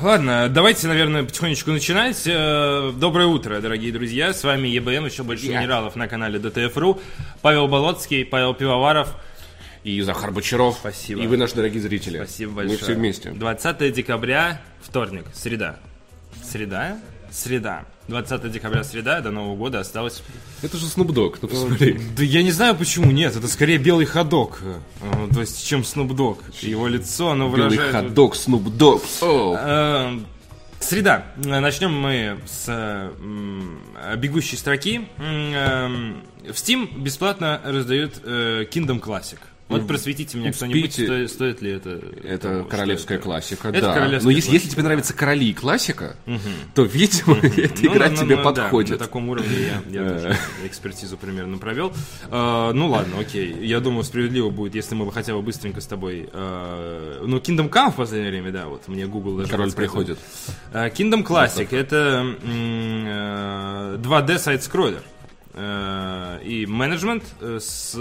Ладно, 0.00 0.48
давайте, 0.48 0.88
наверное, 0.88 1.22
потихонечку 1.24 1.70
начинать. 1.70 2.22
Э, 2.26 2.92
Доброе 2.96 3.26
утро, 3.26 3.60
дорогие 3.60 3.92
друзья. 3.92 4.32
С 4.34 4.42
вами 4.42 4.68
ЕБМ, 4.68 5.06
еще 5.06 5.22
больше 5.22 5.46
Я. 5.46 5.60
генералов 5.60 5.94
на 5.96 6.08
канале 6.08 6.38
ДТФ.ру. 6.38 7.00
Павел 7.42 7.68
Болоцкий, 7.68 8.24
Павел 8.24 8.54
Пивоваров. 8.54 9.14
И 9.84 10.00
Захар 10.02 10.30
Бочаров. 10.32 10.76
Спасибо. 10.80 11.22
И 11.22 11.26
вы, 11.26 11.36
наши 11.36 11.54
дорогие 11.54 11.80
зрители. 11.80 12.16
Спасибо 12.16 12.52
большое. 12.52 12.78
Мы 12.78 12.82
все 12.84 12.94
вместе. 12.94 13.30
20 13.30 13.92
декабря, 13.92 14.60
вторник, 14.82 15.26
среда. 15.32 15.76
Среда? 16.42 16.98
Среда. 17.34 17.84
20 18.06 18.52
декабря, 18.52 18.84
среда, 18.84 19.20
до 19.20 19.30
Нового 19.32 19.56
года 19.56 19.80
осталось... 19.80 20.22
Это 20.62 20.76
же 20.76 20.86
Snoop 20.86 21.08
Dogg, 21.08 21.38
ну 21.42 21.48
посмотри. 21.48 21.98
Да 22.16 22.22
я 22.22 22.42
не 22.44 22.52
знаю 22.52 22.76
почему, 22.76 23.10
нет, 23.10 23.34
это 23.34 23.48
скорее 23.48 23.78
белый 23.78 24.06
ходок. 24.06 24.60
э, 24.62 25.28
То 25.34 25.40
есть, 25.40 25.66
чем 25.66 25.80
Snoop 25.80 26.10
Dogg. 26.10 26.38
Его 26.60 26.86
лицо, 26.86 27.30
оно 27.30 27.48
Белый 27.48 27.76
выражает... 27.76 27.92
хот-дог 28.06 28.34
Snoop 28.36 28.64
Dogg. 28.76 29.02
О. 29.22 29.56
Э, 29.58 30.18
Среда. 30.78 31.24
Начнем 31.36 31.92
мы 31.92 32.38
с 32.46 32.66
э, 32.68 34.16
бегущей 34.16 34.56
строки. 34.58 35.08
М, 35.16 36.14
э, 36.44 36.52
В 36.52 36.54
Steam 36.56 37.00
бесплатно 37.02 37.60
раздают 37.64 38.18
Kingdom 38.22 39.00
Classic. 39.00 39.38
Вот 39.78 39.86
просветите 39.88 40.38
меня 40.38 40.52
кто-нибудь, 40.52 40.90
Успейте. 40.90 41.28
сто- 41.28 41.34
стоит 41.34 41.62
ли 41.62 41.70
это... 41.72 42.00
Это 42.24 42.38
того, 42.58 42.64
королевская 42.64 43.18
что 43.18 43.24
классика, 43.24 43.68
Это 43.68 43.80
да. 43.80 43.94
королевская 43.94 44.24
Но 44.24 44.30
если, 44.30 44.48
классика. 44.50 44.52
если 44.54 44.68
тебе 44.70 44.82
нравятся 44.82 45.14
короли 45.14 45.48
и 45.50 45.54
классика, 45.54 46.16
то, 46.74 46.82
видимо, 46.82 47.36
эта 47.42 47.82
Ну, 47.82 47.92
игра 47.94 48.08
на- 48.10 48.16
тебе 48.16 48.36
да, 48.36 48.42
подходит. 48.42 48.90
на 48.92 48.98
таком 48.98 49.28
уровне 49.28 49.56
я, 49.90 50.02
я 50.02 50.08
тоже 50.08 50.36
экспертизу 50.64 51.16
примерно 51.16 51.58
провел. 51.58 51.92
Э, 52.30 52.72
ну 52.74 52.88
ладно, 52.88 53.18
окей. 53.20 53.54
Я 53.66 53.80
думаю, 53.80 54.04
справедливо 54.04 54.50
будет, 54.50 54.74
если 54.74 54.94
мы 54.94 55.04
бы 55.04 55.12
хотя 55.12 55.34
бы 55.34 55.42
быстренько 55.42 55.80
с 55.80 55.86
тобой... 55.86 56.28
э, 56.32 57.22
ну, 57.26 57.38
Kingdom 57.38 57.68
Come 57.70 57.92
в 57.92 57.96
последнее 57.96 58.30
время, 58.30 58.52
да, 58.52 58.66
вот 58.66 58.86
мне 58.88 59.06
Google 59.06 59.36
даже 59.38 59.50
Король 59.50 59.72
приходит. 59.72 60.18
Э, 60.72 60.88
Kingdom 60.88 61.24
Classic 61.26 61.68
это 61.76 61.96
м, 62.42 63.04
э, 63.06 63.96
2D 63.98 64.38
сайт-скроллер. 64.38 65.02
Э, 65.54 66.40
И 66.44 66.66
менеджмент 66.66 67.24
э, 67.40 67.58
с 67.60 67.96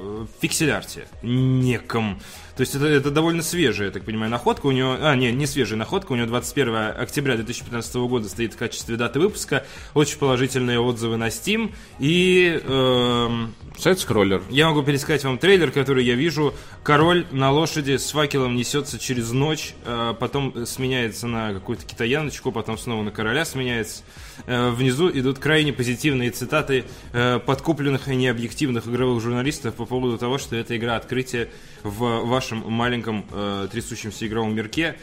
э, 0.00 0.26
пиксель-арте 0.40 1.06
неком. 1.22 2.20
То 2.56 2.62
есть 2.62 2.74
это, 2.74 2.86
это 2.86 3.10
довольно 3.10 3.42
свежая, 3.42 3.88
я 3.88 3.92
так 3.92 4.04
понимаю, 4.04 4.30
находка. 4.30 4.66
У 4.66 4.70
него, 4.70 4.96
а, 5.00 5.16
не, 5.16 5.32
не 5.32 5.46
свежая 5.46 5.78
находка. 5.78 6.12
У 6.12 6.16
него 6.16 6.26
21 6.26 6.74
октября 6.98 7.36
2015 7.36 7.94
года 7.96 8.28
стоит 8.28 8.52
в 8.52 8.56
качестве 8.58 8.96
даты 8.96 9.18
выпуска. 9.18 9.64
Очень 9.94 10.18
положительные 10.18 10.78
отзывы 10.78 11.16
на 11.16 11.28
Steam. 11.28 11.72
И 11.98 12.60
эм, 12.62 13.54
Сайт-скроллер. 13.78 14.42
я 14.50 14.68
могу 14.68 14.82
пересказать 14.82 15.24
вам 15.24 15.38
трейлер, 15.38 15.70
который 15.70 16.04
я 16.04 16.14
вижу. 16.16 16.52
Король 16.82 17.26
на 17.30 17.50
лошади 17.50 17.96
с 17.96 18.10
факелом 18.10 18.56
несется 18.56 18.98
через 18.98 19.30
ночь, 19.30 19.74
э, 19.86 20.14
потом 20.20 20.66
сменяется 20.66 21.26
на 21.26 21.54
какую-то 21.54 21.86
китаяночку, 21.86 22.52
потом 22.52 22.76
снова 22.76 23.02
на 23.02 23.10
короля 23.10 23.46
сменяется. 23.46 24.02
Э, 24.46 24.70
Внизу 24.70 25.10
идут 25.10 25.38
крайне 25.38 25.72
позитивные 25.72 26.30
цитаты 26.30 26.84
э, 27.12 27.38
подкупленных 27.44 28.08
и 28.08 28.16
необъективных 28.16 28.86
игровых 28.86 29.22
журналистов 29.22 29.74
по 29.74 29.86
поводу 29.86 30.18
того, 30.18 30.38
что 30.38 30.56
эта 30.56 30.76
игра 30.76 30.96
открытие 30.96 31.48
в 31.82 32.24
вашем 32.26 32.64
маленьком 32.70 33.24
э, 33.32 33.68
трясущемся 33.70 34.26
игровом 34.26 34.54
мирке. 34.54 34.96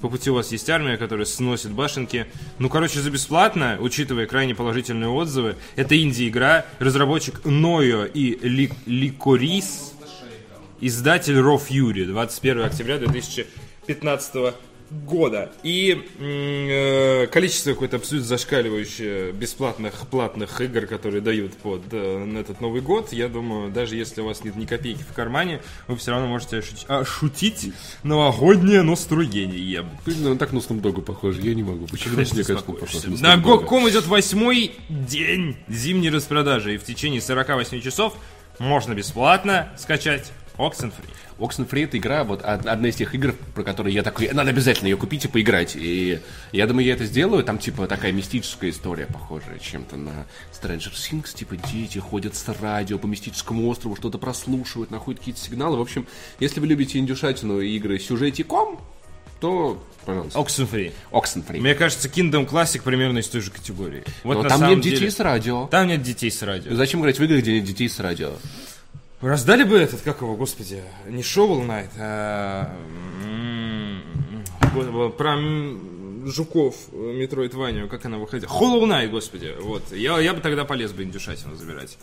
По 0.00 0.08
пути 0.08 0.30
у 0.30 0.34
вас 0.34 0.52
есть 0.52 0.68
армия, 0.68 0.96
которая 0.96 1.24
сносит 1.24 1.70
башенки. 1.70 2.26
Ну, 2.58 2.68
короче, 2.68 3.00
за 3.00 3.10
бесплатно, 3.10 3.78
учитывая 3.80 4.26
крайне 4.26 4.54
положительные 4.54 5.08
отзывы. 5.08 5.56
Это 5.76 6.00
инди-игра, 6.00 6.66
разработчик 6.78 7.44
Ноё 7.44 8.04
и 8.04 8.36
Ли- 8.46 8.72
Ликорис, 8.86 9.94
издатель 10.80 11.36
Raw 11.38 11.58
Fury, 11.58 12.04
21 12.06 12.62
октября 12.64 12.98
2015 12.98 14.54
года. 14.90 15.50
И 15.62 16.02
э, 16.20 17.26
количество 17.28 17.70
какое-то 17.72 17.96
абсолютно 17.96 18.28
зашкаливающее 18.28 19.32
бесплатных 19.32 20.06
платных 20.08 20.60
игр, 20.60 20.86
которые 20.86 21.20
дают 21.20 21.54
под 21.54 21.82
э, 21.92 22.24
на 22.24 22.38
этот 22.38 22.60
Новый 22.60 22.80
год, 22.80 23.12
я 23.12 23.28
думаю, 23.28 23.70
даже 23.72 23.96
если 23.96 24.20
у 24.20 24.26
вас 24.26 24.44
нет 24.44 24.56
ни 24.56 24.66
копейки 24.66 25.02
в 25.02 25.12
кармане, 25.12 25.60
вы 25.88 25.96
все 25.96 26.10
равно 26.12 26.26
можете 26.28 26.58
ошути- 26.58 26.86
ошутить 26.86 27.72
новогоднее 28.02 28.82
настроение. 28.82 29.84
Он 30.26 30.38
так 30.38 30.52
на 30.52 30.58
Snoop 30.58 30.80
Dogg 30.80 31.02
похож, 31.02 31.36
я 31.38 31.54
не 31.54 31.62
могу. 31.62 31.86
Почему 31.86 32.14
Конечно, 32.14 32.36
мне 32.36 32.44
кажется, 32.44 32.70
он 32.70 32.74
успокоишься. 32.76 33.08
похож 33.10 33.20
на? 33.20 33.36
GOG.com 33.36 33.88
идет 33.90 34.06
восьмой 34.06 34.72
день 34.88 35.56
зимней 35.68 36.10
распродажи, 36.10 36.74
и 36.74 36.78
в 36.78 36.84
течение 36.84 37.20
48 37.20 37.80
часов 37.80 38.14
можно 38.58 38.92
бесплатно 38.94 39.70
скачать 39.76 40.30
Oxenfree. 40.56 40.92
Oxenfree 41.38 41.84
это 41.84 41.98
игра, 41.98 42.22
вот 42.24 42.42
од- 42.44 42.66
одна 42.66 42.88
из 42.88 42.96
тех 42.96 43.14
игр, 43.14 43.34
про 43.54 43.62
которые 43.64 43.94
я 43.94 44.02
такой, 44.02 44.28
надо 44.32 44.50
обязательно 44.50 44.86
ее 44.88 44.96
купить 44.96 45.24
и 45.24 45.28
поиграть. 45.28 45.74
И 45.74 46.20
я 46.52 46.66
думаю, 46.66 46.86
я 46.86 46.94
это 46.94 47.04
сделаю. 47.06 47.42
Там 47.42 47.58
типа 47.58 47.86
такая 47.88 48.12
мистическая 48.12 48.70
история, 48.70 49.06
похожая 49.06 49.58
чем-то 49.58 49.96
на 49.96 50.26
Stranger 50.52 50.92
Things. 50.92 51.34
Типа 51.34 51.56
дети 51.56 51.98
ходят 51.98 52.36
с 52.36 52.48
радио 52.60 52.98
по 52.98 53.06
мистическому 53.06 53.66
острову, 53.68 53.96
что-то 53.96 54.18
прослушивают, 54.18 54.90
находят 54.90 55.18
какие-то 55.20 55.40
сигналы. 55.40 55.76
В 55.76 55.80
общем, 55.80 56.06
если 56.38 56.60
вы 56.60 56.66
любите 56.68 56.98
индюшатину 56.98 57.60
и 57.60 57.76
игры 57.76 57.98
сюжетиком, 57.98 58.78
то, 59.40 59.82
пожалуйста, 60.06 60.38
Oxenfree. 60.38 60.92
Oxenfree. 61.10 61.60
Мне 61.60 61.74
кажется, 61.74 62.08
Kingdom 62.08 62.48
Classic 62.48 62.80
примерно 62.82 63.18
из 63.18 63.28
той 63.28 63.40
же 63.40 63.50
категории. 63.50 64.04
Вот 64.22 64.42
Но 64.42 64.48
там 64.48 64.68
нет 64.70 64.80
детей 64.80 64.98
деле- 64.98 65.10
с 65.10 65.20
радио. 65.20 65.66
Там 65.66 65.88
нет 65.88 66.00
детей 66.02 66.30
с 66.30 66.40
радио. 66.42 66.74
Зачем 66.74 67.00
играть 67.00 67.18
в 67.18 67.24
игры, 67.24 67.40
где 67.40 67.54
нет 67.54 67.64
детей 67.64 67.88
с 67.88 67.98
радио? 68.00 68.34
Раздали 69.20 69.64
бы 69.64 69.78
этот, 69.78 70.02
как 70.02 70.20
его, 70.20 70.36
господи, 70.36 70.82
не 71.08 71.22
Shovel 71.22 71.66
Knight, 71.66 71.90
а... 71.98 72.70
Про 75.16 75.36
жуков 76.26 76.74
э, 76.92 76.96
Metroidvania, 76.96 77.88
как 77.88 78.04
она 78.06 78.18
выходила? 78.18 78.48
Hollow 78.50 78.82
Knight, 78.82 79.08
господи, 79.08 79.54
вот. 79.60 79.92
Я, 79.92 80.18
я 80.20 80.32
бы 80.32 80.40
тогда 80.40 80.64
полез 80.64 80.92
бы 80.92 81.02
индюшатину 81.02 81.54
забирать. 81.54 81.98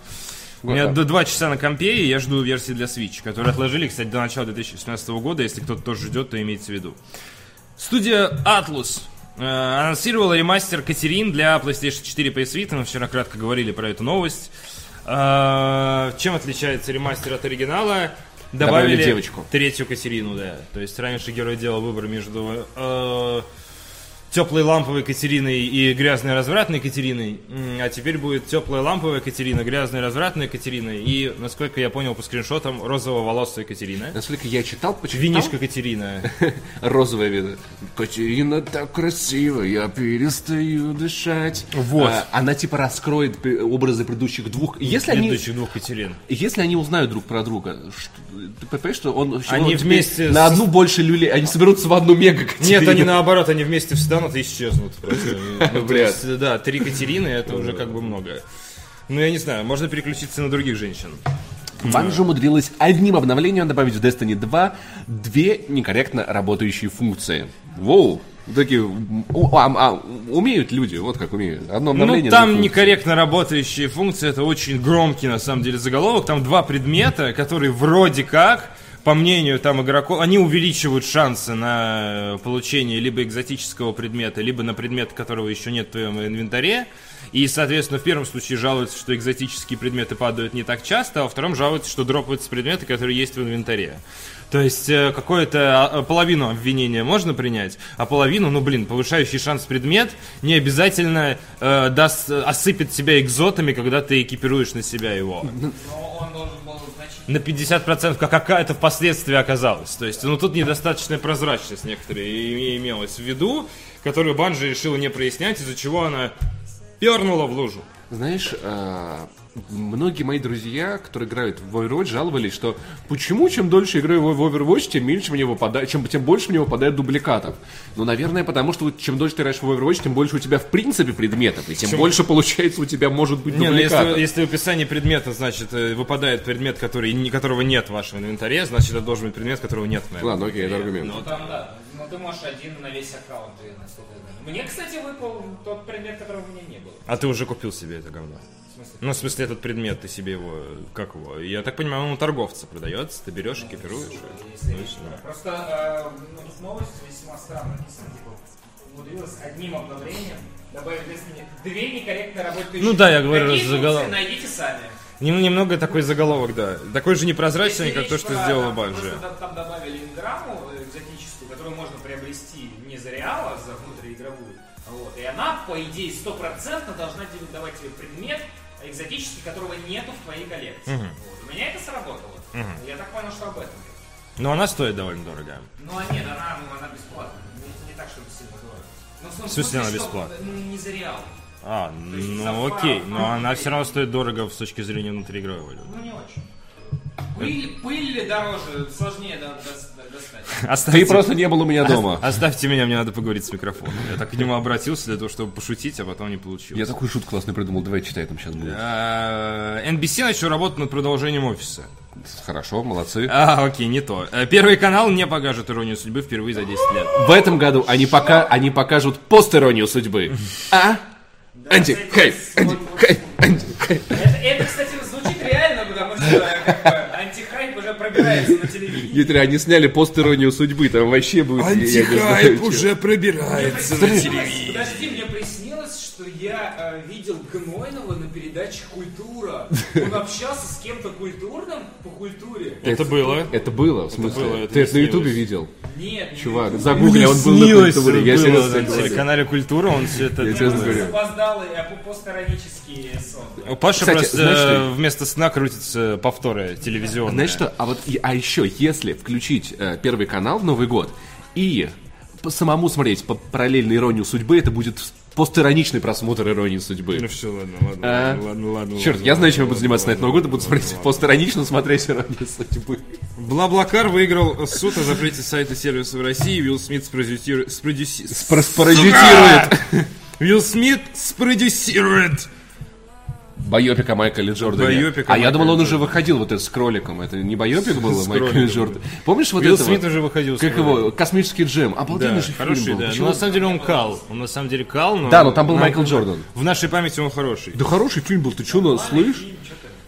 У 0.64 0.68
Вот 0.68 0.74
меня 0.74 0.86
так. 0.86 0.94
до 0.94 1.06
два 1.06 1.26
часа 1.26 1.50
на 1.50 1.58
компе, 1.58 1.94
и 1.96 2.08
я 2.08 2.20
жду 2.20 2.42
версии 2.42 2.74
для 2.74 2.86
Switch, 2.86 3.24
которые 3.24 3.52
отложили, 3.52 3.88
кстати, 3.88 4.08
до 4.08 4.20
начала 4.20 4.46
2017 4.46 5.10
года. 5.10 5.44
Если 5.44 5.62
кто-то 5.62 5.82
тоже 5.82 6.08
ждет, 6.08 6.30
то 6.30 6.42
имейте 6.42 6.66
в 6.66 6.70
виду. 6.70 6.94
Студия 7.78 8.30
Atlus 8.46 9.02
э, 9.38 9.44
анонсировала 9.44 10.34
ремастер 10.38 10.84
Катерин 10.84 11.32
для 11.32 11.58
PlayStation 11.58 12.04
4 12.04 12.30
PS 12.30 12.56
Vita. 12.56 12.76
Мы 12.76 12.86
вчера 12.86 13.08
кратко 13.08 13.38
говорили 13.38 13.72
про 13.72 13.90
эту 13.90 14.04
новость. 14.04 14.52
Э, 15.06 16.12
чем 16.18 16.36
отличается 16.36 16.92
ремастер 16.92 17.34
от 17.34 17.46
оригинала? 17.46 18.12
Добавили 18.52 19.02
девочку. 19.02 19.46
Третью 19.50 19.86
Катерину, 19.86 20.36
да. 20.36 20.58
То 20.74 20.82
есть 20.82 21.00
раньше 21.00 21.32
герой 21.32 21.56
делал 21.56 21.82
выбор 21.82 22.08
между 22.08 22.66
э, 22.76 23.42
теплой 24.32 24.64
ламповой 24.64 25.04
Катериной 25.04 25.60
и 25.60 25.94
грязной 25.94 26.34
развратной 26.34 26.80
Катериной, 26.80 27.40
а 27.80 27.90
теперь 27.90 28.18
будет 28.18 28.48
теплая 28.48 28.82
ламповая 28.82 29.20
Катерина, 29.20 29.64
грязная 29.64 30.02
развратная 30.02 30.48
Катерина 30.48 30.90
и, 30.90 31.34
насколько 31.38 31.82
я 31.82 31.90
понял 31.90 32.16
по 32.16 32.22
скриншотам, 32.22 32.82
розово-волосая 32.82 33.66
Катерина. 33.66 34.08
Насколько 34.14 34.48
я 34.48 34.64
читал, 34.64 34.94
почему 34.94 35.22
Винишка 35.22 35.58
Катерина. 35.58 36.22
розовая 36.82 37.28
вида. 37.28 37.58
Катерина 37.96 38.62
так 38.62 38.94
красиво, 38.94 39.62
я 39.64 39.90
перестаю 39.90 40.94
дышать. 40.94 41.66
Вот. 41.74 42.10
А, 42.10 42.28
она 42.32 42.54
типа 42.56 42.78
раскроет 42.78 43.46
образы 43.46 44.06
предыдущих 44.06 44.50
двух. 44.50 44.80
Если 44.80 45.12
они, 45.12 45.28
Предыдущих 45.28 45.56
двух 45.56 45.72
Катерин. 45.72 46.16
если 46.30 46.62
они 46.62 46.78
узнают 46.78 47.10
друг 47.12 47.26
про 47.26 47.44
друга, 47.44 47.78
ты 48.60 48.66
понимаешь, 48.66 48.96
что 48.96 49.12
он 49.12 49.44
Они 49.50 49.76
вместе 49.76 50.30
на 50.30 50.46
одну 50.46 50.68
больше 50.68 51.02
люлей, 51.02 51.30
они 51.30 51.46
соберутся 51.46 51.88
в 51.88 51.94
одну 51.94 52.16
мега 52.16 52.48
Нет, 52.60 52.88
они 52.88 53.04
наоборот, 53.04 53.50
они 53.50 53.64
вместе 53.64 53.96
встанут 53.96 54.36
и 54.36 54.42
исчезнут. 54.42 54.94
Ну, 55.74 55.84
Блядь. 55.84 56.24
есть, 56.24 56.40
Да, 56.40 56.58
три 56.58 56.80
Катерины 56.80 57.28
это 57.28 57.56
уже 57.56 57.74
как 57.74 57.92
бы 57.92 58.02
много. 58.02 58.42
Ну, 59.10 59.20
я 59.20 59.30
не 59.30 59.38
знаю, 59.38 59.66
можно 59.66 59.88
переключиться 59.88 60.42
на 60.42 60.50
других 60.50 60.78
женщин. 60.78 61.10
Bungie 61.84 62.22
умудрилась 62.22 62.72
одним 62.78 63.16
обновлением 63.16 63.68
добавить 63.68 63.96
в 63.96 64.02
Destiny 64.02 64.36
2 64.36 64.76
две 65.08 65.62
некорректно 65.68 66.24
работающие 66.28 66.90
функции. 66.90 67.48
Воу! 67.78 68.22
Такие, 68.56 68.82
у- 68.82 69.56
а, 69.56 69.66
а, 69.78 69.92
умеют 70.30 70.72
люди, 70.72 70.96
вот 70.98 71.18
как 71.18 71.34
умеют. 71.34 71.70
Одно 71.70 71.94
Ну, 71.94 72.02
обновление. 72.04 72.32
там 72.32 72.46
две 72.46 72.54
функции. 72.56 72.64
некорректно 72.64 73.16
работающие 73.16 73.88
функции, 73.88 74.30
это 74.30 74.44
очень 74.44 74.82
громкий, 74.82 75.28
на 75.28 75.40
самом 75.40 75.64
деле, 75.64 75.78
заголовок. 75.78 76.26
Там 76.26 76.44
два 76.44 76.64
предмета, 76.64 77.34
которые 77.34 77.72
вроде 77.72 78.24
как, 78.24 78.72
по 79.04 79.14
мнению 79.14 79.60
там 79.60 79.82
игроков, 79.82 80.20
они 80.22 80.38
увеличивают 80.40 81.06
шансы 81.06 81.54
на 81.54 82.40
получение 82.44 83.00
либо 83.00 83.22
экзотического 83.24 83.92
предмета, 83.94 84.42
либо 84.42 84.64
на 84.64 84.74
предмет, 84.74 85.14
которого 85.14 85.48
еще 85.48 85.72
нет 85.72 85.88
в 85.88 85.92
твоем 85.92 86.20
инвентаре. 86.20 86.88
И, 87.32 87.48
соответственно, 87.48 87.98
в 88.00 88.04
первом 88.04 88.26
случае 88.26 88.58
жалуются, 88.58 88.98
что 88.98 89.16
экзотические 89.16 89.80
предметы 89.80 90.16
падают 90.16 90.54
не 90.54 90.64
так 90.64 90.84
часто, 90.84 91.22
а 91.22 91.24
во 91.24 91.30
втором 91.30 91.56
жалуются, 91.56 91.90
что 91.90 92.04
дропаются 92.04 92.50
предметы, 92.50 92.86
которые 92.86 93.18
есть 93.18 93.36
в 93.38 93.42
инвентаре. 93.42 94.00
То 94.52 94.60
есть 94.60 94.90
э, 94.90 95.14
какое-то 95.14 95.86
а, 95.86 96.04
половину 96.04 96.50
обвинения 96.50 97.04
можно 97.04 97.34
принять, 97.34 97.80
а 97.98 98.06
половину, 98.06 98.50
ну 98.50 98.60
блин, 98.60 98.86
повышающий 98.86 99.40
шанс 99.40 99.64
предмет 99.64 100.12
не 100.42 100.56
обязательно 100.56 101.38
э, 101.62 101.90
даст, 101.90 102.30
осыпет 102.30 102.94
себя 102.94 103.20
экзотами, 103.22 103.72
когда 103.72 104.02
ты 104.02 104.22
экипируешь 104.22 104.74
на 104.74 104.84
себя 104.84 105.14
его. 105.14 105.44
Но 105.44 105.72
он 106.20 106.34
должен 106.34 106.58
был 106.66 106.82
на 107.28 107.38
50%, 107.38 108.16
как 108.16 108.50
это 108.50 108.74
впоследствии 108.74 109.36
оказалось. 109.36 109.92
То 109.92 110.06
есть, 110.06 110.24
ну, 110.24 110.38
тут 110.38 110.54
недостаточная 110.54 111.18
прозрачность 111.18 111.84
некоторые 111.84 112.78
имелась 112.78 113.16
в 113.18 113.22
виду, 113.22 113.70
которую 114.04 114.36
Банжи 114.36 114.70
решила 114.70 114.96
не 114.96 115.10
прояснять, 115.10 115.60
из-за 115.60 115.76
чего 115.76 116.04
она 116.06 116.34
пернула 117.00 117.46
в 117.46 117.52
лужу. 117.52 117.82
Знаешь, 118.10 118.54
а, 118.64 119.30
многие 119.70 120.24
мои 120.24 120.40
друзья, 120.40 120.98
которые 120.98 121.28
играют 121.28 121.60
в 121.60 121.78
Overwatch, 121.78 122.06
жаловались, 122.06 122.54
что 122.54 122.78
почему 123.08 123.50
чем 123.50 123.70
дольше 123.70 124.00
играю 124.00 124.22
в 124.22 124.42
Overwatch, 124.42 124.90
тем 124.90 125.06
меньше 125.06 125.32
мне 125.34 125.46
выпадает, 125.46 125.90
чем, 125.90 126.06
тем 126.08 126.24
больше 126.24 126.50
мне 126.50 126.60
выпадает 126.60 126.96
дубликатов. 126.96 127.56
Ну, 127.96 128.06
наверное, 128.06 128.44
потому 128.44 128.74
что 128.74 128.92
чем 128.92 129.18
дольше 129.18 129.36
ты 129.36 129.42
играешь 129.42 129.62
в 129.62 129.70
Overwatch, 129.70 130.04
тем 130.04 130.14
больше 130.14 130.38
у 130.38 130.40
тебя 130.40 130.60
в 130.60 130.68
принципе 130.68 131.14
предметов, 131.14 131.70
и 131.70 131.76
тем 131.76 131.98
больше 131.98 132.24
получается 132.24 132.82
у 132.82 132.86
тебя 132.86 133.10
может 133.10 133.40
быть 133.40 133.56
Не, 133.58 133.68
ну 133.68 133.74
дубликатов. 133.74 134.18
если, 134.18 134.22
если 134.22 134.46
в 134.46 134.50
описании 134.50 134.86
предмета, 134.86 135.34
значит, 135.34 135.74
э, 135.74 135.96
выпадает 135.96 136.44
предмет, 136.44 136.80
который, 136.80 137.30
которого 137.30 137.62
нет 137.62 137.90
в 137.90 137.94
вашем 137.94 138.20
инвентаре, 138.20 138.66
значит, 138.66 138.92
это 138.92 139.02
должен 139.02 139.26
быть 139.26 139.36
предмет, 139.36 139.60
которого 139.60 139.86
нет 139.86 140.04
в 140.10 140.14
моем. 140.14 140.26
Ладно, 140.26 140.46
окей, 140.48 140.64
это 140.64 140.78
аргумент. 140.78 141.08
Ну 141.14 141.22
там 141.22 141.42
да, 141.48 141.78
ну 142.02 142.08
ты 142.10 142.18
можешь 142.18 142.44
один 142.44 142.82
на 142.82 142.90
весь 142.90 143.14
аккаунт, 143.16 143.54
и 143.64 143.72
насколько 143.82 144.12
я 144.14 144.20
знаю. 144.20 144.36
Мне, 144.46 144.64
кстати, 144.64 144.98
выпал 145.04 145.44
тот 145.64 145.86
предмет, 145.86 146.18
которого 146.20 146.44
у 146.44 146.48
меня 146.48 146.62
не 146.68 146.80
было. 146.80 146.94
А 147.08 147.18
ты 147.18 147.28
уже 147.28 147.46
купил 147.46 147.72
себе 147.72 148.00
это 148.00 148.10
говно? 148.10 148.36
В 148.72 148.74
смысле? 148.76 148.94
Ну, 149.02 149.12
в 149.12 149.16
смысле, 149.16 149.46
этот 149.46 149.62
предмет, 149.62 150.02
ты 150.02 150.08
себе 150.08 150.32
его, 150.34 150.64
как 150.94 151.16
его? 151.16 151.40
Я 151.40 151.62
так 151.62 151.76
понимаю, 151.76 152.04
он 152.04 152.12
у 152.14 152.18
торговца 152.18 152.66
продается, 152.68 153.22
ты 153.24 153.32
берешь, 153.32 153.64
экипируешь. 153.64 154.08
Если- 154.52 154.74
Ну, 154.74 154.86
всё. 154.86 154.98
Просто 155.24 155.50
э, 155.50 156.10
ну, 156.36 156.42
тут 156.42 156.62
новость 156.62 156.92
весьма 157.08 157.34
написана, 157.34 158.10
типа, 158.10 158.32
умудрилась 158.96 159.38
одним 159.44 159.76
обновлением 159.76 160.38
добавить 160.74 161.02
две 161.64 161.92
некорректно 162.00 162.44
работающие. 162.44 162.82
Ну 162.84 162.94
да, 162.94 163.10
я 163.10 163.22
говорю, 163.22 163.56
заголовок. 163.58 164.04
функции 164.06 164.12
найдите 164.12 164.48
сами. 164.48 164.80
Нем- 165.20 165.42
Немного 165.42 165.78
такой 165.78 166.02
заголовок, 166.02 166.56
да. 166.56 166.78
Такой 166.94 167.14
же 167.16 167.26
непрозрачный, 167.28 167.88
Если 167.90 168.00
как 168.00 168.10
то, 168.10 168.18
что 168.18 168.30
про- 168.34 168.44
сделала 168.44 168.74
просто 168.74 169.20
там- 169.20 169.36
Там 169.38 169.54
добавили 169.56 169.98
инграмму 170.06 170.61
не 173.22 173.64
за 173.64 173.76
внутриигровую. 173.76 174.56
Вот. 174.90 175.18
И 175.18 175.24
она, 175.24 175.64
по 175.68 175.82
идее, 175.82 176.12
стопроцентно 176.12 176.94
должна 176.94 177.26
давать 177.54 177.78
тебе 177.80 177.90
предмет 177.92 178.42
экзотический, 178.84 179.42
которого 179.44 179.74
нету 179.88 180.12
в 180.12 180.26
твоей 180.26 180.46
коллекции. 180.46 180.98
Вот. 180.98 181.50
У 181.50 181.54
меня 181.54 181.70
это 181.72 181.84
сработало. 181.84 182.34
Я 182.88 182.98
так 182.98 183.10
понял, 183.12 183.32
что 183.32 183.50
об 183.50 183.58
этом. 183.58 183.74
Но 184.38 184.52
она 184.54 184.66
стоит 184.66 184.96
довольно 184.96 185.24
дорого. 185.24 185.58
Ну 185.80 185.92
а 185.98 186.14
нет, 186.14 186.26
она, 186.26 186.58
ну, 186.60 186.78
она 186.78 186.88
бесплатная. 186.88 187.44
Не, 187.58 187.92
не 187.92 187.96
так, 187.96 188.08
чтобы 188.10 188.28
сильно 188.32 188.54
дорого. 188.54 188.84
Ну, 189.22 189.30
в, 189.30 189.38
том 189.38 189.48
В 189.48 189.52
смысле 189.52 189.80
она 189.80 189.90
что, 189.90 189.98
бесплатная? 189.98 190.38
ну, 190.42 190.54
не 190.54 190.78
за 190.78 190.92
реал. 190.92 191.20
А, 191.64 191.92
ну 191.92 192.66
окей, 192.76 193.00
файл, 193.00 193.10
но 193.10 193.20
ну, 193.20 193.26
она 193.26 193.50
окей. 193.52 193.62
все 193.62 193.70
равно 193.70 193.86
стоит 193.86 194.10
дорого 194.10 194.50
с 194.50 194.56
точки 194.56 194.82
зрения 194.82 195.12
внутриигровой 195.12 195.62
валюты. 195.62 195.88
Ну 195.94 196.02
не 196.02 196.12
очень. 196.12 196.42
Пыль, 197.38 197.78
пыль 197.84 198.28
дороже, 198.28 198.88
сложнее 198.96 199.38
до- 199.38 199.48
до- 199.48 200.12
достать. 200.12 200.44
Ты 200.62 200.68
Оставьте, 200.68 201.06
просто 201.06 201.34
не 201.34 201.48
был 201.48 201.62
у 201.62 201.66
меня 201.66 201.84
дома. 201.86 202.20
оставьте 202.22 202.68
меня, 202.68 202.86
мне 202.86 202.96
надо 202.98 203.12
поговорить 203.12 203.46
с 203.46 203.52
микрофоном. 203.54 203.94
Я 204.12 204.18
так 204.18 204.30
к 204.30 204.34
нему 204.34 204.54
обратился 204.56 205.06
для 205.08 205.18
того, 205.18 205.30
чтобы 205.30 205.52
пошутить, 205.52 206.00
а 206.00 206.06
потом 206.06 206.30
не 206.30 206.38
получилось. 206.38 206.80
Я 206.80 206.86
такую 206.86 207.10
шутку 207.10 207.32
классную 207.32 207.56
придумал, 207.56 207.82
давай 207.82 208.02
читай, 208.02 208.26
там 208.26 208.38
сейчас 208.38 208.54
будет. 208.54 208.74
А, 208.78 209.82
NBC 209.86 210.24
начал 210.24 210.50
работать 210.50 210.78
над 210.78 210.90
продолжением 210.90 211.46
офиса. 211.46 211.84
Хорошо, 212.46 212.84
молодцы. 212.84 213.28
А, 213.32 213.64
окей, 213.66 213.88
не 213.88 214.02
то. 214.02 214.28
Э, 214.32 214.46
Первый 214.46 214.76
канал 214.78 215.10
не 215.10 215.26
покажет 215.26 215.70
иронию 215.70 215.96
судьбы 215.96 216.22
впервые 216.22 216.54
за 216.54 216.62
10 216.66 216.94
лет. 216.94 217.08
В 217.28 217.32
этом 217.32 217.58
году 217.58 217.86
они, 217.88 218.06
пока, 218.06 218.44
они 218.44 218.70
покажут 218.70 219.18
постеронию 219.20 219.88
судьбы. 219.88 220.36
А? 220.72 220.98
Анти-хайп, 221.70 222.36
анти-хайп, 222.58 223.20
антихайп. 223.38 224.02
Это, 224.12 224.24
это, 224.44 224.64
кстати, 224.66 224.90
звучит 225.10 225.42
реально, 225.44 225.86
потому 225.86 226.16
что 226.18 226.18
как 226.18 226.20
бы, 226.20 226.21
антихайп 227.14 227.78
уже 227.78 227.94
пробирается 227.94 228.52
на 228.54 228.68
телевидении. 228.68 229.14
Дмитрий, 229.14 229.40
они 229.40 229.58
сняли 229.58 229.88
постеронию 229.88 230.52
судьбы, 230.52 230.90
там 230.90 231.10
вообще 231.10 231.44
будет... 231.44 231.66
я 231.68 231.76
не 231.76 231.88
знаю, 231.88 232.60
чё. 232.72 232.96
пробирается 232.96 233.96
Подожди, 234.00 234.30
мне 235.10 235.26
приснилось, 235.26 236.00
что 236.00 236.24
я 236.40 237.02
э, 237.06 237.12
видел 237.12 237.38
Гнойного 237.52 238.16
на 238.16 238.28
передаче 238.28 238.82
«Культура». 238.92 239.68
Он 239.96 240.14
общался 240.14 240.74
с 240.74 240.80
кем-то 240.84 241.10
культурным 241.10 241.80
по 242.04 242.10
культуре. 242.10 242.78
Это 242.84 243.06
было. 243.06 243.48
Это 243.52 243.72
было, 243.72 244.08
в 244.08 244.12
смысле? 244.12 244.68
Ты 244.68 244.82
это 244.82 244.94
на 244.96 245.00
ютубе 245.00 245.32
видел? 245.32 245.68
Нет, 246.02 246.32
не 246.32 246.38
Чувак, 246.38 246.80
загугли, 246.80 247.26
он 247.26 247.40
был 247.42 247.58
на 247.58 247.92
культуре, 247.92 248.22
я 248.24 248.38
серьезно 248.38 248.80
На 248.80 248.86
говорю. 248.88 249.16
канале 249.16 249.46
Культура 249.46 249.88
он 249.90 250.08
все 250.08 250.26
это... 250.28 250.44
Я 250.44 250.54
честно 250.54 250.80
говорю. 250.80 251.06
Запоздалый, 251.06 251.68
а 251.78 251.84
постиронический 252.06 253.12
сон. 253.20 253.44
У 253.72 253.76
Паши 253.76 254.00
Кстати, 254.00 254.18
просто 254.18 254.38
знаешь 254.38 254.58
что? 254.60 254.92
вместо 254.96 255.26
сна 255.26 255.50
крутятся 255.50 256.18
повторы 256.22 256.78
телевизионные. 256.84 257.34
Знаешь 257.36 257.52
что, 257.52 257.74
а 257.78 257.86
вот, 257.86 258.00
и- 258.08 258.20
а 258.22 258.34
еще, 258.34 258.70
если 258.80 259.14
включить 259.14 259.76
э, 259.78 259.98
Первый 260.02 260.26
канал 260.26 260.60
в 260.60 260.64
Новый 260.64 260.88
год 260.88 261.10
и 261.56 261.90
по 262.42 262.50
самому 262.50 262.90
смотреть 262.90 263.24
по 263.24 263.36
параллельно 263.36 263.94
иронию 263.94 264.26
судьбы, 264.26 264.58
это 264.58 264.72
будет 264.72 265.00
постироничный 265.36 266.00
просмотр 266.02 266.48
иронии 266.50 266.78
судьбы. 266.78 267.18
Ну 267.22 267.28
все, 267.28 267.52
ладно, 267.52 267.74
ладно, 267.82 268.00
А? 268.04 268.30
ладно, 268.36 268.46
ладно, 268.48 268.72
ладно. 268.74 269.00
Черт, 269.00 269.16
ладно, 269.18 269.26
я 269.28 269.36
знаю, 269.36 269.52
чем 269.54 269.62
я 269.64 269.68
буду 269.68 269.80
заниматься 269.80 270.08
на 270.08 270.12
ладно, 270.12 270.20
этот 270.20 270.22
Новый 270.28 270.42
год, 270.42 270.48
и 270.48 270.52
буду 270.52 270.64
смотреть 270.64 270.96
постиронично 271.04 271.66
смотреть 271.66 272.08
иронию 272.10 272.48
судьбы. 272.58 273.00
BlaBlaCar 273.38 274.10
выиграл 274.10 274.68
суд 274.68 274.98
о 274.98 275.04
запрете 275.04 275.42
сайта 275.42 275.76
сервиса 275.76 276.18
в 276.18 276.22
России. 276.22 276.62
Уилл 276.62 276.80
Смит 276.80 277.06
спродюсирует... 277.06 277.70
спродюси- 277.70 278.26
Спро- 278.28 278.62
Спародютирует 278.62 279.80
Уилл 280.40 280.62
Смит 280.62 281.02
спродюсирует. 281.14 282.50
Байопик 283.72 284.10
о 284.10 284.16
Майкле 284.16 284.52
Джордане. 284.52 285.00
Байопик 285.00 285.30
о 285.30 285.34
а 285.34 285.38
я 285.38 285.50
думал, 285.50 285.70
он 285.70 285.80
уже 285.80 285.98
выходил 285.98 286.38
вот 286.40 286.52
этот 286.52 286.62
с 286.62 286.68
кроликом. 286.68 287.22
Это 287.22 287.38
не 287.38 287.56
байопик 287.56 288.02
был 288.02 288.28
Майкле 288.28 288.50
кроликом, 288.50 288.66
Джордане? 288.66 289.06
Помнишь 289.24 289.54
вот 289.54 289.64
Уилл 289.64 289.76
это? 289.76 289.84
Смит 289.86 290.04
уже 290.04 290.20
выходил. 290.20 290.58
Как 290.58 290.76
его? 290.76 291.10
Космический 291.12 291.64
джем. 291.64 291.96
Обалденный 291.98 292.42
Да, 292.42 292.42
же 292.42 292.52
хороший, 292.52 292.84
фильм 292.84 292.98
был. 292.98 293.04
да. 293.04 293.08
Почему? 293.08 293.26
Но 293.28 293.32
на 293.32 293.38
самом 293.38 293.54
деле 293.54 293.66
он 293.68 293.80
кал. 293.80 294.20
Он 294.30 294.40
на 294.40 294.48
самом 294.48 294.68
деле 294.68 294.84
кал, 294.84 295.16
но... 295.16 295.30
Да, 295.30 295.46
но 295.46 295.52
там 295.52 295.68
был 295.68 295.76
но 295.76 295.82
Майкл 295.82 296.04
Джордан. 296.04 296.44
В 296.54 296.66
нашей 296.66 296.90
памяти 296.90 297.22
он 297.22 297.32
хороший. 297.32 297.72
Да 297.74 297.86
хороший 297.86 298.22
фильм 298.22 298.42
был, 298.42 298.52
ты 298.52 298.66
что, 298.66 298.82
ну, 298.82 298.98
слышь? 298.98 299.46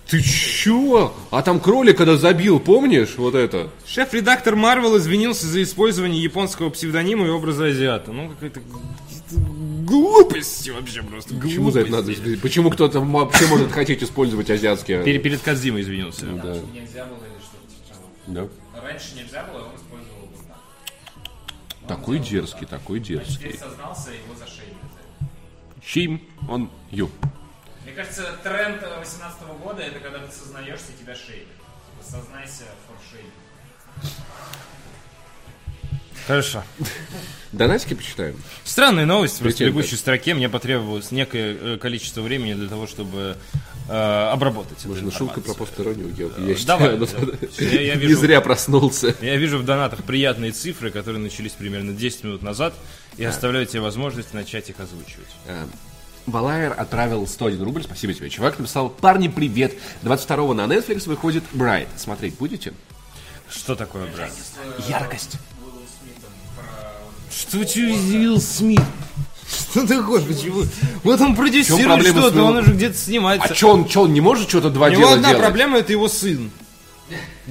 Ты 0.08 0.22
чё? 0.22 1.14
А 1.32 1.42
там 1.42 1.60
кролик, 1.60 1.98
когда 1.98 2.18
забил, 2.18 2.60
помнишь? 2.60 3.16
Вот 3.18 3.36
это. 3.36 3.70
Шеф-редактор 3.88 4.56
Марвел 4.56 4.98
извинился 4.98 5.48
за 5.48 5.64
использование 5.64 6.22
японского 6.22 6.70
псевдонима 6.70 7.26
и 7.26 7.30
образа 7.30 7.66
азиата. 7.68 8.12
Ну, 8.12 8.30
какая-то 8.30 8.62
глупость 9.86 10.70
вообще 10.70 11.04
просто. 11.04 11.36
Почему 11.36 11.72
за 11.72 11.82
это 11.82 11.92
надо? 11.92 12.12
Почему 12.42 12.70
кто-то 12.70 13.00
вообще 13.00 13.48
может 13.48 13.72
хотеть 13.72 14.04
использовать 14.04 14.50
азиатские? 14.50 15.04
Перед, 15.04 15.24
перед 15.24 15.42
Кадзимой 15.42 15.82
извинился. 15.82 16.26
Да, 16.26 16.56
Нельзя 16.74 17.06
было 17.06 17.18
или 17.26 17.40
что-то 17.42 17.94
того. 17.94 18.06
да. 18.28 18.82
Раньше 18.82 19.16
нельзя 19.16 19.44
было, 19.46 19.64
он 19.64 19.76
использовал 19.76 20.30
вот 20.32 20.48
так. 20.48 21.88
Такой 21.88 22.20
дерзкий, 22.20 22.66
такой 22.66 23.00
дерзкий. 23.00 23.38
Теперь 23.38 23.58
сознался, 23.58 24.10
его 24.10 24.36
за 24.38 24.46
шею. 24.48 24.70
Shame 25.82 26.22
on 26.50 26.70
you. 26.92 27.10
Мне 27.94 28.02
кажется, 28.04 28.26
тренд 28.42 28.82
18 28.82 29.42
года 29.64 29.84
это 29.84 30.00
когда 30.00 30.18
ты 30.18 30.32
сознаешься, 30.32 30.88
тебя 31.00 31.14
шеют. 31.14 31.46
Типа, 31.48 32.04
сознайся 32.04 32.64
for 32.90 32.98
shame. 33.14 34.10
Хорошо. 36.26 36.64
Донатики 37.52 37.94
почитаем. 37.94 38.36
Странная 38.64 39.06
новость. 39.06 39.38
Просто 39.40 39.66
в 39.66 39.68
бегущей 39.68 39.96
строке 39.98 40.34
мне 40.34 40.50
потребовалось 40.50 41.12
некое 41.12 41.56
э, 41.56 41.78
количество 41.78 42.22
времени 42.22 42.56
для 42.56 42.68
того, 42.68 42.88
чтобы 42.88 43.38
э, 43.88 43.94
обработать 44.32 44.80
эту 44.80 44.88
Можно 44.90 45.12
шутка 45.12 45.40
про 45.42 45.52
информацию. 45.52 45.68
постеронию. 45.68 46.16
Я, 46.18 46.24
я 46.26 46.30
давай, 46.32 46.56
считаю, 46.56 46.98
ну, 46.98 47.08
Я- 47.60 47.82
я 47.82 47.94
не 47.96 48.02
вижу- 48.02 48.22
зря 48.22 48.42
проснулся. 48.42 49.14
Я 49.22 49.36
вижу 49.36 49.60
в 49.60 49.66
донатах 49.66 50.04
приятные 50.04 50.52
цифры, 50.52 50.90
которые 50.90 51.22
начались 51.22 51.52
примерно 51.52 51.94
10 51.94 52.24
минут 52.24 52.42
назад, 52.42 52.74
и 53.18 53.24
оставляю 53.24 53.68
тебе 53.68 53.82
возможность 53.82 54.34
начать 54.34 54.68
их 54.72 54.80
озвучивать. 54.80 55.30
Э, 55.46 55.68
Балайер 56.26 56.74
отправил 56.78 57.28
101 57.28 57.64
рубль, 57.64 57.84
спасибо 57.84 58.14
тебе. 58.14 58.30
Чувак 58.30 58.58
написал, 58.58 58.90
парни, 58.90 59.28
привет. 59.28 59.74
22 60.04 60.54
на 60.54 60.62
Netflix 60.62 61.08
выходит 61.08 61.44
Брайт. 61.52 61.90
Смотреть 61.98 62.36
будете? 62.36 62.74
Что 63.50 63.76
такое, 63.76 64.08
брат? 64.16 64.32
Яркость. 64.88 65.38
Что 67.30 67.58
Уилл 67.58 68.40
Смит? 68.40 68.82
Что 69.48 69.86
такое? 69.86 70.22
Почему? 70.22 70.64
Вот 71.04 71.20
он 71.20 71.36
продюсирует 71.36 72.08
что-то, 72.08 72.44
он 72.44 72.58
уже 72.58 72.74
где-то 72.74 72.98
снимается. 72.98 73.50
А 73.50 73.54
чё 73.54 73.70
он, 73.70 73.88
чё 73.88 74.02
он 74.04 74.14
не 74.14 74.22
может 74.22 74.50
что-то 74.50 74.70
два 74.70 74.88
У 74.88 74.90
него 74.92 75.02
дела 75.02 75.14
одна 75.14 75.30
делать? 75.30 75.44
проблема, 75.44 75.78
это 75.80 75.92
его 75.92 76.08
сын. 76.08 76.52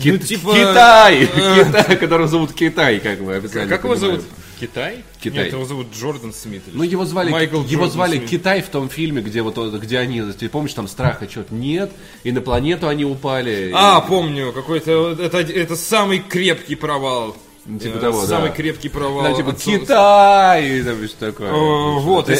Ки- 0.00 0.12
ну, 0.12 0.18
типа, 0.18 0.54
Китай! 0.54 1.24
э, 1.24 1.64
Китай, 1.64 1.96
которого 1.96 2.26
зовут 2.26 2.54
Китай, 2.54 2.98
как 3.00 3.20
мы 3.20 3.34
официально 3.36 3.68
Как 3.68 3.84
его 3.84 3.94
зовут? 3.96 4.24
Китай? 4.62 5.04
Китай. 5.20 5.44
Нет, 5.44 5.52
его 5.52 5.64
зовут 5.64 5.88
Джордан 5.92 6.32
Смит. 6.32 6.62
Ну, 6.72 6.84
его 6.84 7.04
звали, 7.04 7.30
Майкл 7.30 7.56
его 7.56 7.68
Джордан 7.68 7.90
звали 7.90 8.16
Смит. 8.18 8.30
Китай 8.30 8.62
в 8.62 8.68
том 8.68 8.88
фильме, 8.88 9.20
где 9.20 9.42
вот 9.42 9.58
где 9.74 9.98
они, 9.98 10.22
ты 10.32 10.48
помнишь, 10.48 10.74
там 10.74 10.86
страха 10.86 11.28
что-то 11.28 11.52
нет, 11.54 11.90
и 12.22 12.30
на 12.30 12.40
планету 12.40 12.86
они 12.86 13.04
упали. 13.04 13.72
А, 13.74 14.00
помню, 14.00 14.52
какой-то, 14.52 15.16
это, 15.20 15.38
это 15.38 15.76
самый 15.76 16.20
крепкий 16.20 16.76
провал 16.76 17.36
Ну, 17.64 17.78
Типа 17.78 17.96
Э, 17.98 18.00
того, 18.00 18.26
Самый 18.26 18.48
да. 18.50 18.54
крепкий 18.56 18.88
провал. 18.88 19.22
Да, 19.22 19.34
типа 19.34 19.52
Китай, 19.54 20.68
и 20.80 20.82
там 20.82 21.06
что 21.06 21.26
такое. 21.32 21.48
Э, 21.50 22.00
вот, 22.00 22.28
и 22.28 22.32
Э, 22.32 22.36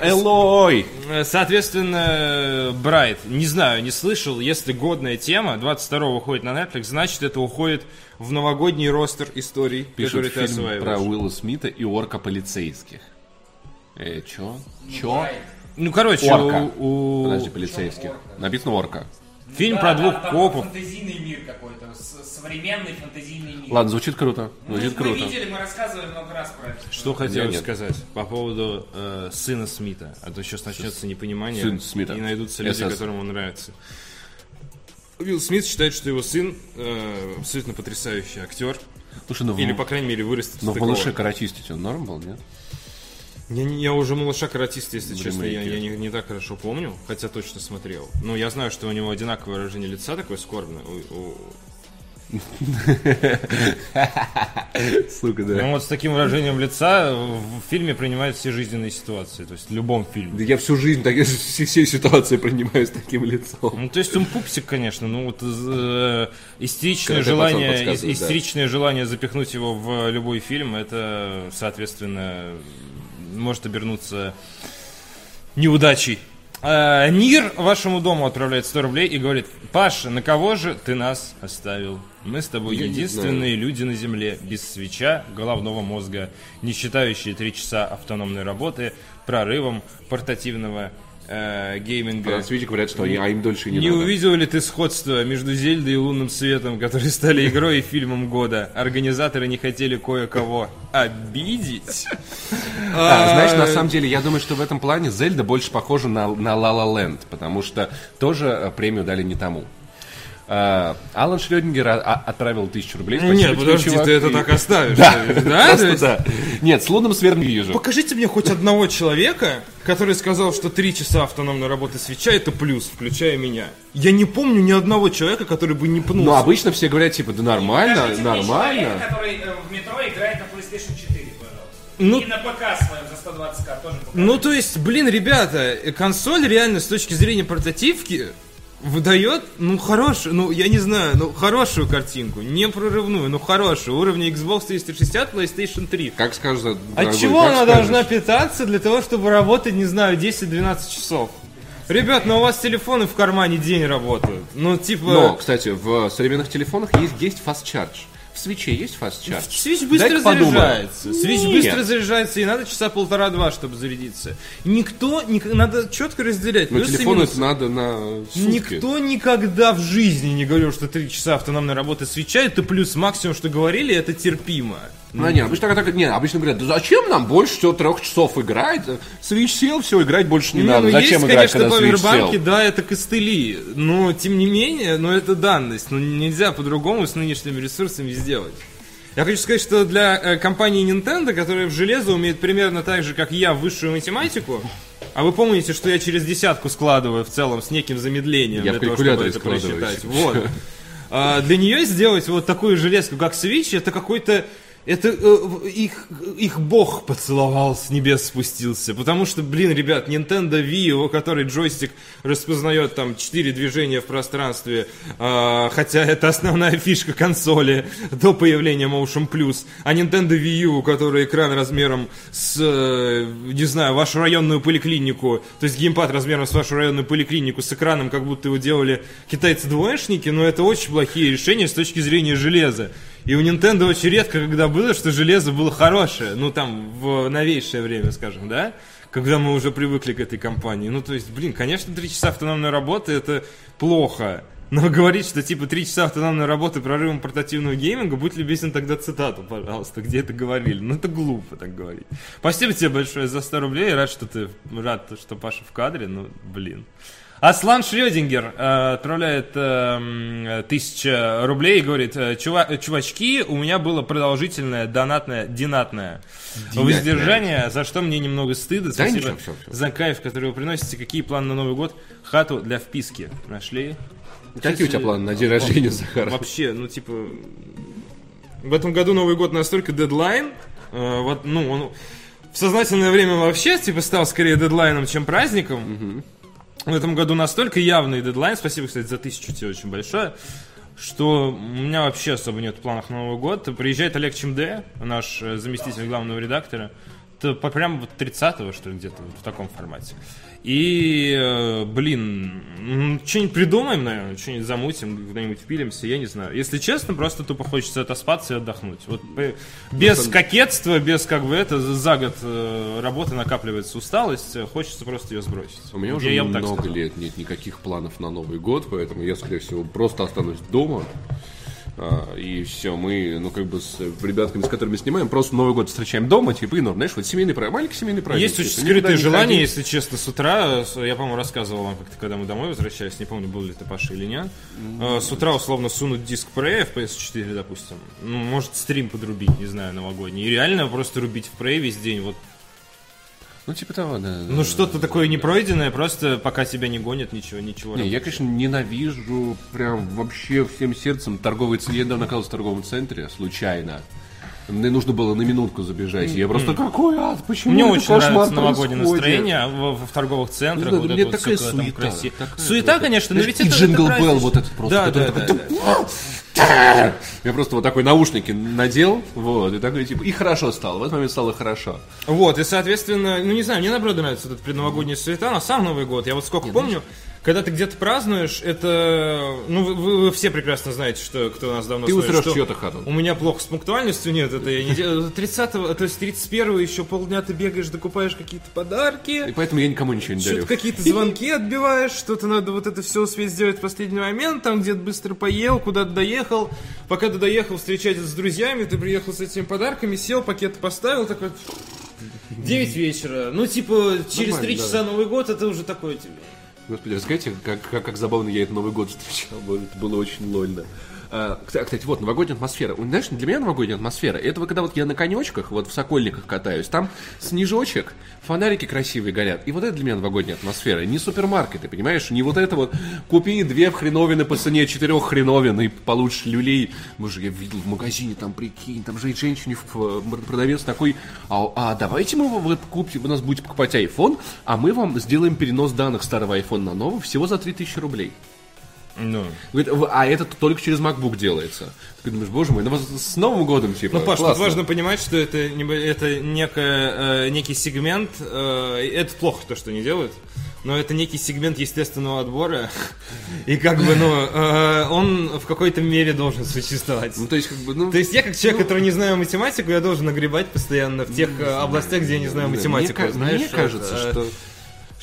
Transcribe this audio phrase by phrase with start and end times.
[0.00, 0.86] э, Элой.
[1.10, 7.22] Э, Соответственно, Брайт, не знаю, не слышал, если годная тема, 22 уходит на Netflix, значит
[7.22, 7.82] это уходит
[8.18, 13.00] в новогодний ростер историй, Пишут которые ты фильм про Уилла Смита и орка полицейских.
[13.96, 14.56] Э, чё?
[14.90, 15.26] Чё?
[15.76, 16.70] Ну, короче, Орка.
[16.78, 18.10] у, у- Подожди, полицейских.
[18.38, 19.06] Написано орка.
[19.54, 20.64] Фильм Да, про двух там копов.
[20.64, 23.72] фантазийный мир какой-то, современный фантазийный мир.
[23.72, 24.50] Ладно, звучит круто.
[24.66, 25.24] Мы, Звучит мы круто.
[25.24, 26.80] видели, мы рассказывали много раз про это.
[26.90, 27.62] Что хотелось нет.
[27.62, 32.14] сказать по поводу э, сына Смита, а то сейчас начнется непонимание Сын Смита.
[32.14, 32.90] и найдутся люди, SS.
[32.90, 33.72] которым он нравится.
[35.18, 38.76] Уилл Смит считает, что его сын э, абсолютно потрясающий актер,
[39.26, 42.18] Слушай, ну или по крайней мере вырастет ну из в малыше каратистить он норм был,
[42.18, 42.40] нет?
[43.50, 46.56] Я, не- я уже малыша каратиста, если В честно, я, я не, не так хорошо
[46.56, 48.08] помню, хотя точно смотрел.
[48.22, 50.82] Но я знаю, что у него одинаковое выражение лица такое скорбное.
[50.82, 51.34] У- у-
[55.20, 59.68] Сука, Ну вот с таким выражением лица в фильме принимают все жизненные ситуации, то есть
[59.70, 60.32] в любом фильме.
[60.38, 63.72] Да я всю жизнь так, все, все ситуации принимаю с таким лицом.
[63.82, 68.12] Ну, то есть он пупсик, конечно, ну вот э, истеричное желание, ис- да.
[68.12, 72.52] истеричное желание запихнуть его в любой фильм, это, соответственно,
[73.32, 74.34] может обернуться
[75.56, 76.18] неудачей.
[76.64, 81.34] А, Нир вашему дому отправляет 100 рублей и говорит, Паша, на кого же ты нас
[81.40, 81.98] оставил?
[82.24, 86.30] Мы с тобой Я единственные люди на земле, без свеча, головного мозга,
[86.62, 88.92] не считающие три часа автономной работы,
[89.26, 90.92] прорывом портативного
[91.28, 92.38] э, гейминга.
[92.38, 94.02] Switch говорят, что я им дольше не, Не надо.
[94.02, 98.70] увидел ли ты сходство между Зельдой и Лунным Светом, которые стали игрой и фильмом года?
[98.74, 102.06] Организаторы не хотели кое-кого обидеть?
[102.94, 106.28] А, знаешь, на самом деле, я думаю, что в этом плане Зельда больше похожа на,
[106.28, 109.64] на La La Land, потому что тоже э, премию дали не тому.
[110.54, 113.20] А, Алан Шрёдингер а- а- отправил тысячу рублей.
[113.20, 114.04] Спасибо Нет, тебе, подожди, чувак.
[114.04, 114.98] ты это И- так оставишь.
[114.98, 115.14] Да,
[115.46, 115.66] да?
[115.68, 116.24] просто да.
[116.60, 117.72] Нет, с лунным свером не вижу.
[117.72, 122.84] Покажите мне хоть одного человека, который сказал, что три часа автономной работы свеча это плюс,
[122.92, 123.64] включая меня.
[123.94, 126.22] Я не помню ни одного человека, который бы не пнул.
[126.22, 128.80] Но обычно все говорят, типа, да нормально, Покажите мне нормально.
[128.82, 131.76] человека, который э, в метро играет на PlayStation 4, пожалуйста.
[131.98, 134.10] Ну- И на ПК своем за 120к тоже покажите.
[134.12, 138.28] Ну, то есть, блин, ребята, консоль реально с точки зрения портативки
[138.82, 144.28] выдает, ну, хорошую, ну, я не знаю, ну, хорошую картинку, не прорывную, но хорошую, уровня
[144.28, 146.10] Xbox 360, PlayStation 3.
[146.16, 147.76] Как скажешь, От дорогой, чего как она скажешь?
[147.76, 151.30] должна питаться для того, чтобы работать, не знаю, 10-12 часов?
[151.88, 154.44] Ребят, ну у вас телефоны в кармане день работают.
[154.54, 155.12] Ну, типа...
[155.12, 158.06] Но, кстати, в современных телефонах есть, есть fast charge.
[158.34, 159.44] В свече есть fast charge?
[159.50, 161.12] Свич быстро заряжается.
[161.42, 161.52] Нет.
[161.52, 164.36] быстро заряжается, и надо часа полтора-два, чтобы зарядиться.
[164.64, 166.70] Никто, ник- надо четко разделять.
[166.70, 167.32] Но минусы.
[167.32, 168.38] это надо на сутки.
[168.38, 173.36] Никто никогда в жизни не говорил, что три часа автономной работы свеча это плюс максимум,
[173.36, 174.78] что говорили, это терпимо.
[175.14, 178.38] Ну, не, обычно, так, так, не, обычно говорят, да зачем нам больше всего трех часов
[178.38, 178.82] играть?
[179.20, 180.86] Switch сел, все, играть больше не, Не, надо.
[180.86, 182.42] ну Зачем есть, играть, конечно, когда Switch сел?
[182.42, 183.58] да, это костыли.
[183.74, 185.90] Но, тем не менее, ну, это данность.
[185.90, 188.54] Ну, нельзя по-другому с нынешними ресурсами сделать.
[189.14, 193.12] Я хочу сказать, что для э, компании Nintendo, которая в железо умеет примерно так же,
[193.12, 194.62] как я, высшую математику,
[195.12, 198.80] а вы помните, что я через десятку складываю в целом с неким замедлением Я для
[198.80, 200.04] того, чтобы это просчитать.
[200.04, 200.38] Вот.
[201.10, 204.46] А, для нее сделать вот такую железку, как Switch, это какой-то
[204.84, 208.94] это э, их, их бог поцеловал, с небес спустился.
[208.94, 211.92] Потому что, блин, ребят, Nintendo Wii, у которой джойстик
[212.24, 219.28] распознает там 4 движения в пространстве, а, хотя это основная фишка консоли до появления Motion
[219.28, 219.66] Plus.
[219.84, 225.44] А Nintendo Wii U, у которой экран размером с, э, не знаю, вашу районную поликлинику,
[225.60, 230.28] то есть геймпад размером с вашу районную поликлинику с экраном, как будто его делали китайцы-двоечники,
[230.30, 232.90] но это очень плохие решения с точки зрения железа.
[233.24, 236.34] И у Nintendo очень редко, когда было, что железо было хорошее.
[236.34, 238.72] Ну, там, в новейшее время, скажем, да?
[239.12, 240.88] Когда мы уже привыкли к этой компании.
[240.88, 243.44] Ну, то есть, блин, конечно, 3 часа автономной работы это
[243.78, 244.42] плохо.
[244.70, 249.44] Но говорить, что типа 3 часа автономной работы прорывом портативного гейминга, будь любезен тогда цитату,
[249.44, 250.80] пожалуйста, где это говорили.
[250.80, 252.06] Ну, это глупо так говорить.
[252.38, 253.94] Спасибо тебе большое за 100 рублей.
[253.94, 256.08] Рад, что ты рад, что Паша в кадре.
[256.08, 256.86] Ну, блин.
[257.42, 264.02] Аслан Шрёдингер э, отправляет э, тысяча рублей и говорит, э, «Чува- чувачки, у меня было
[264.02, 266.22] продолжительное донатное, динатное
[266.72, 268.92] воздержание, за что мне немного стыда.
[268.92, 269.72] Спасибо ничего, всё, всё.
[269.72, 270.96] за кайф, который вы приносите.
[270.96, 271.96] Какие планы на Новый год?
[272.22, 273.96] Хату для вписки нашли?
[274.62, 276.30] Какие у тебя планы на день рождения, Захар?
[276.30, 277.26] Вообще, ну типа,
[278.62, 280.52] в этом году Новый год настолько дедлайн,
[280.92, 281.92] э, вот, ну, он
[282.52, 286.22] в сознательное время вообще типа стал скорее дедлайном, чем праздником.
[286.84, 288.56] В этом году настолько явный дедлайн.
[288.56, 290.34] Спасибо, кстати, за тысячу тебе очень большое.
[290.96, 293.64] что у меня вообще особо нет планов на Новый год.
[293.76, 296.90] Приезжает Олег Чемде, наш э, заместитель главного редактора,
[297.40, 300.14] то по прям вот 30-го, что ли, где-то вот в таком формате.
[300.64, 306.54] И, э, блин, что-нибудь придумаем, наверное, что-нибудь замутим, куда-нибудь впилимся, я не знаю.
[306.56, 309.00] Если честно, просто тупо хочется отоспаться и отдохнуть.
[309.08, 309.54] Вот э,
[309.90, 315.42] без кокетства, без как бы это, за год э, работы накапливается усталость, хочется просто ее
[315.42, 315.80] сбросить.
[315.92, 319.34] У меня Я- уже я много лет нет никаких планов на Новый год, поэтому я,
[319.34, 321.04] скорее всего, просто останусь дома.
[321.98, 325.90] А, и все, мы, ну, как бы с ребятками, с которыми снимаем, просто Новый год
[325.90, 328.42] встречаем дома, типа, и норм, знаешь, вот семейный праздник, маленький семейный праздник.
[328.42, 330.84] Есть очень типа, никуда скрытые желания, если честно, с утра.
[330.96, 334.14] Я, по-моему, рассказывал вам как-то, когда мы домой возвращались, не помню, был ли это Паша
[334.14, 334.48] или нет.
[335.00, 337.96] Э, С утра условно сунуть диск Prey в PS4, допустим.
[338.22, 340.44] Ну, может, стрим подрубить, не знаю, новогодний.
[340.44, 342.22] И реально просто рубить в Prey весь день.
[342.22, 342.36] Вот.
[343.66, 344.28] Ну, типа того, да.
[344.28, 344.44] да.
[344.48, 347.96] Ну, что-то такое непройденное, просто пока тебя не гонят, ничего, ничего.
[347.96, 348.24] Не, я, рабочего.
[348.24, 351.96] конечно, ненавижу прям вообще всем сердцем торговый центр.
[351.98, 354.02] Я недавно оказался в торговом центре, случайно.
[354.68, 356.30] Мне нужно было на минутку забежать.
[356.30, 360.92] Я просто, какой ад, почему Мне очень нравится новогоднее происходит?» настроение в, в торговых центрах.
[360.92, 362.12] Ну, вот да, мне такая суета, такая
[362.56, 363.00] Суета, просто.
[363.00, 364.42] конечно, но ведь и это, джингл это белл праздник.
[364.42, 366.06] вот этот просто, Да, да, да, да.
[366.54, 370.98] Я просто вот такой наушники надел, вот, и такой, типа, и хорошо стало.
[370.98, 372.00] В этот момент стало хорошо.
[372.26, 376.04] Вот, и, соответственно, ну, не знаю, мне, наоборот, нравится этот предновогодний суета, на сам Новый
[376.04, 376.26] год.
[376.26, 377.02] Я вот сколько помню,
[377.42, 379.56] когда ты где-то празднуешь, это...
[379.66, 382.74] Ну, вы, вы- вы все прекрасно знаете, что кто нас давно Ты смотрит, что чью-то
[382.74, 383.02] хату.
[383.04, 385.32] У меня плохо с пунктуальностью, нет, это я не делаю.
[385.34, 389.52] 30-го, то есть 31-го еще полдня ты бегаешь, докупаешь какие-то И подарки.
[389.56, 390.66] поэтому я никому ничего не дарю.
[390.66, 395.00] Какие-то звонки отбиваешь, что-то надо вот это все успеть сделать в последний момент, там где-то
[395.00, 396.70] быстро поел, куда-то доехал.
[397.08, 401.50] Пока ты доехал встречать с друзьями, ты приехал с этими подарками, сел, пакет поставил, такой...
[402.50, 403.50] 9 вечера.
[403.52, 404.82] Ну, типа, через Нормально, 3 да.
[404.82, 406.34] часа Новый год, это уже такое тебе.
[406.88, 409.58] Господи, расскажите, как, как, как забавно я этот Новый год встречал.
[409.76, 410.84] Это было очень лольно.
[411.34, 412.94] А, кста- кстати, вот, новогодняя атмосфера.
[412.94, 416.44] Знаешь, для меня новогодняя атмосфера, это вот когда вот я на конечках, вот в Сокольниках
[416.44, 417.08] катаюсь, там
[417.40, 418.12] снежочек,
[418.42, 419.62] фонарики красивые горят.
[419.64, 421.06] И вот это для меня новогодняя атмосфера.
[421.06, 422.30] Не супермаркеты, понимаешь?
[422.30, 422.92] Не вот это вот,
[423.28, 426.90] купи две хреновины по цене четырех хреновин и получишь люлей.
[427.16, 431.16] Боже, я видел в магазине, там, прикинь, там же и женщине в- продавец такой,
[431.48, 435.56] а, а давайте мы вы купите, вы нас будете покупать iPhone, а мы вам сделаем
[435.56, 438.32] перенос данных старого iPhone на новый всего за 3000 рублей.
[439.16, 441.92] Ну, Говорит, «В- а это только через MacBook делается.
[442.22, 444.18] Ты думаешь, боже мой, ну с Новым годом, типа.
[444.18, 444.64] Ну, Паш, тут классно».
[444.64, 448.30] важно понимать, что это, не- это некое, э, некий сегмент.
[448.40, 450.32] э, это плохо, то, что не делают.
[450.84, 452.90] Но это некий сегмент естественного отбора.
[453.66, 457.34] И как бы, ну, э, он в какой-то мере должен существовать.
[457.36, 458.10] Ну, то есть, как бы, ну...
[458.10, 461.50] То есть я как человек, который не знаю математику, я должен нагребать постоянно в тех
[461.60, 463.22] э, областях, где я не знаю мне математику.
[463.22, 464.46] ка- знаешь, мне кажется, вот, э, что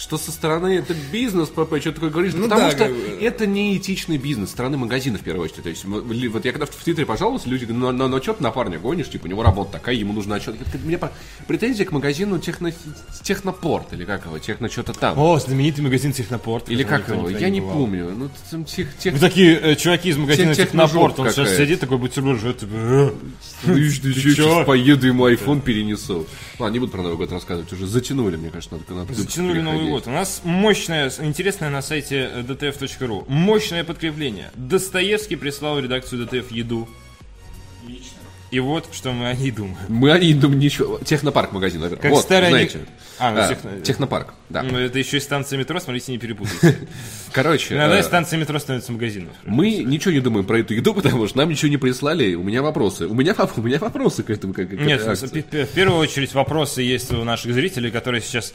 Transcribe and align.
что 0.01 0.17
со 0.17 0.31
стороны 0.31 0.77
это 0.77 0.95
бизнес, 1.11 1.49
ПП, 1.49 1.75
что 1.81 1.91
такое 1.91 2.09
говоришь, 2.09 2.31
Ну 2.33 2.43
потому 2.43 2.61
да, 2.61 2.69
что 2.71 2.79
как 2.85 2.91
бы. 2.93 3.17
это 3.19 3.45
не 3.45 3.75
этичный 3.77 4.17
бизнес, 4.17 4.49
стороны 4.51 4.77
магазина 4.77 5.17
в 5.17 5.21
первую 5.21 5.43
очередь. 5.45 5.63
То 5.63 5.69
есть, 5.69 5.83
вот 5.83 6.45
я 6.45 6.51
когда 6.53 6.65
в, 6.65 6.69
Твиттере 6.69 7.05
пожаловался, 7.05 7.49
люди 7.49 7.65
говорят, 7.65 7.81
ну, 7.81 7.91
ну, 7.91 8.07
ну 8.07 8.23
что 8.23 8.33
ты 8.33 8.41
на 8.43 8.51
парня 8.51 8.79
гонишь, 8.79 9.09
типа, 9.09 9.25
у 9.25 9.29
него 9.29 9.43
работа 9.43 9.73
такая, 9.73 9.95
ему 9.95 10.13
нужно 10.13 10.35
отчет. 10.35 10.55
У 10.73 10.87
меня 10.87 10.97
по- 10.99 11.11
претензия 11.47 11.85
к 11.85 11.91
магазину 11.91 12.39
техно, 12.39 12.71
технопорт, 13.23 13.91
или 13.93 14.05
как 14.05 14.25
его, 14.25 14.39
техно 14.39 14.69
что-то 14.69 14.93
там. 14.93 15.19
О, 15.19 15.37
знаменитый 15.37 15.83
магазин 15.83 16.13
Технопорт. 16.13 16.69
или 16.69 16.83
как 16.83 17.07
его, 17.09 17.29
я 17.29 17.49
не 17.49 17.59
бывал. 17.59 17.77
помню. 17.79 18.11
Ну, 18.15 18.29
там 18.49 18.63
тех, 18.65 18.95
тех, 18.97 19.13
Вы 19.13 19.19
такие 19.19 19.59
э, 19.59 19.75
чуваки 19.75 20.09
из 20.09 20.17
магазина 20.17 20.55
Тех- 20.55 20.67
Технопорт, 20.67 21.19
он 21.19 21.29
сейчас 21.29 21.55
сидит, 21.57 21.79
такой 21.81 21.97
бутерброд 21.97 22.39
жрет, 22.39 22.59
типа, 22.59 22.71
э, 22.73 23.11
Ну, 23.65 23.75
и 23.75 23.89
что, 23.89 24.03
Ты 24.03 24.13
чё, 24.13 24.29
сейчас 24.31 24.65
поеду, 24.65 25.07
ему 25.07 25.27
iPhone 25.29 25.61
перенесу. 25.61 26.25
Ладно, 26.57 26.73
не 26.73 26.79
буду 26.79 26.91
про 26.91 27.01
Новый 27.01 27.17
год 27.17 27.31
рассказывать, 27.31 27.71
уже 27.73 27.85
затянули, 27.87 28.37
мне 28.37 28.49
кажется, 28.49 28.75
надо 28.75 28.93
надо 28.93 29.13
Затянули. 29.13 29.59
Новый 29.59 29.88
год. 29.89 30.07
У 30.07 30.11
нас 30.11 30.41
мощное, 30.43 31.11
интересное 31.19 31.69
на 31.69 31.81
сайте 31.81 32.29
э, 32.33 32.41
dtf.ru. 32.41 33.25
Мощное 33.27 33.83
подкрепление. 33.83 34.51
Достоевский 34.55 35.35
прислал 35.35 35.75
в 35.75 35.79
редакцию 35.79 36.25
DTF 36.25 36.45
еду. 36.51 36.87
Лично. 37.87 38.19
И 38.51 38.59
вот, 38.59 38.89
что 38.91 39.11
мы 39.11 39.27
о 39.27 39.33
ней 39.33 39.51
думаем. 39.51 39.77
Мы 39.87 40.11
о 40.11 40.17
ней 40.17 40.33
думаем 40.33 40.59
ничего. 40.59 40.99
Технопарк 41.05 41.51
магазин, 41.51 41.81
наверное. 41.81 42.01
Как 42.01 42.11
вот, 42.11 42.21
старый 42.21 42.49
знаете. 42.49 42.79
А, 43.19 43.31
ну, 43.31 43.41
А, 43.41 43.47
техно- 43.49 43.81
Технопарк, 43.81 44.33
да. 44.49 44.63
Ну, 44.63 44.77
это 44.77 44.97
еще 44.97 45.17
и 45.17 45.19
станция 45.19 45.59
метро, 45.59 45.79
смотрите, 45.79 46.11
не 46.11 46.17
перепутайте. 46.17 46.87
Короче, 47.31 47.75
Иногда 47.75 47.97
э, 47.97 47.99
из 47.99 48.05
станции 48.05 48.37
метро 48.37 48.57
становится 48.57 48.91
магазином. 48.91 49.29
мы 49.45 49.83
ничего 49.83 50.13
не 50.13 50.19
думаем 50.19 50.47
про 50.47 50.59
эту 50.59 50.73
еду, 50.73 50.93
потому 50.95 51.27
что 51.27 51.37
нам 51.37 51.49
ничего 51.49 51.69
не 51.69 51.77
прислали. 51.77 52.33
У 52.33 52.41
меня 52.43 52.63
вопросы. 52.63 53.05
У 53.05 53.13
меня, 53.13 53.35
у 53.37 53.61
меня 53.61 53.77
вопросы 53.77 54.23
к 54.23 54.31
этому. 54.31 54.53
Как, 54.53 54.69
к 54.69 54.73
Нет, 54.73 55.01
в 55.01 55.67
первую 55.75 55.99
очередь 55.99 56.33
вопросы 56.33 56.81
есть 56.81 57.11
у 57.13 57.23
наших 57.23 57.53
зрителей, 57.53 57.91
которые 57.91 58.21
сейчас... 58.21 58.53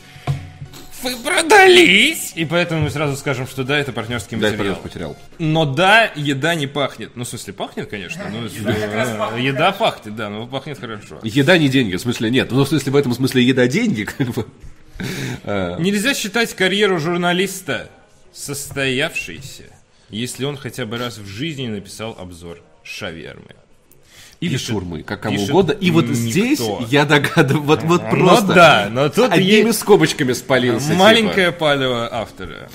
Вы 1.04 1.16
продались! 1.18 2.32
И 2.34 2.46
поэтому 2.46 2.80
мы 2.80 2.90
сразу 2.90 3.14
скажем, 3.16 3.46
что 3.46 3.62
да, 3.62 3.78
это 3.78 3.92
партнерский 3.92 4.36
Да, 4.36 4.46
я 4.46 4.52
материал. 4.52 4.74
вперед 4.74 4.82
потерял. 4.82 5.16
Но 5.38 5.66
да, 5.66 6.10
еда 6.14 6.54
не 6.54 6.66
пахнет. 6.66 7.14
Ну, 7.14 7.24
в 7.24 7.28
смысле, 7.28 7.52
пахнет, 7.52 7.90
конечно. 7.90 8.22
Э, 8.22 9.38
еда 9.38 9.72
пахнет, 9.72 10.16
да, 10.16 10.30
но 10.30 10.46
пахнет 10.46 10.78
хорошо. 10.78 11.20
Еда 11.22 11.58
не 11.58 11.68
деньги, 11.68 11.96
в 11.96 12.00
смысле 12.00 12.30
нет. 12.30 12.50
Ну, 12.50 12.64
в 12.64 12.68
смысле, 12.68 12.90
в 12.90 12.96
этом 12.96 13.12
смысле 13.12 13.42
еда 13.42 13.66
деньги, 13.66 14.04
как 14.18 14.28
бы. 14.28 14.46
Нельзя 15.44 16.14
считать 16.14 16.54
карьеру 16.54 16.98
журналиста 16.98 17.90
состоявшейся, 18.32 19.64
если 20.08 20.46
он 20.46 20.56
хотя 20.56 20.86
бы 20.86 20.96
раз 20.96 21.18
в 21.18 21.26
жизни 21.26 21.66
написал 21.66 22.16
обзор 22.18 22.62
шавермы. 22.82 23.54
Или 24.44 24.52
Пишет- 24.54 24.68
шурмы, 24.68 25.02
как 25.02 25.20
кому 25.22 25.36
пишет 25.36 25.50
угодно. 25.50 25.72
И 25.72 25.90
вот 25.90 26.04
никто. 26.04 26.14
здесь 26.14 26.60
я 26.90 27.04
догадываюсь, 27.04 27.64
вот, 27.66 27.82
вот 27.82 28.10
просто 28.10 28.46
Ну 28.46 28.54
да, 28.54 28.88
но 28.90 29.08
тут 29.08 29.32
одними 29.32 29.68
есть 29.68 29.78
скобочками 29.80 30.32
спалился. 30.34 30.88
типа. 30.88 30.98
маленькое 30.98 31.50
палево 31.52 32.08
автора. 32.12 32.68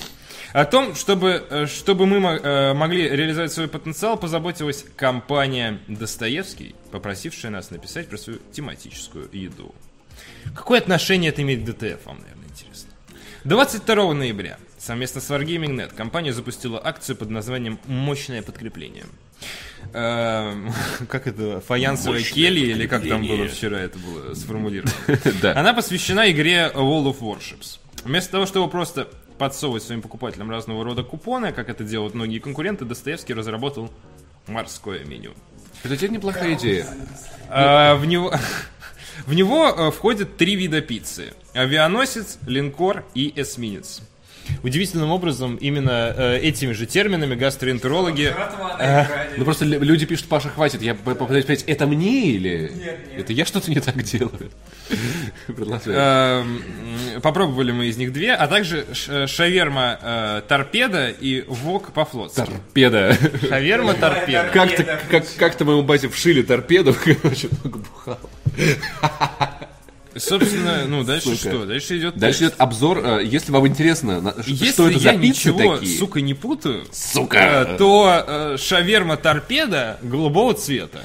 О 0.52 0.64
том, 0.64 0.96
чтобы, 0.96 1.46
э, 1.48 1.66
чтобы 1.66 2.06
мы 2.06 2.16
э, 2.18 2.74
могли 2.74 3.08
реализовать 3.08 3.52
свой 3.52 3.68
потенциал, 3.68 4.16
позаботилась 4.16 4.84
компания 4.96 5.78
Достоевский, 5.86 6.74
попросившая 6.90 7.52
нас 7.52 7.70
написать 7.70 8.08
про 8.08 8.18
свою 8.18 8.40
тематическую 8.52 9.28
еду. 9.32 9.72
Какое 10.56 10.80
отношение 10.80 11.30
это 11.30 11.42
имеет 11.42 11.62
к 11.62 11.66
ДТФ, 11.66 12.04
вам, 12.04 12.18
наверное, 12.20 12.48
интересно? 12.48 12.90
22 13.44 14.14
ноября 14.14 14.58
совместно 14.76 15.20
с 15.20 15.30
Wargaming.net 15.30 15.94
компания 15.94 16.32
запустила 16.32 16.80
акцию 16.84 17.16
под 17.16 17.30
названием 17.30 17.78
«Мощное 17.86 18.42
подкрепление». 18.42 19.04
Эм, 19.92 20.72
Как 21.08 21.26
это? 21.26 21.60
Фаянсовая 21.60 22.22
келья, 22.22 22.74
или 22.74 22.86
как 22.86 23.06
там 23.08 23.26
было 23.26 23.46
вчера 23.48 23.78
это 23.78 23.98
было 23.98 24.34
сформулировано? 24.34 24.92
Она 25.54 25.74
посвящена 25.74 26.30
игре 26.30 26.70
World 26.74 27.06
of 27.06 27.20
Warships. 27.20 27.78
Вместо 28.04 28.32
того, 28.32 28.46
чтобы 28.46 28.70
просто 28.70 29.08
подсовывать 29.38 29.82
своим 29.82 30.02
покупателям 30.02 30.50
разного 30.50 30.84
рода 30.84 31.02
купоны, 31.02 31.52
как 31.52 31.68
это 31.68 31.82
делают 31.82 32.14
многие 32.14 32.38
конкуренты, 32.38 32.84
Достоевский 32.84 33.34
разработал 33.34 33.90
Морское 34.46 35.04
меню. 35.04 35.32
Это 35.82 35.96
тебе 35.96 36.10
неплохая 36.10 36.54
идея. 36.54 36.86
А, 37.48 37.94
в 37.96 38.06
него... 38.06 38.32
В 39.26 39.34
него 39.34 39.68
э, 39.68 39.90
входят 39.90 40.38
три 40.38 40.56
вида 40.56 40.80
пиццы. 40.80 41.34
Авианосец, 41.52 42.38
линкор 42.46 43.04
и 43.14 43.30
эсминец. 43.36 44.00
Удивительным 44.62 45.10
образом, 45.10 45.56
именно 45.56 46.14
э, 46.16 46.38
этими 46.38 46.72
же 46.72 46.86
терминами 46.86 47.34
гастроэнтерологи... 47.34 48.30
Экране. 48.30 49.30
Ну 49.36 49.44
просто 49.44 49.64
лю- 49.64 49.80
люди 49.82 50.06
пишут, 50.06 50.26
Паша, 50.26 50.48
хватит, 50.48 50.82
я 50.82 50.94
попытаюсь 50.94 51.44
понять, 51.44 51.64
это 51.66 51.86
мне 51.86 52.26
или... 52.30 52.72
Нет, 52.74 52.98
нет. 53.10 53.20
Это 53.20 53.32
я 53.32 53.44
что-то 53.44 53.70
не 53.70 53.80
так 53.80 54.02
делаю? 54.02 54.50
Эм, 55.86 56.62
Попробовали 57.22 57.72
мы 57.72 57.86
из 57.86 57.96
них 57.96 58.12
две, 58.12 58.34
а 58.34 58.46
также 58.48 58.86
ш- 58.92 59.26
шаверма 59.26 59.98
э, 60.02 60.42
торпеда 60.48 61.08
и 61.10 61.44
вок 61.48 61.92
по-флотски. 61.92 62.36
Торпеда. 62.40 63.16
Шаверма 63.48 63.94
торпеда. 63.94 64.48
Как-то, 64.52 64.98
как, 65.10 65.24
как-то 65.36 65.64
моему 65.64 65.82
бате 65.82 66.08
вшили 66.08 66.42
торпеду, 66.42 66.94
короче, 67.04 67.48
много 67.62 67.78
бухал. 67.78 68.18
Собственно, 70.16 70.86
ну 70.86 71.04
дальше 71.04 71.36
Сука. 71.36 71.36
что? 71.36 71.66
Дальше 71.66 71.98
идет 71.98 72.16
Дальше 72.16 72.44
идет 72.44 72.54
обзор, 72.58 72.98
э, 72.98 73.24
если 73.24 73.52
вам 73.52 73.66
интересно, 73.68 74.34
Если 74.46 74.72
что 74.72 74.88
это 74.88 74.98
за 74.98 75.12
я 75.12 75.18
пиццы 75.18 75.50
ничего, 75.50 75.76
такие. 75.76 75.98
сука, 75.98 76.20
не 76.20 76.34
путаю, 76.34 76.84
Сука. 76.92 77.38
э, 77.38 77.76
то 77.78 78.24
э, 78.26 78.56
шаверма 78.58 79.16
торпеда 79.16 79.98
голубого 80.02 80.54
цвета. 80.54 81.00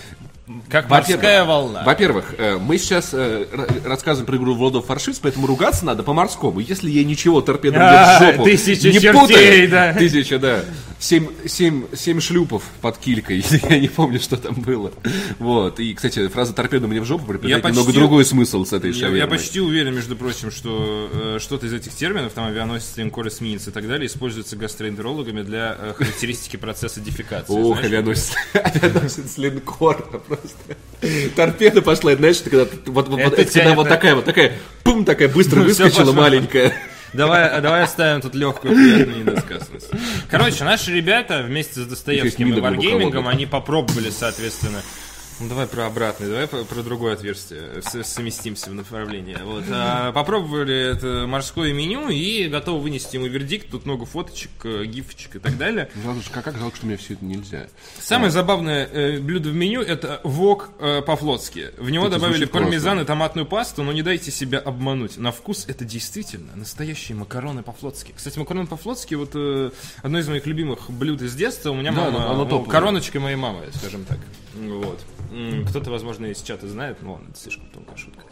Как 0.70 0.90
морская 0.90 1.44
волна. 1.44 1.84
Во-первых, 1.84 2.36
э, 2.38 2.58
мы 2.58 2.78
сейчас 2.78 3.10
э, 3.14 3.46
рассказываем 3.84 4.28
про 4.28 4.38
игру 4.38 4.56
World 4.56 4.74
of 4.84 4.88
Warships, 4.88 5.20
поэтому 5.22 5.48
ругаться 5.48 5.86
надо 5.86 6.04
по-морскому. 6.04 6.60
Если 6.60 6.90
я 6.92 7.04
ничего 7.04 7.42
торпедом 7.42 7.82
А, 7.84 8.20
в 8.20 8.24
жопу 8.24 8.44
тысяча 8.44 8.90
не 8.90 9.00
чертей, 9.00 9.12
путаю, 9.14 9.70
да. 9.70 9.94
Тысяча, 9.94 10.38
да. 10.40 10.64
Семь, 10.98 11.28
семь, 11.46 11.84
семь 11.94 12.20
шлюпов 12.22 12.64
под 12.82 12.98
килькой. 12.98 13.44
Я 13.70 13.80
не 13.80 13.90
помню, 13.90 14.20
что 14.20 14.38
там 14.38 14.56
было. 14.56 14.92
Вот. 15.40 15.80
И, 15.80 15.94
кстати, 15.94 16.28
фраза 16.30 16.54
торпеда 16.54 16.88
мне 16.88 17.02
в 17.02 17.06
жопу 17.06 17.26
приобретает 17.26 17.64
Я 17.64 17.70
немного 17.70 17.88
почти- 17.88 18.00
другой 18.00 18.26
смысл 18.26 18.64
с 18.66 18.72
этой 18.72 18.94
шавермой. 18.94 19.20
я 19.20 19.28
почти 19.28 19.60
уверен, 19.60 19.94
между 19.94 20.16
прочим, 20.16 20.52
что 20.52 21.10
э, 21.12 21.40
что-то 21.42 21.66
из 21.68 21.74
этих 21.74 21.94
терминов, 21.94 22.32
там 22.34 22.46
авианосец, 22.48 22.96
линкор, 22.96 23.28
эсминец 23.28 23.68
и 23.68 23.72
так 23.72 23.88
далее, 23.88 24.08
используется 24.08 24.56
гастроэнтерологами 24.56 25.42
для 25.42 25.76
э, 25.78 25.94
характеристики 25.98 26.56
процесса 26.56 27.02
дефекации. 27.02 27.54
Ох, 27.54 27.84
авианосец, 27.84 28.34
авианосец 28.54 29.38
линкора 29.38 30.06
просто. 30.36 31.32
Торпеда 31.36 31.82
пошла, 31.82 32.14
и 32.14 32.16
знаешь, 32.16 32.42
когда, 32.42 32.66
вот, 32.86 33.08
вот, 33.10 33.20
Это 33.20 33.46
когда 33.46 33.74
вот 33.76 33.88
такая 33.88 34.16
вот 34.16 34.26
такая, 34.26 34.54
пум, 34.84 35.06
такая 35.06 35.30
быстро 35.30 35.58
Ну, 35.58 35.66
выскочила 35.66 36.12
маленькая. 36.14 36.74
Давай, 37.14 37.62
давай 37.62 37.84
оставим 37.84 38.22
тут 38.22 38.36
легкую 38.36 38.74
приятную 38.74 39.20
недосказанность. 39.20 39.90
Короче, 40.30 40.64
наши 40.64 40.94
ребята 40.94 41.44
вместе 41.44 41.82
с 41.82 41.86
Достаевским 41.86 42.54
и 42.54 42.60
Варгеймингом, 42.60 43.28
они 43.28 43.46
попробовали, 43.46 44.10
соответственно, 44.10 44.82
ну, 45.40 45.50
давай 45.50 45.68
про 45.68 45.86
обратный, 45.86 46.28
давай 46.28 46.48
про, 46.48 46.82
другое 46.82 47.14
отверстие, 47.14 47.82
совместимся 48.04 48.70
в 48.70 48.74
направлении. 48.74 49.38
Вот. 49.44 49.66
А, 49.70 50.14
попробовали 50.14 50.92
это 50.92 51.26
морское 51.28 51.74
меню 51.74 52.10
и 52.10 52.48
готовы 52.48 52.80
вынести 52.80 53.18
ему 53.18 53.28
вердикт. 53.28 53.70
Тут 53.70 53.86
много 53.86 54.06
фоточек, 54.06 54.52
э, 54.64 54.86
гифочек 54.86 55.36
и 55.36 55.40
так 55.40 55.58
далее. 55.58 55.90
Жалко, 56.04 56.42
как 56.42 56.58
жалко, 56.58 56.78
что 56.78 56.86
мне 56.86 56.96
все 56.96 57.14
это 57.14 57.26
нельзя. 57.26 57.68
Самое 58.00 58.32
забавное 58.32 58.86
э, 58.86 59.20
блюдо 59.20 59.50
в 59.50 59.56
меню 59.56 59.82
это 59.82 60.22
вок 60.24 60.70
э, 60.80 61.02
по-флотски. 61.02 61.72
В 61.78 61.90
него 61.90 62.08
Это 62.08 62.16
добавили 62.16 62.46
пармезан 62.46 62.94
классно. 62.94 63.02
и 63.02 63.06
томатную 63.06 63.46
пасту, 63.46 63.84
но 63.84 63.92
не 63.92 64.04
дайте 64.04 64.32
себя 64.32 64.60
обмануть. 64.60 65.18
На 65.18 65.32
вкус 65.34 65.66
это 65.68 65.84
действительно 65.84 66.56
настоящие 66.56 67.18
макароны 67.18 67.62
по-флотски. 67.62 68.14
Кстати, 68.16 68.40
макароны 68.40 68.68
по-флотски 68.68 69.16
вот 69.16 69.32
э, 69.34 69.72
одно 70.02 70.20
из 70.20 70.30
моих 70.30 70.46
любимых 70.46 70.90
блюд 70.90 71.22
из 71.22 71.36
детства. 71.36 71.72
У 71.72 71.76
меня 71.76 71.92
Да, 71.92 72.10
мама, 72.10 72.32
оно 72.32 72.46
ну, 72.46 72.64
короночка 72.64 73.20
моей 73.20 73.36
мамы, 73.36 73.66
скажем 73.74 74.06
так. 74.06 74.20
Вот. 74.56 75.00
Кто-то, 75.70 75.92
возможно, 75.92 76.28
из 76.28 76.42
чата 76.42 76.68
знает, 76.68 77.02
но 77.02 77.14
ладно, 77.14 77.28
это 77.30 77.40
слишком 77.40 77.68
тонкая 77.70 77.98
шутка. 77.98 78.24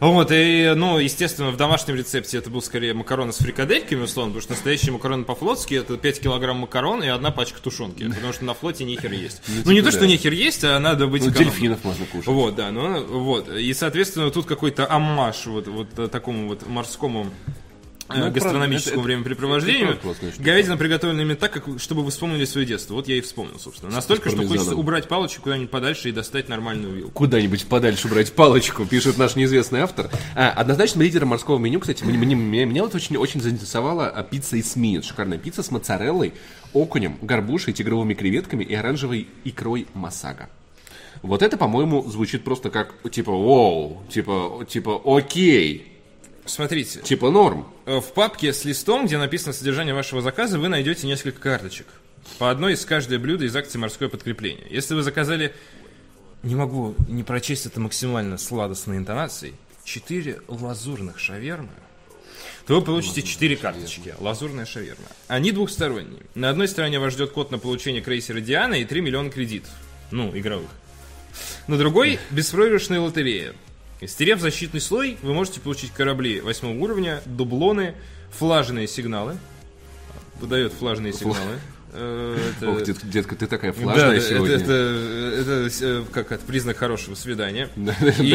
Вот, 0.00 0.30
и, 0.30 0.72
ну, 0.76 0.98
естественно, 0.98 1.50
в 1.50 1.56
домашнем 1.56 1.94
рецепте 1.94 2.38
это 2.38 2.50
был 2.50 2.60
скорее 2.60 2.92
макароны 2.92 3.32
с 3.32 3.38
фрикадельками, 3.38 4.02
условно, 4.02 4.32
потому 4.32 4.42
что 4.42 4.52
настоящие 4.52 4.92
макароны 4.92 5.24
по-флотски 5.24 5.74
это 5.74 5.96
5 5.96 6.20
килограмм 6.20 6.58
макарон 6.58 7.02
и 7.02 7.08
одна 7.08 7.30
пачка 7.30 7.60
тушенки, 7.60 8.06
потому 8.08 8.32
что 8.32 8.44
на 8.44 8.54
флоте 8.54 8.84
нехер 8.84 9.12
есть. 9.12 9.42
Ну, 9.64 9.72
не 9.72 9.78
типа 9.78 9.86
то, 9.86 9.90
что 9.92 10.00
да. 10.00 10.06
нехер 10.06 10.32
есть, 10.32 10.64
а 10.64 10.78
надо 10.78 11.06
быть 11.06 11.24
Ну, 11.24 11.30
дельфинов 11.30 11.84
можно 11.84 12.04
кушать. 12.06 12.26
Вот, 12.26 12.54
да, 12.54 12.70
ну 12.70 13.04
вот. 13.04 13.48
И, 13.48 13.72
соответственно, 13.72 14.30
тут 14.30 14.46
какой-то 14.46 14.90
аммаж 14.90 15.46
вот, 15.46 15.68
вот 15.68 15.98
э, 15.98 16.08
такому 16.08 16.48
вот 16.48 16.66
морскому 16.66 17.30
Ну, 18.18 18.24
это 18.26 18.30
гастрономическому 18.34 19.02
времяпрепровождению. 19.02 19.98
Говядина 20.38 20.76
приготовлена 20.76 21.22
именно 21.22 21.36
так, 21.36 21.52
как, 21.52 21.64
чтобы 21.80 22.02
вы 22.02 22.10
вспомнили 22.10 22.44
свое 22.44 22.66
детство. 22.66 22.94
Вот 22.94 23.08
я 23.08 23.16
и 23.16 23.20
вспомнил, 23.20 23.58
собственно. 23.58 23.92
Настолько, 23.92 24.30
что 24.30 24.46
хочется 24.46 24.74
убрать 24.74 25.08
палочку 25.08 25.42
куда-нибудь 25.42 25.70
подальше 25.70 26.08
и 26.08 26.12
достать 26.12 26.48
нормальную 26.48 26.94
вилку. 26.94 27.12
Куда-нибудь 27.12 27.66
подальше 27.66 28.08
брать 28.08 28.32
палочку, 28.32 28.84
пишет 28.84 29.18
наш 29.18 29.36
неизвестный 29.36 29.80
автор. 29.80 30.10
А, 30.34 30.50
однозначно 30.50 31.02
лидером 31.02 31.28
морского 31.28 31.58
меню, 31.58 31.80
кстати, 31.80 32.04
мне, 32.04 32.18
мне- 32.18 32.34
меня, 32.34 32.64
меня 32.66 32.82
вот 32.82 32.94
очень, 32.94 33.16
очень 33.16 33.40
заинтересовала 33.40 34.08
а, 34.08 34.22
пицца 34.22 34.56
из 34.56 34.66
эсминец. 34.66 35.04
Шикарная 35.04 35.38
пицца 35.38 35.62
с 35.62 35.70
моцареллой, 35.70 36.34
окунем, 36.72 37.18
горбушей, 37.22 37.72
тигровыми 37.74 38.14
креветками 38.14 38.64
и 38.64 38.74
оранжевой 38.74 39.28
икрой 39.44 39.86
масага. 39.94 40.48
Вот 41.22 41.42
это, 41.42 41.56
по-моему, 41.58 42.08
звучит 42.08 42.44
просто 42.44 42.70
как, 42.70 42.94
типа, 43.10 43.32
воу, 43.32 44.02
типа, 44.08 44.64
типа, 44.66 45.00
окей, 45.04 45.89
Смотрите, 46.46 47.00
типа 47.00 47.30
норм. 47.30 47.66
э, 47.86 48.00
в 48.00 48.12
папке 48.12 48.52
с 48.52 48.64
листом, 48.64 49.06
где 49.06 49.18
написано 49.18 49.52
содержание 49.52 49.94
вашего 49.94 50.22
заказа, 50.22 50.58
вы 50.58 50.68
найдете 50.68 51.06
несколько 51.06 51.40
карточек. 51.40 51.86
По 52.38 52.50
одной 52.50 52.74
из 52.74 52.84
каждое 52.84 53.18
блюдо 53.18 53.44
из 53.44 53.54
акции 53.54 53.78
«Морское 53.78 54.08
подкрепление». 54.08 54.66
Если 54.70 54.94
вы 54.94 55.02
заказали, 55.02 55.54
не 56.42 56.54
могу 56.54 56.94
не 57.08 57.22
прочесть 57.22 57.66
это 57.66 57.80
максимально 57.80 58.38
сладостной 58.38 58.96
интонацией, 58.96 59.54
4 59.84 60.42
лазурных 60.48 61.18
шавермы, 61.18 61.70
то 62.66 62.78
вы 62.78 62.82
получите 62.84 63.22
4 63.22 63.56
карточки. 63.56 64.14
Лазурная 64.18 64.64
шаверма. 64.64 65.06
Они 65.28 65.52
двухсторонние. 65.52 66.22
На 66.34 66.50
одной 66.50 66.68
стороне 66.68 66.98
вас 67.00 67.12
ждет 67.14 67.32
код 67.32 67.50
на 67.50 67.58
получение 67.58 68.02
крейсера 68.02 68.40
Диана 68.40 68.74
и 68.74 68.84
3 68.84 69.00
миллиона 69.00 69.30
кредитов. 69.30 69.72
Ну, 70.10 70.36
игровых. 70.36 70.70
На 71.66 71.76
другой– 71.78 72.18
беспроигрышная 72.30 73.00
лотерея. 73.00 73.54
Стерев 74.06 74.40
защитный 74.40 74.80
слой, 74.80 75.16
вы 75.22 75.34
можете 75.34 75.60
получить 75.60 75.90
корабли 75.92 76.40
восьмого 76.40 76.74
уровня, 76.74 77.20
дублоны, 77.26 77.94
флажные 78.36 78.88
сигналы. 78.88 79.36
Выдает 80.40 80.72
флажные 80.72 81.12
сигналы. 81.12 81.58
Э, 81.92 82.38
это- 82.56 82.70
Ох, 82.70 82.82
дет- 82.82 83.04
детка, 83.10 83.34
ты 83.34 83.46
такая 83.48 83.72
флажная 83.72 84.20
сегодня. 84.20 84.54
это, 84.56 84.72
это, 85.40 85.70
э, 85.80 86.04
как 86.12 86.30
это 86.30 86.44
признак 86.46 86.76
хорошего 86.76 87.16
свидания. 87.16 87.68
Да, 87.76 87.92
И- 88.20 88.30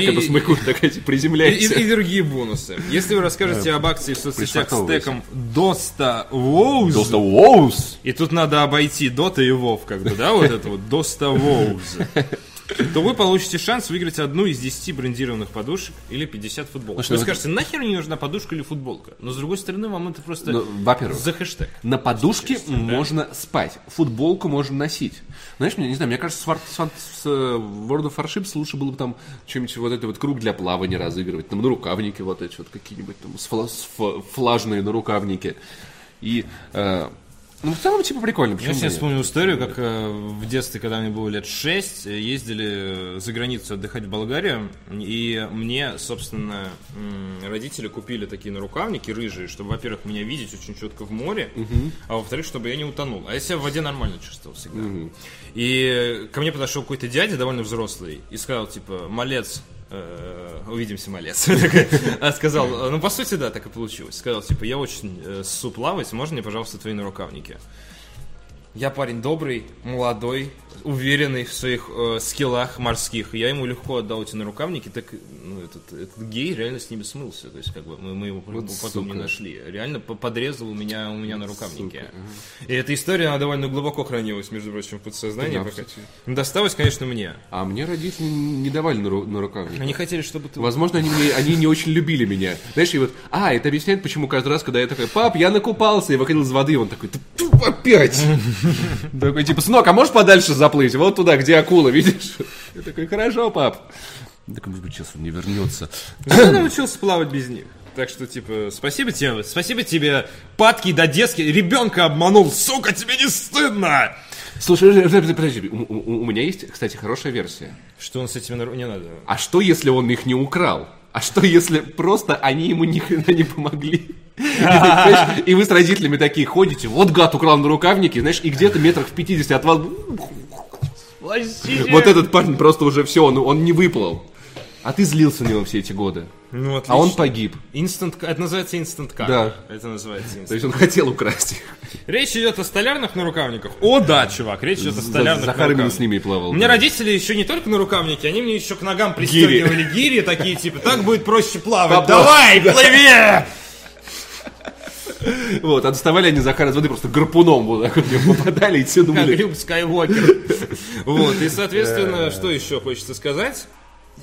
такая 0.65 0.89
типа, 0.91 0.99
И, 0.99 1.04
приземляется. 1.06 1.73
и- 1.73 1.84
и 1.84 1.89
другие 1.89 2.21
бонусы. 2.21 2.75
Если 2.91 3.15
вы 3.15 3.21
расскажете 3.21 3.71
об 3.71 3.86
акции 3.86 4.13
в 4.13 4.17
соцсетях 4.17 4.69
с 4.69 4.86
тегом 4.86 5.23
Доста 5.32 6.28
Воуз, 6.32 6.93
Доста 6.93 7.15
Воус. 7.17 7.97
и 8.04 8.12
тут 8.12 8.34
надо 8.34 8.62
обойти 8.62 9.08
Дота 9.10 9.41
и 9.41 9.51
Вов, 9.51 9.86
как 9.86 10.01
бы, 10.04 10.12
да, 10.12 10.34
вот 10.34 10.51
это 10.51 10.67
вот 10.67 10.89
Доста 10.89 11.30
Воуз, 11.30 11.97
то 12.93 13.01
вы 13.01 13.13
получите 13.13 13.58
шанс 13.58 13.89
выиграть 13.89 14.19
одну 14.19 14.45
из 14.45 14.60
10 14.60 14.95
брендированных 14.95 15.49
подушек 15.49 15.93
или 16.10 16.25
50 16.25 16.67
футболок. 16.67 17.06
Слушай, 17.06 17.12
Вы 17.12 17.17
ну 17.17 17.23
скажете, 17.23 17.47
нахер 17.49 17.80
мне 17.80 17.95
нужна 17.95 18.15
подушка 18.15 18.56
или 18.56 18.63
футболка? 18.63 19.13
Но 19.19 19.32
с 19.32 19.38
другой 19.38 19.58
стороны, 19.58 19.88
вам 19.88 20.08
это 20.08 20.21
просто 20.21 20.51
Ну, 20.51 20.65
во-первых, 20.82 21.17
за 21.17 21.34
хэштег. 21.34 21.69
На 21.84 21.97
подушке 21.97 22.60
можно 22.67 23.30
спать, 23.34 23.80
футболку 23.88 24.49
можно 24.49 24.78
носить. 24.78 25.21
Знаешь, 25.58 25.78
мне 25.78 25.88
не 25.89 25.95
знаю, 25.95 26.08
мне 26.08 26.17
кажется, 26.17 26.43
с, 26.43 26.47
War- 26.47 26.60
с 26.67 27.25
э, 27.25 27.30
World 27.30 28.12
of 28.12 28.15
Warships 28.15 28.51
лучше 28.56 28.78
было 28.78 28.91
бы 28.91 28.97
там 28.97 29.15
что-нибудь 29.45 29.78
вот 29.78 29.91
это 29.91 30.08
вот 30.08 30.17
круг 30.17 30.39
для 30.39 30.54
плавания 30.54 30.97
разыгрывать, 30.97 31.49
там 31.49 31.62
на 31.62 31.69
рукавники 31.69 32.21
вот 32.21 32.41
эти 32.41 32.58
вот 32.58 32.67
какие-нибудь 32.69 33.17
там 33.19 33.38
с 33.38 33.47
флажные 34.34 34.82
на 34.82 34.91
рукавнике. 34.91 35.56
И 36.21 36.45
э, 36.73 37.10
ну 37.65 37.73
в 37.73 37.80
целом 37.80 38.04
типа 38.04 38.21
прикольно. 38.21 38.54
Я 38.54 38.58
Почему 38.58 38.73
себе 38.75 38.84
нет? 38.84 38.93
вспомнил 38.93 39.21
историю, 39.21 39.58
как 39.58 39.78
э, 39.78 40.08
в 40.10 40.47
детстве, 40.47 40.80
когда 40.80 40.99
мне 41.01 41.10
было 41.10 41.28
лет 41.30 41.45
6, 41.45 42.06
ездили 42.06 43.19
за 43.19 43.34
границу 43.34 43.73
отдыхать 43.73 44.04
в 44.04 44.10
Болгарию, 44.10 44.69
и 44.91 45.47
мне, 45.51 45.97
собственно, 45.97 46.69
родители 47.47 47.88
купили 47.88 48.25
такие 48.25 48.54
нарукавники 48.54 49.12
рыжие, 49.12 49.47
чтобы, 49.47 49.71
во-первых, 49.71 50.06
меня 50.06 50.23
видеть 50.23 50.54
очень 50.54 50.75
четко 50.75 51.06
в 51.06 51.12
море, 51.12 51.49
а 52.08 52.15
во-вторых, 52.17 52.45
чтобы 52.45 52.69
я 52.69 52.75
не 52.75 52.86
утонул. 52.86 53.25
А 53.28 53.34
я 53.34 53.39
себя 53.39 53.58
в 53.58 53.62
воде 53.62 53.82
нормально 53.82 54.17
чувствовал 54.23 54.56
всегда. 54.56 54.80
И 55.56 56.30
ко 56.32 56.41
мне 56.41 56.51
подошел 56.51 56.82
какой-то 56.84 57.08
дядя, 57.08 57.38
довольно 57.38 57.63
взрослый, 57.63 58.21
и 58.30 58.38
сказал, 58.38 58.67
типа, 58.67 59.08
малец, 59.10 59.58
э, 59.58 59.74
увидимся, 60.67 61.10
малец. 61.10 61.48
А 62.19 62.32
сказал, 62.32 62.67
ну, 62.91 63.00
по 63.00 63.10
сути, 63.10 63.36
да, 63.36 63.52
так 63.52 63.65
и 63.65 63.69
получилось. 63.69 64.17
Сказал, 64.17 64.41
типа, 64.41 64.63
я 64.63 64.78
очень 64.78 65.21
э, 65.24 65.43
можно 66.15 66.34
мне, 66.34 66.43
пожалуйста, 66.43 66.78
твои 66.78 66.93
нарукавники? 66.93 67.58
Я 68.75 68.89
парень 68.89 69.21
добрый, 69.21 69.63
молодой, 69.85 70.51
уверенный 70.83 71.45
в 71.45 71.53
своих 71.53 71.89
э, 71.89 72.19
скиллах 72.21 72.77
морских. 72.77 73.33
Я 73.33 73.49
ему 73.49 73.65
легко 73.65 73.97
отдал 73.97 74.21
эти 74.21 74.35
нарукавники, 74.35 74.89
так 74.89 75.05
ну, 75.43 75.61
этот, 75.61 75.93
этот 75.93 76.21
гей 76.29 76.53
реально 76.53 76.79
с 76.79 76.91
ними 76.91 77.01
смылся. 77.01 77.49
То 77.49 77.57
есть, 77.57 77.73
как 77.73 77.85
бы 77.85 77.97
мы, 77.97 78.13
мы 78.13 78.27
его 78.27 78.43
Вот 78.45 78.65
потом 78.83 79.05
не 79.05 79.11
сука. 79.13 79.23
нашли. 79.23 79.59
Реально 79.65 79.99
по- 79.99 80.13
подрезал 80.13 80.69
у 80.69 80.75
меня, 80.75 81.09
у 81.09 81.15
меня 81.17 81.38
нарукавники. 81.38 82.03
И 82.67 82.73
эта 82.73 82.93
история, 82.93 83.27
она 83.29 83.39
довольно 83.39 83.67
глубоко 83.67 84.03
хранилась, 84.03 84.51
между 84.51 84.71
прочим, 84.71 84.99
в 84.99 85.01
подсознании. 85.01 85.53
Да, 85.57 85.63
пока- 85.63 85.71
кстати. 85.83 86.05
Досталось, 86.27 86.75
конечно, 86.75 87.05
мне. 87.07 87.33
А 87.49 87.65
мне 87.65 87.85
родители 87.85 88.25
не 88.25 88.69
давали 88.69 88.97
на, 88.97 89.07
ру- 89.07 89.25
на 89.25 89.41
рукавник. 89.41 89.79
Они 89.81 89.93
хотели, 89.93 90.21
чтобы 90.21 90.49
ты... 90.49 90.59
Возможно, 90.59 90.99
они, 90.99 91.09
мне- 91.09 91.31
они 91.33 91.55
не 91.55 91.65
очень 91.65 91.93
любили 91.93 92.25
меня. 92.25 92.57
Знаешь, 92.73 92.93
и 92.93 92.99
вот, 92.99 93.11
а, 93.31 93.53
это 93.55 93.69
объясняет, 93.69 94.03
почему 94.03 94.27
каждый 94.27 94.49
раз, 94.49 94.61
когда 94.61 94.81
я 94.81 94.88
такой, 94.88 95.07
пап, 95.07 95.35
я 95.35 95.49
накупался, 95.49 96.13
и 96.13 96.15
выходил 96.17 96.43
из 96.43 96.51
воды, 96.51 96.77
он 96.77 96.89
такой, 96.89 97.09
«Да 97.11 97.17
тьфу, 97.35 97.35
опять! 97.63 98.22
Такой, 99.20 99.44
типа, 99.44 99.62
сынок, 99.62 99.86
а 99.88 99.94
можешь 99.94 100.13
подальше 100.13 100.54
заплыть? 100.54 100.96
Вот 100.96 101.15
туда, 101.15 101.38
где 101.38 101.58
акула, 101.58 101.89
видишь? 101.89 102.36
Я 102.74 102.82
такой, 102.82 103.08
хорошо, 103.08 103.50
пап. 103.52 103.91
Я 104.48 104.56
такой, 104.56 104.70
может 104.72 104.84
быть, 104.84 104.94
сейчас 104.94 105.08
он 105.15 105.24
не 105.24 105.30
вернется. 105.30 105.89
Я 106.26 106.52
научился 106.52 107.00
плавать 107.00 107.30
без 107.30 107.48
них. 107.50 107.65
Так 107.96 108.10
что, 108.10 108.28
типа, 108.28 108.70
спасибо 108.72 109.12
тебе, 109.13 109.41
спасибо 109.44 109.84
тебе, 109.84 110.28
падки 110.58 110.91
до 110.91 111.08
детский, 111.08 111.50
ребенка 111.50 112.04
обманул, 112.06 112.52
сука, 112.52 112.94
тебе 112.94 113.15
не 113.15 113.30
стыдно! 113.30 114.12
Слушай, 114.60 114.89
подожди, 115.04 115.34
подожди, 115.34 115.34
подожди. 115.34 115.70
У, 115.70 115.94
у- 115.94 116.22
у 116.22 116.26
меня 116.26 116.41
есть, 116.44 116.68
кстати, 116.70 116.98
хорошая 116.98 117.32
версия. 117.32 117.74
Что 118.00 118.20
он 118.20 118.28
с 118.28 118.36
этими 118.36 118.56
не 118.76 118.86
надо. 118.86 119.06
А 119.26 119.38
что, 119.38 119.62
если 119.62 119.89
он 119.89 120.10
их 120.10 120.26
не 120.26 120.34
украл? 120.36 120.88
А 121.13 121.22
что, 121.22 121.41
если 121.46 121.80
просто 121.80 122.36
они 122.36 122.68
ему 122.68 122.84
ни 122.84 123.00
хрена 123.00 123.32
не 123.32 123.44
помогли? 123.44 124.10
И, 124.38 125.54
вы 125.54 125.65
с 125.65 125.69
родителями 125.69 126.17
такие 126.17 126.45
ходите, 126.45 126.88
вот 126.88 127.12
гад 127.12 127.34
украл 127.36 127.58
на 127.58 127.67
рукавники, 127.67 128.19
знаешь, 128.19 128.41
и 128.43 128.50
где-то 128.50 128.80
метрах 128.80 129.08
в 129.08 129.12
50 129.12 129.52
от 129.52 129.65
вас... 129.65 129.80
Вот 131.21 132.08
этот 132.08 132.32
парень 132.32 132.56
просто 132.56 132.86
уже 132.86 133.04
все, 133.04 133.24
он, 133.24 133.38
он 133.38 133.63
не 133.63 133.71
выплыл. 133.71 134.24
А 134.84 134.93
ты 134.93 135.04
злился 135.04 135.43
на 135.43 135.48
него 135.50 135.65
все 135.65 135.80
эти 135.80 135.93
годы. 135.93 136.26
Ну, 136.52 136.80
А 136.88 136.95
он 136.95 137.06
отлично. 137.06 137.17
погиб. 137.17 137.56
Инстант, 137.74 138.21
это 138.21 138.39
называется 138.39 138.78
инстант 138.78 139.13
кар. 139.13 139.28
Да. 139.28 139.56
Это 139.67 139.88
называется 139.88 140.36
То 140.36 140.41
инстант. 140.41 140.52
есть 140.52 140.65
он 140.65 140.71
хотел 140.74 141.10
украсть 141.10 141.54
их. 141.54 141.58
Речь 142.06 142.36
идет 142.36 142.60
о 142.60 142.63
столярных 142.63 143.15
нарукавниках. 143.15 143.71
О, 143.82 144.00
да, 144.00 144.28
чувак, 144.28 144.62
речь 144.62 144.80
идет 144.80 145.00
о 145.00 145.02
столярных 145.02 145.45
Захар 145.45 145.71
именно 145.71 145.89
с 145.89 145.98
ними 145.98 146.19
плавал. 146.19 146.52
У 146.52 146.54
меня 146.54 146.67
да. 146.67 146.74
родители 146.76 147.10
еще 147.10 147.36
не 147.36 147.45
только 147.45 147.67
нарукавники, 147.67 148.28
они 148.28 148.43
мне 148.43 148.56
еще 148.56 148.76
к 148.76 148.84
ногам 148.84 149.15
пристегивали 149.15 149.91
гири, 149.91 150.21
такие 150.21 150.56
типа, 150.56 150.78
так 150.78 151.04
будет 151.04 151.26
проще 151.26 151.58
плавать. 151.58 152.06
Давай, 152.06 152.62
плыви! 152.62 153.45
Вот, 155.61 155.85
а 155.85 155.91
доставали 155.91 156.27
они 156.27 156.39
Захара 156.39 156.69
из 156.69 156.75
воды 156.75 156.88
просто 156.88 157.07
гарпуном 157.07 157.65
вот 157.65 157.83
так 157.83 157.95
вот 157.97 158.38
попадали 158.38 158.79
и 158.79 158.83
Как 158.83 158.93
тянули. 158.93 159.35
Люк 159.35 159.55
Скайуокер. 159.55 160.35
Вот, 161.05 161.41
и, 161.41 161.49
соответственно, 161.49 162.31
что 162.31 162.49
еще 162.49 162.79
хочется 162.79 163.13
сказать? 163.13 163.67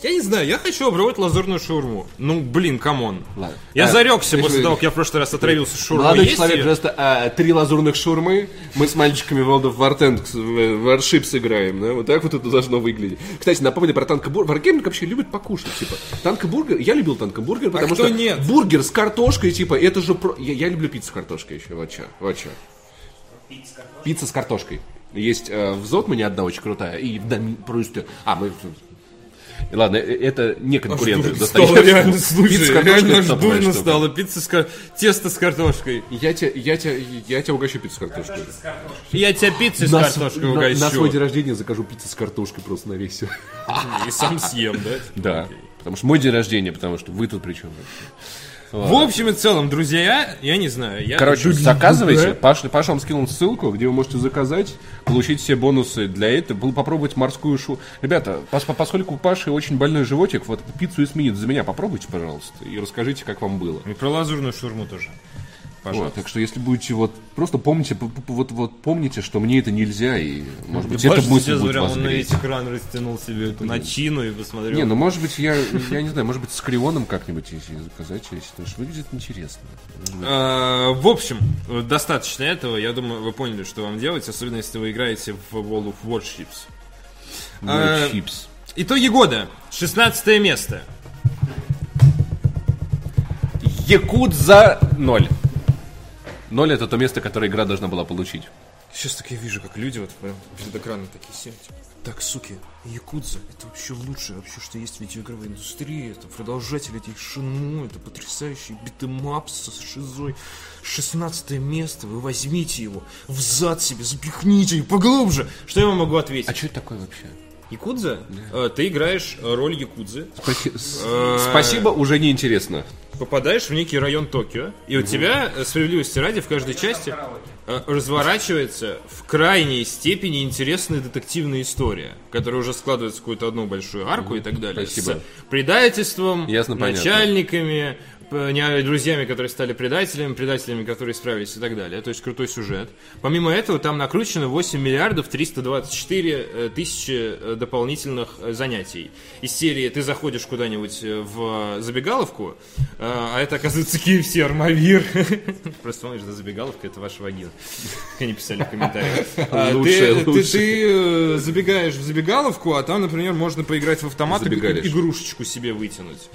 Я 0.03 0.11
не 0.11 0.21
знаю, 0.21 0.47
я 0.49 0.59
хочу 0.59 0.89
обрывать 0.89 1.17
лазурную 1.19 1.61
шаурму. 1.61 2.07
Ну, 2.19 2.41
блин, 2.41 2.79
come 2.81 3.05
on. 3.05 3.23
Ладно. 3.37 3.57
Я 3.75 3.85
А, 3.85 3.89
зарекся 3.89 4.37
после 4.39 4.57
вы- 4.59 4.63
того, 4.65 4.75
как 4.75 4.83
я 4.85 4.91
в 4.91 4.95
прошлый 4.95 5.21
раз 5.21 5.33
отравился 5.35 5.77
шаурмой. 5.77 6.05
Молодой 6.07 6.25
Есть 6.25 6.37
человек, 6.37 6.57
её? 6.57 6.65
просто 6.65 6.95
а, 6.97 7.29
три 7.31 7.53
лазурных 7.53 7.95
шурмы. 7.95 8.49
Мы 8.75 8.89
с 8.89 8.95
мальчиками 8.97 9.43
World 9.43 9.63
of 9.65 9.77
War 9.77 9.97
Tanks, 9.97 10.33
в 10.33 10.89
Warships 10.89 11.39
играем, 11.39 11.81
да? 11.81 11.93
Вот 11.93 12.07
так 12.07 12.23
вот 12.25 12.35
это 12.35 12.49
должно 12.51 12.81
выглядеть. 12.81 13.19
Кстати, 13.39 13.63
напомню 13.63 13.95
про 13.95 14.05
танкобургер. 14.07 14.57
Wargaming 14.57 14.83
вообще 14.85 15.07
любит 15.07 15.31
покушать, 15.31 15.73
типа. 15.79 15.95
Танкобургер, 16.25 16.79
я 16.79 16.95
любил 16.95 17.15
танкобургер, 17.15 17.71
потому 17.71 17.95
кто 17.95 18.07
что 18.07 18.13
нет? 18.13 18.45
бургер 18.47 18.83
с 18.83 18.91
картошкой, 18.91 19.53
типа, 19.53 19.75
это 19.79 20.01
же... 20.01 20.15
про- 20.17 20.35
Я, 20.39 20.53
я 20.55 20.69
люблю 20.69 20.89
пиццу 20.89 21.09
с 21.09 21.13
картошкой 21.13 21.59
еще, 21.59 21.75
вот 21.75 21.91
чё. 21.91 22.03
Пицца 24.05 24.27
с 24.27 24.33
картошкой. 24.33 24.81
Есть 25.15 25.49
э, 25.51 25.73
в 25.75 25.85
Зотмане 25.87 26.27
одна 26.27 26.43
очень 26.43 26.63
крутая, 26.63 26.97
и 26.97 27.19
в 27.19 27.29
Доми... 27.29 27.55
просто... 27.55 28.05
А, 28.25 28.35
мы... 28.35 28.51
Ладно, 29.73 29.97
э, 29.97 30.01
это 30.01 30.57
не 30.61 30.79
конкуренты. 30.79 31.35
Стало 31.35 31.67
достаточно. 31.67 31.79
реально, 31.89 32.19
слушай, 32.19 32.49
Пицца 32.51 32.65
с 32.67 32.71
картошкой 32.71 33.03
реально 33.11 33.19
аж 33.19 33.27
дурно 33.41 33.63
штука. 33.63 33.79
стало. 33.79 34.09
Пицца 34.09 34.41
с 34.41 34.49
кар... 34.49 34.69
Тесто 34.99 35.31
с 35.31 35.35
картошкой. 35.39 36.05
Я 36.11 36.35
тебя, 36.35 36.51
я 36.55 36.77
тебя, 36.77 36.93
я 37.29 37.43
тебя 37.43 37.55
угощу 37.55 37.79
пиццу 37.79 37.95
с 37.97 37.99
картошкой. 37.99 38.39
Я 39.13 39.33
тебя 39.33 39.51
пиццей 39.51 39.89
с 39.89 39.91
На 39.93 40.03
картошкой 40.03 40.43
св- 40.43 40.55
на- 40.55 40.69
На 40.69 40.77
свой 40.91 40.99
угощу. 40.99 41.13
день 41.13 41.21
рождения 41.21 41.55
закажу 41.55 41.85
пиццу 41.85 42.09
с 42.09 42.15
картошкой 42.15 42.63
просто 42.65 42.89
на 42.91 42.95
весь. 42.95 43.23
И 44.07 44.11
сам 44.11 44.39
съем, 44.39 44.81
да? 44.83 44.91
Да. 45.17 45.49
Потому 45.79 45.97
что 45.97 46.07
мой 46.07 46.19
день 46.19 46.33
рождения, 46.33 46.71
потому 46.73 46.99
что 46.99 47.11
вы 47.13 47.27
тут 47.27 47.43
при 47.43 47.55
чем 47.55 47.71
вообще? 47.71 48.05
В 48.73 48.95
общем 48.95 49.29
и 49.29 49.33
целом, 49.33 49.69
друзья, 49.69 50.35
я 50.41 50.57
не 50.57 50.69
знаю. 50.69 51.07
Я 51.07 51.19
Короче, 51.19 51.53
заказывайте. 51.53 52.33
Паш, 52.33 52.63
Паша 52.63 52.93
вам 52.93 53.01
скинул 53.01 53.29
ссылку, 53.29 53.71
где 53.71 53.87
вы 53.87 53.93
можете 53.93 54.17
заказать, 54.17 54.75
получить 55.05 55.41
все 55.43 55.57
бонусы 55.57 56.09
для 56.09 56.31
этого, 56.31 56.57
был 56.57 56.73
попробовать 56.73 57.15
морскую 57.15 57.59
шу. 57.59 57.79
Ребята, 58.01 58.41
пос- 58.51 58.65
по- 58.65 58.73
поскольку 58.73 59.15
у 59.15 59.19
Паши 59.19 59.51
очень 59.51 59.77
больной 59.77 60.05
животик, 60.05 60.47
вот 60.47 60.61
пиццу 60.81 61.03
и 61.03 61.07
сменит 61.07 61.37
за 61.37 61.47
меня. 61.47 61.65
Попробуйте, 61.65 62.09
пожалуйста, 62.11 62.65
и 62.65 62.81
расскажите, 62.81 63.25
как 63.27 63.43
вам 63.43 63.59
было. 63.59 63.83
И 63.85 63.93
про 63.93 64.09
лазурную 64.09 64.55
шурму 64.55 64.87
тоже. 64.87 65.11
Вот, 65.85 65.91
Пожалуйста. 65.91 66.21
так 66.21 66.29
что 66.29 66.39
если 66.39 66.61
будете 66.61 66.95
вот 66.95 67.13
просто 67.35 67.59
помните, 67.59 67.97
вот, 68.29 68.53
вот 68.53 68.83
помните, 68.83 69.21
что 69.21 69.41
мне 69.41 69.59
это 69.59 69.73
нельзя 69.73 70.17
и 70.17 70.45
может 70.69 70.89
быть 70.89 71.03
Паша 71.03 71.21
это 71.21 71.29
мысль 71.29 71.59
будет 71.59 71.73
прям 71.73 71.85
вас 71.85 71.93
он 71.95 72.05
на 72.05 72.07
весь 72.07 72.31
экран 72.31 72.69
растянул 72.69 73.19
себе 73.19 73.51
эту 73.51 73.65
начину 73.65 74.23
и 74.23 74.31
посмотрел. 74.31 74.77
Не, 74.77 74.85
ну 74.85 74.95
может 74.95 75.21
быть 75.21 75.41
я, 75.41 75.57
я 75.91 76.03
не 76.03 76.09
знаю, 76.09 76.25
может 76.25 76.41
быть 76.41 76.53
с 76.53 76.61
крионом 76.61 77.05
как-нибудь 77.05 77.47
если 77.51 77.77
заказать, 77.79 78.23
если, 78.31 78.49
потому 78.51 78.69
что 78.69 78.81
выглядит 78.81 79.07
интересно. 79.11 79.63
А, 80.23 80.93
В 80.93 81.09
общем, 81.09 81.39
достаточно 81.89 82.45
этого. 82.45 82.77
Я 82.77 82.93
думаю, 82.93 83.23
вы 83.23 83.33
поняли, 83.33 83.65
что 83.65 83.83
вам 83.83 83.99
делать, 83.99 84.29
особенно 84.29 84.57
если 84.57 84.79
вы 84.79 84.93
играете 84.93 85.35
в 85.51 85.57
World 85.57 85.93
of 85.93 85.95
Warships. 86.05 86.69
А, 87.63 88.09
чипс. 88.09 88.47
Итоги 88.77 89.09
года. 89.09 89.49
16 89.73 90.41
место. 90.41 90.83
Якудза 93.89 94.79
0. 94.97 95.29
Ноль 96.53 96.73
это 96.73 96.87
то 96.87 96.97
место, 96.99 97.21
которое 97.21 97.49
игра 97.49 97.65
должна 97.65 97.89
была 97.89 98.05
получить. 98.05 98.43
Сейчас 98.93 99.15
так 99.15 99.31
я 99.31 99.39
вижу, 99.39 99.61
как 99.63 99.77
люди 99.79 99.99
вот 100.01 100.11
прям 100.11 100.35
перед 100.59 100.77
экраном 100.77 101.09
такие 101.11 101.33
сидят. 101.35 101.57
Так, 102.05 102.21
суки, 102.21 102.57
Якудза, 102.85 103.39
это 103.57 103.67
вообще 103.69 103.95
лучшее 103.95 104.37
вообще, 104.37 104.61
что 104.61 104.77
есть 104.77 104.97
в 104.99 105.01
видеоигровой 105.01 105.47
индустрии. 105.47 106.11
Это 106.11 106.27
продолжатель 106.27 106.95
этих 106.97 107.17
Shenmue, 107.19 107.87
это 107.87 107.99
потрясающий 108.01 108.77
beat 108.85 109.13
'em 109.13 109.35
up 109.35 109.49
со 109.49 109.71
шизой. 109.71 110.35
16 110.83 111.53
место, 111.53 112.07
вы 112.07 112.21
возьмите 112.21 112.83
его, 112.83 113.03
в 113.29 113.41
зад 113.41 113.81
себе, 113.81 114.05
запихните 114.05 114.79
и 114.79 114.83
поглубже. 114.83 115.49
Что 115.67 115.81
я 115.81 115.87
вам 115.87 115.99
могу 115.99 116.17
ответить? 116.17 116.51
А 116.51 116.55
что 116.55 116.67
это 116.67 116.75
такое 116.77 116.99
вообще? 116.99 117.27
Якудза? 117.71 118.27
Э, 118.53 118.69
Ты 118.75 118.89
играешь 118.89 119.39
э, 119.41 119.55
роль 119.55 119.75
Якудзы, 119.75 120.27
Спаси- 120.37 120.77
с- 120.77 121.49
Спасибо, 121.51 121.89
уже 121.91 122.19
не 122.19 122.31
интересно. 122.31 122.85
Попадаешь 123.23 123.69
в 123.69 123.71
некий 123.73 124.01
район 124.01 124.27
Токио, 124.27 124.73
и 124.89 124.97
у 124.97 125.03
тебя, 125.03 125.53
э, 125.57 125.65
справедливости 125.65 126.19
ради, 126.19 126.41
в 126.41 126.49
каждой 126.49 126.75
части 126.75 127.15
э, 127.69 127.81
разворачивается 127.87 128.99
в 129.09 129.23
крайней 129.23 129.85
степени 129.85 130.43
интересная 130.43 130.99
детективная 130.99 131.63
история, 131.63 132.15
которая 132.33 132.61
уже 132.61 132.73
складывается 132.75 133.19
в 133.19 133.23
какую-то 133.23 133.47
одну 133.47 133.67
большую 133.67 134.11
арку 134.11 134.35
и 134.35 134.41
так 134.41 134.59
далее. 134.59 134.89
Спасибо. 134.89 135.21
С 135.39 135.51
предательством, 135.51 136.49
Ясно, 136.49 136.75
начальниками, 136.75 137.97
не- 138.33 138.83
друзьями, 138.83 139.25
которые 139.25 139.49
стали 139.51 139.73
предателями, 139.73 140.35
предателями, 140.35 140.85
которые 140.85 141.15
справились 141.15 141.57
и 141.57 141.61
так 141.61 141.77
далее. 141.77 142.01
То 142.03 142.09
есть 142.09 142.23
крутой 142.23 142.49
сюжет. 142.49 142.89
Помимо 143.21 143.51
этого, 143.53 143.79
там 143.79 143.99
накручено 143.99 144.49
8 144.49 144.81
миллиардов 144.81 145.29
324 145.29 146.31
э, 146.55 146.71
тысячи 146.75 147.13
э, 147.41 147.57
дополнительных 147.59 148.29
э, 148.41 148.53
занятий. 148.53 149.11
Из 149.41 149.53
серии 149.53 149.89
ты 149.89 150.03
заходишь 150.03 150.47
куда-нибудь 150.47 151.01
э, 151.03 151.21
в 151.21 151.81
забегаловку, 151.81 152.57
э, 152.79 152.85
а 153.01 153.41
это 153.41 153.57
оказывается 153.57 153.99
KFC 153.99 154.43
Армавир. 154.43 155.05
Просто 155.83 156.03
помнишь, 156.07 156.23
да, 156.27 156.33
забегаловка 156.33 156.87
это 156.87 157.01
ваша 157.01 157.23
вагина. 157.23 157.51
Как 158.13 158.23
они 158.23 158.33
писали 158.35 158.63
в 158.63 158.71
комментариях. 158.71 159.27
А, 159.51 159.73
ты- 159.83 161.35
э, 161.35 161.39
забегаешь 161.39 161.95
в 161.95 162.03
забегаловку, 162.03 162.75
а 162.75 162.83
там, 162.83 163.03
например, 163.03 163.33
можно 163.33 163.65
поиграть 163.65 164.03
в 164.03 164.07
автомат 164.07 164.47
и 164.47 164.49
игрушечку 164.49 165.45
себе 165.45 165.73
вытянуть. 165.73 166.29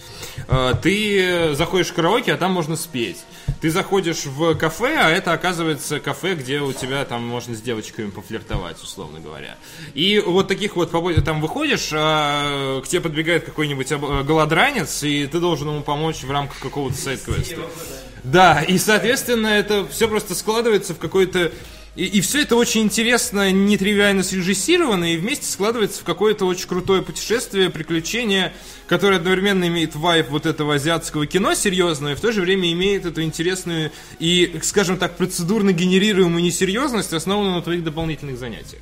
А, 0.48 0.74
Ты 0.74 1.22
э, 1.22 1.54
заходишь 1.54 1.87
в 1.88 1.93
караоке, 1.93 2.34
а 2.34 2.38
там 2.38 2.52
можно 2.52 2.76
спеть. 2.76 3.17
Ты 3.62 3.69
заходишь 3.69 4.26
в 4.26 4.56
кафе, 4.56 4.97
а 5.00 5.10
это 5.10 5.34
оказывается 5.34 6.00
кафе, 6.00 6.36
где 6.36 6.60
у 6.60 6.73
тебя 6.73 7.04
там 7.06 7.26
можно 7.26 7.56
с 7.56 7.62
девочками 7.62 8.10
пофлиртовать, 8.10 8.82
условно 8.82 9.19
говоря. 9.19 9.58
И 9.93 10.19
вот 10.19 10.47
таких 10.47 10.76
вот 10.76 10.91
там 11.23 11.41
выходишь, 11.41 11.89
а, 11.93 12.82
к 12.82 12.88
тебе 12.88 13.02
подбегает 13.02 13.45
какой-нибудь 13.45 13.91
э, 13.91 13.97
голодранец, 14.23 15.04
и 15.04 15.28
ты 15.28 15.39
должен 15.39 15.69
ему 15.69 15.82
помочь 15.82 16.23
в 16.23 16.32
рамках 16.32 16.60
какого-то 16.60 16.97
сайт-квеста. 16.97 17.62
Да, 18.23 18.62
и, 18.62 18.78
соответственно, 18.78 19.47
это 19.47 19.88
все 19.88 20.08
просто 20.08 20.36
складывается 20.36 20.93
в 20.93 20.97
какой-то 20.97 21.52
И, 21.98 22.06
и 22.06 22.22
все 22.22 22.44
это 22.44 22.56
очень 22.56 22.84
интересно, 22.84 23.52
нетривиально 23.52 24.22
срежиссировано, 24.22 25.16
и 25.16 25.18
вместе 25.18 25.48
складывается 25.48 26.02
в 26.02 26.04
какое-то 26.04 26.46
очень 26.46 26.68
крутое 26.68 27.02
путешествие, 27.02 27.72
приключение, 27.72 28.54
которое 28.88 29.16
одновременно 29.16 29.68
имеет 29.68 29.96
вайп 29.96 30.30
вот 30.30 30.46
этого 30.46 30.76
азиатского 30.76 31.26
кино 31.26 31.56
серьезного, 31.56 32.12
и 32.12 32.16
в 32.16 32.22
то 32.22 32.32
же 32.32 32.42
время 32.42 32.72
имеет 32.72 33.08
эту 33.08 33.24
интересную 33.24 33.92
и, 34.20 34.60
скажем 34.62 34.98
так, 34.98 35.18
процедурно 35.18 35.74
генерируемую 35.74 36.44
несерьезность, 36.44 37.14
основанную 37.14 37.56
на 37.56 37.62
твоих 37.64 37.84
дополнительных 37.84 38.38
занятиях. 38.38 38.82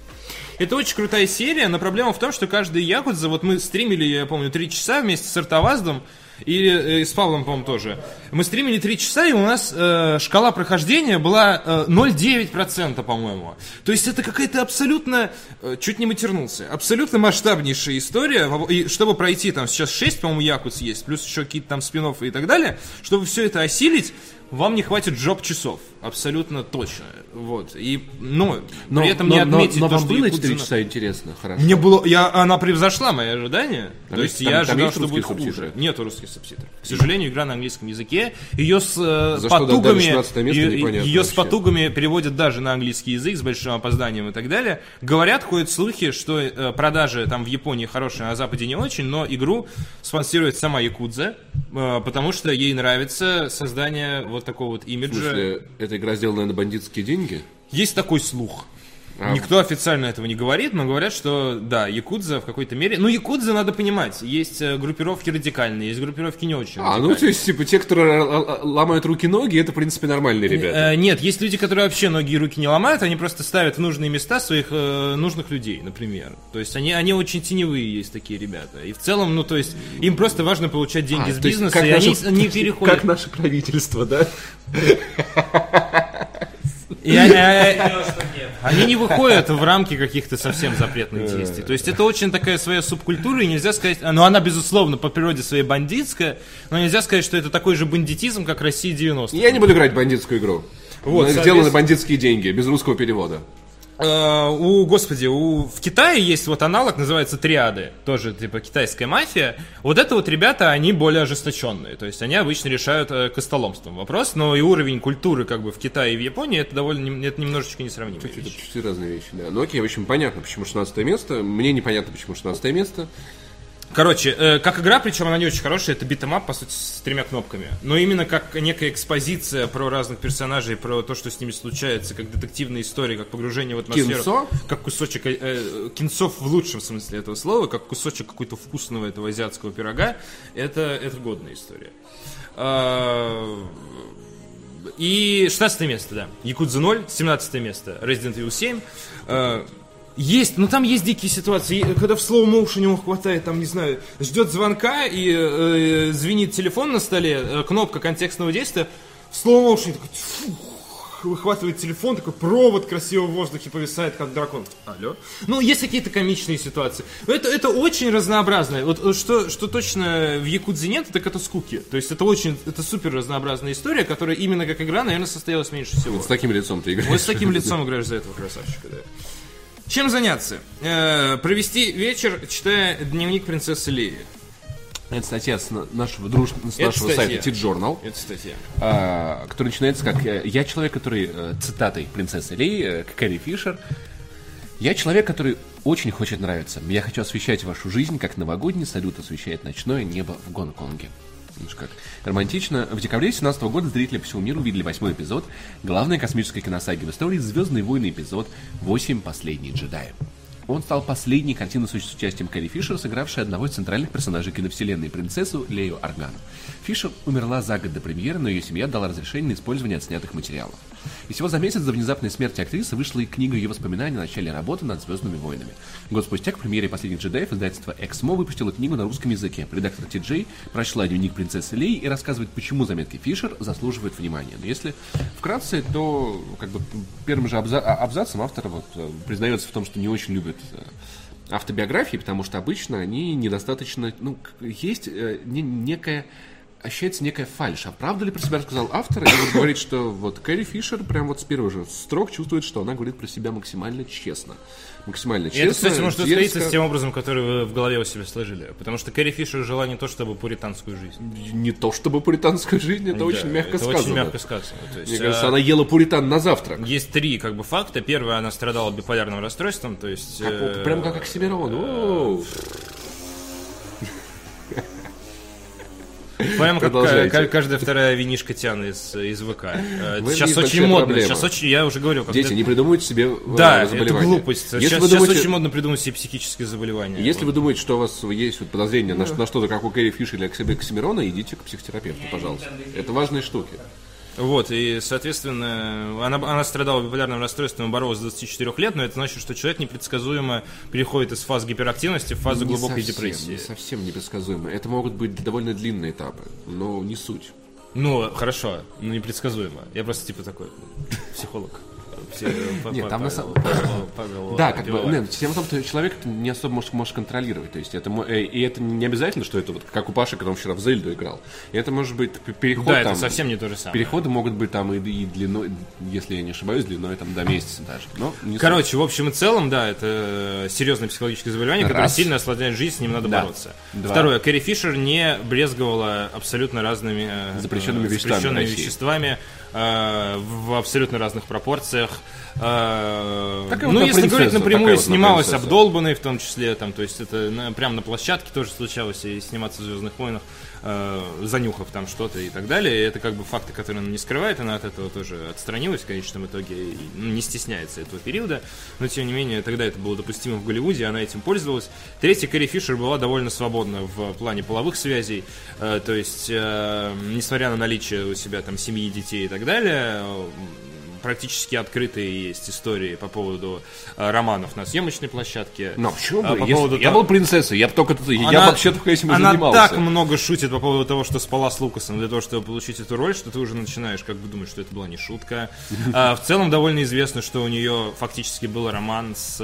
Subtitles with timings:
[0.59, 4.25] Это очень крутая серия, но проблема в том, что каждый Якудза, вот мы стримили, я
[4.25, 6.03] помню, три часа вместе с Артоваздом,
[6.45, 8.03] и э, с Павлом, по-моему, тоже.
[8.31, 13.55] Мы стримили 3 часа, и у нас э, шкала прохождения была э, 0,9%, по-моему.
[13.83, 18.49] То есть это какая-то абсолютно, э, чуть не матернулся, абсолютно масштабнейшая история.
[18.69, 22.31] И чтобы пройти, там сейчас 6, по-моему, Якудс есть, плюс еще какие-то там спин и
[22.31, 24.13] так далее, чтобы все это осилить,
[24.51, 25.79] вам не хватит жоп часов.
[26.01, 27.05] Абсолютно точно.
[27.35, 27.75] Вот.
[27.75, 30.41] И, ну, Но, при этом но, не отметить но, но то, вам что было Якудза-
[30.41, 31.61] три часа интересно, хорошо.
[31.61, 33.91] Мне было, я, она превзошла мои ожидания.
[34.09, 35.43] Там то есть- есть там- я там ожидал, есть что будет хуже.
[35.43, 35.71] субтитры?
[35.75, 36.65] Нету русских субтитров.
[36.81, 38.33] К сожалению, игра на английском языке.
[38.53, 43.11] Ее с э, За потугами, 16 место, ее, ее с потугами переводят даже на английский
[43.11, 44.79] язык с большим опозданием и так далее.
[45.01, 49.03] Говорят, ходят слухи, что э, продажи там в Японии хорошие, а на Западе не очень,
[49.05, 49.67] но игру
[50.01, 51.35] спонсирует сама Якудза,
[51.73, 55.13] э, потому что ей нравится создание вот такого вот В имиджа.
[55.13, 57.24] смысле, эта игра сделана на бандитские деньги?
[57.71, 58.65] Есть такой слух.
[59.17, 59.31] А.
[59.33, 62.97] Никто официально этого не говорит, но говорят, что да, Якудза в какой-то мере...
[62.97, 64.21] Ну, Якудза надо понимать.
[64.21, 67.15] Есть э, группировки радикальные, есть группировки не очень А, ну радикальные.
[67.19, 70.91] то есть, типа, те, которые л- л- ломают руки-ноги, это, в принципе, нормальные ребята.
[70.91, 73.79] Э, нет, есть люди, которые вообще ноги и руки не ломают, они просто ставят в
[73.79, 76.33] нужные места своих э, нужных людей, например.
[76.51, 78.83] То есть они, они очень теневые есть такие ребята.
[78.83, 81.71] И в целом, ну то есть им просто важно получать деньги А, с есть, бизнеса,
[81.73, 82.95] как и они, наше- они переходят.
[82.95, 84.27] Как наше правительство, да?
[87.05, 88.49] И, Понял, что нет.
[88.63, 91.63] Они не выходят в рамки каких-то совсем запретных действий.
[91.63, 95.43] То есть это очень такая своя субкультура, и нельзя сказать, ну она, безусловно, по природе
[95.43, 96.39] своей бандитская,
[96.71, 99.91] но нельзя сказать, что это такой же бандитизм, как Россия 90 Я не буду играть
[99.91, 100.63] в бандитскую игру.
[101.03, 103.41] Вот, на бандитские деньги, без русского перевода.
[103.97, 109.55] Э, у, господи, у, в Китае есть вот аналог, называется триады, тоже типа китайская мафия.
[109.83, 114.35] Вот это вот ребята, они более ожесточенные, то есть они обычно решают э, костоломством вопрос,
[114.35, 117.83] но и уровень культуры как бы в Китае и в Японии это довольно, это немножечко
[117.83, 118.69] несравнимые Это вещи.
[118.73, 119.45] чуть разные вещи, да.
[119.49, 121.35] Ну окей, в общем, понятно, почему 16 место.
[121.35, 123.07] Мне непонятно, почему 16 место.
[123.95, 126.71] Короче, э, как игра, причем она не очень хорошая, это beat 'em up, по сути,
[126.71, 127.69] с тремя кнопками.
[127.81, 132.29] Но именно как некая экспозиция про разных персонажей, про то, что с ними случается, как
[132.29, 134.09] детективная история, как погружение в атмосферу.
[134.09, 134.49] Кинцо?
[134.67, 139.29] Как кусочек, э, э, кинцов в лучшем смысле этого слова, как кусочек какой-то вкусного этого
[139.29, 140.17] азиатского пирога,
[140.55, 141.91] это, это годная история.
[142.57, 143.65] А,
[144.97, 146.27] И 16 место, да.
[146.43, 147.97] Якудза 0, 17 место.
[148.01, 148.81] Resident Evil 7.
[150.17, 153.99] Есть, ну там есть дикие ситуации, когда в slow motion ему хватает, там, не знаю,
[154.19, 158.87] ждет звонка и э, звенит телефон на столе, э, кнопка контекстного действия,
[159.29, 160.75] в slow motion такой, фух,
[161.25, 164.65] выхватывает телефон, такой провод красиво в воздухе повисает, как дракон.
[164.85, 165.17] Алло?
[165.47, 167.03] Ну, есть какие-то комичные ситуации.
[167.27, 168.85] Но это, это очень разнообразно.
[168.85, 171.79] Вот э, что, что точно в Якудзе нет, так это скуки.
[171.79, 175.97] То есть это очень, это супер разнообразная история, которая именно как игра, наверное, состоялась меньше
[175.97, 176.21] всего.
[176.21, 177.11] С таким лицом ты играешь.
[177.11, 178.97] Вот с таким лицом играешь за этого красавчика, да.
[179.87, 180.57] Чем заняться?
[180.81, 184.17] Э, провести вечер, читая дневник принцессы Леи.
[185.11, 186.49] Это статья с на- нашего, друж...
[186.49, 187.41] с Это нашего статья.
[187.41, 188.53] сайта T-Journal, Это статья.
[188.81, 193.77] а, который начинается как «Я человек, который...» э, Цитатой принцессы Леи, э, Кэрри Фишер.
[194.79, 196.81] «Я человек, который очень хочет нравиться.
[196.89, 201.09] Я хочу освещать вашу жизнь, как новогодний салют освещает ночное небо в Гонконге».
[201.57, 201.89] Видишь, как
[202.23, 202.87] романтично.
[202.91, 205.45] В декабре 2017 года зрители по всему миру увидели восьмой эпизод
[205.83, 208.47] главной космической киносаги в истории «Звездные войны» эпизод
[208.81, 210.13] «Восемь последние джедаи».
[210.67, 215.65] Он стал последней картиной с участием Кэрри Фишер, сыгравшей одного из центральных персонажей киновселенной, принцессу
[215.69, 216.31] Лею Арган.
[216.83, 220.75] Фишер умерла за год до премьеры, но ее семья дала разрешение на использование отснятых материалов.
[221.29, 224.51] И всего за месяц до внезапной смерти актрисы вышла и книга ее воспоминаний о начале
[224.51, 225.71] работы над «Звездными войнами».
[226.11, 229.67] Год спустя, к премьере «Последних джедаев» издательство «Эксмо» выпустило книгу на русском языке.
[229.71, 234.55] Редактор Ти Джей прочла дневник принцессы Леи и рассказывает, почему заметки Фишер заслуживают внимания.
[234.59, 234.93] Но если
[235.37, 236.79] вкратце, то как бы
[237.25, 240.57] первым же абза- а- абзацем автор вот, э, признается в том, что не очень любит
[240.73, 240.81] э,
[241.49, 244.13] автобиографии, потому что обычно они недостаточно...
[244.19, 246.25] Ну, есть э, не- некая
[246.85, 247.85] ощущается некая фальшь.
[247.85, 249.23] А правда ли про себя рассказал автор?
[249.23, 252.81] И вот говорит, что вот Кэрри Фишер прям вот с первых же строк чувствует, что
[252.81, 254.55] она говорит про себя максимально честно.
[255.05, 255.65] Максимально И честно.
[255.65, 256.61] это, кстати, может дерзко.
[256.61, 258.73] с тем образом, который вы в голове у себя сложили.
[258.79, 261.19] Потому что Кэрри Фишер жила не то чтобы пуританскую жизнь.
[261.53, 263.99] Не то чтобы пуританская жизнь, это очень Да, мягко это сказано.
[263.99, 264.79] очень мягко сказано.
[264.93, 266.79] То есть, Мне кажется, а, она ела пуритан на завтрак.
[266.87, 268.01] Есть три как бы факта.
[268.01, 270.39] Первое, она страдала биполярным расстройством, то есть...
[270.41, 271.73] Как- э, прям как Оксимирон.
[271.75, 272.43] Оу.
[276.37, 276.91] Прямо как
[277.31, 279.65] ка- каждая вторая винишка Тян из, из ВК.
[279.75, 281.05] Э, Сейчас есть очень модно.
[281.05, 281.27] проблема.
[281.27, 284.25] Сейчас очень, я уже говорю, как Дети, это- не придумывайте себе э, Да, это заболевания.
[284.27, 284.65] глупость.
[284.73, 287.21] Если сейчас, вы сейчас думаете, очень модно придумать себе психические заболевания.
[287.21, 287.47] Если Вот.
[287.47, 290.11] вы думаете, что у вас есть вот подозрение на, ш- на что-то, как у Кэрри
[290.11, 292.67] Фишер или Оксимирона, идите к психотерапевту, пожалуйста.
[292.95, 293.73] Это важные штуки.
[294.37, 299.13] Вот, и, соответственно, она, она страдала биполярным расстройством и боролась с 24 лет, но это
[299.15, 303.51] значит, что человек непредсказуемо переходит из фаз гиперактивности в фазу Не глубокой совсем, депрессии.
[303.51, 304.69] Не совсем непредсказуемо.
[304.69, 307.51] Это могут быть довольно длинные этапы, но не суть.
[307.93, 309.83] Ну, хорошо, но непредсказуемо.
[309.93, 310.67] Я просто типа такой
[311.33, 311.79] психолог.
[312.33, 312.51] Все-
[312.91, 316.13] Нет, там на самом- Павел- Павел Да, как бы, нет, тема в том, что человек
[316.25, 317.71] не особо может, может контролировать.
[317.71, 320.51] То есть это, э, и это не обязательно, что это вот как у Паши, когда
[320.51, 321.41] он вчера в Зельду играл.
[321.71, 323.93] Это может быть переход Да, там, это совсем не то же самое.
[323.93, 325.71] Переходы могут быть там и, и длиной,
[326.11, 328.03] если я не ошибаюсь, длиной там до месяца даже.
[328.17, 328.61] Но не суть.
[328.61, 332.99] Короче, в общем и целом, да, это серьезное психологическое заболевание, которое сильно осложняет жизнь, с
[332.99, 333.41] ним надо Да.
[333.41, 333.73] бороться.
[333.93, 334.11] Два.
[334.11, 339.37] Второе, Кэрри Фишер не брезговала абсолютно разными э, Запрещенными э, веществами
[339.75, 342.09] э, в абсолютно разных пропорциях.
[342.61, 345.63] Э, ну, если принцесса, говорить напрямую, вот снималась принцесса.
[345.65, 349.39] обдолбанной в том числе, там, то есть это на- прямо на площадке тоже случалось и
[349.41, 350.41] сниматься в Звездных войнах,
[350.85, 352.95] э, занюхав там что-то и так далее.
[352.95, 356.05] И это как бы факты, которые она не скрывает, она от этого тоже отстранилась в
[356.05, 358.61] конечном итоге, и, ну, не стесняется этого периода,
[358.99, 361.89] но тем не менее тогда это было допустимо в Голливуде, она этим пользовалась.
[362.21, 365.43] Третья, Кэрри Фишер была довольно свободна в плане половых связей,
[365.79, 370.23] э, то есть, э, несмотря на наличие у себя там семьи, детей и так далее,
[371.29, 373.81] практически открытые есть истории по поводу
[374.15, 375.93] э, романов на съемочной площадке.
[375.97, 376.57] Но почему А бы?
[376.59, 379.49] по поводу я был принцессой, я бы только тут- я Она- вообще только этим Она
[379.51, 379.79] занимался.
[379.89, 383.15] так много шутит по поводу того, что спала с Лукасом для того, чтобы получить эту
[383.15, 385.69] роль, что ты уже начинаешь как бы думать, что это была не шутка.
[386.13, 389.57] А, в целом довольно известно, что у нее фактически был роман с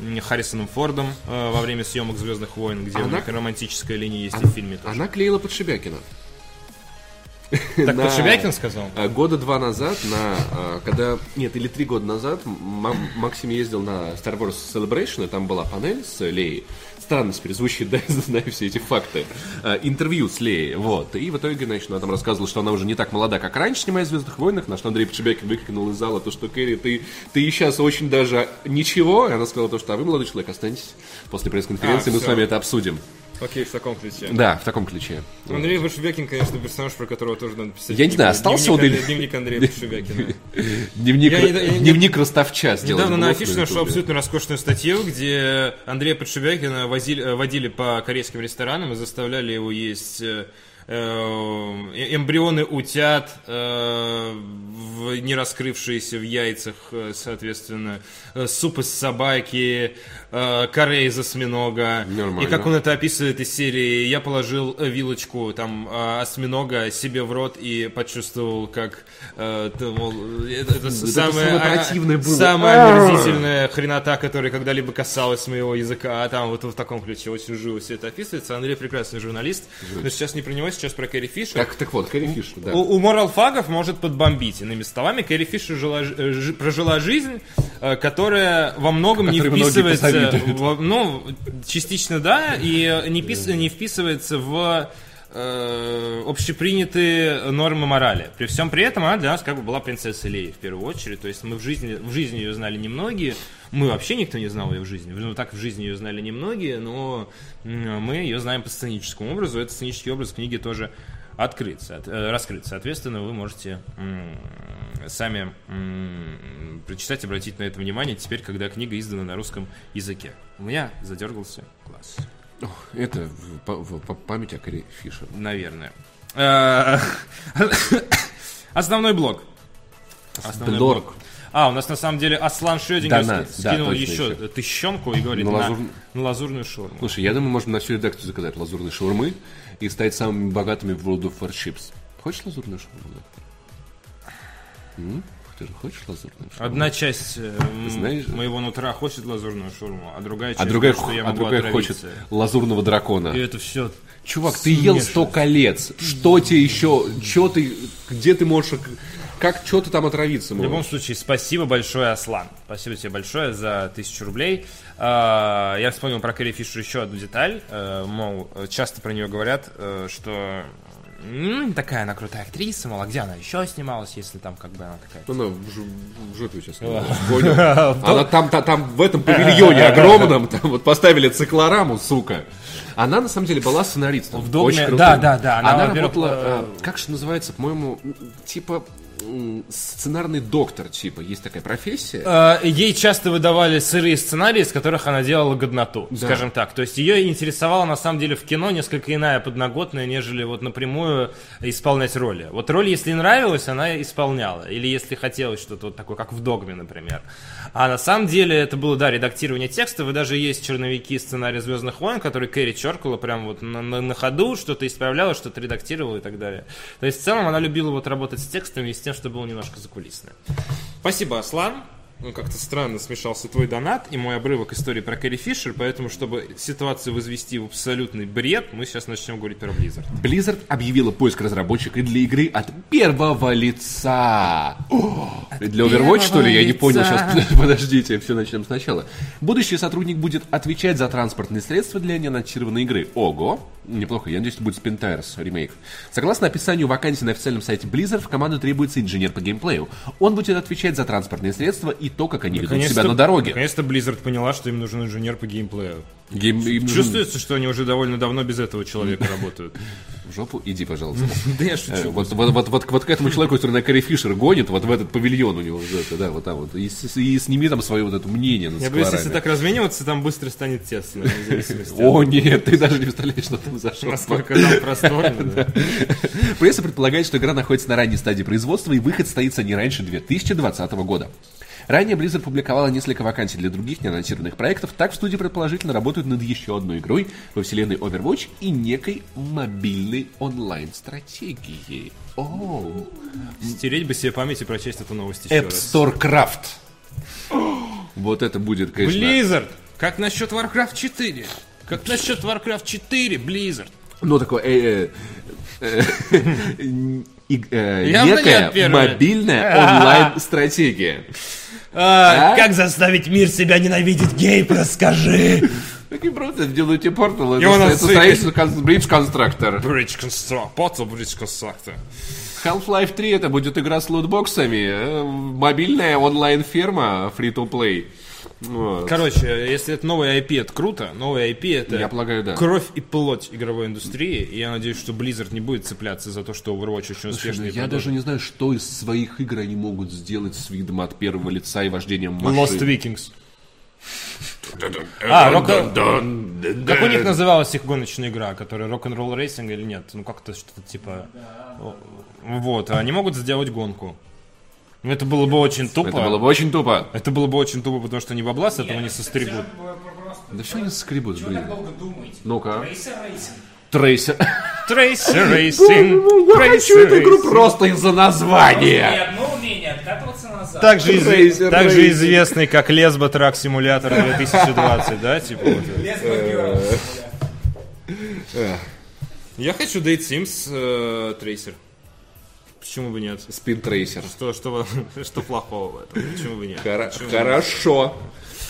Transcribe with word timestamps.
э, 0.00 0.20
Харрисоном 0.20 0.68
Фордом 0.68 1.12
э, 1.26 1.50
во 1.52 1.60
время 1.60 1.84
съемок 1.84 2.16
Звездных 2.16 2.56
войн, 2.56 2.84
где 2.84 2.98
у 2.98 3.04
Она- 3.06 3.16
них 3.18 3.26
романтическая 3.28 3.96
линия 3.96 4.20
есть 4.20 4.40
и 4.40 4.46
в 4.46 4.50
фильме 4.50 4.76
тоже. 4.76 4.94
Она 4.94 5.08
клеила 5.08 5.38
под 5.38 5.50
Шебякина. 5.50 5.98
Так 7.76 7.94
на- 7.96 8.04
Подшибякин 8.04 8.52
сказал? 8.52 8.84
А, 8.96 9.08
Года 9.08 9.36
два 9.36 9.58
назад, 9.58 9.98
на, 10.04 10.36
а, 10.52 10.80
когда, 10.84 11.18
нет, 11.36 11.54
или 11.56 11.68
три 11.68 11.84
года 11.84 12.04
назад, 12.06 12.40
Максим 13.16 13.50
ездил 13.50 13.80
на 13.82 14.10
Star 14.12 14.38
Wars 14.38 14.54
Celebration, 14.74 15.24
и 15.24 15.26
там 15.28 15.46
была 15.46 15.64
панель 15.64 16.02
с 16.04 16.20
Леей. 16.20 16.64
Странно 16.98 17.32
теперь 17.32 17.52
звучит, 17.52 17.90
да, 17.90 17.98
я 18.08 18.14
знаю 18.14 18.50
все 18.50 18.66
эти 18.66 18.78
факты. 18.78 19.26
А, 19.62 19.74
Интервью 19.82 20.28
с 20.28 20.40
Леей, 20.40 20.76
вот. 20.76 21.14
И 21.14 21.30
в 21.30 21.36
итоге, 21.36 21.66
значит, 21.66 21.90
она 21.90 22.00
там 22.00 22.10
рассказывала, 22.10 22.48
что 22.48 22.60
она 22.60 22.72
уже 22.72 22.86
не 22.86 22.94
так 22.94 23.12
молода, 23.12 23.38
как 23.38 23.54
раньше, 23.56 23.82
снимая 23.82 24.04
в 24.04 24.08
«Звездных 24.08 24.38
войнах», 24.38 24.68
на 24.68 24.78
что 24.78 24.88
Андрей 24.88 25.04
Подшибякин 25.04 25.46
выкрикнул 25.46 25.90
из 25.90 25.96
зала 25.96 26.20
то, 26.20 26.30
что 26.30 26.48
Кэрри, 26.48 26.76
ты, 26.76 27.02
ты 27.34 27.50
сейчас 27.50 27.80
очень 27.80 28.08
даже 28.08 28.48
ничего. 28.64 29.28
И 29.28 29.32
она 29.32 29.44
сказала 29.46 29.68
то, 29.68 29.78
что 29.78 29.92
а 29.92 29.96
вы, 29.98 30.04
молодой 30.06 30.26
человек, 30.26 30.48
останетесь 30.48 30.94
после 31.30 31.50
пресс-конференции, 31.50 32.10
А, 32.10 32.12
мы 32.14 32.18
с 32.18 32.22
всё. 32.22 32.30
вами 32.30 32.44
это 32.44 32.56
обсудим. 32.56 32.98
Окей, 33.42 33.64
в 33.64 33.70
таком 33.70 33.96
ключе. 33.96 34.28
Да, 34.30 34.56
в 34.56 34.64
таком 34.64 34.86
ключе. 34.86 35.22
Андрей 35.48 35.78
Подшибякин, 35.78 36.28
конечно, 36.28 36.58
персонаж, 36.58 36.92
про 36.92 37.06
которого 37.06 37.36
тоже 37.36 37.56
надо 37.56 37.70
писать. 37.72 37.98
Я 37.98 38.06
не 38.06 38.12
знаю, 38.12 38.30
остался 38.30 38.72
он 38.72 38.80
или- 38.80 38.98
Дневник 38.98 39.34
Андрея 39.34 39.60
Подшибякина. 39.66 40.32
Дневник, 40.94 42.16
ростовча 42.16 42.76
сделать. 42.76 43.04
Недавно 43.04 43.16
на 43.16 43.30
афише 43.30 43.54
на 43.54 43.60
нашел 43.60 43.78
абсолютно 43.82 44.14
роскошную 44.14 44.58
статью, 44.58 45.02
где 45.02 45.74
Андрея 45.86 46.14
Подшибякина 46.14 46.86
э, 46.86 47.34
водили 47.34 47.68
по 47.68 48.02
корейским 48.04 48.40
ресторанам 48.40 48.92
и 48.92 48.96
заставляли 48.96 49.52
его 49.52 49.70
есть 49.70 50.20
э, 50.22 50.46
эмбрионы 50.88 52.64
утят, 52.64 53.30
э, 53.46 54.32
в- 54.34 55.16
не 55.20 55.34
раскрывшиеся 55.34 56.18
в 56.18 56.22
яйцах, 56.22 56.74
э, 56.92 57.12
соответственно, 57.14 58.00
э, 58.34 58.46
суп 58.46 58.78
из 58.78 58.92
собаки, 58.92 59.96
э, 60.30 60.66
каре 60.72 61.06
из 61.06 61.18
осьминога. 61.18 62.04
Нормально. 62.08 62.40
И 62.46 62.50
как 62.50 62.66
он 62.66 62.74
это 62.74 62.92
описывает 62.92 63.40
из 63.40 63.54
серии, 63.54 64.06
я 64.06 64.20
положил 64.20 64.74
э, 64.78 64.88
вилочку 64.88 65.52
там 65.52 65.88
э, 65.90 66.20
осьминога 66.20 66.90
себе 66.90 67.22
в 67.22 67.32
рот 67.32 67.56
и 67.56 67.88
почувствовал, 67.88 68.66
как 68.66 69.04
э, 69.36 69.70
мол, 69.80 70.12
это, 70.46 70.74
это 70.74 70.90
самое, 70.90 71.32
самое 71.32 71.58
а, 71.58 72.22
самая 72.22 73.08
омерзительная 73.08 73.68
хренота, 73.68 74.16
которая 74.16 74.50
когда-либо 74.50 74.92
касалась 74.92 75.46
моего 75.46 75.74
языка, 75.74 76.24
а 76.24 76.28
там 76.28 76.48
вот 76.48 76.64
в 76.64 76.72
таком 76.72 77.00
ключе 77.02 77.30
очень 77.30 77.54
живо 77.54 77.80
все 77.80 77.94
это 77.94 78.08
описывается. 78.08 78.56
Андрей 78.56 78.76
прекрасный 78.76 79.20
журналист, 79.20 79.64
но 80.02 80.08
сейчас 80.08 80.34
не 80.34 80.42
про 80.42 80.52
него, 80.52 80.70
сейчас 80.74 80.92
про 80.92 81.06
Кэрри 81.06 81.26
Фишер. 81.26 81.54
Так, 81.54 81.74
так 81.74 81.92
вот, 81.92 82.08
Кэрри 82.08 82.26
Фишер, 82.26 82.54
да. 82.56 82.72
У, 82.72 82.94
у 82.94 82.98
моралфагов 82.98 83.68
может 83.68 83.98
подбомбить. 83.98 84.60
Иными 84.62 84.82
словами, 84.82 85.22
Кэрри 85.22 85.44
Фишер 85.44 85.76
жила, 85.76 86.04
ж- 86.04 86.14
э, 86.16 86.32
жи- 86.32 86.52
прожила 86.52 86.98
жизнь, 87.00 87.40
э, 87.80 87.96
которая 87.96 88.74
во 88.78 88.92
многом 88.92 89.30
не 89.30 89.38
вписывается... 89.64 90.06
во- 90.54 90.74
ну, 90.76 91.22
частично 91.66 92.20
да, 92.20 92.54
и 92.60 93.02
не, 93.08 93.20
пис- 93.22 93.52
не 93.52 93.68
вписывается 93.68 94.38
в 94.38 94.90
э, 95.32 96.22
общепринятые 96.26 97.50
нормы 97.50 97.86
морали. 97.86 98.30
При 98.38 98.46
всем 98.46 98.70
при 98.70 98.82
этом 98.82 99.04
она 99.04 99.16
для 99.16 99.30
нас 99.30 99.42
как 99.42 99.56
бы 99.56 99.62
была 99.62 99.80
принцессой 99.80 100.30
Леей 100.30 100.52
в 100.52 100.56
первую 100.56 100.86
очередь. 100.86 101.20
То 101.20 101.28
есть 101.28 101.44
мы 101.44 101.56
в 101.56 101.62
жизни, 101.62 101.94
в 101.94 102.12
жизни 102.12 102.38
ее 102.38 102.54
знали 102.54 102.76
немногие. 102.76 103.34
Мы 103.70 103.88
вообще 103.88 104.16
никто 104.16 104.38
не 104.38 104.48
знал 104.48 104.72
ее 104.72 104.80
в 104.80 104.86
жизни. 104.86 105.12
Ну, 105.12 105.34
так 105.34 105.52
в 105.52 105.56
жизни 105.56 105.82
ее 105.84 105.96
знали 105.96 106.20
немногие, 106.20 106.78
но 106.78 107.30
мы 107.64 108.16
ее 108.16 108.38
знаем 108.38 108.62
по 108.62 108.68
сценическому 108.68 109.32
образу. 109.32 109.58
Этот 109.60 109.72
сценический 109.72 110.12
образ 110.12 110.32
в 110.32 110.34
книге 110.34 110.58
тоже 110.58 110.90
открыт, 111.36 111.80
соот- 111.80 112.10
э, 112.10 112.30
раскрыт. 112.30 112.66
Соответственно, 112.66 113.22
вы 113.22 113.32
можете 113.32 113.80
сами 115.06 115.52
прочитать, 116.86 117.24
обратить 117.24 117.58
на 117.58 117.64
это 117.64 117.78
внимание 117.80 118.14
теперь, 118.14 118.40
когда 118.40 118.68
книга 118.68 118.98
издана 118.98 119.24
на 119.24 119.36
русском 119.36 119.66
языке. 119.94 120.32
У 120.58 120.64
меня 120.64 120.90
задергался 121.02 121.64
глаз. 121.86 122.16
Это 122.94 123.28
память 124.26 124.54
о 124.54 124.58
Кэрри 124.58 124.84
Фишер. 125.02 125.28
Наверное. 125.34 125.92
Э, 126.34 126.98
Основной 128.74 129.12
блок. 129.12 129.42
Основной 130.42 130.78
Блок. 130.78 131.14
А, 131.52 131.68
у 131.68 131.72
нас 131.72 131.86
на 131.90 131.96
самом 131.96 132.18
деле 132.18 132.36
Аслан 132.36 132.80
Шрёдингер 132.80 133.26
да, 133.26 133.44
скинул 133.44 133.88
точно 133.88 134.00
еще 134.00 134.28
еще. 134.28 134.48
тыщенку 134.48 135.12
и 135.12 135.20
говорит 135.20 135.44
На 135.44 135.52
на, 135.52 135.58
лазур- 135.58 135.90
на 136.14 136.22
лазурную 136.22 136.64
шорму. 136.64 136.96
Слушай, 136.98 137.24
я 137.24 137.34
думаю, 137.34 137.50
можно 137.50 137.72
на 137.72 137.80
всю 137.80 137.94
редакцию 137.94 138.26
заказать 138.26 138.56
лазурные 138.56 138.90
шаурмы 138.90 139.34
и 139.78 139.88
стать 139.90 140.14
самыми 140.14 140.50
богатыми 140.50 140.94
в 140.94 141.06
World 141.06 141.24
of 141.24 141.34
Warships. 141.40 141.92
Хочешь 142.22 142.46
лазурную 142.46 142.78
шаурму? 142.78 143.02
да? 143.14 144.32
М? 144.96 145.22
Же 145.66 145.72
хочешь 145.80 146.00
лазурную 146.06 146.50
шаурму? 146.50 146.66
Одна 146.66 146.90
часть 146.90 147.34
э, 147.38 147.58
Знаешь- 147.88 148.28
моего 148.28 148.60
нутра 148.60 148.92
хочет 148.92 149.24
лазурную 149.24 149.70
шаурму, 149.78 150.12
а 150.16 150.20
другая 150.20 150.54
часть 150.54 150.60
А 150.64 150.68
другая, 150.68 150.92
что 150.92 151.10
я 151.12 151.22
а 151.22 151.26
могу 151.26 151.38
другая 151.38 151.70
хочет 151.72 151.96
отравиться. 151.98 152.26
лазурного 152.30 152.82
дракона. 152.82 153.28
И 153.28 153.38
это 153.40 153.58
все 153.58 153.90
Чувак, 154.24 154.56
ты 154.56 154.70
ел. 154.72 155.00
100 155.00 155.26
колец. 155.26 155.92
Что 155.98 156.38
тебе 156.38 156.62
еще? 156.62 157.06
Че 157.24 157.48
ты? 157.48 157.72
Где 158.08 158.34
ты 158.34 158.44
можешь? 158.46 158.78
Как? 159.40 159.62
Что 159.66 159.80
ты 159.80 159.90
там 159.90 160.06
отравиться 160.06 160.54
В 160.54 160.58
любом 160.58 160.76
можешь? 160.76 160.90
случае, 160.90 161.16
спасибо 161.16 161.64
большое, 161.64 162.12
Аслан. 162.12 162.46
Спасибо 162.66 162.94
тебе 162.94 163.10
большое 163.10 163.52
за 163.52 163.90
тысячу 163.96 164.24
рублей. 164.24 164.64
А, 164.98 165.76
Я 165.78 165.90
вспомнил 165.90 166.20
про 166.20 166.32
Кэрри 166.32 166.52
Фишер 166.52 166.80
еще 166.82 167.02
одну 167.02 167.18
деталь. 167.18 167.60
Э, 167.70 168.04
Мол, 168.06 168.48
часто 168.68 169.00
про 169.00 169.12
нее 169.12 169.26
говорят, 169.26 169.70
э, 169.76 170.06
что 170.08 170.62
м, 171.24 171.72
такая 171.72 172.02
она 172.02 172.14
крутая 172.14 172.42
актриса, 172.42 172.88
мол, 172.88 173.00
а 173.02 173.06
где 173.06 173.20
она 173.20 173.34
еще 173.34 173.66
снималась, 173.66 174.12
если 174.16 174.38
там 174.38 174.56
как 174.56 174.70
бы 174.72 174.84
она 174.84 174.96
такая... 175.06 175.22
Она 175.28 175.44
в, 175.54 175.70
ж- 175.70 176.32
в 176.32 176.38
жопе 176.38 176.60
сейчас. 176.60 176.76
Понял? 177.28 177.52
Она 178.04 178.24
там, 178.24 178.48
та- 178.48 178.62
там 178.62 178.84
в 178.84 179.00
этом 179.00 179.22
павильоне 179.22 179.86
огромном, 179.88 180.48
там 180.48 180.60
вот 180.64 180.84
поставили 180.84 181.28
циклораму, 181.28 181.98
сука. 181.98 182.44
Она 182.96 183.20
на 183.20 183.28
самом 183.28 183.46
деле 183.46 183.60
была 183.60 183.84
сценаристом. 183.84 184.40
В 184.42 184.50
«Догме», 184.50 184.84
Очень 184.86 184.96
да, 184.96 185.16
да, 185.16 185.38
да, 185.38 185.58
она, 185.60 185.74
Она, 185.74 185.94
работала, 185.94 186.28
э, 186.30 186.64
э, 186.76 186.82
как 186.82 186.98
же 186.98 187.10
называется, 187.10 187.52
по-моему, 187.54 187.98
типа 188.44 188.84
сценарный 189.68 190.40
доктор, 190.40 190.88
типа, 190.88 191.20
есть 191.20 191.42
такая 191.42 191.62
профессия. 191.62 192.22
Э, 192.24 192.58
Ей 192.66 192.94
часто 192.94 193.30
выдавали 193.30 193.78
сырые 193.78 194.16
сценарии, 194.16 194.60
из 194.62 194.72
которых 194.72 195.06
она 195.06 195.22
делала 195.22 195.54
годноту, 195.54 196.06
Да. 196.10 196.16
скажем 196.26 196.50
так. 196.50 196.72
То 196.74 196.82
есть 196.82 196.98
ее 196.98 197.28
интересовала 197.28 197.84
на 197.84 197.96
самом 197.96 198.18
деле 198.18 198.36
в 198.36 198.44
кино 198.44 198.70
несколько 198.70 199.14
иная 199.14 199.40
подноготная, 199.40 200.06
нежели 200.06 200.42
вот 200.44 200.62
напрямую 200.62 201.32
исполнять 201.60 202.16
роли. 202.16 202.48
Вот 202.50 202.70
роль, 202.70 202.88
если 202.88 203.12
нравилась, 203.12 203.68
она 203.68 204.00
исполняла. 204.00 204.68
Или 204.68 204.86
если 204.88 205.14
хотелось 205.14 205.60
что-то 205.60 205.86
вот 205.86 205.96
такое, 205.96 206.16
как 206.16 206.32
в 206.32 206.40
«Догме», 206.42 206.74
например. 206.74 207.22
А 207.72 207.88
на 207.88 207.98
самом 207.98 208.26
деле 208.26 208.56
это 208.56 208.76
было, 208.76 208.96
да, 208.96 209.10
редактирование 209.10 209.68
текстов, 209.68 210.08
и 210.08 210.12
даже 210.12 210.36
есть 210.36 210.64
черновики 210.66 211.18
сценария 211.18 211.60
«Звездных 211.60 212.00
войн», 212.00 212.20
которые 212.20 212.48
Кэрри 212.48 212.72
черкала 212.72 213.16
прям 213.16 213.46
вот 213.46 213.62
на, 213.62 213.82
на- 213.82 214.00
на 214.00 214.14
ходу, 214.14 214.56
что-то 214.56 214.86
исправляла, 214.86 215.34
что-то 215.34 215.60
редактировала 215.60 216.16
и 216.16 216.20
так 216.20 216.38
далее. 216.38 216.64
То 217.00 217.06
есть 217.06 217.20
в 217.20 217.24
целом 217.24 217.46
она 217.46 217.58
любила 217.58 217.90
вот 217.90 218.06
работать 218.06 218.40
с 218.40 218.46
текстами 218.46 218.90
и 218.90 218.92
с 218.92 219.00
тем, 219.00 219.11
что 219.12 219.30
было 219.30 219.46
немножко 219.46 219.78
закулисное. 219.80 220.32
Спасибо, 221.00 221.38
Аслан. 221.38 221.82
Ну, 222.22 222.30
как-то 222.32 222.56
странно 222.56 223.00
смешался 223.00 223.48
твой 223.48 223.66
донат 223.66 224.06
и 224.12 224.16
мой 224.16 224.36
обрывок 224.36 224.72
истории 224.72 225.00
про 225.00 225.16
Кэрри 225.16 225.34
Фишер, 225.34 225.74
поэтому, 225.76 226.08
чтобы 226.08 226.50
ситуацию 226.56 227.14
возвести 227.14 227.58
в 227.58 227.64
абсолютный 227.64 228.26
бред, 228.26 228.66
мы 228.72 228.86
сейчас 228.86 229.08
начнем 229.08 229.38
говорить 229.38 229.58
про 229.58 229.70
Blizzard. 229.70 230.04
Blizzard 230.22 230.60
объявила 230.68 231.10
поиск 231.10 231.40
разработчика 231.40 232.00
для 232.00 232.20
игры 232.20 232.46
от 232.46 232.70
первого 232.90 233.52
лица. 233.52 234.76
О, 234.88 235.48
для 235.58 235.84
Overwatch, 235.84 236.20
что 236.20 236.40
ли? 236.42 236.54
Я 236.54 236.64
не 236.64 236.72
понял. 236.72 237.00
лица. 237.00 237.28
Сейчас, 237.32 237.58
подождите, 237.58 238.20
все 238.20 238.34
начнем 238.34 238.64
сначала. 238.64 239.04
Будущий 239.40 239.76
сотрудник 239.76 240.18
будет 240.18 240.44
отвечать 240.52 240.98
за 240.98 241.08
транспортные 241.08 241.60
средства 241.60 241.98
для 241.98 242.18
неанонсированной 242.18 242.84
игры. 242.84 243.08
Ого! 243.16 243.68
Неплохо, 243.84 244.30
я 244.30 244.38
надеюсь, 244.38 244.54
это 244.54 244.62
будет 244.62 244.78
Spin 244.78 244.98
Tires 244.98 245.42
ремейк. 245.42 245.72
Согласно 246.12 246.46
описанию 246.46 246.86
вакансии 246.86 247.24
на 247.24 247.32
официальном 247.32 247.62
сайте 247.62 247.88
Blizzard, 247.88 248.20
в 248.20 248.28
команду 248.28 248.60
требуется 248.60 249.00
инженер 249.00 249.32
по 249.32 249.40
геймплею. 249.40 249.88
Он 250.20 250.36
будет 250.36 250.56
отвечать 250.56 250.96
за 250.96 251.04
транспортные 251.04 251.52
средства 251.52 251.90
и 251.90 252.08
то, 252.08 252.28
как 252.28 252.44
они 252.44 252.60
ведут 252.60 252.82
себя 252.84 253.02
на 253.02 253.16
дороге. 253.16 253.50
Наконец-то 253.50 253.82
Blizzard 253.82 254.22
поняла, 254.22 254.52
что 254.52 254.68
им 254.68 254.78
нужен 254.78 255.02
инженер 255.02 255.36
по 255.36 255.46
геймплею. 255.46 256.02
Гейм- 256.34 256.86
Чувствуется, 256.88 257.38
что 257.38 257.54
они 257.54 257.66
уже 257.66 257.84
довольно 257.84 258.18
давно 258.18 258.42
без 258.44 258.58
этого 258.58 258.84
человека 258.84 259.26
работают. 259.28 259.74
В 260.30 260.34
жопу 260.34 260.62
иди, 260.64 260.84
пожалуйста. 260.86 261.26
Да 261.58 261.64
я 261.64 261.74
Э, 261.74 261.76
шучу. 261.76 262.10
Вот, 262.10 262.32
вот, 262.32 262.50
вот, 262.52 262.68
вот, 262.68 262.90
вот 262.90 263.04
к 263.04 263.10
этому 263.10 263.28
человеку, 263.30 263.56
который 263.56 263.72
на 263.72 263.82
Кэрри 263.82 264.00
Фишер 264.00 264.34
гонит, 264.34 264.70
вот 264.70 264.84
в 264.84 264.90
этот 264.90 265.10
павильон 265.10 265.58
у 265.58 265.60
него, 265.60 265.78
вот 265.78 266.18
да, 266.18 266.30
вот 266.30 266.44
там 266.44 266.56
вот, 266.56 266.74
и, 266.74 266.86
и 267.16 267.38
сними 267.38 267.68
там 267.68 267.82
свое 267.82 268.04
вот 268.04 268.14
это 268.14 268.26
мнение 268.28 268.70
над 268.70 268.80
Я 268.80 268.90
боюсь, 268.90 269.08
если 269.12 269.28
так 269.28 269.44
размениваться, 269.44 270.04
там 270.04 270.22
быстро 270.22 270.48
станет 270.48 270.84
тесно, 270.84 271.24
О, 271.98 272.22
нет, 272.22 272.64
ты 272.64 272.78
даже 272.78 272.98
не 272.98 273.04
представляешь, 273.06 273.44
что 273.44 273.58
там 273.58 273.78
зашел. 273.78 274.10
насколько 274.10 274.54
там 274.54 274.80
просторно. 274.80 275.66
Пресса 276.58 276.82
предполагает, 276.82 277.26
что 277.26 277.36
игра 277.36 277.52
находится 277.52 277.88
на 277.88 277.96
ранней 277.96 278.16
стадии 278.16 278.42
производства, 278.42 278.92
и 278.92 279.00
выход 279.00 279.26
состоится 279.26 279.62
не 279.62 279.74
раньше 279.74 280.02
2020 280.02 280.92
года. 280.92 281.30
Ранее 281.88 282.16
Blizzard 282.16 282.40
публиковала 282.40 282.88
несколько 282.88 283.22
вакансий 283.22 283.58
для 283.58 283.70
других 283.70 284.00
неанонсированных 284.02 284.56
проектов, 284.56 284.90
так 284.96 285.12
в 285.12 285.14
студии 285.14 285.36
предположительно 285.36 285.92
работают 285.92 286.26
над 286.26 286.42
еще 286.42 286.76
одной 286.76 286.98
игрой 286.98 287.28
во 287.54 287.62
вселенной 287.62 287.96
Overwatch 287.96 288.48
и 288.60 288.70
некой 288.70 289.22
мобильной 289.34 290.28
онлайн-стратегией. 290.38 292.12
О, 292.36 293.06
Стереть 293.62 294.06
бы 294.06 294.14
себе 294.14 294.32
память 294.32 294.62
и 294.62 294.64
прочесть 294.64 295.00
эту 295.00 295.14
новость 295.14 295.46
еще 295.46 295.56
App 295.56 295.64
раз. 295.66 295.74
Store 295.74 296.18
Craft. 296.18 298.02
Вот 298.14 298.42
это 298.42 298.58
будет, 298.58 298.92
конечно... 298.92 299.18
Blizzard! 299.18 299.68
Как 299.98 300.18
насчет 300.18 300.52
Warcraft 300.52 300.94
4? 300.94 301.46
Как 301.86 302.06
насчет 302.08 302.40
Warcraft 302.42 302.84
4, 302.84 303.36
Blizzard? 303.36 303.88
Ну, 304.20 304.38
такое... 304.38 304.62
э, 304.64 305.08
э, 305.80 306.02
э, 306.30 306.40
э, 307.70 308.10
Некая 308.10 308.88
мобильная 308.88 309.76
онлайн-стратегия. 309.76 311.24
А, 311.94 312.52
А? 312.52 312.56
Как 312.56 312.72
заставить 312.72 313.26
мир 313.28 313.48
себя 313.48 313.78
ненавидеть 313.78 314.32
гейп, 314.34 314.70
расскажи! 314.70 315.68
Такие 316.08 316.32
просто 316.32 316.66
делают 316.66 317.02
тебе 317.02 317.12
портал. 317.12 317.54
Это 317.54 317.62
это 317.88 318.52
кон- 318.52 318.84
Bridge 318.84 319.08
Constructor. 319.08 319.82
Bridge 319.82 320.18
Constructor, 320.20 320.68
Portal 320.76 321.08
Bridge 321.10 321.38
Constructor. 321.40 321.94
Half-Life 322.64 323.14
3 323.14 323.30
это 323.30 323.48
будет 323.48 323.76
игра 323.78 324.00
с 324.00 324.08
лутбоксами. 324.08 324.86
э, 324.88 325.22
Мобильная 325.24 326.16
онлайн-ферма 326.18 327.32
free-to-play. 327.36 328.04
Вот. 328.68 329.08
Короче, 329.08 329.70
если 329.70 329.94
это 329.94 330.06
новый 330.06 330.38
IP, 330.40 330.60
это 330.60 330.72
круто. 330.72 331.10
Новый 331.14 331.50
IP 331.52 331.78
это 331.78 331.96
Я 331.96 332.08
полагаю, 332.08 332.44
да. 332.44 332.54
кровь 332.54 332.84
и 332.94 333.00
плоть 333.00 333.48
игровой 333.52 333.86
индустрии. 333.86 334.42
И 334.42 334.58
я 334.58 334.70
надеюсь, 334.70 334.98
что 334.98 335.12
Blizzard 335.12 335.52
не 335.52 335.60
будет 335.60 335.84
цепляться 335.86 336.30
за 336.30 336.44
то, 336.44 336.54
что 336.54 336.74
Overwatch 336.74 337.10
очень 337.10 337.30
успешно. 337.30 337.62
Ну, 337.62 337.68
Я 337.68 337.82
продолжит. 337.82 337.90
даже 337.90 338.12
не 338.12 338.18
знаю, 338.20 338.40
что 338.40 338.72
из 338.72 338.88
своих 338.88 339.40
игр 339.40 339.58
они 339.58 339.76
могут 339.76 340.12
сделать 340.12 340.54
с 340.54 340.70
видом 340.70 341.00
от 341.00 341.18
первого 341.18 341.50
лица 341.50 341.82
и 341.82 341.88
вождением 341.88 342.34
машин. 342.34 342.58
Lost 342.58 342.78
Vikings. 342.80 343.32
А, 345.28 345.50
Rock... 345.52 346.86
Как 346.86 347.02
у 347.02 347.06
них 347.06 347.24
называлась 347.24 347.74
их 347.74 347.84
гоночная 347.84 348.30
игра, 348.30 348.54
которая 348.54 348.88
Rock'n'Roll 348.88 349.36
Racing 349.36 349.72
или 349.72 349.82
нет? 349.82 350.04
Ну, 350.12 350.24
как-то 350.24 350.54
что-то 350.54 350.82
типа... 350.82 351.26
Вот, 352.44 352.90
а 352.90 352.98
они 352.98 353.12
могут 353.12 353.36
сделать 353.36 353.70
гонку. 353.70 354.16
Ну, 355.02 355.10
это 355.10 355.24
было 355.24 355.46
бы 355.46 355.58
очень 355.58 355.88
тупо. 355.88 356.08
Это 356.08 356.22
было 356.22 356.38
бы 356.38 356.46
очень 356.46 356.70
тупо. 356.70 357.08
Это 357.12 357.30
было 357.30 357.46
бы 357.46 357.58
очень 357.58 357.82
тупо, 357.82 358.00
потому 358.00 358.20
что 358.20 358.34
они 358.34 358.42
бабла 358.42 358.70
с 358.70 358.78
этого 358.78 359.00
не 359.00 359.08
состригут. 359.08 359.64
Да 360.52 360.62
все 360.62 360.78
они 360.78 360.90
скребут, 360.90 361.38
Чего 361.38 361.48
блин. 361.48 361.60
так 361.60 361.68
долго 361.68 361.90
думаете? 361.98 362.36
Ну-ка. 362.44 362.82
Racer 362.84 363.12
racing. 363.24 363.56
Трейсер. 363.90 364.36
Tracer 364.88 365.52
Racing. 365.52 366.48
Я 366.64 366.70
хочу 366.70 366.98
эту 366.98 367.18
игру 367.18 367.42
просто 367.42 367.84
из-за 367.86 368.12
названия. 368.12 369.10
ни 369.12 369.16
одно 369.16 369.54
умение 369.54 369.92
откатываться 369.92 370.48
назад. 370.48 370.80
Также, 370.80 371.12
Tracer 371.18 371.68
также 371.70 372.08
известный 372.08 372.66
как 372.66 372.90
Лесбо 372.90 373.28
Трак 373.28 373.54
Симулятор 373.54 374.14
2020, 374.14 375.20
да? 375.20 375.40
Типа 375.40 375.64
вот. 375.64 375.84
Лесбо 375.98 376.26
Girls. 376.26 377.00
Я 379.58 379.72
хочу 379.74 380.00
Date 380.00 380.20
Sims 380.20 380.68
э, 380.70 381.34
Tracer. 381.40 381.74
Почему 382.92 383.10
бы 383.10 383.22
нет? 383.22 383.40
Спин 383.48 383.80
трейсер. 383.80 384.22
Что, 384.22 384.52
что, 384.52 384.86
что 385.22 385.40
плохого 385.40 385.92
в 385.92 386.02
этом? 386.02 386.30
Почему 386.30 386.56
бы 386.56 386.66
нет? 386.66 386.78
Хоро- 386.84 387.10
Почему 387.10 387.30
бы 387.30 387.32
нет? 387.32 387.64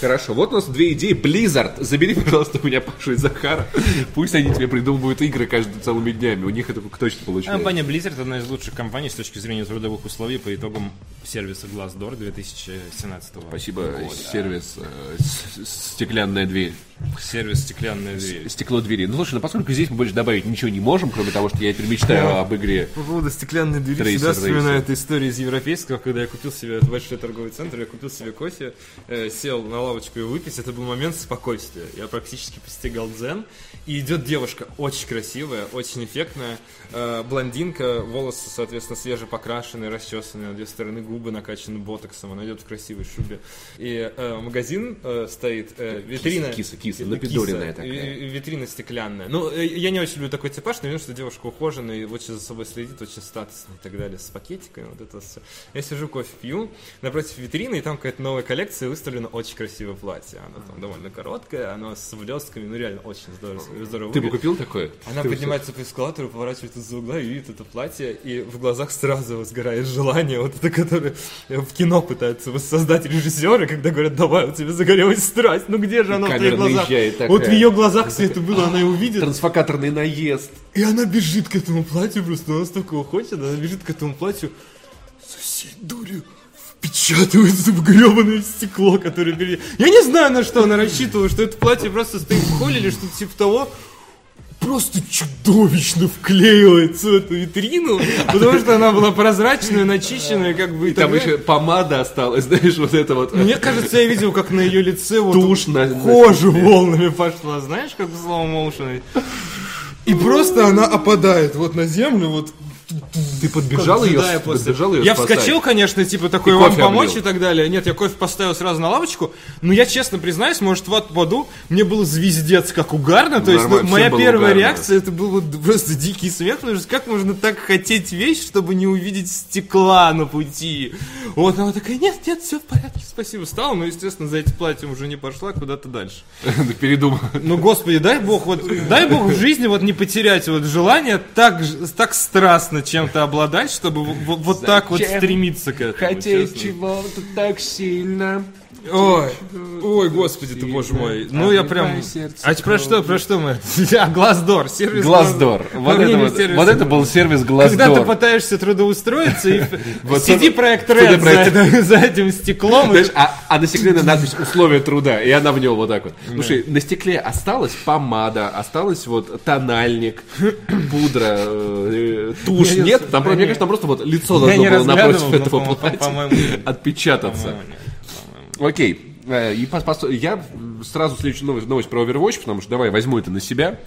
Хорошо. 0.03 0.35
Вот 0.35 0.51
у 0.53 0.57
нас 0.57 0.67
две 0.67 0.95
идеи. 0.95 1.13
Blizzard, 1.13 1.81
забери, 1.81 2.15
пожалуйста, 2.15 2.59
у 2.61 2.67
меня 2.67 2.81
Пашу 2.81 3.13
и 3.13 3.15
Захара. 3.15 3.69
Пусть 4.15 4.35
они 4.35 4.53
тебе 4.53 4.67
придумывают 4.67 5.23
игры 5.23 5.47
каждый 5.47 5.81
целыми 5.81 6.11
днями. 6.11 6.45
У 6.45 6.51
них 6.51 6.69
это 6.69 6.81
точно 6.81 7.25
получается. 7.25 7.53
Компания 7.53 7.83
Blizzard 7.83 8.21
одна 8.21 8.39
из 8.39 8.51
лучших 8.51 8.75
компаний 8.75 9.11
с 9.11 9.15
точки 9.15 9.39
зрения 9.39 9.65
трудовых 9.65 10.05
условий 10.05 10.39
по 10.39 10.53
итогам 10.53 10.91
сервиса 11.25 11.69
Glassdoor 11.69 12.17
2017 12.17 13.35
года. 13.37 13.47
Спасибо, 13.49 13.95
сервис 14.33 14.75
э, 14.79 15.17
«Стеклянная 15.65 16.47
дверь». 16.47 16.73
Сервис 17.21 17.61
«Стеклянная 17.61 18.17
дверь». 18.17 18.49
Стекло 18.49 18.81
двери. 18.81 19.07
Ну, 19.07 19.15
слушай, 19.17 19.35
ну 19.35 19.41
поскольку 19.41 19.73
здесь 19.73 19.91
мы 19.91 19.97
больше 19.97 20.15
добавить 20.15 20.45
ничего 20.45 20.69
не 20.69 20.81
можем, 20.81 21.11
кроме 21.11 21.31
того, 21.31 21.49
что 21.49 21.59
я 21.59 21.73
теперь 21.73 21.87
мечтаю 21.87 22.39
об 22.39 22.53
игре. 22.55 22.89
По 22.95 23.03
поводу 23.03 23.31
стеклянной 23.31 23.81
двери 23.81 24.17
всегда 24.17 24.33
вспоминаю 24.33 24.81
эту 24.81 24.95
историю 24.95 25.31
из 25.31 25.39
европейского, 25.39 25.99
когда 25.99 26.23
я 26.23 26.27
купил 26.27 26.51
себе 26.51 26.81
в 26.81 26.91
большой 26.91 27.19
торговый 27.19 27.51
центр, 27.51 27.79
я 27.81 27.87
купил 27.87 28.11
себе 28.11 28.33
кофе, 28.33 28.75
э, 29.09 29.31
сел 29.31 29.63
на 29.63 29.81
лавочку 29.93 30.21
и 30.21 30.23
выпить. 30.23 30.59
Это 30.59 30.73
был 30.73 30.85
момент 30.85 31.15
спокойствия. 31.15 31.87
Я 31.97 32.09
практически 32.09 32.59
постигал 32.61 33.09
дзен. 33.09 33.45
И 33.87 33.99
идет 33.99 34.25
девушка 34.25 34.69
очень 34.79 35.09
красивая, 35.09 35.67
очень 35.73 36.05
эффектная, 36.05 36.59
э, 36.93 37.23
блондинка, 37.25 38.01
волосы, 38.01 38.49
соответственно, 38.49 38.97
свежепокрашенные, 38.97 39.91
расчесанные 39.91 40.49
на 40.49 40.55
две 40.55 40.67
стороны, 40.67 41.03
губы 41.03 41.33
накачаны 41.33 41.79
ботоксом. 41.79 42.33
Она 42.33 42.45
идет 42.45 42.61
в 42.61 42.65
красивой 42.65 43.05
шубе. 43.05 43.41
И 43.79 44.13
э, 44.17 44.37
магазин 44.41 44.99
э, 45.03 45.27
стоит, 45.29 45.75
э, 45.79 46.01
витрина... 46.01 46.53
киса, 46.53 46.77
киса, 46.77 47.03
Э, 47.03 47.07
напидоренная 47.07 47.73
киса, 47.73 47.83
такая. 47.83 48.15
и 48.15 48.29
витрина 48.29 48.67
стеклянная. 48.67 49.29
Ну, 49.29 49.51
э, 49.51 49.67
я 49.67 49.91
не 49.91 50.01
очень 50.01 50.15
люблю 50.15 50.31
такой 50.31 50.51
типаж, 50.51 50.81
но 50.83 50.89
вижу, 50.89 51.03
что 51.03 51.13
девушка 51.13 51.47
ухоженная, 51.47 51.97
и 51.97 52.05
очень 52.05 52.35
за 52.35 52.41
собой 52.41 52.67
следит, 52.67 53.01
очень 53.03 53.23
статусная 53.23 53.77
и 53.77 53.83
так 53.83 53.97
далее, 53.99 54.19
с 54.19 54.31
пакетиками, 54.31 54.87
вот 54.89 55.01
это 55.01 55.21
все. 55.21 55.41
Я 55.75 55.83
сижу, 55.83 56.09
кофе 56.09 56.31
пью, 56.41 56.71
напротив 57.01 57.39
витрины, 57.39 57.77
и 57.77 57.81
там 57.81 57.97
какая-то 57.97 58.23
новая 58.23 58.43
коллекция, 58.43 58.89
выставлена 58.89 59.29
очень 59.29 59.57
красивое 59.57 59.95
платье. 59.95 60.41
Оно 60.47 60.65
там 60.67 60.81
довольно 60.81 61.11
короткое, 61.11 61.73
оно 61.73 61.97
с 61.97 62.15
блестками, 62.15 62.67
ну 62.67 62.77
реально 62.77 63.01
очень 63.01 63.33
здорово, 63.39 63.63
здорово 63.83 64.13
Ты 64.13 64.21
бы 64.21 64.31
купил 64.31 64.57
такое? 64.57 64.91
Она 65.07 65.23
Ты 65.23 65.31
поднимается 65.31 65.73
по 65.73 65.83
эскалатору, 65.83 66.29
поворачивает 66.29 66.77
из-за 66.77 66.97
угла 66.99 67.19
и 67.19 67.27
видит 67.27 67.51
это 67.51 67.65
платье, 67.65 68.13
и 68.13 68.41
в 68.43 68.59
глазах 68.59 68.91
сразу 68.91 69.39
возгорает 69.39 69.87
желание, 69.87 70.41
вот 70.41 70.55
это, 70.57 70.71
которое 70.71 71.15
в 71.49 71.73
кино 71.73 72.03
пытаются 72.03 72.51
воссоздать 72.51 73.07
режиссеры, 73.07 73.67
когда 73.67 73.91
говорят, 73.91 74.17
давай, 74.17 74.49
у 74.49 74.53
тебя 74.53 74.73
загорелась 74.73 75.25
страсть, 75.25 75.67
ну 75.69 75.79
где 75.79 76.05
же 76.05 76.15
оно 76.15 76.27
в 76.27 76.37
твоих 76.37 76.57
глазах? 76.57 76.89
Вот 77.29 77.47
в 77.47 77.51
ее 77.51 77.71
глазах 77.71 78.11
все 78.11 78.25
это 78.25 78.41
было, 78.41 78.65
она 78.65 78.81
и 78.81 78.85
увидит. 78.85 79.23
Трансфокаторный 79.23 79.91
наезд. 79.91 80.51
И 80.75 80.83
она 80.83 81.05
бежит 81.05 81.49
к 81.49 81.57
этому 81.57 81.85
платью, 81.85 82.25
просто 82.25 82.53
она 82.53 82.61
настолько 82.61 82.95
его 82.95 83.05
хочет, 83.05 83.35
она 83.35 83.55
бежит 83.57 83.83
к 83.83 83.91
этому 83.91 84.15
платью 84.15 84.51
со 85.27 85.39
всей 85.39 85.73
дурью 85.81 86.23
впечатывается 86.83 87.71
в 87.71 87.83
гребаное 87.85 88.43
стекло, 88.43 88.99
которое 88.99 89.33
перед... 89.33 89.61
Я 89.79 89.89
не 89.89 90.03
знаю, 90.03 90.33
на 90.33 90.43
что 90.43 90.65
она 90.65 90.77
рассчитывала, 90.77 91.29
что 91.29 91.43
это 91.43 91.57
платье 91.57 91.91
просто 91.91 92.19
стоит 92.19 92.43
в 92.43 92.59
холле 92.59 92.79
или 92.79 92.91
что-то 92.91 93.17
типа 93.17 93.33
того. 93.39 93.69
Просто 94.59 95.01
чудовищно 95.11 96.09
вклеивается 96.09 97.09
в 97.09 97.15
эту 97.15 97.35
витрину, 97.35 98.01
потому 98.33 98.61
что 98.61 98.77
она 98.77 98.93
была 98.93 99.11
прозрачная, 99.11 99.85
начищенная, 99.85 100.55
как 100.55 100.77
бы 100.79 100.91
и 100.91 100.95
Там 100.95 101.13
еще 101.15 101.37
помада 101.37 102.01
осталась, 102.01 102.45
знаешь, 102.49 102.77
вот 102.79 102.95
это 102.95 103.17
вот. 103.17 103.35
Мне 103.35 103.57
кажется, 103.57 103.99
я 103.99 104.07
видел, 104.07 104.31
как 104.31 104.51
на 104.51 104.61
ее 104.61 104.83
лице 104.83 105.19
вот 105.19 105.33
Тушь 105.33 105.67
на- 105.67 105.89
волнами 105.89 107.09
пошла, 107.09 107.61
знаешь, 107.61 107.91
как 107.97 108.09
в 108.09 108.27
motion. 108.29 109.03
И 110.05 110.15
просто 110.15 110.67
она 110.67 110.85
опадает 110.85 111.57
вот 111.57 111.75
на 111.75 111.87
землю, 111.87 112.29
вот 112.29 112.53
Ты 113.41 113.49
подбежал 113.49 114.05
ее, 114.05 114.21
после- 114.21 114.39
подбежал 114.41 114.95
ее 114.95 115.05
Я 115.05 115.15
спасать. 115.15 115.39
вскочил, 115.39 115.61
конечно, 115.61 116.05
типа 116.05 116.29
такой 116.29 116.53
И 116.53 116.57
вам 116.57 116.77
помочь 116.77 117.09
облил. 117.11 117.23
и 117.23 117.25
так 117.25 117.41
далее. 117.41 117.69
Нет, 117.69 117.87
я 117.87 117.95
кофе 117.95 118.15
поставил 118.17 118.55
сразу 118.55 118.81
на 118.81 118.89
лавочку. 118.91 119.33
Но 119.61 119.73
я 119.73 119.87
честно 119.87 120.19
признаюсь, 120.19 120.61
может, 120.61 120.89
в 120.89 120.95
отпаду 120.95 121.49
мне 121.69 121.85
было 121.85 122.05
звездец 122.05 122.73
как 122.73 122.93
угарно. 122.93 123.41
То 123.41 123.51
есть, 123.53 123.69
ну, 123.69 123.83
моя 123.85 124.11
первая 124.11 124.37
угарно. 124.53 124.59
реакция 124.59 124.99
это 124.99 125.11
был 125.11 125.29
вот 125.29 125.45
просто 125.63 125.95
дикий 125.95 126.31
смех, 126.31 126.59
потому 126.59 126.79
что 126.79 126.89
как 126.89 127.07
можно 127.07 127.35
так 127.35 127.59
хотеть 127.59 128.13
вещь, 128.13 128.43
чтобы 128.45 128.75
не 128.75 128.87
увидеть 128.87 129.31
стекла 129.31 130.13
на 130.13 130.27
пути? 130.27 130.93
Вот 131.35 131.59
она 131.59 131.73
такая, 131.73 131.97
нет, 131.99 132.17
нет, 132.27 132.41
все 132.43 132.59
в 132.59 132.63
порядке, 132.63 133.01
спасибо. 133.09 133.45
Встала, 133.47 133.75
но, 133.75 133.85
естественно, 133.87 134.29
за 134.29 134.39
этим 134.39 134.53
платьем 134.53 134.91
уже 134.93 135.09
не 135.09 135.17
пошла 135.17 135.53
куда-то 135.53 135.89
дальше. 135.89 136.23
Передумал. 136.81 137.19
Ну, 137.35 137.57
господи, 137.59 137.99
дай 137.99 138.19
бог, 138.21 138.47
вот, 138.47 138.63
дай 138.89 139.09
бог 139.09 139.25
в 139.27 139.37
жизни 139.39 139.67
вот 139.67 139.83
не 139.83 139.93
потерять 139.93 140.49
вот 140.49 140.65
желание 140.65 141.19
так, 141.19 141.63
так 141.97 142.15
страстно 142.15 142.82
чем-то 142.83 143.23
обладать, 143.23 143.71
чтобы 143.71 144.03
в- 144.05 144.15
в- 144.15 144.43
вот 144.43 144.61
так 144.67 144.91
вот 144.91 145.01
стремиться 145.19 145.73
к 145.73 145.81
этому. 145.81 146.11
честно. 146.23 146.59
чего-то 146.61 147.21
так 147.35 147.61
сильно. 147.61 148.45
Ой, 148.91 149.31
ой, 149.83 150.09
господи 150.09 150.55
ты, 150.55 150.67
боже 150.67 150.95
мой. 150.95 151.29
Ну, 151.31 151.53
я 151.53 151.63
прям... 151.63 152.01
А 152.43 152.55
про 152.55 152.79
что, 152.79 153.03
про 153.03 153.19
что 153.19 153.39
мы? 153.39 153.59
А, 153.99 154.09
Глаздор, 154.09 154.69
сервис 154.69 155.05
Глаздор. 155.05 155.67
Вот 155.75 155.97
Во 155.97 156.03
это 156.03 156.17
вот, 156.19 156.57
вот 156.57 156.69
это 156.69 156.85
был 156.85 157.07
сервис 157.07 157.41
Когда 157.41 157.69
ты 157.69 157.77
Глаздор. 157.77 158.05
пытаешься 158.07 158.59
трудоустроиться, 158.59 159.49
и 159.49 159.61
сиди 160.21 160.51
проект 160.51 160.91
Red 160.91 161.83
за 161.83 161.99
этим 161.99 162.33
стеклом. 162.33 162.93
а, 163.15 163.35
а 163.49 163.59
на 163.61 163.67
стекле 163.67 163.93
надпись 163.93 164.35
«Условия 164.35 164.81
труда», 164.81 165.23
и 165.23 165.31
она 165.31 165.53
в 165.53 165.59
нем 165.61 165.75
вот 165.75 165.89
так 165.89 166.05
вот. 166.05 166.15
Слушай, 166.33 166.65
на 166.67 166.81
стекле 166.81 167.19
осталась 167.19 167.73
помада, 167.85 168.49
осталась 168.49 169.07
вот 169.07 169.43
тональник, 169.45 170.23
пудра, 170.91 171.37
э, 171.39 172.33
тушь. 172.45 172.73
Нет, 172.73 173.11
там, 173.11 173.23
мне 173.25 173.33
не- 173.35 173.43
кажется, 173.43 173.61
там 173.61 173.69
просто 173.69 173.87
вот 173.87 174.05
лицо 174.05 174.41
должно 174.41 174.65
было 174.65 174.85
напротив 174.85 175.33
этого 175.33 175.75
платья 175.75 176.31
отпечататься. 176.65 177.55
Окей. 178.59 179.17
Э, 179.27 179.55
И 179.55 179.65
пос- 179.67 179.85
пос- 179.85 180.13
я 180.13 180.45
сразу 180.85 181.17
следующую 181.17 181.47
новость, 181.49 181.67
новость 181.69 181.89
про 181.89 182.05
Overwatch, 182.05 182.41
потому 182.41 182.61
что 182.61 182.71
давай 182.71 182.91
возьму 182.91 183.19
это 183.19 183.31
на 183.31 183.41
себя. 183.41 183.79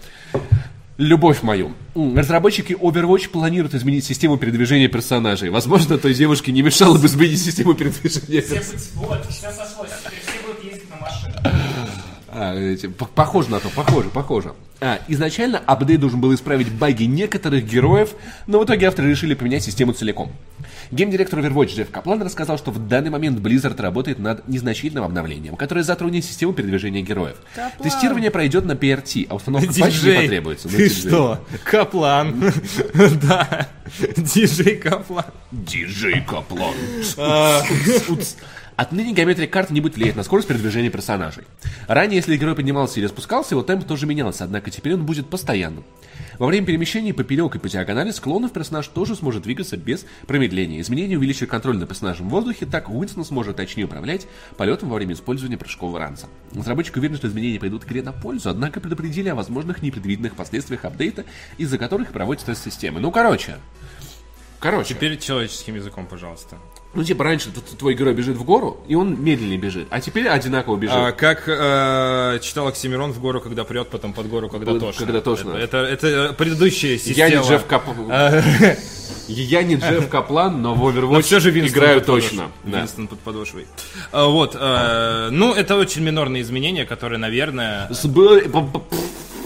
Любовь 0.97 1.43
мою. 1.43 1.73
Разработчики 1.93 2.71
Overwatch 2.71 3.27
планируют 3.29 3.73
изменить 3.73 4.05
систему 4.05 4.37
передвижения 4.37 4.87
персонажей. 4.87 5.49
Возможно, 5.49 5.97
той 5.97 6.13
девушке 6.13 6.53
не 6.53 6.61
мешало 6.61 6.97
бы 6.97 7.07
изменить 7.07 7.41
систему 7.41 7.73
передвижения 7.73 8.41
персонажей. 8.41 9.27
все 9.29 9.51
сошлось. 9.51 9.89
А, 12.37 12.53
эти, 12.53 12.87
похоже 12.87 13.49
на 13.49 13.61
то, 13.61 13.69
похоже, 13.69 14.09
похоже. 14.09 14.53
А, 14.81 14.99
изначально 15.07 15.57
апдейт 15.57 16.01
должен 16.01 16.19
был 16.19 16.35
исправить 16.35 16.69
баги 16.69 17.05
некоторых 17.05 17.65
героев, 17.65 18.09
но 18.45 18.59
в 18.59 18.65
итоге 18.65 18.87
авторы 18.87 19.09
решили 19.09 19.33
поменять 19.35 19.63
систему 19.63 19.93
целиком. 19.93 20.33
Геймдиректор 20.91 21.39
Overwatch 21.39 21.75
Джефф 21.75 21.89
Каплан 21.89 22.21
рассказал, 22.21 22.57
что 22.57 22.71
в 22.71 22.87
данный 22.87 23.09
момент 23.09 23.39
Blizzard 23.39 23.81
работает 23.81 24.19
над 24.19 24.47
незначительным 24.49 25.05
обновлением, 25.05 25.55
которое 25.55 25.83
затронет 25.83 26.25
систему 26.25 26.51
передвижения 26.51 27.01
героев. 27.01 27.37
Тестирование 27.81 28.31
пройдет 28.31 28.65
на 28.65 28.73
PRT, 28.73 29.27
а 29.29 29.35
установка 29.35 29.67
патча 29.67 30.05
не 30.05 30.15
потребуется. 30.21 30.67
Ты 30.67 30.77
диджей. 30.77 30.89
что? 30.89 31.45
Каплан. 31.63 32.51
Да. 33.23 33.69
Диджей 34.17 34.75
Каплан. 34.75 35.25
Диджей 35.51 36.21
Каплан. 36.21 36.73
Отныне 38.75 39.13
геометрия 39.13 39.47
карты 39.47 39.73
не 39.73 39.79
будет 39.79 39.95
влиять 39.95 40.17
на 40.17 40.23
скорость 40.23 40.49
передвижения 40.49 40.89
персонажей. 40.89 41.45
Ранее, 41.87 42.17
если 42.17 42.35
герой 42.35 42.55
поднимался 42.55 42.99
или 42.99 43.07
спускался, 43.07 43.55
его 43.55 43.63
темп 43.63 43.85
тоже 43.85 44.05
менялся, 44.05 44.43
однако 44.43 44.69
теперь 44.69 44.95
он 44.95 45.05
будет 45.05 45.29
постоянным. 45.29 45.85
Во 46.39 46.47
время 46.47 46.67
перемещения 46.67 47.13
поперек 47.13 47.55
и 47.55 47.59
по 47.59 47.69
диагонали 47.69 48.11
склонов 48.11 48.51
персонаж 48.51 48.87
тоже 48.89 49.15
сможет 49.15 49.43
двигаться 49.43 49.77
без 49.77 50.05
промедления. 50.27 50.81
Изменение 50.81 51.17
увеличит 51.17 51.49
контроль 51.49 51.77
над 51.77 51.87
персонажем 51.87 52.27
в 52.27 52.31
воздухе, 52.31 52.65
так 52.65 52.89
Уинстон 52.89 53.23
сможет 53.23 53.55
точнее 53.55 53.85
управлять 53.85 54.27
полетом 54.57 54.89
во 54.89 54.95
время 54.95 55.13
использования 55.13 55.57
прыжкового 55.57 55.99
ранца. 55.99 56.27
Разработчики 56.53 56.97
уверены, 56.97 57.17
что 57.17 57.29
изменения 57.29 57.59
пойдут 57.59 57.85
игре 57.85 58.03
на 58.03 58.11
пользу, 58.11 58.49
однако 58.49 58.81
предупредили 58.81 59.29
о 59.29 59.35
возможных 59.35 59.81
непредвиденных 59.81 60.35
последствиях 60.35 60.83
апдейта, 60.83 61.23
из-за 61.57 61.77
которых 61.77 62.11
проводят 62.11 62.43
тест-системы. 62.43 62.99
Ну, 62.99 63.11
короче. 63.11 63.55
Короче. 64.59 64.95
Теперь 64.95 65.17
человеческим 65.17 65.75
языком, 65.75 66.07
пожалуйста. 66.07 66.57
Ну, 66.95 67.03
типа, 67.03 67.23
раньше 67.25 67.49
твой 67.77 67.93
герой 67.93 68.13
бежит 68.13 68.37
в 68.37 68.43
гору, 68.43 68.77
и 68.87 68.95
он 68.95 69.21
медленнее 69.21 69.57
бежит, 69.57 69.87
а 69.89 69.99
теперь 69.99 70.27
одинаково 70.27 70.77
бежит. 70.77 70.95
А, 70.95 71.11
как 71.11 71.43
э, 71.47 72.39
читал 72.41 72.67
Оксимирон 72.67 73.11
в 73.11 73.19
гору, 73.19 73.41
когда 73.41 73.65
прет, 73.65 73.89
потом 73.89 74.13
под 74.13 74.29
гору, 74.29 74.49
когда 74.49 74.71
Под- 74.71 74.79
тошно. 74.79 75.05
когда 75.05 75.21
тошно. 75.21 75.51
Это, 75.51 75.77
это, 75.77 76.07
это 76.07 76.33
предыдущая 76.33 76.97
система. 76.97 77.29
Я 77.29 77.37
не 77.41 77.47
Джефф 77.47 77.65
Каплан. 77.65 78.07
Я 79.27 79.63
не 79.63 79.75
Джефф 79.75 80.07
Каплан, 80.09 80.61
но 80.61 80.73
в 80.73 80.77
Но 80.77 80.89
Overwatch 80.89 81.21
все 81.23 81.39
же 81.39 81.51
Винстон 81.51 81.79
играю 81.79 82.01
точно. 82.01 82.51
Да. 82.63 82.79
Винстон 82.79 83.07
под 83.07 83.19
подошвой. 83.19 83.67
А, 84.11 84.27
вот. 84.27 84.55
э, 84.59 85.29
ну, 85.31 85.53
это 85.53 85.75
очень 85.75 86.03
минорные 86.03 86.43
изменения, 86.43 86.85
которые, 86.85 87.19
наверное... 87.19 87.87
С- 87.91 88.05
б- 88.05 88.47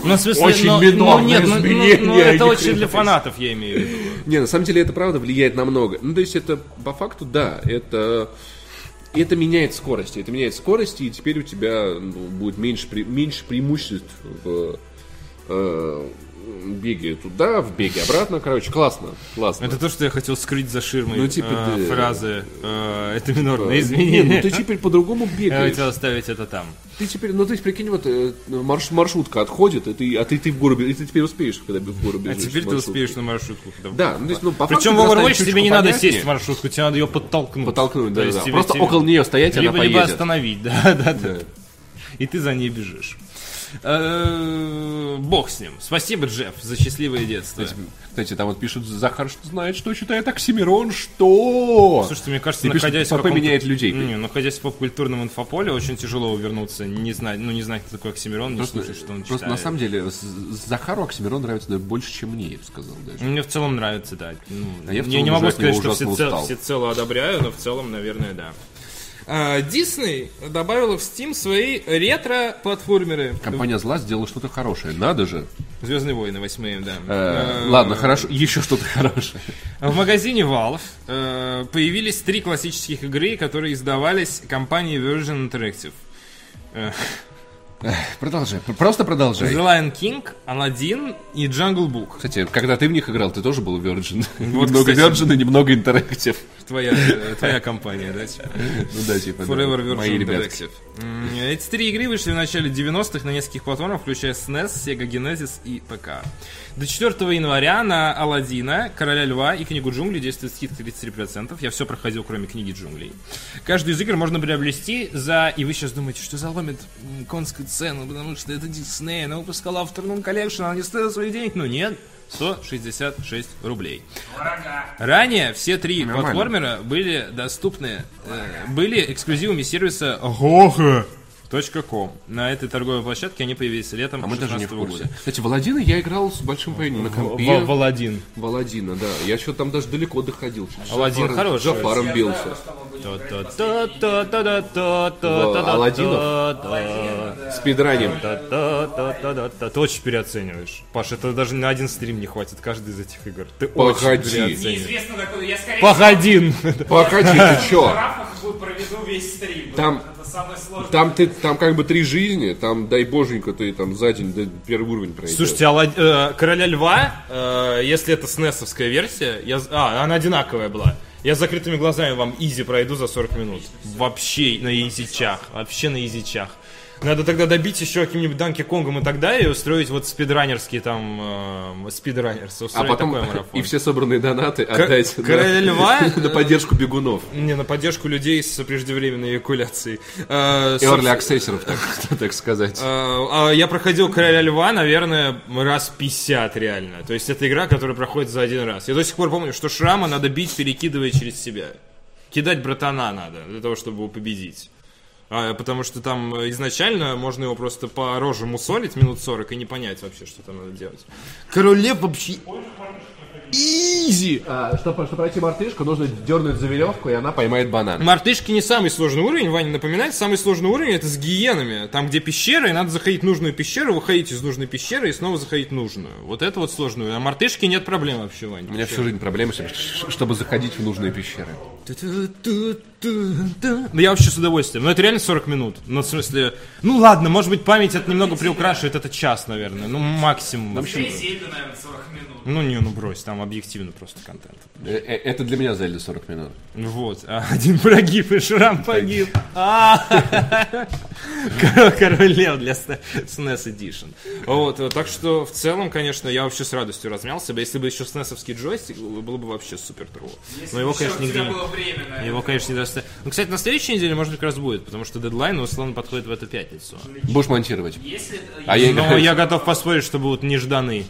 Ну, 0.03 0.15
в 0.15 0.19
смысле, 0.19 0.45
Очень 0.45 0.67
но- 0.67 0.81
минорные 0.81 1.21
ну, 1.21 1.27
нет, 1.27 1.43
ну, 1.43 1.49
ну, 1.49 1.59
изменения, 1.59 1.99
ну, 2.01 2.15
ни 2.15 2.21
это 2.21 2.45
очень 2.45 2.73
для 2.73 2.87
фанатов, 2.87 3.37
я 3.37 3.53
имею 3.53 3.79
в 3.79 3.81
виду. 3.83 3.97
Не, 4.25 4.39
на 4.39 4.47
самом 4.47 4.65
деле 4.65 4.81
это 4.81 4.93
правда 4.93 5.19
влияет 5.19 5.55
на 5.55 5.65
много. 5.65 5.99
Ну, 6.01 6.13
то 6.13 6.21
есть 6.21 6.35
это 6.35 6.57
по 6.83 6.93
факту, 6.93 7.25
да, 7.25 7.59
это... 7.63 8.29
Это 9.15 9.35
меняет 9.35 9.73
скорость. 9.73 10.17
Это 10.17 10.31
меняет 10.31 10.53
скорость, 10.53 11.01
и 11.01 11.09
теперь 11.09 11.39
у 11.39 11.41
тебя 11.41 11.95
ну, 11.99 12.11
будет 12.11 12.59
меньше, 12.59 12.87
пре- 12.91 13.03
меньше 13.03 13.43
преимуществ 13.43 14.11
в 14.43 14.77
э, 15.47 16.07
беге 16.49 17.15
туда, 17.15 17.61
в 17.61 17.75
беге 17.75 18.01
обратно. 18.03 18.39
Короче, 18.39 18.71
классно. 18.71 19.09
Классно. 19.35 19.65
Это 19.65 19.77
то, 19.77 19.89
что 19.89 20.03
я 20.05 20.09
хотел 20.09 20.35
скрыть 20.37 20.69
за 20.69 20.81
ширмой 20.81 21.17
Ну, 21.17 21.27
типа, 21.27 21.47
э, 21.49 21.75
да. 21.87 21.95
фразы. 21.95 22.45
э, 22.63 23.13
это 23.17 23.33
минорные 23.33 23.77
Не, 23.77 23.79
изменения. 23.81 24.35
ну 24.35 24.41
ты 24.41 24.51
теперь 24.51 24.77
по-другому 24.77 25.27
Я 25.31 25.37
бегаешь. 25.37 25.69
хотел 25.71 25.87
оставить 25.87 26.29
это 26.29 26.45
там. 26.45 26.65
Ты 26.97 27.07
теперь, 27.07 27.31
ну 27.31 27.45
ты 27.45 27.57
прикинь, 27.57 27.89
вот 27.89 28.01
э, 28.05 28.33
марш- 28.47 28.91
маршрутка 28.91 29.41
отходит, 29.41 29.87
и 29.87 29.93
ты, 29.93 30.15
а 30.17 30.25
ты, 30.25 30.37
ты 30.37 30.51
в 30.51 30.57
гору 30.59 30.75
бежишь, 30.75 30.91
и 30.95 30.97
ты 30.99 31.05
теперь 31.05 31.23
успеешь, 31.23 31.61
когда 31.65 31.79
в 31.79 32.03
гору 32.03 32.19
А 32.19 32.21
бежишь. 32.21 32.43
теперь 32.43 32.63
в 32.63 32.69
ты 32.69 32.75
успеешь 32.75 33.15
на 33.15 33.21
маршрутку. 33.21 33.71
Да, 33.95 34.17
ну, 34.19 34.25
то 34.25 34.29
есть, 34.31 34.43
ну, 34.43 34.51
по 34.51 34.67
Причем 34.67 34.95
в 34.95 34.99
Overwatch 34.99 35.45
тебе 35.45 35.61
не 35.61 35.69
надо 35.69 35.93
сесть 35.93 36.23
в 36.23 36.25
маршрутку, 36.25 36.67
тебе 36.67 36.83
надо 36.83 36.97
ее 36.97 37.07
подтолкнуть. 37.07 37.65
Подтолкнуть, 37.65 38.13
То 38.13 38.25
да, 38.25 38.31
да. 38.45 38.51
Просто 38.51 38.73
около 38.77 39.01
нее 39.03 39.23
стоять, 39.23 39.55
либо, 39.55 39.75
она 39.75 39.83
либо 39.83 39.93
поедет. 39.99 40.11
остановить, 40.13 40.61
да, 40.63 40.81
да, 40.83 41.13
да. 41.13 41.37
И 42.17 42.25
ты 42.27 42.39
за 42.39 42.53
ней 42.53 42.67
бежишь. 42.69 43.17
Э, 43.83 45.17
Бог 45.19 45.49
с 45.49 45.59
ним. 45.59 45.73
Спасибо, 45.79 46.25
Джефф, 46.27 46.53
за 46.61 46.75
счастливое 46.77 47.25
детство. 47.25 47.65
Кстати, 48.09 48.35
там 48.35 48.47
вот 48.47 48.59
пишут, 48.59 48.85
Захар 48.85 49.29
что 49.29 49.47
знает, 49.47 49.75
что 49.77 49.93
читает 49.93 50.27
Оксимирон, 50.27 50.91
что? 50.91 52.03
Слушайте, 52.07 52.31
мне 52.31 52.39
кажется, 52.39 52.67
И 52.67 52.69
пишут, 52.71 52.83
находясь 52.83 53.07
в 53.07 53.11
«Папа 53.11 53.23
каком-то- 53.23 53.41
меняет 53.43 53.63
людей». 53.63 53.91
Не, 53.91 54.17
находясь 54.17 54.57
в 54.57 54.61
поп-культурном 54.61 55.23
инфополе, 55.23 55.71
очень 55.71 55.95
тяжело 55.95 56.31
увернуться, 56.33 56.85
не 56.85 57.13
знать, 57.13 57.39
ну 57.39 57.51
не 57.51 57.61
знать, 57.63 57.83
кто 57.85 57.97
такой 57.97 58.11
Оксимирон, 58.11 58.53
не 58.53 58.57
Просто, 58.57 58.79
слушать, 58.83 58.97
что 58.97 59.13
он 59.13 59.19
просто 59.19 59.35
читает. 59.45 59.51
на 59.51 59.57
самом 59.57 59.77
деле 59.77 60.03
Захару 60.67 61.03
Оксимирон 61.03 61.43
нравится 61.43 61.69
наверное, 61.69 61.87
больше, 61.87 62.11
чем 62.11 62.29
мне, 62.31 62.47
я 62.47 62.57
бы 62.57 62.63
сказал 62.63 62.95
даже. 63.05 63.23
Мне 63.23 63.41
в 63.41 63.47
целом 63.47 63.75
нравится, 63.75 64.15
да. 64.15 64.33
Ну, 64.49 64.65
А 64.87 64.93
я 64.93 65.03
в 65.03 65.07
не, 65.07 65.21
не 65.21 65.31
могу 65.31 65.49
сказать, 65.51 65.75
что 65.75 65.93
всецело, 65.93 66.11
устал. 66.13 66.45
всецело 66.45 66.91
одобряю, 66.91 67.41
но 67.43 67.51
в 67.51 67.55
целом, 67.57 67.91
наверное, 67.91 68.33
да. 68.33 68.53
Дисней 69.71 70.31
добавила 70.49 70.97
в 70.97 71.01
Steam 71.01 71.33
свои 71.33 71.79
ретро-платформеры. 71.85 73.35
Компания 73.43 73.77
зла 73.77 73.97
сделала 73.97 74.27
что-то 74.27 74.49
хорошее, 74.49 74.95
надо 74.97 75.25
же. 75.25 75.45
Звездные 75.81 76.15
войны 76.15 76.39
восьмые, 76.39 76.79
да. 76.79 76.95
Э, 77.07 77.65
Э, 77.65 77.69
Ладно, 77.69 77.95
хорошо, 77.95 78.27
еще 78.29 78.61
что-то 78.61 78.83
хорошее. 78.85 79.41
В 79.79 79.95
магазине 79.95 80.41
Valve 80.41 80.81
э, 81.07 81.65
появились 81.71 82.17
три 82.21 82.41
классических 82.41 83.03
игры, 83.03 83.37
которые 83.37 83.73
издавались 83.73 84.41
компанией 84.47 84.97
Virgin 84.97 85.49
Interactive. 85.49 85.93
Продолжай, 88.19 88.59
просто 88.77 89.05
продолжай. 89.05 89.53
The 89.53 89.57
Lion 89.57 89.93
King, 89.95 90.27
Aladdin 90.45 91.15
и 91.33 91.47
Jungle 91.47 91.87
Book. 91.87 92.15
Кстати, 92.17 92.45
когда 92.51 92.75
ты 92.75 92.87
в 92.87 92.91
них 92.91 93.09
играл, 93.09 93.31
ты 93.31 93.41
тоже 93.41 93.61
был 93.61 93.79
Virgin. 93.79 94.25
Вот, 94.39 94.67
немного 94.69 94.91
кстати. 94.93 94.99
Virgin 94.99 95.33
и 95.33 95.37
немного 95.37 95.73
Interactive. 95.73 96.35
Твоя, 96.67 96.91
э, 96.91 97.35
твоя 97.39 97.59
компания, 97.59 98.11
да? 98.11 98.25
типа? 98.27 98.49
Ну 98.55 99.01
да, 99.07 99.19
типа, 99.19 99.45
да, 99.45 99.53
Forever 99.53 99.77
Virtual 99.77 99.95
мои 99.95 100.17
ребята. 100.17 100.45
Interactive. 100.45 100.69
Эти 101.41 101.67
три 101.67 101.89
игры 101.89 102.09
вышли 102.09 102.31
в 102.31 102.35
начале 102.35 102.69
90-х 102.69 103.25
на 103.25 103.31
нескольких 103.31 103.63
платформах, 103.63 104.01
включая 104.01 104.33
SNES, 104.33 104.67
Sega 104.67 105.09
Genesis 105.09 105.51
и 105.63 105.81
ПК. 105.87 106.23
До 106.75 106.85
4 106.85 107.35
января 107.35 107.83
на 107.83 108.13
Аладдина, 108.13 108.91
Короля 108.95 109.25
Льва 109.25 109.55
и 109.55 109.63
Книгу 109.63 109.91
Джунглей 109.91 110.19
действует 110.19 110.53
скидка 110.53 110.83
33%. 110.83 111.57
Я 111.61 111.69
все 111.71 111.85
проходил, 111.85 112.23
кроме 112.23 112.45
Книги 112.47 112.71
Джунглей. 112.71 113.13
Каждую 113.65 113.95
из 113.95 114.01
игр 114.01 114.15
можно 114.15 114.39
приобрести 114.39 115.09
за... 115.13 115.53
И 115.55 115.63
вы 115.65 115.73
сейчас 115.73 115.93
думаете, 115.93 116.21
что 116.21 116.37
заломит 116.37 116.79
м, 117.19 117.25
конскую 117.25 117.68
цену, 117.69 118.07
потому 118.07 118.35
что 118.35 118.51
это 118.53 118.67
Дисней, 118.67 119.25
она 119.25 119.37
выпускала 119.37 119.83
Afternoon 119.83 120.23
Collection, 120.23 120.65
она 120.65 120.75
не 120.75 120.83
стоила 120.83 121.09
своих 121.09 121.31
денег. 121.33 121.55
Но 121.55 121.65
нет, 121.65 121.97
166 122.29 123.49
рублей. 123.63 124.03
Ранее 124.97 125.53
все 125.53 125.77
три 125.77 126.03
Нормально. 126.05 126.31
платформера 126.31 126.79
были 126.83 127.27
доступны, 127.31 128.03
э, 128.25 128.67
были 128.69 129.11
эксклюзивами 129.11 129.61
сервиса 129.61 130.19
Goha.com. 131.51 132.11
На 132.27 132.51
этой 132.51 132.69
торговой 132.69 133.01
площадке 133.01 133.43
они 133.43 133.55
появились 133.55 133.91
летом 133.93 134.23
А 134.23 134.27
мы 134.27 134.37
даже 134.37 134.53
не 134.57 134.65
в 134.65 134.69
16 134.69 134.89
курсе. 134.89 135.03
года. 135.05 135.15
Кстати, 135.17 135.39
Валадина 135.39 135.79
я 135.79 135.99
играл 135.99 136.31
с 136.31 136.41
большим 136.41 136.75
поедем 136.75 137.03
на 137.03 137.09
компе. 137.09 137.59
Валадин. 137.61 138.21
Валадина, 138.35 138.95
да. 138.95 139.07
Я 139.25 139.37
что 139.39 139.53
там 139.53 139.71
даже 139.71 139.87
далеко 139.87 140.21
доходил. 140.21 140.69
Джафаром- 140.87 141.35
хороший. 141.35 141.63
Джафаром 141.65 142.13
бился. 142.13 142.41
знаю, 142.43 142.55
что 142.55 142.77
мы 142.79 142.85
будем 142.99 143.15
играть 143.17 143.47
в 143.47 143.51
Спидраним. 147.55 148.11
Ты 149.71 149.79
очень 149.79 150.01
переоцениваешь. 150.03 150.83
Паш, 150.93 151.11
это 151.11 151.33
даже 151.33 151.55
на 151.55 151.69
один 151.69 151.87
стрим 151.89 152.19
не 152.19 152.27
хватит, 152.27 152.59
каждый 152.61 152.93
из 152.93 152.99
этих 152.99 153.25
игр. 153.25 153.47
Ты 153.57 153.67
Погоди. 153.67 154.55
Погодин. 155.81 156.53
Погоди, 156.87 157.39
ты 157.39 157.55
в 157.55 157.67
чё? 157.69 157.87
рафах 157.93 158.27
будет 158.41 158.59
проведу 158.59 159.03
весь 159.07 159.35
стрим. 159.35 159.73
Там- 159.75 160.01
Это 160.19 160.29
самое 160.29 160.57
сложное. 160.57 160.91
Там 160.91 161.11
ты, 161.13 161.27
там 161.39 161.57
как 161.57 161.75
бы 161.75 161.83
три 161.83 162.03
жизни, 162.03 162.53
там, 162.53 162.87
дай 162.87 163.03
боженька, 163.03 163.53
ты 163.53 163.73
там 163.73 163.95
за 163.95 164.13
день 164.13 164.33
до 164.33 164.45
первый 164.67 164.89
уровень 164.89 165.13
пройдешь. 165.13 165.35
Слушайте, 165.37 165.65
Алла- 165.65 165.91
э, 165.95 166.33
Короля 166.37 166.65
Льва, 166.67 167.25
э, 167.29 167.81
если 167.83 168.13
это 168.13 168.27
снесовская 168.27 168.87
версия, 168.89 169.39
я, 169.45 169.59
а, 169.71 170.03
она 170.03 170.15
одинаковая 170.15 170.69
была. 170.69 170.95
Я 171.23 171.35
с 171.35 171.39
закрытыми 171.39 171.75
глазами 171.75 172.15
вам 172.15 172.33
изи 172.39 172.63
пройду 172.63 172.95
за 172.95 173.07
40 173.07 173.35
минут. 173.37 173.61
Вообще 173.97 174.57
на 174.61 174.73
изичах. 174.87 175.41
Вообще 175.53 175.89
на 175.89 176.05
изичах. 176.05 176.49
Надо 177.01 177.23
тогда 177.23 177.45
добить 177.45 177.79
еще 177.79 178.05
каким-нибудь 178.05 178.35
Данки 178.35 178.61
Конгом 178.61 178.99
и 178.99 179.03
так 179.03 179.19
далее, 179.19 179.43
и 179.43 179.47
устроить 179.47 179.89
вот 179.89 180.05
спидранерский 180.05 180.81
там 180.81 181.85
э, 181.87 181.91
спидранерс. 181.91 182.61
а 182.73 182.83
потом 182.83 183.15
и 183.53 183.61
все 183.61 183.79
собранные 183.79 184.19
донаты 184.19 184.63
отдать 184.63 185.17
на- 185.17 185.23
Короля 185.23 185.59
Льва, 185.61 185.99
на 186.17 186.29
поддержку 186.29 186.75
бегунов. 186.75 187.23
Не, 187.33 187.55
на 187.55 187.63
поддержку 187.63 188.09
людей 188.09 188.43
с 188.43 188.61
преждевременной 188.63 189.31
эякуляцией. 189.31 189.99
Э, 190.27 190.77
И 190.81 190.85
орли 190.85 191.07
аксессоров, 191.07 191.63
так, 191.63 191.77
так 192.19 192.33
сказать. 192.33 192.79
А, 192.83 193.49
а 193.49 193.51
Я 193.51 193.67
проходил 193.67 194.09
Короля 194.11 194.41
Льва, 194.41 194.73
наверное, 194.73 195.41
раз 195.47 195.93
50 195.97 196.57
реально. 196.57 196.97
То 197.07 197.13
есть 197.13 197.29
это 197.29 197.47
игра, 197.47 197.67
которая 197.67 197.95
проходит 197.95 198.29
за 198.29 198.41
один 198.41 198.63
раз. 198.65 198.89
Я 198.89 198.93
до 198.93 199.03
сих 199.05 199.15
пор 199.15 199.29
помню, 199.29 199.53
что 199.53 199.69
шрама 199.69 200.07
надо 200.07 200.27
бить, 200.27 200.53
перекидывая 200.53 201.11
через 201.11 201.41
себя. 201.41 201.67
Кидать 202.29 202.61
братана 202.61 203.11
надо, 203.13 203.39
для 203.47 203.61
того, 203.61 203.75
чтобы 203.75 203.97
его 203.99 204.07
победить. 204.09 204.69
А, 205.29 205.53
потому 205.53 205.83
что 205.83 206.01
там 206.01 206.33
э, 206.35 206.49
изначально 206.49 207.15
можно 207.15 207.43
его 207.43 207.55
просто 207.55 207.87
по 207.87 208.19
роже 208.19 208.45
мусолить 208.45 208.95
минут 208.95 209.19
40 209.19 209.51
и 209.51 209.55
не 209.55 209.65
понять 209.65 210.01
вообще, 210.01 210.25
что 210.25 210.41
там 210.41 210.57
надо 210.57 210.71
делать. 210.71 211.05
Король 211.51 211.79
Лев 211.79 212.01
вообще... 212.01 212.37
Изи! 213.51 214.43
чтобы, 214.79 215.07
пройти 215.07 215.39
мартышку, 215.39 215.83
нужно 215.83 216.07
дернуть 216.07 216.57
за 216.57 216.67
веревку, 216.67 217.09
и 217.09 217.13
она 217.13 217.31
поймает 217.31 217.71
банан. 217.71 218.03
Мартышки 218.03 218.51
не 218.51 218.61
самый 218.61 218.91
сложный 218.91 219.23
уровень, 219.23 219.49
Ваня 219.49 219.71
напоминает. 219.71 220.13
Самый 220.13 220.37
сложный 220.37 220.69
уровень 220.69 220.93
это 220.93 221.07
с 221.07 221.17
гиенами. 221.17 221.87
Там, 221.87 222.07
где 222.07 222.19
пещера, 222.19 222.69
и 222.69 222.73
надо 222.73 222.91
заходить 222.91 223.21
в 223.21 223.25
нужную 223.25 223.53
пещеру, 223.53 223.95
выходить 223.95 224.31
из 224.31 224.41
нужной 224.43 224.67
пещеры 224.67 225.09
и 225.09 225.13
снова 225.13 225.37
заходить 225.37 225.69
в 225.69 225.73
нужную. 225.73 226.13
Вот 226.23 226.41
это 226.41 226.59
вот 226.59 226.71
сложную. 226.71 227.15
А 227.15 227.19
мартышки 227.19 227.65
нет 227.65 227.85
проблем 227.85 228.19
вообще, 228.19 228.47
Ваня. 228.47 228.69
У 228.69 228.73
меня 228.73 228.85
всю 228.85 229.03
жизнь 229.03 229.19
проблемы, 229.19 229.53
чтобы- 229.53 229.69
чтобы 230.11 230.35
заходить 230.35 230.77
в 230.77 230.83
нужные 230.83 231.11
пещеры. 231.11 231.49
Да 233.01 233.87
я 233.93 234.09
вообще 234.09 234.29
с 234.29 234.37
удовольствием. 234.37 234.83
Но 234.83 234.91
это 234.91 235.01
реально 235.01 235.19
40 235.19 235.47
минут. 235.47 235.77
Ну, 235.87 236.01
в 236.01 236.05
смысле... 236.05 236.53
Ну, 236.81 236.97
ладно, 236.97 237.29
может 237.29 237.49
быть, 237.49 237.63
память 237.63 237.95
это 237.95 238.09
немного 238.09 238.35
приукрашивает. 238.35 238.95
Это 238.95 239.09
час, 239.09 239.47
наверное. 239.47 239.87
Ну, 239.87 239.99
максимум. 239.99 240.85
Скорее 240.85 241.11
Зельда, 241.11 241.47
наверное, 241.47 241.75
40 241.75 241.95
минут. 242.13 242.29
Ну, 242.45 242.61
не, 242.61 242.79
ну 242.79 242.89
брось, 242.89 243.21
там 243.23 243.41
объективно 243.41 243.91
просто 243.91 244.19
контент. 244.25 244.57
Э, 244.85 244.95
э, 244.95 245.15
Это 245.17 245.43
для 245.43 245.57
меня 245.57 245.75
Зельда 245.75 245.99
40 245.99 246.29
минут. 246.29 246.51
Вот, 246.73 247.23
а 247.27 247.45
один 247.51 247.77
прогиб 247.79 248.31
и 248.31 248.39
Шрам 248.39 248.83
погиб. 248.83 249.29
А! 249.53 250.05
Король- 251.99 252.33
Лев 252.33 252.59
для 252.59 252.73
SNES 252.73 253.65
Edition. 253.65 254.13
Вот, 254.45 254.79
э, 254.79 254.89
так 254.89 255.07
что 255.07 255.45
в 255.45 255.51
целом, 255.51 255.89
конечно, 255.89 256.29
я 256.29 256.43
вообще 256.43 256.63
с 256.63 256.73
радостью 256.73 257.11
размялся 257.11 257.53
бы. 257.53 257.59
Если 257.59 257.77
бы 257.77 257.87
еще 257.87 258.05
снесовский 258.05 258.53
джойстик, 258.53 258.97
был, 258.97 259.21
было 259.21 259.37
бы 259.37 259.47
вообще 259.47 259.77
супер 259.77 260.07
тру. 260.07 260.29
Но 260.71 260.79
его, 260.79 260.93
конечно, 260.93 261.21
нигде 261.21 261.39
Его, 262.25 262.41
конечно, 262.41 262.71
не 262.71 262.77
достать. 262.93 263.05
Ну, 263.23 263.29
кстати, 263.31 263.49
на 263.49 263.57
следующей 263.57 263.93
неделе, 263.95 264.15
может 264.15 264.31
быть, 264.31 264.39
как 264.39 264.47
раз 264.47 264.57
будет, 264.57 264.85
потому 264.85 265.05
что 265.05 265.19
дедлайн, 265.19 265.59
условно, 265.59 265.93
подходит 265.93 266.25
в 266.27 266.31
эту 266.31 266.47
пятницу. 266.47 266.97
Будешь 267.23 267.47
монтировать. 267.47 267.97
Если 268.03 268.39
А 268.65 268.77
я 268.77 268.93
Но 268.93 269.17
я 269.17 269.35
готов 269.35 269.63
поспорить, 269.65 270.03
что 270.03 270.19
будут 270.19 270.43
нежданы. 270.43 271.05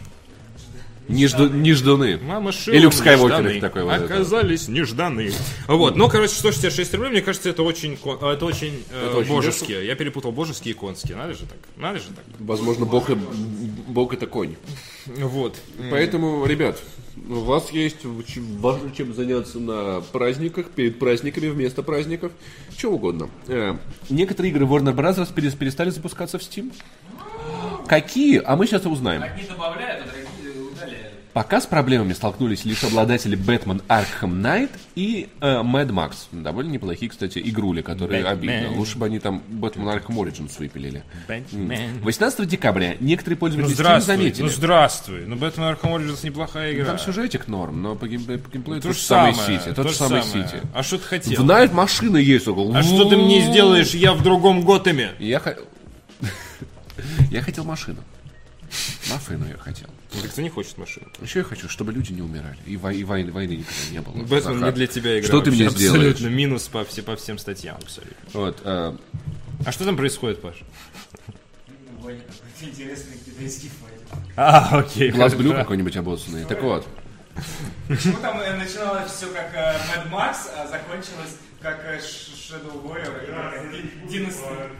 Нежду- 1.08 1.48
Нежданы. 1.50 2.18
Мама 2.22 2.52
И 2.68 2.78
Люк 2.78 2.92
Скайуокер 2.94 3.60
такой 3.60 3.82
вот 3.82 3.94
это. 3.94 4.04
Оказались 4.04 4.68
нежданы. 4.68 5.32
Вот, 5.66 5.96
ну, 5.96 6.08
короче, 6.08 6.34
166 6.34 6.94
рублей, 6.94 7.10
мне 7.10 7.20
кажется, 7.20 7.50
это 7.50 7.64
очень, 7.64 7.96
кон- 7.96 8.24
это 8.24 8.44
очень, 8.44 8.84
э, 8.92 9.08
Это 9.08 9.16
очень 9.18 9.30
божеские. 9.30 9.84
Я 9.86 9.96
перепутал 9.96 10.30
божеские 10.30 10.72
и 10.74 10.76
конские. 10.76 11.16
Надо 11.16 11.32
же 11.34 11.40
так, 11.40 11.58
надо 11.76 11.98
же 11.98 12.04
так. 12.14 12.24
Возможно, 12.38 12.84
бог, 12.86 13.10
и- 13.10 13.14
бог 13.16 14.14
это 14.14 14.28
конь. 14.28 14.54
Вот. 15.06 15.56
Поэтому, 15.90 16.46
ребят, 16.46 16.80
у 17.28 17.40
вас 17.40 17.70
есть 17.70 18.04
важно 18.04 18.90
чем 18.92 19.12
заняться 19.14 19.58
на 19.58 20.00
праздниках, 20.12 20.70
перед 20.70 20.98
праздниками, 20.98 21.48
вместо 21.48 21.82
праздников, 21.82 22.32
что 22.76 22.90
угодно. 22.90 23.28
Э, 23.48 23.76
Некоторые 24.08 24.52
игры 24.52 24.64
Warner 24.66 24.94
Bros. 24.94 25.32
перес- 25.34 25.56
перестали 25.56 25.90
запускаться 25.90 26.38
в 26.38 26.42
Steam. 26.42 26.72
Какие? 27.86 28.40
А 28.44 28.56
мы 28.56 28.66
сейчас 28.66 28.86
узнаем. 28.86 29.22
одни 29.22 29.42
добавляют, 29.48 30.04
а. 30.06 30.19
Пока 31.32 31.60
с 31.60 31.66
проблемами 31.66 32.12
столкнулись 32.12 32.64
лишь 32.64 32.82
обладатели 32.82 33.38
Batman 33.38 33.80
Arkham 33.86 34.32
Knight 34.42 34.70
и 34.96 35.28
э, 35.40 35.46
Mad 35.62 35.90
Max. 35.90 36.12
Довольно 36.32 36.70
неплохие, 36.72 37.08
кстати, 37.08 37.38
игрули, 37.38 37.82
которые 37.82 38.22
Batman. 38.22 38.26
обидно. 38.30 38.72
Лучше 38.76 38.98
бы 38.98 39.06
они 39.06 39.20
там 39.20 39.40
Batman 39.48 39.94
Arkham 39.96 40.16
Origins 40.16 40.58
выпилили. 40.58 41.04
Бэтмен. 41.28 42.00
18 42.02 42.48
декабря 42.48 42.96
некоторые 42.98 43.36
Ну 43.36 43.40
пользователи 43.40 43.72
Steam 43.72 43.76
здравствуй, 43.76 44.16
заметили. 44.16 44.42
ну 44.42 44.48
здравствуй. 44.48 45.24
Ну 45.26 45.36
Batman 45.36 45.78
Arkham 45.78 45.94
Origins 45.96 46.18
неплохая 46.24 46.74
игра. 46.74 46.86
Там 46.86 46.98
сюжетик 46.98 47.46
норм, 47.46 47.80
но 47.80 47.94
по, 47.94 48.06
геймплей- 48.06 48.38
по 48.38 48.50
геймплею 48.50 48.82
То 48.82 48.88
тот 48.88 48.96
же 48.96 49.02
самый 49.02 49.34
Сити. 49.34 49.68
то 49.68 49.74
Тот 49.74 49.90
же 49.90 49.94
самый. 49.96 50.22
Сити. 50.24 50.60
А 50.74 50.82
что 50.82 50.98
ты 50.98 51.04
хотел? 51.04 51.44
В 51.44 51.48
Night 51.48 51.72
машина 51.72 52.16
есть 52.16 52.48
около. 52.48 52.76
А 52.76 52.82
что 52.82 53.08
ты 53.08 53.16
мне 53.16 53.48
сделаешь? 53.50 53.94
Я 53.94 54.14
в 54.14 54.22
другом 54.24 54.62
Готэме. 54.62 55.12
Я 55.20 55.38
хотел 57.42 57.64
машину. 57.64 57.98
Машину 59.10 59.46
я 59.48 59.56
хотел. 59.56 59.88
Ну, 60.14 60.20
Так 60.22 60.30
кто 60.30 60.42
не 60.42 60.50
хочет 60.50 60.78
машину? 60.78 61.06
Еще 61.20 61.40
я 61.40 61.44
хочу, 61.44 61.68
чтобы 61.68 61.92
люди 61.92 62.12
не 62.12 62.22
умирали. 62.22 62.58
И, 62.66 62.76
вой- 62.76 62.96
и 62.96 63.04
войны, 63.04 63.32
войны 63.32 63.52
никогда 63.56 63.90
не 63.90 64.00
было. 64.00 64.24
Бэтмен 64.24 64.64
не 64.64 64.72
для 64.72 64.86
тебя 64.86 65.18
игра. 65.18 65.26
Что 65.28 65.40
ты 65.40 65.50
мне 65.50 65.68
сделаешь? 65.70 66.12
Абсолютно 66.12 66.26
минус 66.34 66.68
по, 66.68 66.84
все, 66.84 67.02
по 67.02 67.16
всем 67.16 67.38
статьям. 67.38 67.76
Абсолютно. 67.82 68.16
Вот, 68.32 68.60
э, 68.64 68.96
А 69.66 69.72
что 69.72 69.84
там 69.84 69.96
происходит, 69.96 70.40
Паш? 70.40 70.56
Интересный 72.60 73.16
китайский 73.24 73.70
файтинг. 73.70 74.32
А, 74.36 74.78
окей. 74.80 75.10
глаз 75.10 75.34
блю 75.34 75.52
какой-нибудь 75.52 75.96
обоссанный. 75.96 76.44
Так 76.44 76.62
вот, 76.62 76.86
Почему 77.88 78.18
там 78.18 78.38
э, 78.40 78.56
начиналось 78.56 79.10
все 79.10 79.26
как 79.32 79.50
э, 79.54 79.76
Mad 79.88 80.10
Max, 80.10 80.36
а 80.56 80.66
закончилось 80.66 81.36
как 81.62 81.80
э, 81.84 81.98
Shadow 81.98 82.82
Warrior 82.84 83.70
Dynasty? 84.08 84.70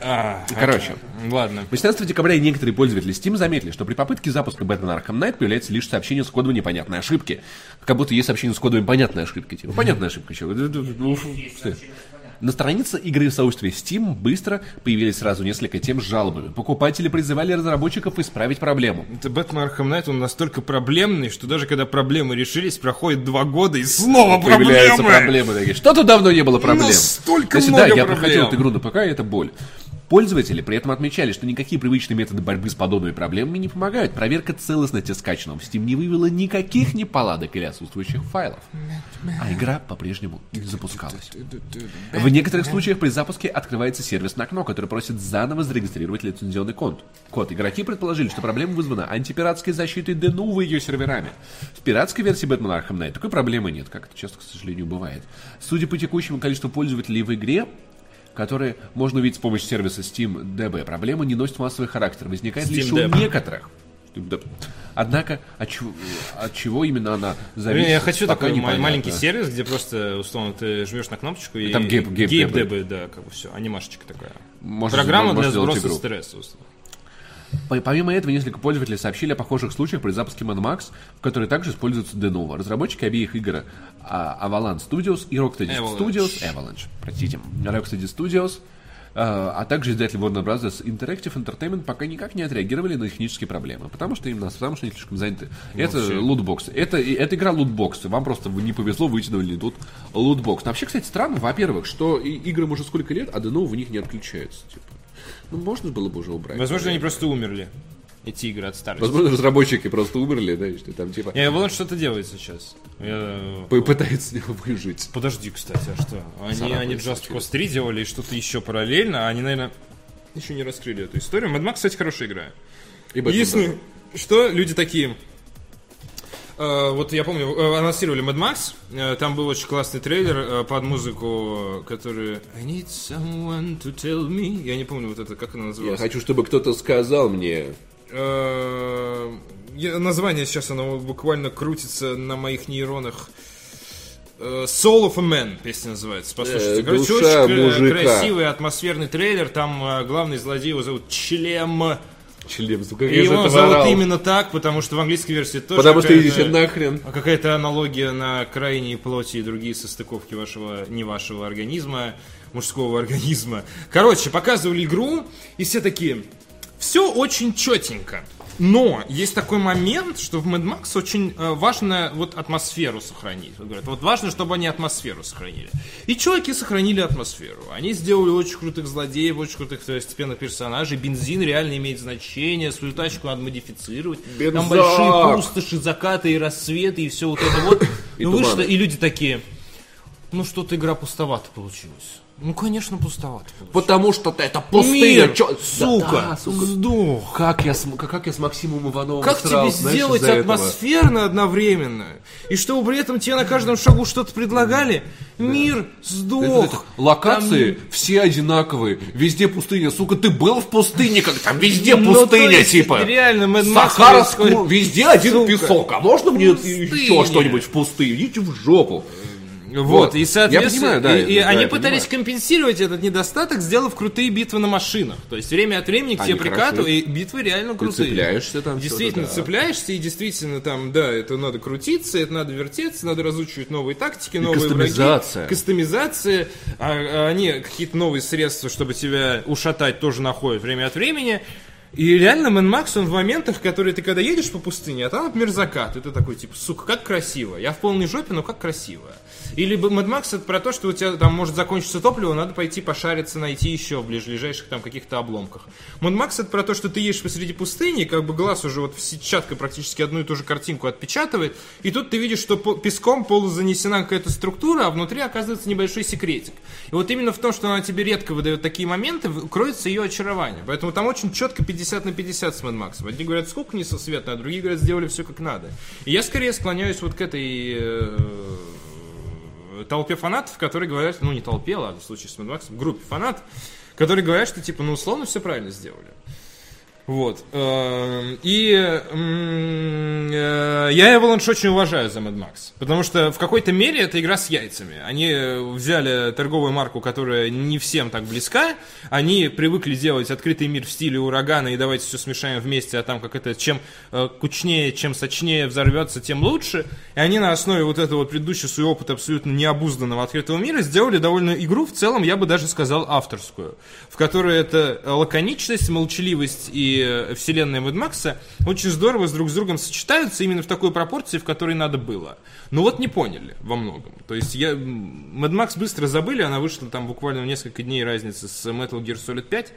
А, 0.00 0.44
короче. 0.58 0.96
Ладно. 1.30 1.64
18 1.70 2.06
декабря 2.06 2.38
некоторые 2.38 2.74
пользователи 2.74 3.12
Steam 3.12 3.36
заметили, 3.36 3.70
что 3.70 3.84
при 3.84 3.94
попытке 3.94 4.30
запуска 4.30 4.64
Batman 4.64 5.02
Arkham 5.02 5.18
Knight 5.18 5.34
появляется 5.34 5.72
лишь 5.72 5.88
сообщение 5.88 6.24
с 6.24 6.30
кодом 6.30 6.54
непонятной 6.54 6.98
ошибки. 6.98 7.42
Как 7.84 7.96
будто 7.96 8.14
есть 8.14 8.26
сообщение 8.26 8.54
с 8.54 8.58
кодом 8.58 8.84
понятной 8.86 9.24
ошибки. 9.24 9.56
Типа, 9.56 9.72
понятная 9.72 10.08
ошибка, 10.08 10.34
чего? 10.34 10.52
На 12.40 12.52
странице 12.52 12.98
игры 12.98 13.28
в 13.28 13.32
сообществе 13.32 13.70
Steam 13.70 14.14
быстро 14.14 14.60
появились 14.84 15.18
сразу 15.18 15.42
несколько 15.42 15.78
тем 15.78 16.00
с 16.00 16.04
жалобами. 16.04 16.52
Покупатели 16.52 17.08
призывали 17.08 17.52
разработчиков 17.52 18.18
исправить 18.18 18.58
проблему. 18.58 19.06
Это 19.14 19.30
Бэтмен 19.30 19.62
Arkham 19.68 19.88
Knight, 19.88 20.10
он 20.10 20.18
настолько 20.18 20.60
проблемный, 20.60 21.30
что 21.30 21.46
даже 21.46 21.66
когда 21.66 21.86
проблемы 21.86 22.36
решились, 22.36 22.76
проходит 22.78 23.24
два 23.24 23.44
года 23.44 23.78
и 23.78 23.84
снова 23.84 24.38
Появляются 24.40 25.02
проблемы. 25.02 25.18
проблемы 25.44 25.54
такие. 25.54 25.74
Что-то 25.74 26.02
давно 26.04 26.30
не 26.30 26.42
было 26.42 26.58
проблем. 26.58 26.86
Настолько 26.88 27.58
Кстати, 27.58 27.68
много 27.68 27.82
да, 27.82 27.86
я 27.88 27.94
проблем. 28.04 28.18
проходил 28.18 28.44
эту 28.46 28.56
игру 28.56 28.70
на 28.70 28.80
ПК, 28.80 28.96
и 28.96 29.08
это 29.10 29.24
боль. 29.24 29.50
Пользователи 30.08 30.60
при 30.60 30.76
этом 30.76 30.92
отмечали, 30.92 31.32
что 31.32 31.46
никакие 31.46 31.80
привычные 31.80 32.16
методы 32.16 32.40
борьбы 32.40 32.70
с 32.70 32.74
подобными 32.74 33.12
проблемами 33.12 33.58
не 33.58 33.68
помогают. 33.68 34.12
Проверка 34.12 34.52
целостности 34.52 35.10
скачанного 35.12 35.58
в 35.58 35.62
Steam 35.62 35.80
не 35.80 35.96
вывела 35.96 36.26
никаких 36.26 36.94
неполадок 36.94 37.56
или 37.56 37.64
отсутствующих 37.64 38.22
файлов. 38.22 38.60
А 39.40 39.52
игра 39.52 39.80
по-прежнему 39.80 40.40
не 40.52 40.60
запускалась. 40.60 41.30
В 42.12 42.28
некоторых 42.28 42.66
случаях 42.66 43.00
при 43.00 43.08
запуске 43.08 43.48
открывается 43.48 44.04
сервисное 44.04 44.46
окно, 44.46 44.62
которое 44.62 44.86
просит 44.86 45.20
заново 45.20 45.64
зарегистрировать 45.64 46.22
лицензионный 46.22 46.72
код. 46.74 47.04
Код. 47.30 47.50
Игроки 47.50 47.82
предположили, 47.82 48.28
что 48.28 48.40
проблема 48.40 48.74
вызвана 48.74 49.06
антипиратской 49.06 49.72
защитой 49.72 50.14
Denuvo 50.14 50.62
ее 50.62 50.80
серверами. 50.80 51.30
В 51.74 51.80
пиратской 51.80 52.24
версии 52.24 52.46
Batman 52.46 52.80
Arkham 52.80 52.98
Knight 52.98 53.12
такой 53.12 53.30
проблемы 53.30 53.72
нет, 53.72 53.88
как 53.88 54.06
это 54.06 54.16
часто, 54.16 54.38
к 54.38 54.42
сожалению, 54.42 54.86
бывает. 54.86 55.22
Судя 55.58 55.88
по 55.88 55.98
текущему 55.98 56.38
количеству 56.38 56.70
пользователей 56.70 57.22
в 57.22 57.34
игре, 57.34 57.66
которые 58.36 58.76
можно 58.94 59.18
увидеть 59.20 59.36
с 59.38 59.40
помощью 59.40 59.68
сервиса 59.68 60.02
Steam 60.02 60.44
DB. 60.56 60.84
Проблема 60.84 61.24
не 61.24 61.34
носит 61.34 61.58
массовый 61.58 61.88
характер, 61.88 62.28
возникает 62.28 62.68
лишь 62.70 62.92
у 62.92 62.96
SteamDB. 62.96 63.18
некоторых. 63.18 63.70
Однако, 64.94 65.40
от 65.58 65.68
чего, 65.68 65.92
от 66.40 66.54
чего 66.54 66.84
именно 66.84 67.12
она 67.14 67.36
зависит, 67.54 67.90
Я 67.90 68.00
хочу 68.00 68.26
такой 68.26 68.50
непонятно. 68.52 68.82
маленький 68.82 69.10
сервис, 69.10 69.50
где 69.50 69.62
просто, 69.62 70.16
условно, 70.16 70.54
ты 70.54 70.86
жмешь 70.86 71.10
на 71.10 71.18
кнопочку 71.18 71.58
и... 71.58 71.70
там 71.70 71.82
гейп- 71.82 72.10
гейп 72.14 72.50
DB, 72.50 72.84
да, 72.84 73.08
как 73.14 73.24
бы 73.24 73.30
все, 73.30 73.52
анимашечка 73.52 74.06
такая. 74.06 74.32
Можно- 74.62 74.96
Программа 74.96 75.34
можно 75.34 75.50
для 75.50 75.60
сброса 75.60 75.80
игру. 75.80 75.96
стресса, 75.96 76.38
условно. 76.38 76.66
По- 77.68 77.80
Помимо 77.80 78.12
этого, 78.12 78.30
несколько 78.30 78.58
пользователей 78.58 78.96
сообщили 78.96 79.32
о 79.32 79.36
похожих 79.36 79.72
случаях 79.72 80.02
при 80.02 80.10
запуске 80.10 80.44
Mad 80.44 80.58
Max, 80.58 80.90
в 81.18 81.20
которой 81.20 81.48
также 81.48 81.70
используется 81.70 82.16
Denuvo. 82.16 82.56
Разработчики 82.56 83.04
обеих 83.04 83.34
игр 83.34 83.64
а, 84.02 84.48
Avalanche 84.48 84.82
Studios 84.88 85.26
и 85.30 85.36
Rocksteady. 85.36 85.76
Studios, 85.98 86.42
Avalanche, 86.42 86.86
простите, 87.00 87.38
Rocksteady 87.64 88.04
Studios, 88.04 88.60
а 89.18 89.54
а 89.56 89.64
также 89.64 89.92
издатель 89.92 90.18
Warner 90.18 90.44
Bros. 90.44 90.84
Interactive 90.84 91.32
Entertainment 91.34 91.84
пока 91.84 92.06
никак 92.06 92.34
не 92.34 92.42
отреагировали 92.42 92.96
на 92.96 93.08
технические 93.08 93.48
проблемы, 93.48 93.88
потому 93.88 94.14
что 94.14 94.28
именно 94.28 94.50
потому 94.50 94.76
что 94.76 94.84
они 94.84 94.92
слишком 94.92 95.16
заняты. 95.16 95.48
Это 95.74 95.96
вообще. 95.98 96.18
лутбоксы. 96.18 96.70
Это, 96.72 96.98
это 96.98 97.34
игра 97.34 97.50
лутбоксы. 97.50 98.08
Вам 98.08 98.24
просто 98.24 98.50
не 98.50 98.74
повезло, 98.74 99.08
вытянули 99.08 99.56
тут 99.56 99.74
лутбокс. 100.12 100.64
Но 100.64 100.70
вообще, 100.70 100.84
кстати, 100.84 101.06
странно, 101.06 101.36
во-первых, 101.36 101.86
что 101.86 102.18
играм 102.18 102.70
уже 102.70 102.82
сколько 102.84 103.14
лет, 103.14 103.30
а 103.32 103.38
Denuvo 103.40 103.66
в 103.66 103.74
них 103.74 103.88
не 103.88 103.98
отключается. 103.98 104.60
Типа. 104.68 104.82
Ну, 105.50 105.58
можно 105.58 105.90
было 105.90 106.08
бы 106.08 106.20
уже 106.20 106.32
убрать. 106.32 106.58
Возможно, 106.58 106.90
они 106.90 106.98
просто 106.98 107.26
умерли, 107.26 107.68
эти 108.24 108.46
игры 108.46 108.66
от 108.66 108.76
старости. 108.76 109.02
Возможно, 109.02 109.30
разработчики 109.30 109.88
просто 109.88 110.18
умерли, 110.18 110.56
да, 110.56 110.66
и 110.66 110.76
что 110.78 110.92
там 110.92 111.12
типа 111.12 111.32
Я 111.34 111.46
Avalanche 111.46 111.70
что-то 111.70 111.94
делает 111.96 112.26
сейчас. 112.26 112.74
Я- 112.98 113.64
п- 113.70 113.82
пытаются 113.82 114.30
с 114.30 114.32
него 114.32 114.54
выжить. 114.64 115.08
Подожди, 115.12 115.50
кстати, 115.50 115.88
а 115.96 116.02
что? 116.02 116.22
Они, 116.40 116.72
они 116.74 116.94
Just. 116.96 117.30
Cause 117.30 117.48
3 117.50 117.68
делали 117.68 118.00
и 118.02 118.04
что-то 118.04 118.34
еще 118.34 118.60
параллельно, 118.60 119.26
а 119.26 119.28
они, 119.28 119.42
наверное, 119.42 119.70
еще 120.34 120.54
не 120.54 120.64
раскрыли 120.64 121.04
эту 121.04 121.18
историю. 121.18 121.50
Mad 121.54 121.62
Max, 121.62 121.74
кстати, 121.74 121.96
хорошая 121.96 122.28
игра. 122.28 122.44
И 123.14 123.20
Единственное, 123.20 123.78
что 124.14 124.48
люди 124.48 124.74
такие... 124.74 125.16
э, 126.58 126.90
вот 126.90 127.12
я 127.12 127.24
помню, 127.24 127.46
э, 127.56 127.78
анонсировали 127.78 128.22
Mad 128.22 128.36
Max, 128.36 128.74
э, 128.92 129.16
там 129.16 129.34
был 129.36 129.46
очень 129.48 129.66
классный 129.66 130.00
трейлер 130.00 130.64
под 130.64 130.82
музыку, 130.84 131.84
который 131.86 132.38
I 132.56 132.64
need 132.64 132.86
someone 132.88 133.80
to 133.82 133.94
tell 133.94 134.26
me. 134.28 134.62
Я 134.62 134.76
не 134.76 134.84
помню 134.84 135.08
вот 135.08 135.18
это, 135.18 135.36
как 135.36 135.54
она 135.54 135.64
Я 135.64 135.68
называлась. 135.68 136.00
хочу, 136.00 136.20
чтобы 136.20 136.44
кто-то 136.44 136.72
сказал 136.74 137.28
мне. 137.28 137.66
Я- 138.12 139.98
Название 139.98 140.46
сейчас 140.46 140.70
оно 140.70 140.96
буквально 140.98 141.50
крутится 141.50 142.16
на 142.16 142.36
моих 142.36 142.68
нейронах. 142.68 143.28
Soul 144.38 145.06
of 145.10 145.14
a 145.16 145.22
Man 145.22 145.56
песня 145.62 145.90
называется. 145.92 146.34
Послушайте. 146.36 146.80
Э, 146.80 146.84
Короче, 146.84 147.12
очень 147.14 147.62
мужика. 147.64 148.00
красивый 148.02 148.46
атмосферный 148.48 149.06
трейлер. 149.08 149.48
Там 149.48 150.06
главный 150.06 150.36
злодей 150.36 150.70
его 150.70 150.82
зовут 150.82 151.08
Члем. 151.08 151.82
Член, 152.48 152.84
сука, 152.84 153.06
И 153.06 153.24
его 153.24 153.48
зовут 153.48 153.86
именно 153.88 154.18
так, 154.18 154.50
потому 154.50 154.82
что 154.82 154.96
в 154.96 155.00
английской 155.00 155.32
версии 155.32 155.58
тоже 155.58 155.78
Потому 155.80 156.02
что 156.02 156.18
идите 156.18 156.44
нахрен. 156.46 157.00
а 157.04 157.12
какая-то 157.12 157.54
аналогия 157.54 158.12
на 158.12 158.44
крайние 158.44 158.96
плоти 158.98 159.38
и 159.38 159.42
другие 159.42 159.74
состыковки 159.74 160.34
вашего, 160.34 160.84
не 160.88 161.04
вашего 161.04 161.46
организма, 161.46 162.14
мужского 162.52 162.98
организма. 163.00 163.62
Короче, 163.90 164.30
показывали 164.30 164.84
игру, 164.84 165.24
и 165.58 165.64
все 165.64 165.80
такие, 165.80 166.22
все 166.78 167.10
очень 167.12 167.54
четенько. 167.54 168.24
Но 168.58 169.02
есть 169.08 169.34
такой 169.34 169.58
момент, 169.58 170.18
что 170.18 170.40
в 170.40 170.46
Mad 170.46 170.62
Max 170.62 170.96
очень 170.96 171.34
э, 171.36 171.52
важно 171.52 172.10
вот 172.14 172.34
атмосферу 172.34 173.00
сохранить. 173.00 173.52
Вот 173.58 173.66
говорят, 173.66 173.84
вот 173.86 174.02
важно, 174.02 174.30
чтобы 174.30 174.54
они 174.54 174.66
атмосферу 174.66 175.22
сохранили. 175.22 175.68
И 176.06 176.16
чуваки 176.16 176.52
сохранили 176.54 177.00
атмосферу. 177.00 177.62
Они 177.72 177.92
сделали 177.92 178.30
очень 178.30 178.58
крутых 178.58 178.86
злодеев, 178.86 179.36
очень 179.36 179.56
крутых 179.56 179.82
второстепенных 179.82 180.38
персонажей. 180.38 180.96
Бензин 180.96 181.42
реально 181.42 181.76
имеет 181.76 182.00
значение, 182.00 182.72
свою 182.72 182.94
тачку 182.94 183.26
надо 183.26 183.42
модифицировать. 183.42 184.20
Там 184.24 184.38
Бензак! 184.38 184.68
большие 184.68 185.36
пустоши, 185.36 185.78
закаты 185.78 186.32
и 186.32 186.38
рассветы, 186.38 187.02
и 187.02 187.08
все 187.08 187.28
вот 187.28 187.40
это 187.40 187.60
вот. 187.62 187.82
И 188.18 188.24
Ну 188.24 188.30
вышло, 188.30 188.60
и 188.60 188.76
люди 188.76 188.96
такие, 188.96 189.40
ну 190.32 190.44
что-то 190.44 190.76
игра 190.76 190.94
пустовато 190.94 191.50
получилась. 191.54 192.20
Ну, 192.38 192.52
конечно, 192.52 192.98
пустовато. 192.98 193.46
Потому 193.72 194.12
что 194.12 194.34
это 194.36 194.60
пустыня. 194.60 195.22
Мир, 195.26 195.32
чё- 195.32 195.56
сука, 195.62 196.06
Да, 196.12 196.26
да, 196.32 196.36
сука. 196.36 196.66
сдох. 196.66 197.32
Как 197.34 197.64
я, 197.64 197.72
с, 197.72 197.86
как 197.96 198.26
я 198.26 198.32
с 198.34 198.38
Максимом 198.38 198.90
Ивановым 198.90 199.22
Как 199.22 199.38
тебе 199.40 199.48
срал, 199.48 199.70
знаешь, 199.72 199.96
сделать 199.96 200.20
из-за 200.20 200.32
этого? 200.32 200.54
атмосферно 200.54 201.24
одновременно? 201.24 202.04
И 202.50 202.56
чтобы 202.56 202.90
при 202.90 203.00
этом 203.00 203.20
тебе 203.20 203.36
на 203.36 203.46
каждом 203.46 203.78
шагу 203.78 204.04
что-то 204.04 204.34
предлагали? 204.34 205.02
Мир 205.38 205.88
сдох. 206.02 206.44
Это- 206.44 206.64
это- 206.76 206.78
локации 206.98 207.78
все 207.90 208.20
одинаковые. 208.20 208.98
Везде 209.14 209.48
пустыня. 209.48 209.90
Сука, 209.90 210.14
ты 210.16 210.28
был 210.28 210.60
в 210.60 210.66
пустыне, 210.66 211.22
как 211.22 211.38
там 211.38 211.58
везде 211.58 211.96
Ну, 211.96 212.12
пустыня, 212.14 212.50
есть, 212.58 212.70
типа. 212.72 213.02
реально, 213.02 213.48
происходит- 213.50 214.26
ску- 214.58 214.66
везде 214.66 215.06
один 215.06 215.32
Сука. 215.32 215.46
песок. 215.52 215.92
А 215.92 216.00
можно 216.00 216.30
мне 216.32 216.52
Пустыня. 216.52 216.84
еще 216.84 217.24
что-нибудь 217.24 217.64
в 217.64 217.70
пустыне? 217.70 218.14
Идите 218.14 218.40
в 218.40 218.54
жопу. 218.54 219.04
Вот, 219.68 219.84
Вот. 219.84 220.14
и 220.14 220.24
соответственно, 220.24 220.86
Я 220.94 221.00
понимаю, 221.00 221.00
да, 221.02 221.18
и, 221.18 221.32
и 221.34 221.40
да, 221.40 221.48
они 221.48 221.66
пытались 221.66 222.04
понимаю. 222.04 222.24
компенсировать 222.24 222.80
этот 222.80 223.02
недостаток, 223.02 223.60
сделав 223.60 223.94
крутые 223.94 224.30
битвы 224.30 224.58
на 224.60 224.68
машинах. 224.68 225.16
То 225.28 225.36
есть 225.36 225.50
время 225.50 225.78
от 225.78 225.86
времени 225.88 226.16
к 226.16 226.24
тебе 226.24 226.36
прикатывают, 226.36 226.88
и 226.88 227.02
битвы 227.02 227.42
реально 227.42 227.74
крутые. 227.74 228.10
цепляешься 228.10 228.62
там 228.62 228.78
Действительно, 228.78 229.26
да. 229.26 229.32
цепляешься, 229.32 229.92
и 229.92 229.98
действительно 229.98 230.60
там, 230.60 230.92
да, 230.92 231.10
это 231.10 231.36
надо 231.36 231.58
крутиться, 231.58 232.18
это 232.18 232.32
надо 232.32 232.52
вертеться, 232.52 233.06
надо 233.06 233.22
разучивать 233.22 233.70
новые 233.70 233.96
тактики, 233.96 234.36
новые 234.36 234.60
кастомизация. 234.60 235.40
враги. 235.42 235.48
Кастомизация. 235.54 236.48
А, 236.78 236.92
а 236.92 237.28
они 237.28 237.52
какие-то 237.52 237.96
новые 237.96 238.22
средства, 238.22 238.70
чтобы 238.70 238.94
тебя 238.94 239.42
ушатать, 239.46 240.00
тоже 240.00 240.22
находят 240.22 240.62
время 240.62 240.86
от 240.86 240.94
времени. 240.94 241.40
И 241.94 242.18
реально 242.18 242.50
Мэн 242.50 242.68
Макс, 242.68 242.94
он 242.96 243.06
в 243.06 243.12
моментах, 243.12 243.60
которые 243.62 243.94
ты 243.94 244.02
когда 244.02 244.20
едешь 244.20 244.50
по 244.50 244.58
пустыне, 244.58 245.06
а 245.06 245.08
там, 245.08 245.26
например, 245.26 245.48
закат, 245.48 245.96
и 245.96 246.00
ты 246.00 246.10
такой, 246.10 246.34
типа, 246.36 246.54
сука, 246.54 246.84
как 246.84 247.04
красиво. 247.04 247.56
Я 247.56 247.72
в 247.72 247.78
полной 247.78 248.06
жопе, 248.06 248.34
но 248.34 248.42
как 248.42 248.58
красиво. 248.58 249.04
Или 249.54 249.76
Mad 249.78 250.06
Max 250.06 250.34
это 250.34 250.40
про 250.40 250.60
то, 250.60 250.72
что 250.72 250.88
у 250.88 250.92
тебя 250.92 251.12
там 251.12 251.34
может 251.34 251.54
закончиться 251.54 252.00
топливо, 252.00 252.34
надо 252.34 252.54
пойти 252.54 252.80
пошариться, 252.80 253.38
найти 253.38 253.70
еще 253.70 254.00
в 254.00 254.10
ближ- 254.10 254.26
ближайших 254.26 254.66
там 254.66 254.80
каких-то 254.80 255.18
обломках. 255.18 255.66
Mad 256.00 256.16
Max 256.16 256.40
это 256.40 256.50
про 256.50 256.62
то, 256.62 256.74
что 256.74 256.88
ты 256.88 257.00
едешь 257.00 257.22
посреди 257.22 257.52
пустыни, 257.52 258.04
как 258.04 258.24
бы 258.24 258.34
глаз 258.34 258.64
уже 258.64 258.80
вот 258.80 258.98
сетчаткой 258.98 259.56
практически 259.56 260.02
одну 260.02 260.20
и 260.20 260.24
ту 260.24 260.36
же 260.36 260.44
картинку 260.44 260.86
отпечатывает, 260.86 261.56
и 261.82 261.90
тут 261.90 262.10
ты 262.10 262.18
видишь, 262.18 262.40
что 262.40 262.56
песком 262.56 263.24
полузанесена 263.24 264.02
какая-то 264.02 264.30
структура, 264.30 264.86
а 264.86 264.90
внутри 264.90 265.20
оказывается 265.20 265.68
небольшой 265.68 266.04
секретик. 266.04 266.54
И 266.90 266.94
вот 266.94 267.10
именно 267.10 267.32
в 267.32 267.38
том, 267.38 267.52
что 267.52 267.68
она 267.68 267.80
тебе 267.80 268.04
редко 268.04 268.34
выдает 268.34 268.62
такие 268.62 268.86
моменты, 268.88 269.30
кроется 269.50 269.88
ее 269.88 270.04
очарование. 270.04 270.62
Поэтому 270.66 270.92
там 270.92 271.06
очень 271.06 271.32
четко 271.32 271.64
50 271.64 272.04
на 272.04 272.12
50 272.12 272.56
с 272.56 272.62
Mad 272.62 272.76
Max. 272.76 273.06
Одни 273.06 273.24
говорят, 273.24 273.48
сколько 273.48 273.76
несусветно, 273.76 274.32
а 274.32 274.36
другие 274.36 274.62
говорят, 274.62 274.80
сделали 274.80 275.08
все 275.08 275.24
как 275.24 275.38
надо. 275.38 275.70
И 276.04 276.12
я 276.12 276.22
скорее 276.22 276.52
склоняюсь 276.52 277.00
вот 277.02 277.14
к 277.14 277.20
этой 277.20 277.76
э, 277.78 278.18
толпе 279.84 280.16
фанатов, 280.16 280.58
которые 280.58 280.88
говорят, 280.88 281.18
ну 281.20 281.32
не 281.32 281.40
толпе, 281.40 281.76
ладно, 281.76 282.00
в 282.00 282.04
случае 282.04 282.28
с 282.28 282.38
Mad 282.38 282.46
Max, 282.46 282.76
группе 282.76 283.04
фанатов, 283.04 283.42
которые 283.94 284.24
говорят, 284.24 284.48
что 284.48 284.60
типа, 284.60 284.82
ну 284.82 284.92
условно 284.92 285.26
все 285.26 285.40
правильно 285.40 285.70
сделали. 285.70 286.08
Вот. 287.06 287.44
Эм, 287.52 288.38
И 288.42 288.72
э, 288.72 289.06
я 290.92 291.14
Avalanche 291.14 291.50
очень 291.50 291.68
уважаю 291.68 292.10
за 292.10 292.18
Mad 292.18 292.36
Max. 292.36 292.72
Потому 292.78 293.04
что 293.04 293.30
в 293.30 293.38
какой-то 293.38 293.70
мере 293.70 294.00
это 294.00 294.20
игра 294.20 294.36
с 294.36 294.50
яйцами. 294.50 294.96
Они 295.04 295.32
взяли 295.74 296.32
торговую 296.32 296.72
марку, 296.72 297.00
которая 297.00 297.48
не 297.48 297.78
всем 297.78 298.10
так 298.10 298.24
близка. 298.24 298.74
Они 299.08 299.48
привыкли 299.48 299.94
делать 299.94 300.32
открытый 300.32 300.66
мир 300.66 300.84
в 300.84 300.90
стиле 300.90 301.20
урагана 301.20 301.68
и 301.68 301.76
давайте 301.76 302.06
все 302.06 302.18
смешаем 302.18 302.60
вместе, 302.60 302.98
а 302.98 303.04
там 303.04 303.20
как 303.20 303.36
это, 303.36 303.54
чем 303.54 303.80
э, 304.10 304.28
кучнее, 304.40 304.90
чем 304.92 305.14
сочнее 305.14 305.68
взорвется, 305.68 306.20
тем 306.20 306.42
лучше. 306.42 306.86
И 307.14 307.20
они 307.20 307.38
на 307.38 307.52
основе 307.52 307.84
вот 307.84 307.98
этого 308.00 308.24
предыдущего 308.24 308.68
своего 308.68 308.92
опыта 308.92 309.12
абсолютно 309.12 309.52
необузданного 309.52 310.24
открытого 310.24 310.58
мира 310.58 310.82
сделали 310.82 311.18
довольно 311.18 311.52
игру, 311.52 311.86
в 311.86 311.92
целом, 311.92 312.24
я 312.24 312.36
бы 312.36 312.46
даже 312.46 312.66
сказал, 312.66 313.06
авторскую. 313.08 313.76
В 314.10 314.16
которой 314.16 314.58
это 314.58 315.00
лаконичность, 315.04 315.88
молчаливость 315.88 316.70
и 316.72 316.95
э, 317.00 317.34
вселенная 317.34 317.80
Mad 317.80 317.94
Макса 317.94 318.38
очень 318.66 318.90
здорово 318.90 319.26
с 319.26 319.32
друг 319.32 319.50
с 319.50 319.54
другом 319.54 319.78
сочетаются 319.78 320.44
именно 320.44 320.62
в 320.62 320.66
такой 320.66 320.92
пропорции, 320.92 321.38
в 321.38 321.44
которой 321.44 321.74
надо 321.74 321.98
было. 321.98 322.38
Но 322.70 322.82
вот 322.82 322.98
не 322.98 323.08
поняли 323.08 323.56
во 323.60 323.76
многом. 323.76 324.12
То 324.26 324.34
есть 324.34 324.54
я... 324.54 324.72
Mad 324.72 325.52
Max 325.52 325.78
быстро 325.78 326.06
забыли, 326.06 326.42
она 326.42 326.60
вышла 326.60 326.88
там 326.88 327.06
буквально 327.06 327.42
в 327.42 327.46
несколько 327.46 327.82
дней 327.82 328.04
разницы 328.04 328.48
с 328.48 328.66
Metal 328.66 329.02
Gear 329.02 329.16
Solid 329.16 329.42
5, 329.42 329.72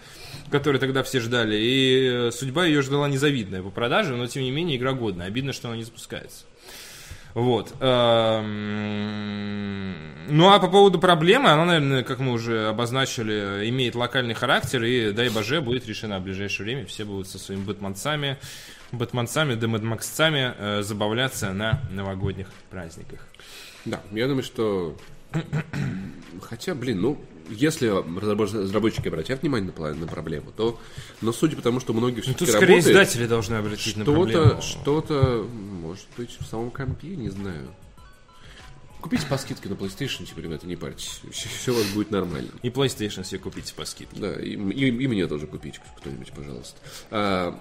который 0.50 0.80
тогда 0.80 1.04
все 1.04 1.20
ждали, 1.20 1.56
и 1.56 2.10
э, 2.12 2.32
судьба 2.32 2.66
ее 2.66 2.82
ждала 2.82 3.08
незавидная 3.08 3.62
по 3.62 3.70
продаже, 3.70 4.16
но 4.16 4.28
тем 4.28 4.44
не 4.44 4.52
менее 4.52 4.78
игра 4.78 4.94
годная. 4.94 5.28
Обидно, 5.28 5.54
что 5.54 5.68
она 5.68 5.78
не 5.78 5.84
запускается. 5.84 6.46
Вот. 7.34 7.74
Эм, 7.80 9.96
Ну 10.30 10.50
а 10.50 10.60
по 10.60 10.68
поводу 10.68 11.00
проблемы, 11.00 11.50
она, 11.50 11.66
наверное, 11.66 12.04
как 12.04 12.20
мы 12.20 12.34
уже 12.34 12.68
обозначили, 12.68 13.68
имеет 13.70 13.96
локальный 13.96 14.36
характер, 14.36 14.84
и 14.84 15.12
дай 15.12 15.30
боже, 15.30 15.62
будет 15.62 15.88
решена 15.88 16.20
в 16.20 16.24
ближайшее 16.24 16.66
время. 16.66 16.86
Все 16.86 17.06
будут 17.06 17.28
со 17.28 17.40
своими 17.40 17.64
бэтменцами, 17.64 18.38
бэтменцами, 18.92 19.56
да 19.56 19.68
мэдмаксцами 19.68 20.54
э, 20.58 20.82
забавляться 20.84 21.52
на 21.54 21.82
новогодних 21.92 22.48
праздниках. 22.70 23.20
Да, 23.86 24.02
я 24.12 24.28
думаю, 24.28 24.44
что... 24.44 24.96
Хотя, 26.42 26.76
блин, 26.76 27.02
ну, 27.02 27.18
если 27.50 27.88
разработ- 27.90 28.54
разработчики 28.64 29.08
обратят 29.08 29.42
внимание 29.42 29.72
на, 29.76 30.08
проблему, 30.08 30.52
то... 30.56 30.80
Но 31.22 31.32
судя 31.32 31.56
по 31.56 31.62
тому, 31.62 31.80
что 31.80 31.94
многие 31.94 32.18
Ну, 32.18 32.22
все-таки 32.24 32.40
тут 32.46 32.50
скорее 32.50 32.76
работают, 32.78 32.96
издатели 32.96 33.28
должны 33.28 33.56
обратить 33.56 33.98
на 33.98 34.06
проблему. 34.06 34.62
что-то, 34.62 35.48
может 35.82 36.06
быть, 36.18 36.36
в 36.40 36.46
самом 36.46 36.72
компе, 36.72 37.08
не 37.16 37.30
знаю. 37.30 37.68
Купите 39.02 39.26
по 39.28 39.38
скидке 39.38 39.70
на 39.70 39.74
PlayStation, 39.76 40.26
типа, 40.26 40.40
ребята, 40.42 40.68
не 40.68 40.76
парьтесь. 40.76 41.22
Все 41.32 41.72
у 41.72 41.76
вас 41.76 41.86
будет 41.94 42.12
нормально. 42.12 42.50
И 42.64 42.70
PlayStation 42.70 43.24
себе 43.24 43.40
купите 43.40 43.74
по 43.74 43.86
скидке. 43.86 44.20
Да, 44.20 44.34
и, 44.34 44.52
и- 44.56 45.04
и 45.04 45.08
мне 45.08 45.26
тоже 45.28 45.48
купить 45.48 45.80
кто-нибудь, 46.00 46.32
пожалуйста. 46.34 46.76
А, 47.10 47.60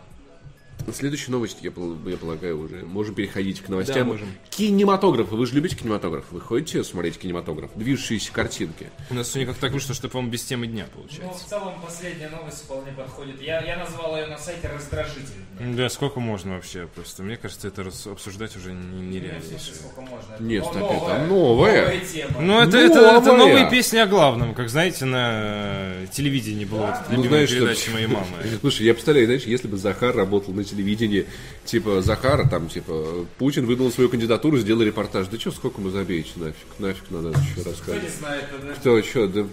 следующая 0.92 1.32
новость, 1.32 1.58
я, 1.62 1.70
я 2.06 2.16
полагаю, 2.16 2.60
уже 2.60 2.76
можем 2.86 3.14
переходить 3.14 3.60
к 3.60 3.68
новостям. 3.68 3.96
Да, 3.98 4.04
можем. 4.04 4.28
Кинематограф. 4.50 5.30
Вы 5.30 5.46
же 5.46 5.54
любите 5.54 5.76
кинематограф? 5.76 6.24
Вы 6.30 6.40
ходите 6.40 6.82
смотреть 6.84 7.18
кинематограф? 7.18 7.70
Движущиеся 7.74 8.32
картинки. 8.32 8.88
У 9.10 9.14
нас 9.14 9.28
сегодня 9.30 9.52
как 9.52 9.60
так 9.60 9.72
вышло, 9.72 9.94
что, 9.94 10.08
по-моему, 10.08 10.32
без 10.32 10.44
темы 10.44 10.66
дня 10.66 10.86
Ну, 10.94 11.00
получается. 11.02 11.44
в 11.44 11.48
целом, 11.48 11.74
последняя 11.84 12.28
новость 12.30 12.64
вполне 12.64 12.92
подходит. 12.92 13.40
Я, 13.42 13.60
я 13.62 13.76
назвал 13.76 14.16
ее 14.16 14.26
на 14.26 14.38
сайте 14.38 14.68
раздражительной. 14.68 15.74
Да, 15.76 15.88
сколько 15.88 16.20
можно 16.20 16.54
вообще 16.54 16.88
просто? 16.94 17.22
Мне 17.22 17.36
кажется, 17.36 17.68
это 17.68 17.82
обсуждать 18.10 18.56
уже 18.56 18.72
не- 18.72 18.78
Ну, 18.78 19.02
нереально. 19.02 19.42
смысле, 19.42 19.74
сколько 19.74 20.00
можно? 20.02 20.36
Нет, 20.40 20.64
Но- 20.64 20.72
так 20.72 20.82
новая- 20.82 20.96
это 20.96 21.26
новая. 21.26 21.82
новая 21.82 22.00
тема. 22.00 22.40
Ну, 22.40 22.60
это, 22.60 22.78
это, 22.78 22.98
это 23.00 23.20
Новая. 23.32 23.36
новые 23.36 23.70
песни 23.70 23.98
о 23.98 24.06
главном, 24.06 24.54
как 24.54 24.68
знаете, 24.70 25.04
на 25.04 25.28
э, 26.02 26.06
телевидении 26.12 26.64
было 26.64 26.86
вот 26.86 26.94
эта 27.06 27.12
Ну, 27.12 27.24
знаешь, 27.24 27.50
передача 27.50 27.80
что- 27.82 27.90
моей 27.92 28.06
мамы. 28.06 28.26
Слушай, 28.60 28.86
я 28.86 28.94
представляю, 28.94 29.26
знаешь, 29.26 29.42
если 29.44 29.68
бы 29.68 29.76
Захар 29.76 30.14
работал 30.16 30.54
на 30.54 30.64
телевидении, 30.68 31.26
типа 31.64 32.02
Захара, 32.02 32.48
там, 32.48 32.68
типа, 32.68 33.26
Путин 33.38 33.66
выдал 33.66 33.90
свою 33.90 34.08
кандидатуру, 34.08 34.58
сделал 34.58 34.82
репортаж. 34.82 35.26
Да 35.28 35.38
что, 35.38 35.50
сколько 35.50 35.80
мы 35.80 35.90
забейте, 35.90 36.30
нафиг, 36.36 36.54
нафиг 36.78 37.04
надо 37.10 37.28
еще 37.30 37.40
Кто 37.52 37.60
не 37.62 37.70
рассказывать. 37.70 38.14
знает, 38.18 38.44
это- 38.56 38.80
Кто, 38.80 39.02
что, 39.02 39.26
да 39.26 39.46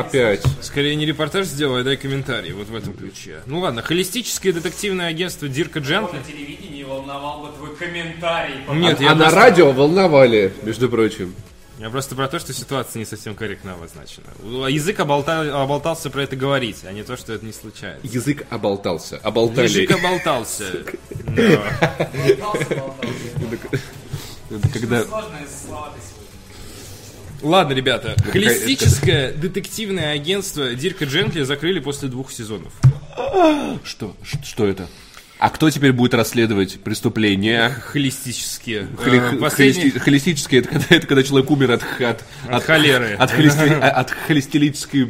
опять. 0.00 0.42
Скорее 0.62 0.94
не 0.96 1.06
репортаж 1.06 1.46
сделай, 1.46 1.80
а 1.80 1.84
дай 1.84 1.96
комментарий 1.96 2.52
вот 2.52 2.68
в 2.68 2.74
этом 2.74 2.94
ключе. 2.94 3.40
Ну 3.46 3.60
ладно, 3.60 3.82
холистическое 3.82 4.52
детективное 4.52 5.06
агентство 5.08 5.48
Дирка 5.48 5.80
Джентли. 5.80 6.16
на 6.18 6.22
телевидении 6.22 6.82
волновал 6.82 7.46
бы 7.46 7.52
твой 7.56 7.74
комментарий. 7.76 8.56
Нет, 8.74 9.00
а 9.00 9.02
я 9.02 9.12
а 9.12 9.14
на 9.14 9.30
радио 9.30 9.72
волновали, 9.72 10.52
между 10.62 10.88
прочим. 10.88 11.34
Я 11.78 11.90
просто 11.90 12.14
про 12.14 12.28
то, 12.28 12.38
что 12.38 12.52
ситуация 12.52 13.00
не 13.00 13.04
совсем 13.04 13.34
корректно 13.34 13.74
обозначена. 13.74 14.26
Язык 14.68 15.00
оболта- 15.00 15.60
оболтался 15.62 16.08
про 16.08 16.22
это 16.22 16.36
говорить, 16.36 16.84
а 16.84 16.92
не 16.92 17.02
то, 17.02 17.16
что 17.16 17.32
это 17.32 17.44
не 17.44 17.52
случается. 17.52 18.06
Язык 18.06 18.46
оболтался, 18.48 19.18
оболтали. 19.18 19.66
Язык 19.66 19.90
оболтался. 19.90 20.64
Когда... 24.72 25.02
Сложные 25.04 25.46
слова 25.48 25.92
ты 25.94 26.00
сегодня. 26.00 26.24
Ладно, 27.42 27.72
ребята, 27.72 28.14
холистическое 28.30 29.32
детективное 29.32 30.12
агентство 30.12 30.74
Дирка 30.74 31.06
Джентли 31.06 31.42
закрыли 31.42 31.80
после 31.80 32.08
двух 32.08 32.30
сезонов. 32.30 32.72
Что? 33.84 34.14
Что 34.44 34.66
это? 34.66 34.88
А 35.44 35.50
кто 35.50 35.68
теперь 35.68 35.92
будет 35.92 36.14
расследовать 36.14 36.80
преступления? 36.80 37.68
Холистические. 37.68 38.88
Холи- 38.96 39.18
Э, 39.34 39.36
последний- 39.36 39.90
холисти- 39.90 39.98
Холистическое, 39.98 40.60
это 40.60 40.68
когда, 40.70 40.86
это 40.88 41.06
когда 41.06 41.22
человек 41.22 41.50
умер 41.50 41.72
от, 41.72 41.82
от, 42.00 42.24
От 42.48 42.64
холеры. 42.64 43.12
От, 43.18 43.30
а- 43.82 43.90
от 43.90 44.10
холестилической 44.26 45.06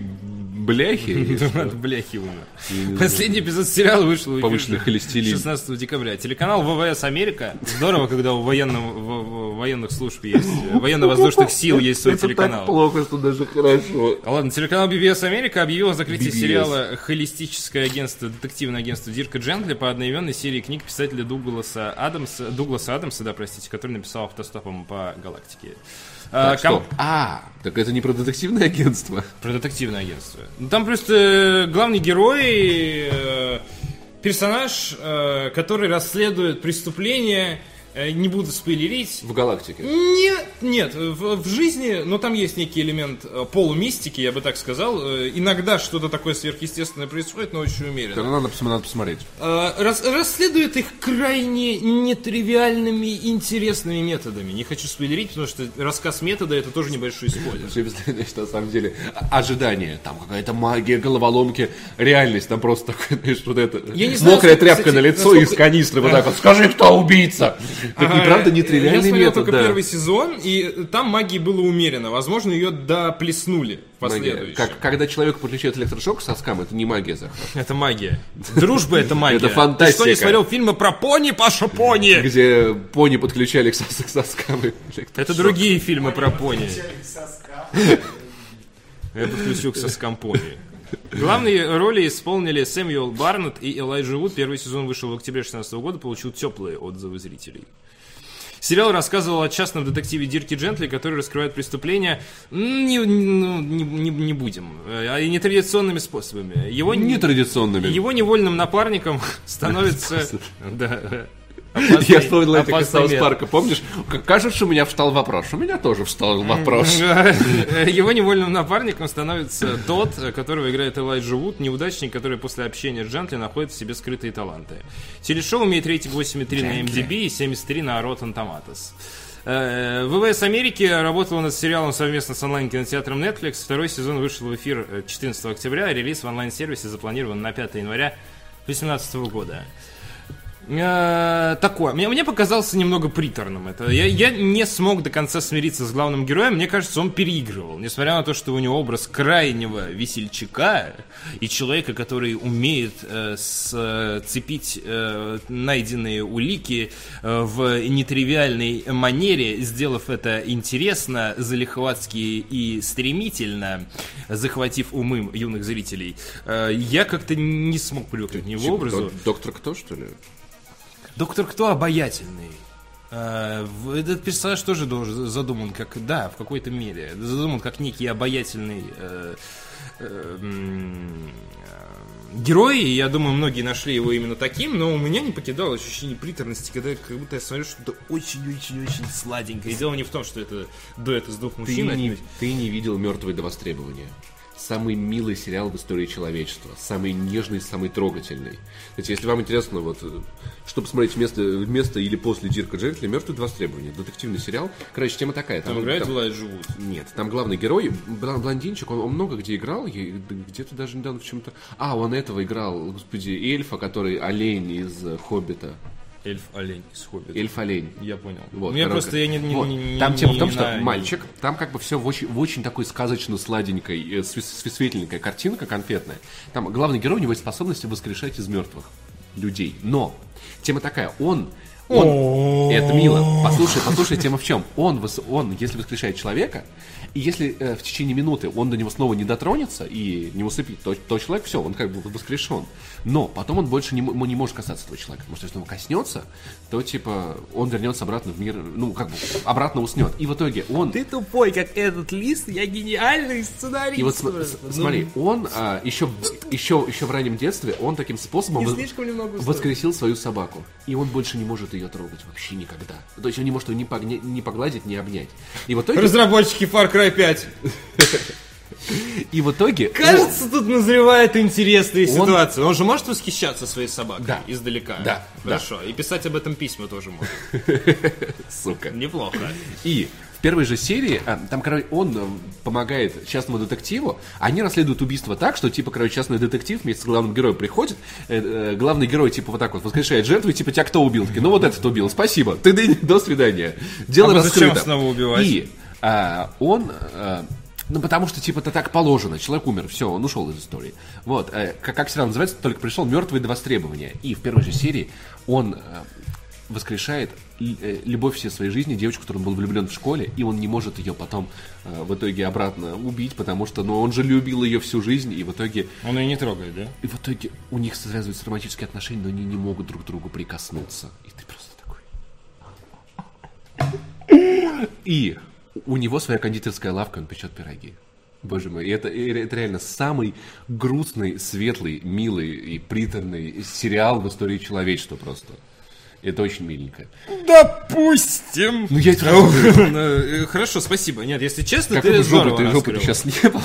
бляхи. 0.55 1.39
От 1.59 1.75
бляхи 1.75 2.17
умер. 2.19 2.99
Последний 2.99 3.41
эпизод 3.41 3.67
сериала 3.69 4.05
вышел 4.05 4.41
Повышенный 4.41 4.79
холестерин. 4.79 5.31
16 5.33 5.79
декабря. 5.79 6.17
Телеканал 6.17 6.63
ВВС 6.63 7.05
Америка. 7.05 7.57
Здорово, 7.77 8.07
когда 8.07 8.33
у 8.33 8.43
военного- 8.43 9.55
военных 9.55 9.91
служб 9.93 10.25
есть, 10.25 10.49
э, 10.49 10.79
военно-воздушных 10.79 11.51
сил 11.51 11.79
есть 11.79 12.03
свой 12.03 12.17
телеканал. 12.17 12.67
плохо, 12.67 13.03
что 13.03 13.19
даже 13.19 13.47
хорошо. 13.47 14.19
Ладно, 14.25 14.51
телеканал 14.51 14.89
BBS 14.89 15.25
Америка 15.25 15.63
объявил 15.63 15.91
о 15.91 15.95
закрытии 15.95 16.31
сериала 16.31 16.97
«Холистическое 16.97 17.85
агентство», 17.87 18.29
детективное 18.29 18.81
агентство 18.81 19.13
Дирка 19.13 19.39
Джентли 19.39 19.75
по 19.75 19.91
одноименной 19.91 20.35
серии 20.35 20.61
книг 20.61 20.83
писателя 20.85 21.25
Дугласа 21.25 21.93
Адамса, 21.93 22.51
Дугласа 22.51 22.95
Адамса, 22.95 23.25
да, 23.25 23.33
простите, 23.33 23.69
который 23.71 23.93
написал 23.93 24.25
автостопом 24.27 24.85
по 24.85 25.15
галактике. 25.23 25.75
А, 26.37 26.57
Так 26.57 26.63
ком- 26.63 26.83
А, 26.99 27.43
так 27.63 27.79
это 27.79 27.93
не 27.93 28.01
про 28.01 28.13
детективное 28.13 28.65
агентство. 28.67 29.25
Про 29.41 29.53
детективное 29.53 30.01
агентство. 30.01 30.41
Ну, 30.59 30.69
Там 30.69 30.85
просто 30.85 31.15
э, 31.15 31.67
главный 31.69 31.99
герой, 32.01 33.09
э, 33.11 33.59
персонаж, 34.21 34.97
э, 34.99 35.51
который 35.55 35.89
расследует 35.89 36.61
преступление, 36.61 37.61
не 37.95 38.29
буду 38.29 38.51
спойлерить, 38.51 39.21
В 39.23 39.33
галактике. 39.33 39.83
нет, 39.85 40.45
нет, 40.61 40.95
в, 40.95 41.37
в 41.37 41.47
жизни, 41.49 42.03
но 42.05 42.19
там 42.19 42.33
есть 42.35 42.57
некий 42.57 42.81
элемент 42.81 43.21
э, 43.25 43.45
полумистики, 43.51 44.21
я 44.21 44.33
бы 44.33 44.41
так 44.41 44.57
сказал. 44.57 45.01
Э, 45.01 45.31
Иногда 45.35 45.79
что-то 45.79 46.09
такое 46.09 46.35
сверхъестественное 46.35 47.07
происходит, 47.07 47.53
но 47.53 47.61
очень 47.61 47.87
умеренно. 47.89 48.15
Тогда 48.17 48.31
надо, 48.41 48.51
надо 48.63 48.83
посмотреть. 48.83 49.19
Э, 49.41 49.73
рас- 49.79 50.05
расследует 50.05 50.77
их 50.77 50.87
крайне 51.01 51.79
нетривиальными, 51.79 53.15
интересными 53.29 54.01
методами. 54.01 54.53
Не 54.53 54.65
хочу 54.65 54.89
спойлерить, 54.89 55.29
потому 55.29 55.47
что 55.47 55.65
рассказ 55.77 56.23
метода 56.23 56.55
это 56.57 56.71
тоже 56.71 56.91
небольшой 56.91 57.31
спойлер. 57.31 57.69
Представляешь, 57.73 58.35
на 58.37 58.47
самом 58.47 58.71
деле, 58.71 58.95
а- 59.15 59.39
ожидание, 59.39 60.01
там 60.03 60.19
какая-то 60.19 60.53
магия, 60.53 60.99
головоломки, 60.99 61.71
реальность, 61.97 62.49
там 62.49 62.61
просто 62.61 62.93
такое, 62.93 63.19
знаешь, 63.23 63.43
вот 63.47 63.59
это, 63.59 63.79
мокрая 64.25 64.57
тряпка 64.57 64.91
на 64.93 64.99
лицо 64.99 65.33
насколько- 65.33 65.43
из 65.45 65.57
канистры, 65.57 66.01
вот 66.01 66.11
так 66.11 66.27
вот, 66.27 66.37
скажи, 66.37 66.69
кто 66.69 66.99
убийца? 66.99 67.57
Так 67.97 68.03
и 68.03 68.13
Ага, 68.15 68.25
правда 68.25 68.51
Я 68.51 68.57
нетривиальный 68.57 69.01
смотрел 69.03 69.19
метод, 69.29 69.35
только 69.35 69.53
да. 69.53 69.63
первый 69.63 69.83
сезон, 69.83 70.37
и 70.43 70.85
там 70.91 71.07
магии 71.09 71.39
было 71.39 71.61
умеренно. 71.61 72.11
Возможно, 72.11 72.51
ее 72.53 72.71
доплеснули 72.71 73.81
последующем. 73.99 74.55
Как, 74.55 74.79
когда 74.81 75.07
человек 75.07 75.39
подключает 75.39 75.77
электрошок 75.77 76.23
соскам, 76.23 76.61
это 76.61 76.75
не 76.75 76.85
магия, 76.85 77.17
Захар. 77.17 77.37
Это 77.55 77.75
магия. 77.75 78.21
Дружба 78.57 78.99
это 78.99 79.15
магия. 79.15 79.37
Это 79.39 79.49
фантастика. 79.49 79.99
Ты 79.99 80.03
что, 80.03 80.09
не 80.11 80.17
смотрел 80.17 80.45
фильмы 80.45 80.75
про 80.75 80.93
пони, 80.93 81.31
Паша 81.33 81.69
Пони? 81.69 82.21
Где 82.21 82.75
пони 82.75 83.17
подключали 83.17 83.71
к 83.71 83.75
сос- 83.75 84.05
к 84.05 84.09
соскам. 84.09 84.61
Это 85.17 85.35
другие 85.35 85.79
фильмы 85.79 86.13
про 86.13 86.31
пони. 86.31 86.69
Я 89.15 89.29
подключил 89.29 89.73
к 89.73 89.77
соскам 89.77 90.17
пони. 90.17 90.41
Главные 91.13 91.77
роли 91.77 92.07
исполнили 92.07 92.65
Сэмюэл 92.65 93.11
Барнетт 93.13 93.63
и 93.63 93.79
Элайджа 93.79 94.17
Вуд. 94.17 94.35
Первый 94.35 94.59
сезон 94.59 94.87
вышел 94.87 95.11
в 95.11 95.15
октябре 95.15 95.43
2016 95.43 95.73
года, 95.75 95.99
получил 95.99 96.33
теплые 96.33 96.79
отзывы 96.79 97.19
зрителей. 97.19 97.65
Сериал 98.61 98.93
рассказывал 98.93 99.43
о 99.43 99.49
частном 99.51 99.85
детективе 99.85 100.25
Дирке 100.25 100.55
Джентли, 100.55 100.87
который 100.87 101.19
раскрывает 101.19 101.53
преступления 101.53 102.23
не, 102.51 102.99
ну, 102.99 103.61
не, 103.61 103.83
не- 103.83 104.09
не 104.11 104.33
будем, 104.33 104.79
а 104.87 105.19
и 105.21 105.29
нетрадиционными 105.29 105.99
способами. 105.99 106.71
Его, 106.71 106.95
не- 106.95 107.13
Нетрадиционными. 107.13 107.87
его 107.89 108.11
невольным 108.13 108.57
напарником 108.57 109.21
становится... 109.45 110.27
Да. 110.73 111.27
Я 111.75 112.21
вспомнил 112.21 112.55
это 112.55 112.79
из 112.79 112.89
Саус. 112.89 113.13
Парка, 113.15 113.47
помнишь? 113.47 113.83
Как 114.09 114.25
Кажется, 114.25 114.65
у 114.65 114.69
меня 114.69 114.85
встал 114.85 115.11
вопрос. 115.11 115.47
У 115.53 115.57
меня 115.57 115.79
тоже 115.79 116.05
встал 116.05 116.43
вопрос. 116.43 116.97
Его 116.99 118.13
невольным 118.13 118.53
напарником 118.53 119.09
становится 119.09 119.79
тот, 119.87 120.15
которого 120.35 120.71
играет 120.71 120.99
Элайджа 120.99 121.35
Вуд, 121.35 121.61
неудачник, 121.61 122.13
который 122.13 122.39
после 122.39 122.65
общения 122.65 123.05
с 123.05 123.09
Джентли 123.09 123.37
находит 123.37 123.73
в 123.73 123.75
себе 123.75 123.95
скрытые 123.95 124.33
таланты. 124.33 124.77
Телешоу 125.23 125.65
имеет 125.65 125.87
рейтинг 125.87 126.15
8,3 126.15 126.63
на 126.63 126.81
MDB 126.83 127.15
и 127.25 127.29
73 127.29 127.83
на 127.83 128.01
Rotten 128.01 128.35
Tomatoes. 128.35 128.93
Э, 129.45 130.07
ВВС 130.07 130.43
Америки 130.43 130.85
работала 130.85 131.41
над 131.41 131.53
сериалом 131.53 131.93
совместно 131.93 132.35
с 132.35 132.43
онлайн-кинотеатром 132.43 133.23
Netflix. 133.23 133.65
Второй 133.65 133.89
сезон 133.89 134.19
вышел 134.19 134.47
в 134.47 134.55
эфир 134.55 134.87
э, 134.89 135.03
14 135.07 135.45
октября. 135.47 135.93
Релиз 135.93 136.23
в 136.23 136.27
онлайн-сервисе 136.27 136.89
запланирован 136.89 137.43
на 137.43 137.53
5 137.53 137.75
января 137.75 138.17
2018 138.67 139.15
года. 139.31 139.65
Э, 140.69 141.57
такое. 141.61 141.93
Мне, 141.95 142.09
мне 142.09 142.25
показался 142.25 142.77
немного 142.79 143.09
приторным 143.09 143.69
это. 143.69 143.89
Я, 143.91 144.07
я 144.07 144.31
не 144.31 144.65
смог 144.67 145.03
до 145.03 145.11
конца 145.11 145.41
смириться 145.41 145.85
с 145.87 145.93
главным 145.93 146.27
героем. 146.27 146.55
Мне 146.55 146.67
кажется, 146.67 147.01
он 147.01 147.11
переигрывал. 147.11 147.79
Несмотря 147.79 148.15
на 148.15 148.23
то, 148.23 148.35
что 148.35 148.53
у 148.55 148.59
него 148.59 148.79
образ 148.79 149.07
крайнего 149.07 149.91
весельчака 149.91 150.95
и 151.41 151.49
человека, 151.49 151.93
который 151.95 152.35
умеет 152.35 152.95
э, 153.03 153.37
сцепить 153.39 154.81
э, 154.83 155.39
найденные 155.49 156.23
улики 156.25 156.91
э, 157.23 157.41
в 157.43 157.81
нетривиальной 157.89 158.85
манере, 158.89 159.61
сделав 159.61 160.11
это 160.11 160.43
интересно, 160.45 161.35
залихватски 161.37 162.17
и 162.51 162.81
стремительно, 162.83 163.87
захватив 164.29 164.89
умы 164.93 165.31
юных 165.35 165.65
зрителей, 165.65 166.17
э, 166.47 166.71
я 166.75 167.05
как-то 167.05 167.35
не 167.35 167.79
смог 167.79 168.09
привыкнуть 168.09 168.45
к 168.45 168.47
его 168.47 168.63
Типа, 168.63 168.73
образу. 168.75 169.03
док- 169.05 169.13
Доктор 169.25 169.53
кто, 169.53 169.75
что 169.75 169.95
ли? 169.95 170.07
Доктор 171.17 171.47
Кто 171.47 171.69
обаятельный. 171.69 172.51
В- 173.11 173.95
Этот 173.97 174.25
персонаж 174.25 174.61
тоже 174.63 174.87
должен, 174.87 175.29
задуман 175.29 175.71
как, 175.71 176.05
да, 176.05 176.29
в 176.31 176.37
какой-то 176.37 176.71
мере, 176.73 177.15
задуман 177.15 177.61
как 177.61 177.79
некий 177.79 178.09
обаятельный 178.09 178.85
э, 178.97 179.37
э, 180.01 180.39
э, 180.41 181.09
герой, 182.35 182.81
и 182.81 182.89
я 182.89 183.09
думаю, 183.09 183.35
многие 183.37 183.63
нашли 183.63 183.95
его 183.95 184.11
именно 184.11 184.35
таким, 184.35 184.77
но 184.77 184.93
у 184.93 184.99
меня 184.99 185.21
не 185.21 185.31
покидало 185.31 185.77
ощущение 185.77 186.17
приторности, 186.17 186.73
когда 186.75 186.91
я- 186.91 186.97
как 186.97 187.17
будто 187.17 187.37
я 187.37 187.41
смотрю 187.41 187.65
что-то 187.65 187.95
очень-очень-очень 188.09 189.07
сладенькое. 189.07 189.73
И 189.73 189.79
дело 189.79 189.95
не 189.95 190.03
в 190.03 190.09
том, 190.09 190.25
что 190.25 190.41
это 190.41 190.67
дуэт 190.97 191.29
из 191.29 191.37
двух 191.37 191.55
Ты 191.55 191.61
мужчин, 191.61 191.87
не, 191.87 191.93
отнюдь. 191.93 192.19
ты 192.41 192.53
не 192.53 192.69
видел 192.69 192.99
«Мертвые 192.99 193.37
до 193.37 193.43
востребования». 193.43 194.09
Самый 194.67 194.95
милый 194.95 195.37
сериал 195.37 195.69
в 195.69 195.77
истории 195.77 196.07
человечества. 196.07 196.71
Самый 196.79 197.13
нежный, 197.13 197.61
самый 197.61 197.91
трогательный. 197.91 198.59
Знаете, 198.95 199.13
если 199.13 199.27
вам 199.27 199.43
интересно, 199.43 199.81
вот, 199.81 199.99
э, 200.01 200.21
что 200.67 200.81
посмотреть 200.81 201.17
вместо, 201.17 201.43
вместо 201.43 202.01
или 202.01 202.17
после 202.17 202.49
Дирка 202.49 202.79
Джентли, 202.79 203.07
«Мертвые 203.07 203.37
до 203.37 203.43
востребования». 203.43 203.93
Детективный 203.95 204.39
сериал. 204.39 204.71
Короче, 204.95 205.19
тема 205.19 205.35
такая. 205.35 205.61
Там 205.61 205.79
играет 205.81 206.09
Элайджа 206.09 206.47
Вуд. 206.47 206.65
Нет, 206.79 207.09
там 207.15 207.29
главный 207.29 207.59
герой, 207.59 207.93
блондинчик, 208.07 208.91
он, 208.91 209.01
он 209.01 209.13
много 209.13 209.37
где 209.37 209.55
играл, 209.57 209.87
где-то 209.87 210.75
даже 210.75 210.97
недавно 210.97 211.21
в 211.21 211.25
чем-то... 211.25 211.53
А, 211.77 211.95
он 211.95 212.15
этого 212.15 212.43
играл, 212.43 212.91
господи, 212.91 213.33
эльфа, 213.33 213.77
который 213.77 214.17
олень 214.17 214.71
из 214.71 215.05
«Хоббита». 215.29 215.75
Эльф-олень 216.25 216.83
из 216.93 217.05
Хоббита. 217.11 217.39
Эльф-олень. 217.39 217.93
Я 218.01 218.17
понял. 218.17 218.41
Вот, 218.53 218.73
Мне 218.73 218.85
короче, 218.85 219.03
просто 219.03 219.19
я 219.19 219.27
не, 219.27 219.39
не- 219.39 219.55
вот. 219.55 219.67
не- 219.69 219.77
не- 219.77 219.99
Там 219.99 220.13
не- 220.13 220.19
тема 220.19 220.33
в 220.33 220.35
не 220.35 220.41
том, 220.41 220.51
что 220.51 220.77
не- 220.77 220.83
мальчик, 220.83 221.21
там 221.41 221.57
как 221.57 221.73
бы 221.73 221.79
все 221.79 221.99
в 221.99 222.07
очень, 222.07 222.27
в 222.29 222.39
очень 222.39 222.63
такой 222.63 222.85
сказочно 222.87 223.37
сладенькой, 223.37 224.21
э, 224.21 224.23
светленькая 224.23 225.21
картинка 225.21 225.67
конфетная. 225.67 226.17
Там 226.53 226.73
главный 226.73 226.99
герой, 226.99 227.19
у 227.19 227.23
него 227.23 227.33
есть 227.33 227.43
способность 227.43 227.85
воскрешать 227.85 228.39
из 228.39 228.49
мертвых 228.49 228.85
людей. 229.37 229.77
Но 229.83 230.15
тема 230.63 230.81
такая, 230.81 231.13
он 231.19 231.51
он, 231.89 232.71
это 232.71 232.93
мило. 232.93 233.43
Послушай, 233.43 233.83
послушай, 233.85 234.17
тема 234.17 234.39
в 234.39 234.43
чем? 234.45 234.65
Он, 234.77 235.03
он, 235.29 235.57
если 235.61 235.79
воскрешает 235.79 236.17
человека, 236.17 236.65
и 237.15 237.21
если 237.21 237.57
э, 237.61 237.77
в 237.77 237.83
течение 237.83 238.15
минуты 238.15 238.51
он 238.55 238.71
до 238.71 238.77
него 238.77 238.91
снова 238.91 239.15
не 239.15 239.25
дотронется 239.25 239.85
и 239.85 240.33
не 240.35 240.43
усыпит, 240.43 240.81
то, 240.83 240.95
то 240.95 241.19
человек 241.19 241.47
все, 241.47 241.63
он 241.63 241.73
как 241.75 241.93
бы 241.93 242.01
воскрешен. 242.11 242.65
Но 243.05 243.29
потом 243.29 243.59
он 243.59 243.67
больше 243.67 243.95
не, 243.95 244.01
ему 244.01 244.25
не 244.25 244.35
может 244.35 244.57
касаться 244.57 244.85
этого 244.87 244.97
человека. 244.97 245.25
Потому 245.25 245.37
что 245.37 245.47
если 245.47 245.59
он 245.59 245.65
коснется, 245.65 246.25
то 246.71 246.83
типа 246.83 247.37
он 247.55 247.69
вернется 247.69 248.03
обратно 248.03 248.33
в 248.33 248.41
мир, 248.41 248.57
ну 248.57 248.93
как 248.93 249.11
бы 249.11 249.17
обратно 249.45 249.81
уснет. 249.83 250.13
И 250.19 250.27
в 250.27 250.35
итоге 250.35 250.65
он... 250.69 250.91
Ты 250.91 251.05
тупой, 251.05 251.53
как 251.53 251.77
этот 251.77 252.11
лист, 252.11 252.49
я 252.49 252.67
гениальный 252.67 253.45
сценарист. 253.45 253.99
И 253.99 254.03
вот 254.03 254.17
см- 254.17 254.59
Ну, 254.63 254.73
смотри, 254.73 255.07
он 255.15 255.47
а, 255.55 255.81
еще, 255.85 256.09
еще, 256.51 256.85
еще 256.89 257.07
в 257.07 257.13
раннем 257.13 257.37
детстве, 257.37 257.77
он 257.81 257.95
таким 257.95 258.19
способом 258.19 258.65
воскресил 258.65 259.93
свою 259.93 260.17
собаку. 260.17 260.65
И 260.87 260.97
он 260.97 261.07
больше 261.09 261.37
не 261.39 261.45
может 261.45 261.74
ее 261.75 261.89
трогать 261.89 262.21
вообще 262.27 262.55
никогда. 262.57 262.95
То 263.21 263.29
есть 263.29 263.39
он 263.39 263.45
не 263.45 263.51
может 263.51 263.69
ее 263.69 263.75
ни, 263.77 263.85
погня- 263.85 264.21
ни 264.23 264.41
погладить, 264.41 264.87
ни 264.87 264.95
обнять. 264.95 265.29
И 265.67 265.75
в 265.75 265.83
итоге... 265.83 266.01
Разработчики 266.01 266.65
Far 266.65 266.91
Cry 266.93 267.11
5. 267.11 267.47
И 269.33 269.41
в 269.41 269.51
итоге... 269.53 269.89
Кажется, 269.89 270.49
тут 270.51 270.67
назревает 270.67 271.37
интересная 271.37 272.07
Он- 272.07 272.13
ситуация. 272.13 272.65
Он 272.65 272.75
же 272.75 272.85
может 272.85 273.09
восхищаться 273.09 273.67
своей 273.67 273.89
собакой 273.89 274.27
Да. 274.27 274.43
издалека. 274.47 274.99
Да, 275.05 275.27
Хорошо. 275.43 275.81
И 275.83 275.93
писать 275.93 276.27
об 276.27 276.37
этом 276.37 276.55
письма 276.55 276.87
тоже 276.89 277.11
может. 277.11 277.33
сука. 278.51 278.91
Неплохо. 278.91 279.39
И 279.85 280.09
первой 280.45 280.67
же 280.67 280.77
серии, 280.77 281.23
а, 281.25 281.41
там, 281.49 281.63
короче, 281.63 281.87
он 281.91 282.15
э, 282.19 282.21
помогает 282.65 283.27
частному 283.27 283.59
детективу, 283.59 284.19
они 284.39 284.61
расследуют 284.61 285.01
убийство 285.01 285.37
так, 285.37 285.57
что, 285.57 285.71
типа, 285.71 285.91
короче, 285.91 286.17
частный 286.17 286.39
детектив 286.39 286.85
вместе 286.85 287.01
с 287.01 287.07
главным 287.07 287.33
героем 287.33 287.55
приходит, 287.55 287.97
э, 288.29 288.73
э, 288.73 288.75
главный 288.77 289.07
герой, 289.07 289.31
типа, 289.31 289.53
вот 289.53 289.59
так 289.59 289.73
вот 289.73 289.83
воскрешает 289.85 290.27
жертву, 290.27 290.51
и, 290.51 290.53
типа, 290.53 290.71
тебя 290.71 290.85
кто 290.85 291.03
убил? 291.03 291.27
Ну, 291.35 291.49
вот 291.49 291.65
этот 291.65 291.83
убил, 291.87 292.11
спасибо, 292.11 292.57
ты 292.57 292.95
до 293.03 293.21
свидания. 293.21 293.75
Дело 294.07 294.33
А 294.33 294.35
вы 294.35 294.43
зачем 294.43 294.65
раскрыто. 294.65 294.85
снова 294.85 295.09
убивать? 295.09 295.47
И 295.47 295.71
а, 296.03 296.51
он... 296.59 296.93
а, 297.15 297.47
ну, 297.89 298.01
потому 298.01 298.29
что, 298.29 298.39
типа, 298.39 298.59
это 298.59 298.71
так 298.71 298.91
положено. 298.91 299.39
Человек 299.39 299.67
умер, 299.67 299.89
все, 299.89 300.11
он 300.11 300.23
ушел 300.23 300.51
из 300.51 300.59
истории. 300.59 300.93
Вот, 301.25 301.55
э, 301.55 301.75
как, 301.81 301.97
как 301.97 302.11
сериал 302.11 302.27
называется, 302.27 302.57
только 302.61 302.81
пришел 302.81 303.07
мертвый 303.07 303.41
до 303.41 303.49
востребования. 303.49 304.13
И 304.23 304.35
в 304.35 304.41
первой 304.41 304.63
же 304.63 304.73
серии 304.73 305.09
он 305.47 305.75
э, 305.75 305.79
воскрешает 306.69 307.31
любовь 307.59 308.37
всей 308.37 308.51
своей 308.51 308.71
жизни, 308.71 308.95
девочку, 308.95 309.23
которую 309.23 309.43
он 309.43 309.47
был 309.47 309.55
влюблен 309.55 309.87
в 309.87 309.93
школе, 309.93 310.31
и 310.37 310.43
он 310.43 310.59
не 310.59 310.67
может 310.67 310.99
ее 310.99 311.15
потом 311.15 311.49
э, 311.85 312.03
в 312.03 312.15
итоге 312.15 312.47
обратно 312.47 312.97
убить, 312.97 313.35
потому 313.35 313.67
что, 313.67 313.85
ну, 313.85 314.01
он 314.01 314.13
же 314.13 314.23
любил 314.23 314.65
ее 314.65 314.81
всю 314.81 315.01
жизнь, 315.01 315.33
и 315.33 315.45
в 315.45 315.53
итоге, 315.53 315.87
Он 316.05 316.19
ее 316.19 316.27
не 316.27 316.37
трогает, 316.37 316.75
да? 316.75 316.89
и 317.03 317.07
в 317.07 317.15
итоге 317.15 317.51
у 317.71 317.79
них 317.79 317.95
связываются 317.95 318.45
романтические 318.47 318.87
отношения, 318.87 319.23
но 319.23 319.29
они 319.29 319.45
не 319.45 319.57
могут 319.57 319.87
друг 319.87 320.03
к 320.03 320.07
другу 320.07 320.29
прикоснуться. 320.29 321.11
И 321.25 321.31
ты 321.31 321.45
просто 321.47 321.71
такой... 321.85 322.01
И 325.05 325.39
у 325.87 325.97
него 325.97 326.19
своя 326.19 326.39
кондитерская 326.39 326.93
лавка, 326.93 327.19
он 327.19 327.27
печет 327.27 327.53
пироги. 327.53 327.95
Боже 328.43 328.69
мой, 328.69 328.89
это, 328.91 329.09
это 329.09 329.57
реально 329.57 329.79
самый 329.79 330.35
грустный, 330.69 331.39
светлый, 331.39 332.01
милый 332.03 332.51
и 332.51 332.79
приторный 332.79 333.63
сериал 333.63 334.21
в 334.21 334.29
истории 334.29 334.59
человечества 334.59 335.17
просто. 335.17 335.55
Это 336.25 336.43
очень 336.43 336.65
миленько. 336.65 337.07
Допустим. 337.47 338.87
Ну, 338.89 338.99
я 338.99 339.15
Ну, 339.21 339.99
э, 339.99 340.47
Хорошо, 340.47 340.81
спасибо. 340.81 341.23
Нет, 341.25 341.43
если 341.43 341.63
честно, 341.63 342.01
ты 342.01 342.23
жопы 342.23 342.57
ты 342.57 342.71
жопы 342.71 342.99
сейчас 343.01 343.25
не 343.25 343.51
было. 343.51 343.63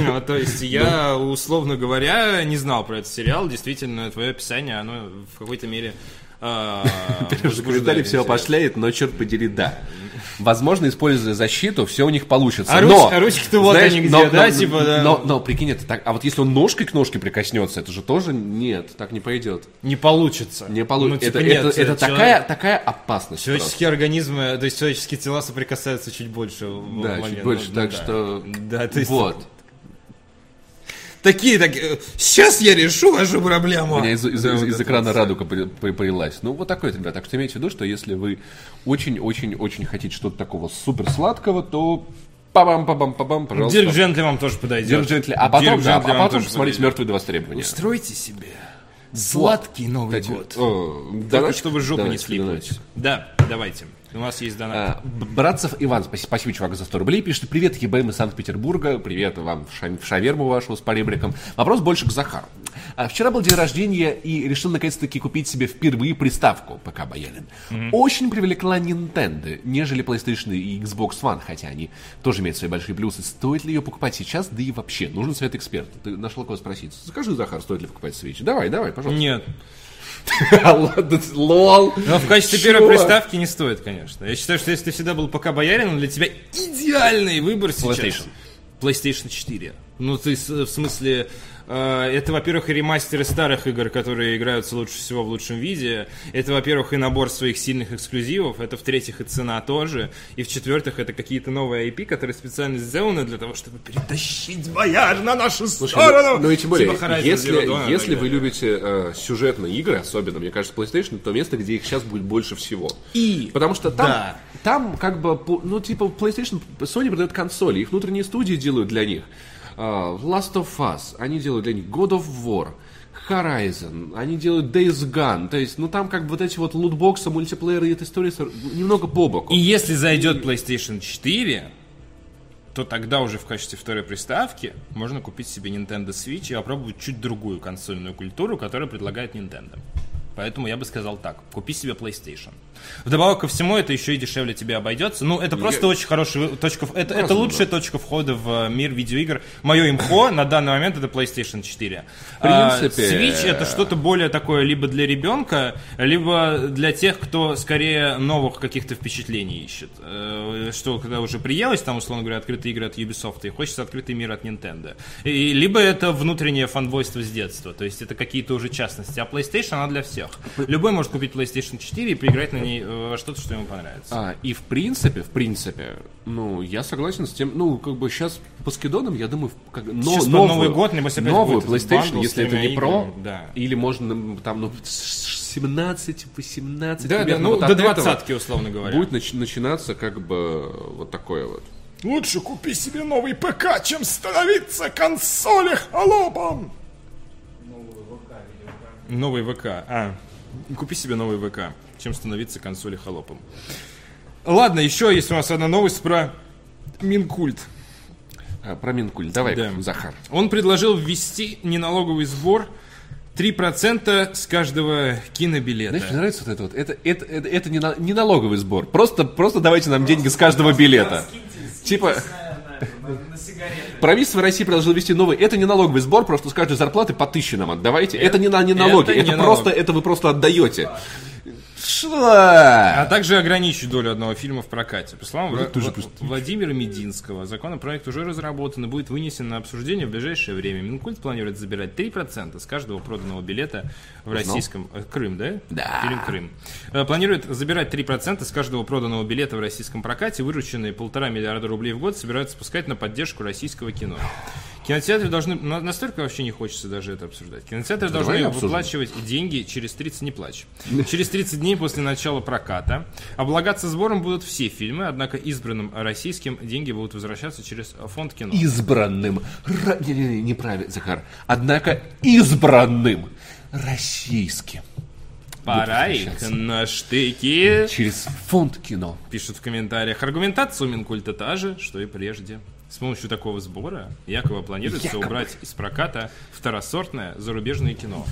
Ну, 0.10 0.20
то 0.20 0.36
есть 0.36 0.62
я, 0.62 1.16
условно 1.16 1.76
говоря, 1.76 2.42
не 2.44 2.56
знал 2.56 2.84
про 2.84 2.98
этот 2.98 3.12
сериал. 3.12 3.48
Действительно, 3.48 4.10
твое 4.10 4.30
описание, 4.30 4.80
оно 4.80 5.08
в 5.34 5.38
какой-то 5.38 5.66
мере... 5.66 5.94
а, 6.40 6.84
комментарии 7.62 8.02
все 8.02 8.22
опошляет, 8.22 8.76
но 8.76 8.90
черт 8.90 9.12
подери, 9.12 9.46
да. 9.48 9.78
Возможно, 10.38 10.88
используя 10.88 11.34
защиту, 11.34 11.86
все 11.86 12.04
у 12.06 12.10
них 12.10 12.26
получится. 12.26 12.72
А 12.76 12.80
но, 12.80 13.08
а 13.12 13.20
ручки-то 13.20 13.60
вот 13.60 13.76
они 13.76 14.00
где, 14.00 14.08
но- 14.10 14.30
да, 14.30 14.46
но- 14.46 14.50
типа, 14.52 14.80
да. 14.84 15.02
Но, 15.02 15.20
но, 15.24 15.40
прикинь, 15.40 15.70
это 15.70 15.86
так. 15.86 16.02
А 16.04 16.12
вот 16.12 16.24
если 16.24 16.40
он 16.40 16.52
ножкой 16.54 16.86
к 16.86 16.94
ножке 16.94 17.18
прикоснется, 17.18 17.80
это 17.80 17.92
же 17.92 18.02
тоже 18.02 18.32
нет, 18.32 18.96
так 18.96 19.12
не 19.12 19.20
пойдет. 19.20 19.64
Не 19.82 19.96
получится. 19.96 20.66
Не 20.68 20.84
получится. 20.84 21.26
Ну, 21.26 21.30
типа, 21.32 21.38
это 21.38 21.46
нет, 21.46 21.64
это, 21.64 21.68
это 21.82 21.96
человек- 22.06 22.18
такая, 22.18 22.42
такая 22.42 22.76
опасность. 22.78 23.28
просто. 23.28 23.44
Человеческие 23.44 23.88
организмы, 23.88 24.56
то 24.58 24.64
есть 24.64 24.78
человеческие 24.78 25.18
тела 25.20 25.40
соприкасаются 25.42 26.10
чуть 26.10 26.28
больше. 26.28 26.66
в 26.66 27.02
Да, 27.02 27.08
момент. 27.16 27.28
чуть 27.34 27.42
больше, 27.44 27.64
Ну, 27.68 27.74
так 27.74 27.90
да. 27.90 27.96
что... 27.96 28.42
Да, 28.70 28.88
то 28.88 28.98
есть... 28.98 29.10
Вот. 29.10 29.36
Такие, 31.22 31.58
так, 31.58 31.72
сейчас 32.16 32.60
я 32.62 32.74
решу 32.74 33.12
вашу 33.12 33.40
проблему. 33.42 33.96
У 33.96 34.00
меня 34.00 34.12
из, 34.12 34.24
из- 34.24 34.42
Да, 34.42 34.54
из- 34.54 34.60
вот 34.60 34.68
из 34.68 34.80
экрана 34.80 35.08
вот. 35.08 35.16
радуга 35.16 35.44
при-. 35.44 35.68
Ну, 36.42 36.52
вот 36.54 36.66
такой, 36.68 36.92
ребят. 36.92 37.12
Так 37.14 37.26
что 37.26 37.36
имейте 37.36 37.52
в 37.54 37.56
виду, 37.56 37.68
что 37.70 37.84
если 37.84 38.14
вы 38.14 38.38
очень-очень-очень 38.86 39.84
хотите 39.84 40.14
что-то 40.14 40.38
такого 40.38 40.68
супер 40.68 41.10
сладкого, 41.10 41.62
то 41.62 42.06
пабам 42.52 42.86
пабам 42.86 43.12
пабам 43.12 43.46
пожалуйста. 43.46 43.80
Дирк 43.80 43.94
Джентли 43.94 44.22
вам 44.22 44.38
тоже 44.38 44.56
подойдет. 44.58 44.88
Дирк 44.88 45.08
Джентли. 45.08 45.32
А 45.34 45.48
потом, 45.50 45.74
Дирк 45.74 45.84
да, 45.84 45.96
а 45.96 46.00
потом 46.00 46.42
посмотрите. 46.42 46.80
«Мертвые 46.82 47.06
до 47.06 47.12
востребования». 47.12 47.60
Устройте 47.62 48.14
себе 48.14 48.46
сладкий 49.12 49.88
Новый 49.88 50.20
Кстати, 50.20 50.36
год. 50.36 50.52
э, 50.56 50.58
Только 50.58 51.36
донатчик- 51.36 51.58
чтобы 51.58 51.80
жопу 51.80 52.00
не 52.02 52.06
донатчик, 52.06 52.26
слиплась. 52.26 52.70
Да, 52.94 53.28
давайте. 53.48 53.84
У 54.12 54.18
нас 54.18 54.40
есть 54.40 54.56
донат. 54.58 54.76
А, 54.76 55.02
Братцев 55.04 55.74
Иван, 55.78 56.02
спасибо, 56.04 56.52
чувак, 56.52 56.74
за 56.74 56.84
100 56.84 56.98
рублей. 56.98 57.22
Пишет, 57.22 57.48
привет, 57.48 57.76
ЕБМ 57.76 58.10
из 58.10 58.16
Санкт-Петербурга. 58.16 58.98
Привет 58.98 59.38
вам 59.38 59.66
в, 59.66 59.72
ша- 59.74 59.96
в 59.96 60.04
шаверму 60.04 60.48
вашу 60.48 60.76
с 60.76 60.80
поребриком. 60.80 61.32
Вопрос 61.56 61.80
больше 61.80 62.06
к 62.06 62.10
Захару. 62.10 62.46
А 62.96 63.06
вчера 63.06 63.30
был 63.30 63.40
день 63.40 63.54
рождения 63.54 64.10
и 64.12 64.48
решил 64.48 64.70
наконец-таки 64.72 65.20
купить 65.20 65.46
себе 65.46 65.68
впервые 65.68 66.16
приставку 66.16 66.80
ПК 66.84 67.06
Боярин. 67.08 67.46
Очень 67.92 68.30
привлекла 68.30 68.80
Nintendo, 68.80 69.60
нежели 69.62 70.04
PlayStation 70.04 70.54
и 70.56 70.80
Xbox 70.80 71.20
One, 71.22 71.40
хотя 71.44 71.68
они 71.68 71.88
тоже 72.22 72.40
имеют 72.40 72.56
свои 72.56 72.68
большие 72.68 72.96
плюсы. 72.96 73.22
Стоит 73.22 73.64
ли 73.64 73.72
ее 73.74 73.80
покупать 73.82 74.16
сейчас, 74.16 74.48
да 74.48 74.60
и 74.60 74.72
вообще, 74.72 75.08
нужен 75.08 75.36
совет 75.36 75.54
эксперта. 75.54 75.96
Ты 76.02 76.16
нашел 76.16 76.44
кого 76.44 76.56
спросить. 76.56 76.92
Скажи, 77.06 77.32
Захар, 77.36 77.60
стоит 77.62 77.82
ли 77.82 77.86
покупать 77.86 78.14
Switch? 78.14 78.42
Давай, 78.42 78.70
давай, 78.70 78.92
пожалуйста. 78.92 79.20
Нет. 79.20 79.44
Ладно, 80.62 81.20
лол. 81.34 81.92
Но 81.96 82.18
в 82.18 82.26
качестве 82.26 82.58
Чё? 82.58 82.72
первой 82.72 82.88
приставки 82.96 83.36
не 83.36 83.46
стоит, 83.46 83.80
конечно. 83.80 84.24
Я 84.24 84.36
считаю, 84.36 84.58
что 84.58 84.70
если 84.70 84.86
ты 84.86 84.90
всегда 84.92 85.14
был 85.14 85.28
пока 85.28 85.52
боярином, 85.52 85.98
для 85.98 86.08
тебя 86.08 86.28
идеальный 86.52 87.40
выбор 87.40 87.72
сейчас. 87.72 87.98
PlayStation. 87.98 88.28
PlayStation 88.80 89.28
4. 89.28 89.72
Ну, 89.98 90.16
ты 90.18 90.34
в 90.34 90.66
смысле... 90.66 91.28
э, 91.70 92.10
Это, 92.16 92.32
во-первых, 92.32 92.68
и 92.68 92.74
ремастеры 92.74 93.24
старых 93.24 93.66
игр, 93.66 93.88
которые 93.90 94.36
играются 94.36 94.76
лучше 94.76 94.94
всего 94.98 95.24
в 95.24 95.28
лучшем 95.28 95.56
виде. 95.58 96.08
Это, 96.32 96.52
во-первых, 96.52 96.92
и 96.92 96.96
набор 96.96 97.30
своих 97.30 97.56
сильных 97.58 97.92
эксклюзивов. 97.92 98.60
Это, 98.60 98.76
в-третьих, 98.76 99.20
и 99.20 99.24
цена 99.24 99.60
тоже. 99.60 100.10
И, 100.36 100.42
в-четвертых, 100.42 100.98
это 100.98 101.12
какие-то 101.12 101.50
новые 101.50 101.88
IP, 101.90 102.04
которые 102.06 102.34
специально 102.34 102.78
сделаны 102.78 103.24
для 103.24 103.38
того, 103.38 103.54
чтобы 103.54 103.78
перетащить 103.78 104.70
бояр 104.70 105.20
на 105.20 105.34
нашу 105.34 105.66
сторону. 105.68 106.38
Ну 106.38 106.50
и 106.50 106.56
тем 106.56 106.70
более, 106.70 106.88
Типа 106.90 107.18
если, 107.20 107.52
Zero 107.52 107.66
Dawn 107.66 107.90
если 107.90 108.14
вы 108.14 108.28
любите 108.28 108.78
э, 108.80 109.12
сюжетные 109.14 109.74
игры, 109.76 109.96
особенно, 109.96 110.38
мне 110.38 110.50
кажется, 110.50 110.74
PlayStation, 110.76 111.18
то 111.18 111.32
место, 111.32 111.56
где 111.56 111.74
их 111.74 111.84
сейчас 111.84 112.02
будет 112.02 112.22
больше 112.22 112.56
всего. 112.56 112.90
И- 113.14 113.50
Потому 113.52 113.74
что 113.74 113.90
там, 113.90 114.06
да. 114.06 114.36
там 114.62 114.96
как 114.96 115.20
бы, 115.20 115.38
ну 115.64 115.80
типа 115.80 116.04
PlayStation, 116.04 116.60
Sony 116.80 117.08
продает 117.08 117.32
консоли, 117.32 117.80
их 117.80 117.90
внутренние 117.90 118.24
студии 118.24 118.54
делают 118.56 118.88
для 118.88 119.04
них. 119.04 119.22
А, 119.82 120.14
Last 120.22 120.52
of 120.52 120.68
Us, 120.76 121.16
они 121.18 121.38
делают 121.38 121.64
для 121.64 121.72
них 121.72 121.86
God 121.86 122.10
of 122.10 122.24
War, 122.44 122.74
Horizon, 123.30 124.12
они 124.14 124.36
делают 124.36 124.76
Days 124.76 125.10
Gone, 125.10 125.48
то 125.48 125.56
есть, 125.56 125.78
ну 125.78 125.88
там 125.88 126.10
как 126.10 126.24
бы 126.24 126.30
вот 126.30 126.42
эти 126.42 126.58
вот 126.58 126.74
лутбоксы, 126.74 127.30
мультиплееры 127.30 127.88
и 127.88 127.92
эта 127.92 128.04
история 128.04 128.30
немного 128.74 129.06
по 129.06 129.28
боку. 129.28 129.54
И 129.54 129.56
если 129.56 129.94
зайдет 129.94 130.44
PlayStation 130.44 131.00
4, 131.00 131.70
то 132.74 132.84
тогда 132.84 133.22
уже 133.22 133.38
в 133.38 133.46
качестве 133.46 133.78
второй 133.78 134.02
приставки 134.02 134.74
можно 134.90 135.22
купить 135.22 135.48
себе 135.48 135.70
Nintendo 135.70 136.08
Switch 136.08 136.52
и 136.52 136.54
опробовать 136.54 136.98
чуть 136.98 137.18
другую 137.18 137.58
консольную 137.58 138.12
культуру, 138.12 138.58
которую 138.58 138.90
предлагает 138.90 139.34
Nintendo. 139.34 139.78
Поэтому 140.36 140.66
я 140.66 140.76
бы 140.76 140.84
сказал 140.84 141.16
так, 141.16 141.38
купи 141.52 141.72
себе 141.72 141.92
PlayStation. 141.92 142.50
Вдобавок 143.04 143.40
ко 143.40 143.48
всему, 143.48 143.76
это 143.76 143.92
еще 143.92 144.14
и 144.14 144.16
дешевле 144.16 144.54
тебе 144.54 144.76
обойдется. 144.76 145.24
Ну, 145.24 145.38
это 145.38 145.56
просто 145.56 145.86
очень 145.86 146.06
хорошая 146.06 146.48
точка... 146.48 146.86
Это, 146.94 147.14
это 147.14 147.22
Разумно. 147.22 147.42
лучшая 147.42 147.66
точка 147.66 147.98
входа 147.98 148.34
в 148.34 148.66
э, 148.66 148.68
мир 148.70 148.92
видеоигр. 148.92 149.42
Мое 149.62 149.90
имхо 149.90 150.30
на 150.30 150.44
данный 150.44 150.72
момент 150.72 150.96
это 150.96 151.06
PlayStation 151.06 151.62
4. 151.62 152.04
В 152.38 152.40
принципе, 152.40 153.02
А, 153.06 153.20
Switch 153.20 153.46
это 153.46 153.64
что-то 153.64 153.96
более 153.96 154.28
такое 154.28 154.62
либо 154.62 154.88
для 154.88 155.06
ребенка, 155.06 155.78
либо 155.98 156.58
для 156.68 156.92
тех, 156.92 157.18
кто 157.18 157.56
скорее 157.56 158.16
новых 158.16 158.60
каких-то 158.60 158.94
впечатлений 158.94 159.58
ищет. 159.64 159.90
Э, 159.98 160.70
Что, 160.72 160.98
когда 160.98 161.20
уже 161.20 161.38
приелось, 161.38 161.82
там, 161.82 161.98
условно 161.98 162.22
говоря, 162.22 162.38
открытые 162.38 162.72
игры 162.72 162.86
от 162.86 162.96
Ubisoft, 162.98 163.40
и 163.42 163.50
хочется 163.50 163.82
открытый 163.82 164.14
мир 164.14 164.32
от 164.32 164.44
Nintendo. 164.44 164.96
И, 165.24 165.52
либо 165.52 165.80
это 165.80 166.12
внутреннее 166.12 166.66
фанбойство 166.66 167.22
с 167.22 167.30
детства, 167.30 167.72
то 167.74 167.84
есть 167.84 168.02
это 168.02 168.14
какие-то 168.14 168.54
уже 168.54 168.68
частности. 168.68 169.20
А 169.20 169.24
PlayStation, 169.30 169.74
она 169.74 169.88
для 169.88 170.02
всех. 170.02 170.19
Любой 170.56 170.92
может 170.92 171.12
купить 171.12 171.32
PlayStation 171.32 171.78
4 171.78 172.12
и 172.12 172.14
поиграть 172.14 172.52
на 172.52 172.58
ней 172.58 172.82
э, 172.82 173.10
во 173.10 173.16
что-то, 173.18 173.40
что 173.40 173.54
ему 173.54 173.64
понравится. 173.64 174.14
А, 174.14 174.34
и 174.42 174.52
в 174.52 174.60
принципе, 174.60 175.22
в 175.22 175.30
принципе, 175.30 175.96
ну, 176.26 176.60
я 176.62 176.82
согласен 176.82 177.26
с 177.26 177.32
тем, 177.32 177.52
ну, 177.54 177.78
как 177.78 177.94
бы 177.96 178.10
сейчас 178.10 178.40
по 178.64 178.70
скидонам, 178.70 179.16
я 179.16 179.28
думаю, 179.28 179.50
как, 179.72 179.84
но, 179.84 180.02
Сейчас 180.02 180.26
новую, 180.26 180.54
Новый 180.54 180.68
год, 180.70 180.92
небось, 180.92 181.18
опять 181.18 181.32
новую 181.32 181.60
будет 181.60 181.70
PlayStation, 181.82 182.20
если 182.22 182.46
это 182.46 182.58
не 182.58 182.74
Pro, 182.74 183.12
да. 183.22 183.46
или 183.54 183.74
можно 183.74 184.36
там, 184.38 184.60
ну, 184.60 184.72
с 184.82 185.40
17, 185.54 186.26
18, 186.36 187.08
Да, 187.08 187.24
да, 187.24 187.38
ну 187.38 187.56
вот 187.56 187.66
до 187.66 187.74
двадцатки, 187.74 188.32
условно 188.32 188.70
говоря. 188.70 188.96
будет 188.96 189.10
нач- 189.12 189.36
начинаться 189.36 189.94
как 189.94 190.20
бы 190.20 190.72
вот 190.96 191.10
такое 191.10 191.46
вот. 191.46 191.62
Лучше 192.02 192.40
купи 192.40 192.72
себе 192.72 193.04
новый 193.04 193.34
ПК, 193.34 193.82
чем 193.84 194.04
становиться 194.04 194.88
консоли 194.90 195.76
холопом. 195.90 196.72
Новый 199.10 199.42
ВК. 199.42 199.66
А, 199.66 200.14
купи 200.76 200.94
себе 200.94 201.14
новый 201.16 201.38
ВК, 201.50 201.72
чем 201.98 202.14
становиться 202.14 202.58
консоли 202.60 202.96
холопом. 202.96 203.38
Ладно, 204.44 204.80
еще 204.80 205.14
есть 205.14 205.30
у 205.30 205.34
нас 205.34 205.50
одна 205.50 205.68
новость 205.68 206.00
про 206.02 206.32
Минкульт. 207.00 207.58
А, 208.62 208.76
про 208.76 208.92
Минкуль, 208.92 209.30
давай, 209.30 209.54
Да. 209.56 209.70
Захар. 209.80 210.14
Он 210.30 210.48
предложил 210.48 210.96
ввести 210.96 211.58
неналоговый 211.62 212.24
сбор 212.26 212.66
3% 213.36 214.34
с 214.34 214.46
каждого 214.46 215.16
кинобилета. 215.32 215.92
Знаешь, 215.96 216.10
мне 216.10 216.16
нравится 216.18 216.44
вот 216.44 216.52
это 216.52 216.62
вот. 216.64 216.74
Это, 216.74 216.96
это, 217.04 217.24
это, 217.24 217.48
это 217.48 217.70
не, 217.70 217.78
на- 217.78 217.94
не 217.96 218.12
налоговый 218.12 218.58
сбор. 218.58 218.86
Просто, 218.86 219.24
просто 219.24 219.60
давайте 219.60 219.88
нам 219.90 220.04
деньги 220.04 220.28
с 220.28 220.36
каждого 220.36 220.72
билета. 220.72 221.24
Типа, 221.84 222.14
На, 222.14 222.49
на- 223.02 223.36
сигареты. 223.36 223.76
правительство 224.00 224.42
России 224.42 224.64
предложило 224.64 224.92
ввести 224.92 225.14
новый. 225.14 225.36
Это 225.36 225.56
не 225.56 225.64
налоговый 225.64 226.00
сбор, 226.00 226.24
просто 226.24 226.48
с 226.50 226.52
каждой 226.52 226.76
зарплаты 226.76 227.14
по 227.14 227.26
тысяче 227.26 227.56
нам 227.56 227.70
отдавайте. 227.70 228.18
Это, 228.18 228.38
не, 228.38 228.48
на, 228.48 228.62
не 228.62 228.74
налоги, 228.74 229.10
это 229.10 229.20
это, 229.20 229.30
не 229.32 229.36
просто, 229.36 229.64
налог. 229.66 229.78
это 229.80 229.92
вы 229.92 230.02
просто 230.02 230.30
отдаете. 230.30 230.90
Что? 231.82 232.26
А 232.30 233.06
также 233.06 233.38
ограничить 233.38 233.88
долю 233.90 234.12
одного 234.12 234.34
фильма 234.34 234.62
в 234.62 234.66
прокате. 234.66 235.16
По 235.16 235.24
словам 235.24 235.56
тоже 235.72 235.90
Вла- 235.90 236.10
Владимира 236.20 236.72
Мединского, 236.72 237.46
законопроект 237.46 238.06
уже 238.08 238.24
разработан 238.24 238.84
и 238.84 238.88
будет 238.88 239.10
вынесен 239.10 239.48
на 239.48 239.56
обсуждение 239.56 240.06
в 240.06 240.10
ближайшее 240.10 240.56
время. 240.56 240.82
Минкульт 240.82 241.18
планирует 241.18 241.58
забирать 241.58 241.94
3% 241.98 242.58
с 242.58 242.66
каждого 242.66 242.98
проданного 242.98 243.40
билета 243.40 243.90
в 244.24 244.32
российском... 244.32 244.88
э, 244.92 245.02
Крым, 245.10 245.38
да? 245.38 245.54
Да. 245.70 246.00
Фильм 246.02 246.20
«Крым». 246.26 246.50
Э, 246.92 247.04
Планирует 247.04 247.44
забирать 247.44 247.92
3% 247.94 248.44
с 248.44 248.50
каждого 248.50 248.82
проданного 248.82 249.24
билета 249.24 249.56
в 249.56 249.60
российском 249.60 250.02
прокате. 250.02 250.42
Вырученные 250.42 250.92
полтора 250.92 251.28
миллиарда 251.30 251.68
рублей 251.68 251.92
в 251.92 251.98
год 251.98 252.16
собираются 252.16 252.54
спускать 252.56 252.88
на 252.88 252.96
поддержку 252.96 253.42
российского 253.42 253.90
кино. 253.92 254.16
Кинотеатры 254.90 255.28
должны... 255.28 255.54
на- 255.54 255.80
Настолько 255.80 256.20
вообще 256.20 256.42
не 256.42 256.50
хочется 256.50 256.88
даже 256.88 257.12
это 257.12 257.26
обсуждать. 257.26 257.64
Кинотеатры 257.64 258.08
должны 258.08 258.32
Давай 258.32 258.48
обсудим. 258.48 258.66
выплачивать 258.68 259.24
деньги 259.24 259.62
через 259.62 259.92
30... 259.92 260.22
Не 260.22 260.32
плачь. 260.32 260.66
Через 261.08 261.28
30 261.28 261.60
дней 261.60 261.76
после 261.76 262.02
начала 262.02 262.40
проката. 262.40 263.06
Облагаться 263.36 263.88
сбором 263.88 264.20
будут 264.20 264.42
все 264.42 264.66
фильмы, 264.68 265.06
однако 265.06 265.36
избранным 265.36 265.92
российским 265.94 266.58
деньги 266.60 266.90
будут 266.90 267.14
возвращаться 267.14 267.62
через 267.62 267.94
фонд 268.08 268.34
кино. 268.34 268.52
Избранным. 268.52 269.42
Ра- 269.64 270.04
Не, 270.04 270.12
не, 270.12 270.28
не, 270.28 270.42
неправильно, 270.42 270.90
Захар. 270.90 271.22
Однако 271.46 272.02
избранным. 272.22 273.28
Российским. 273.70 274.82
Пора 275.64 276.08
их 276.08 276.32
на 276.50 276.86
штыки. 276.86 277.86
Через 277.88 278.26
фонд 278.48 278.78
кино. 278.78 279.16
Пишут 279.30 279.58
в 279.58 279.60
комментариях. 279.60 280.20
Аргументация 280.24 280.88
у 280.88 280.90
Минкульта 280.90 281.32
та 281.32 281.54
же, 281.54 281.78
что 281.78 282.00
и 282.00 282.06
прежде. 282.06 282.58
С 282.90 282.98
помощью 282.98 283.28
такого 283.28 283.60
сбора 283.60 284.10
якобы 284.26 284.64
планируется 284.64 285.06
Якобы. 285.06 285.26
убрать 285.26 285.56
из 285.62 285.72
проката 285.74 286.30
второсортное 286.50 287.34
зарубежное 287.38 287.94
кино. 287.94 288.26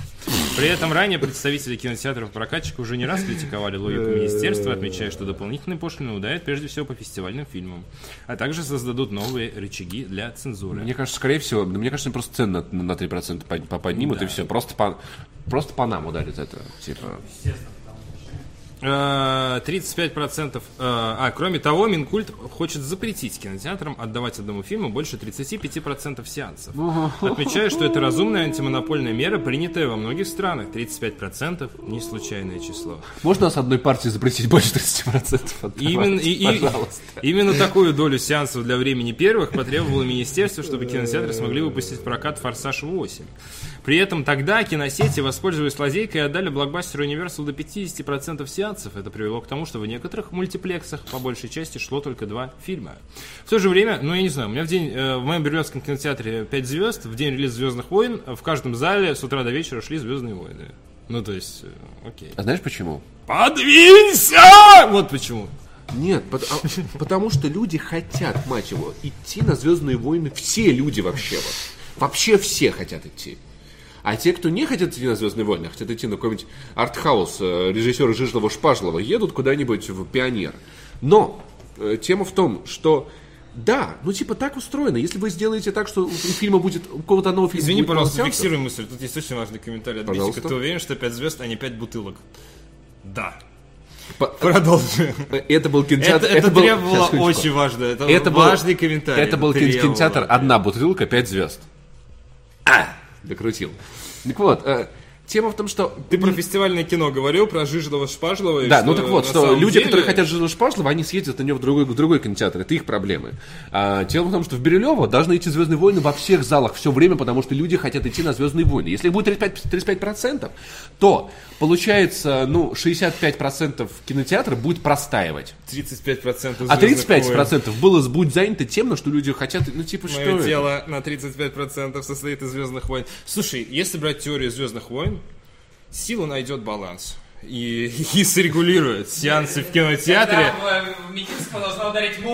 При 0.57 0.67
этом 0.67 0.91
ранее 0.91 1.17
представители 1.17 1.77
кинотеатров 1.77 2.29
прокатчика 2.31 2.81
уже 2.81 2.97
не 2.97 3.05
раз 3.05 3.23
критиковали 3.23 3.77
логику 3.77 4.09
министерства, 4.09 4.73
отмечая, 4.73 5.11
что 5.11 5.23
дополнительные 5.23 5.77
пошлины 5.79 6.11
ударят 6.11 6.43
прежде 6.43 6.67
всего 6.67 6.85
по 6.85 6.93
фестивальным 6.93 7.45
фильмам, 7.45 7.85
а 8.27 8.35
также 8.35 8.63
создадут 8.63 9.11
новые 9.13 9.49
рычаги 9.55 10.03
для 10.03 10.29
цензуры. 10.31 10.81
Мне 10.81 10.93
кажется, 10.93 11.15
скорее 11.17 11.39
всего, 11.39 11.63
да 11.63 11.79
мне 11.79 11.89
кажется, 11.89 12.11
просто 12.11 12.35
цены 12.35 12.65
на, 12.71 12.83
на 12.83 12.91
3% 12.91 13.45
под- 13.45 13.69
по- 13.69 13.79
поднимут, 13.79 14.21
и 14.21 14.25
все. 14.25 14.45
Просто 14.45 14.75
по, 14.75 14.99
просто 15.49 15.73
по 15.73 15.85
нам 15.87 16.05
ударит 16.05 16.37
это. 16.37 16.57
Типа. 16.81 17.17
Э, 17.45 17.51
35%. 18.81 20.57
э, 20.57 20.59
А, 20.79 21.31
кроме 21.31 21.59
того, 21.59 21.87
Минкульт 21.87 22.31
хочет 22.57 22.81
запретить 22.81 23.39
кинотеатрам 23.39 23.95
отдавать 23.99 24.39
одному 24.39 24.63
фильму 24.63 24.89
больше 24.89 25.17
35% 25.17 26.25
сеансов. 26.27 26.73
Отмечаю, 27.21 27.69
что 27.69 27.85
это 27.85 27.99
разумная 27.99 28.43
антимонопольная 28.45 29.13
мера, 29.13 29.37
принятая 29.37 29.87
во 29.87 29.95
многих 29.97 30.27
странах. 30.27 30.67
35% 30.73 31.69
не 31.89 31.99
случайное 31.99 32.59
число. 32.59 32.99
Можно 33.23 33.49
с 33.49 33.57
одной 33.57 33.79
партии 33.79 34.09
запретить 34.09 34.47
больше 34.49 34.71
30% 34.73 35.53
отдавать? 35.61 35.81
Именно, 35.81 36.19
и- 36.19 36.61
именно 37.21 37.53
такую 37.53 37.93
долю 37.93 38.17
сеансов 38.17 38.63
для 38.63 38.77
времени 38.77 39.11
первых 39.11 39.51
потребовало 39.51 40.03
министерство, 40.03 40.63
чтобы 40.63 40.85
кинотеатры 40.85 41.33
смогли 41.33 41.61
выпустить 41.61 41.99
в 41.99 42.03
прокат 42.03 42.37
«Форсаж 42.39 42.83
8». 42.83 43.23
При 43.83 43.97
этом 43.97 44.23
тогда 44.23 44.63
киносети, 44.63 45.19
воспользовались 45.21 45.79
лазейкой, 45.79 46.25
отдали 46.25 46.49
блокбастеру 46.49 47.03
Universal 47.05 47.45
до 47.45 47.53
50% 47.53 48.45
сеансов. 48.47 48.68
Это 48.95 49.09
привело 49.09 49.41
к 49.41 49.47
тому, 49.47 49.65
что 49.65 49.79
в 49.79 49.85
некоторых 49.87 50.31
мультиплексах 50.31 51.01
по 51.05 51.19
большей 51.19 51.49
части 51.49 51.77
шло 51.77 51.99
только 52.01 52.25
два 52.25 52.53
фильма. 52.65 52.95
В 53.45 53.49
то 53.49 53.59
же 53.59 53.69
время, 53.69 53.99
ну 54.01 54.13
я 54.13 54.21
не 54.21 54.29
знаю, 54.29 54.49
у 54.49 54.51
меня 54.51 54.63
в 54.63 54.67
день, 54.67 54.89
э, 54.93 55.17
в 55.17 55.23
моем 55.23 55.43
Берлинском 55.43 55.81
кинотеатре 55.81 56.45
5 56.45 56.65
звезд, 56.67 57.05
в 57.05 57.15
день 57.15 57.33
релиза 57.33 57.55
«Звездных 57.55 57.89
войн» 57.91 58.21
в 58.25 58.41
каждом 58.41 58.75
зале 58.75 59.15
с 59.15 59.23
утра 59.23 59.43
до 59.43 59.49
вечера 59.51 59.81
шли 59.81 59.97
«Звездные 59.97 60.35
войны». 60.35 60.71
Ну, 61.07 61.23
то 61.23 61.31
есть, 61.31 61.63
э, 61.63 62.07
окей. 62.07 62.31
А 62.35 62.43
знаешь 62.43 62.61
почему? 62.61 63.01
Подвинься! 63.25 64.39
Вот 64.89 65.09
почему. 65.09 65.47
Нет, 65.93 66.23
пот- 66.29 66.45
а- 66.51 66.97
потому 66.99 67.29
что 67.29 67.47
люди 67.47 67.77
хотят, 67.77 68.45
мать 68.47 68.71
его, 68.71 68.93
идти 69.01 69.41
на 69.41 69.55
Звездные 69.55 69.97
войны. 69.97 70.31
Все 70.35 70.71
люди 70.71 71.01
вообще 71.01 71.35
вот. 71.37 71.55
Вообще 71.97 72.37
все 72.37 72.71
хотят 72.71 73.05
идти. 73.05 73.37
А 74.09 74.15
те, 74.15 74.33
кто 74.33 74.49
не 74.49 74.65
хотят 74.65 74.89
идти 74.89 75.05
на 75.05 75.15
Звездные 75.15 75.45
войны, 75.45 75.67
а 75.67 75.69
хотят 75.69 75.91
идти 75.91 76.07
на 76.07 76.15
какой-нибудь 76.15 76.47
артхаус 76.73 77.37
э, 77.41 77.71
режиссера 77.71 78.11
Жижлова 78.11 78.49
Шпажлова, 78.49 78.97
едут 78.97 79.33
куда-нибудь 79.33 79.87
в 79.91 80.03
Пионер. 80.07 80.55
Но 80.99 81.39
э, 81.77 81.95
тема 82.01 82.25
в 82.25 82.31
том, 82.31 82.65
что 82.65 83.07
да, 83.53 83.97
ну 84.03 84.11
типа 84.11 84.33
так 84.33 84.57
устроено. 84.57 84.97
Если 84.97 85.19
вы 85.19 85.29
сделаете 85.29 85.71
так, 85.71 85.87
что 85.87 86.05
у 86.05 86.09
фильма 86.09 86.57
будет, 86.57 86.91
у 86.91 86.97
какого-то 86.97 87.29
одного 87.29 87.49
фильма 87.49 87.61
Извини, 87.63 87.83
пожалуйста, 87.83 88.15
сеансов, 88.15 88.33
фиксируй 88.33 88.57
мысль. 88.57 88.87
Тут 88.87 88.99
есть 88.99 89.15
очень 89.15 89.35
важный 89.35 89.59
комментарий 89.59 90.01
от. 90.01 90.09
Битика. 90.09 90.47
Ты 90.47 90.55
уверен, 90.55 90.79
что 90.79 90.95
5 90.95 91.13
звезд, 91.13 91.41
а 91.41 91.45
не 91.45 91.55
5 91.55 91.75
бутылок? 91.75 92.15
Да. 93.03 93.37
по- 94.17 94.25
Продолжи. 94.25 95.13
это 95.29 95.69
был 95.69 95.83
кинотеатр. 95.83 96.25
Это, 96.25 96.35
это 96.35 96.49
был- 96.49 96.63
требовало 96.63 97.07
Сейчас, 97.11 97.21
очень 97.21 97.51
важно. 97.51 97.83
Это, 97.83 98.05
Это 98.05 98.31
был- 98.31 98.39
важный 98.39 98.73
комментарий. 98.73 99.21
Это 99.21 99.37
был 99.37 99.53
требовало. 99.53 99.81
кинотеатр 99.83 100.25
«Одна 100.27 100.57
бутылка, 100.57 101.05
пять 101.05 101.29
звезд». 101.29 101.59
А! 102.65 102.95
Докрутил. 103.21 103.69
Так 104.23 104.39
вот, 104.39 104.61
э, 104.65 104.87
тема 105.29 105.51
в 105.51 105.55
том, 105.55 105.67
что... 105.67 105.95
Ты 106.09 106.17
про 106.17 106.31
фестивальное 106.31 106.83
кино 106.83 107.11
говорил, 107.11 107.47
про 107.47 107.65
Жижлова 107.65 108.07
Шпажлова. 108.07 108.67
Да, 108.67 108.83
ну 108.83 108.95
так 108.95 109.07
вот, 109.07 109.25
что 109.25 109.55
люди, 109.55 109.73
деле- 109.73 109.85
которые 109.85 110.05
хотят 110.05 110.27
Жижу 110.27 110.49
Шпашлова, 110.49 110.89
они 110.89 111.03
съездят 111.03 111.39
на 111.39 111.43
него 111.43 111.57
в 111.57 111.61
другой, 111.61 111.85
в 111.85 111.93
другой 111.93 112.19
кинотеатр. 112.19 112.59
Это 112.59 112.73
их 112.73 112.85
проблемы. 112.85 113.33
А, 113.71 114.03
дело 114.03 114.25
в 114.25 114.31
том, 114.31 114.43
что 114.43 114.55
в 114.55 114.59
Бирюлево 114.59 115.07
должны 115.07 115.37
идти 115.37 115.49
«Звездные 115.49 115.77
войны» 115.77 116.01
во 116.01 116.11
всех 116.11 116.43
залах 116.43 116.73
все 116.73 116.91
время, 116.91 117.15
потому 117.15 117.43
что 117.43 117.53
люди 117.53 117.77
хотят 117.77 118.05
идти 118.05 118.23
на 118.23 118.33
«Звездные 118.33 118.65
войны». 118.65 118.89
Если 118.89 119.07
их 119.07 119.13
будет 119.13 119.27
35%, 119.27 119.69
35% 119.71 120.51
то 120.99 121.29
получается, 121.59 122.45
ну, 122.47 122.73
65% 122.73 123.89
кинотеатра 124.05 124.55
будет 124.55 124.81
простаивать. 124.81 125.53
35% 125.71 126.65
А 126.67 126.77
«Звездных 126.77 127.07
войн». 127.07 127.21
35% 127.21 127.79
было, 127.79 128.07
будет 128.09 128.33
занято 128.33 128.65
тем, 128.65 128.89
на 128.89 128.97
что 128.97 129.09
люди 129.09 129.31
хотят, 129.31 129.63
ну, 129.73 129.83
типа, 129.83 130.07
что 130.07 130.19
Мое 130.21 130.35
это? 130.37 130.45
тело 130.45 130.83
на 130.87 130.97
35% 130.97 132.01
состоит 132.01 132.41
из 132.41 132.49
Звездных 132.49 132.89
войн. 132.89 133.05
Слушай, 133.25 133.67
если 133.69 133.97
брать 133.97 134.19
теорию 134.19 134.49
Звездных 134.49 134.89
войн, 134.89 135.18
сила 135.91 136.25
найдет 136.25 136.61
баланс. 136.61 137.15
И, 137.41 137.85
и 138.13 138.23
срегулирует 138.25 139.09
сеансы 139.09 139.63
в 139.63 139.71
кинотеатре. 139.71 140.51
Должна 141.53 141.89
ударить 141.89 142.19
не- 142.19 142.25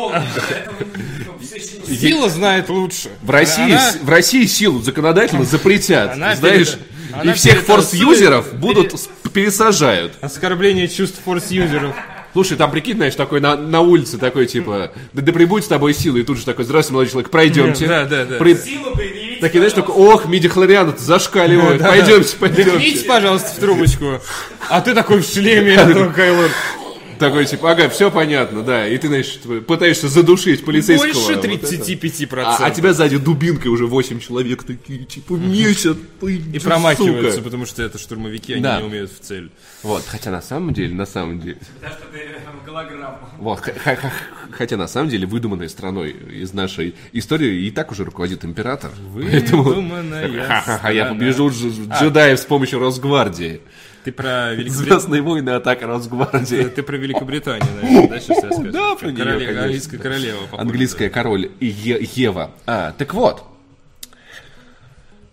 Сила 1.96 2.30
знает 2.30 2.70
лучше. 2.70 3.10
В 3.22 3.30
России, 3.30 3.72
Она- 3.72 3.94
в 4.02 4.10
России 4.10 4.46
силу 4.46 4.82
законодательно 4.82 5.44
запретят. 5.44 6.14
Она 6.14 6.36
знаешь, 6.36 6.76
она 7.14 7.34
и 7.34 7.36
всех 7.36 7.62
форс-юзеров 7.62 8.54
будут 8.56 8.94
пересажают. 9.32 10.14
Оскорбление 10.22 10.88
чувств 10.88 11.20
форс-юзеров. 11.24 11.96
Слушай, 12.34 12.58
там 12.58 12.70
прикинь, 12.70 12.98
знаешь, 12.98 13.16
такой 13.16 13.40
на, 13.40 13.56
на 13.56 13.80
улице 13.80 14.18
такой, 14.18 14.46
типа, 14.46 14.92
да, 15.14 15.22
да 15.22 15.32
прибудь 15.32 15.64
с 15.64 15.68
тобой 15.68 15.94
сила, 15.94 16.18
и 16.18 16.24
тут 16.24 16.38
же 16.38 16.44
такой, 16.46 16.66
здравствуйте, 16.66 16.94
молодой 16.94 17.12
человек, 17.12 17.32
пройдемте. 17.32 17.88
Да, 17.88 18.04
да, 18.06 18.26
да. 18.26 18.36
При- 18.38 18.56
Силу 18.56 18.94
предъявите, 18.94 19.25
Такие, 19.42 19.60
знаешь, 19.60 19.74
пожалуйста. 19.74 19.92
ох, 19.92 20.26
миди-хлорианы 20.26 20.94
зашкаливают, 20.98 21.80
Да, 21.80 21.86
да. 21.86 21.90
пойдемте, 21.92 22.36
пойдемте. 22.38 22.72
Дыхните, 22.72 23.06
пожалуйста, 23.06 23.50
в 23.56 23.60
трубочку. 23.60 24.22
А 24.70 24.82
ты 24.82 24.94
такой 24.94 25.20
в 25.22 25.26
шлеме, 25.26 25.74
этого 25.76 26.12
Кайло. 26.12 26.46
Такой, 27.20 27.46
типа, 27.46 27.72
ага, 27.72 27.90
все 27.90 28.12
понятно, 28.12 28.62
да, 28.64 28.88
и 28.88 28.98
ты, 28.98 29.08
знаешь, 29.08 29.40
типа, 29.42 29.62
пытаешься 29.62 30.08
задушить 30.08 30.66
полицейского. 30.66 31.12
Больше 31.14 31.36
вот 31.36 31.46
это. 31.46 31.68
35%. 31.68 32.44
А, 32.44 32.58
а 32.66 32.72
тебя 32.72 32.94
сзади 32.94 33.18
дубинкой 33.18 33.72
уже 33.72 33.86
8 33.86 34.20
человек 34.20 34.64
такие, 34.64 35.06
типа, 35.06 35.34
месяц, 35.34 35.98
И 36.22 36.60
промахиваются, 36.60 37.42
потому 37.42 37.66
что 37.66 37.84
это 37.84 37.98
штурмовики, 37.98 38.54
они 38.54 38.64
Да. 38.64 38.80
не 38.80 38.88
умеют 38.88 39.12
в 39.12 39.20
цель. 39.20 39.52
Вот, 39.84 40.04
хотя 40.08 40.32
на 40.32 40.42
самом 40.42 40.74
деле, 40.74 40.94
на 40.94 41.06
самом 41.06 41.40
деле, 41.40 41.58
Да, 41.82 41.90
что 41.90 42.06
ты 42.12 42.20
э. 42.20 42.46
Вот, 43.38 43.62
хотя 44.52 44.78
на 44.78 44.88
самом 44.88 45.10
деле 45.10 45.28
выдуманной 45.28 45.70
страной 45.70 46.12
из 46.12 46.54
нашей 46.54 46.96
истории 47.14 47.66
и 47.66 47.72
так 47.72 47.92
уже 47.92 48.04
руководит 48.04 48.44
император. 48.46 48.92
Выдуманная 49.00 50.46
Ха-ха-ха, 50.48 50.90
я 50.90 51.06
побежу 51.06 51.50
дж- 51.50 52.00
джедаев 52.00 52.40
с 52.40 52.46
помощью 52.46 52.80
Росгвардии. 52.80 53.62
Ты 54.06 54.12
про 54.12 54.54
Великобританию. 54.54 54.72
Звездные 55.00 55.22
войны, 55.22 55.50
атака 55.50 55.88
Росгвардии. 55.88 56.64
Ты 56.66 56.84
про 56.84 56.96
Великобританию, 56.96 57.68
наверное, 57.82 58.08
да, 58.08 58.20
сейчас 58.20 58.44
расскажешь? 58.44 58.72
Да, 58.74 58.96
про 58.96 59.08
неё, 59.12 59.18
Короле- 59.18 59.46
конечно. 59.48 59.64
Английская 59.64 59.98
королева. 59.98 60.40
Английская 60.54 61.10
король 61.10 61.52
и 61.60 61.66
Е- 61.66 62.10
Ева. 62.14 62.52
А, 62.68 62.94
так 62.98 63.14
вот. 63.16 63.44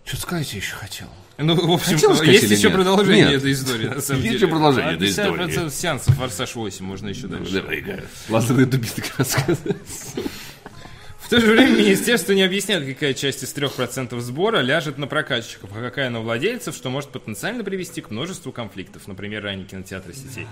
Что 0.05 0.17
сказать 0.17 0.51
я 0.53 0.57
еще 0.59 0.75
хотел? 0.75 1.07
Ну, 1.37 1.55
в 1.55 1.71
общем, 1.71 1.93
Хотел 1.93 2.15
сказать 2.15 2.33
есть 2.41 2.51
еще 2.51 2.67
нет? 2.67 2.73
продолжение 2.73 3.25
Нет. 3.25 3.33
этой 3.35 3.53
истории, 3.53 3.87
на 3.87 4.01
самом 4.01 4.21
Есть 4.21 4.33
деле. 4.33 4.35
еще 4.35 4.47
продолжение 4.47 4.91
А 4.91 4.93
этой 4.95 5.09
истории. 5.09 5.33
50% 5.47 5.69
сеансов 5.73 6.15
«Форсаж 6.17 6.55
8» 6.55 6.83
можно 6.83 7.07
еще 7.09 7.27
дальше. 7.27 7.63
Лазерный 8.29 8.65
дубинка 8.65 9.03
рассказывает. 9.17 9.77
В 9.87 10.52
то 11.33 11.39
же 11.39 11.51
время 11.51 11.75
министерство 11.75 12.33
не 12.33 12.43
объясняет, 12.43 12.85
какая 12.85 13.15
часть 13.15 13.41
из 13.41 13.55
3% 13.55 14.19
сбора 14.19 14.59
ляжет 14.59 14.99
на 14.99 15.07
прокатчиков, 15.07 15.71
а 15.75 15.81
какая 15.81 16.11
на 16.11 16.21
владельцев, 16.21 16.75
что 16.75 16.91
может 16.91 17.09
потенциально 17.09 17.63
привести 17.63 18.01
к 18.01 18.11
множеству 18.11 18.51
конфликтов. 18.51 19.07
Например, 19.07 19.41
ранее 19.41 19.65
кинотеатры 19.65 20.13
сетей 20.13 20.45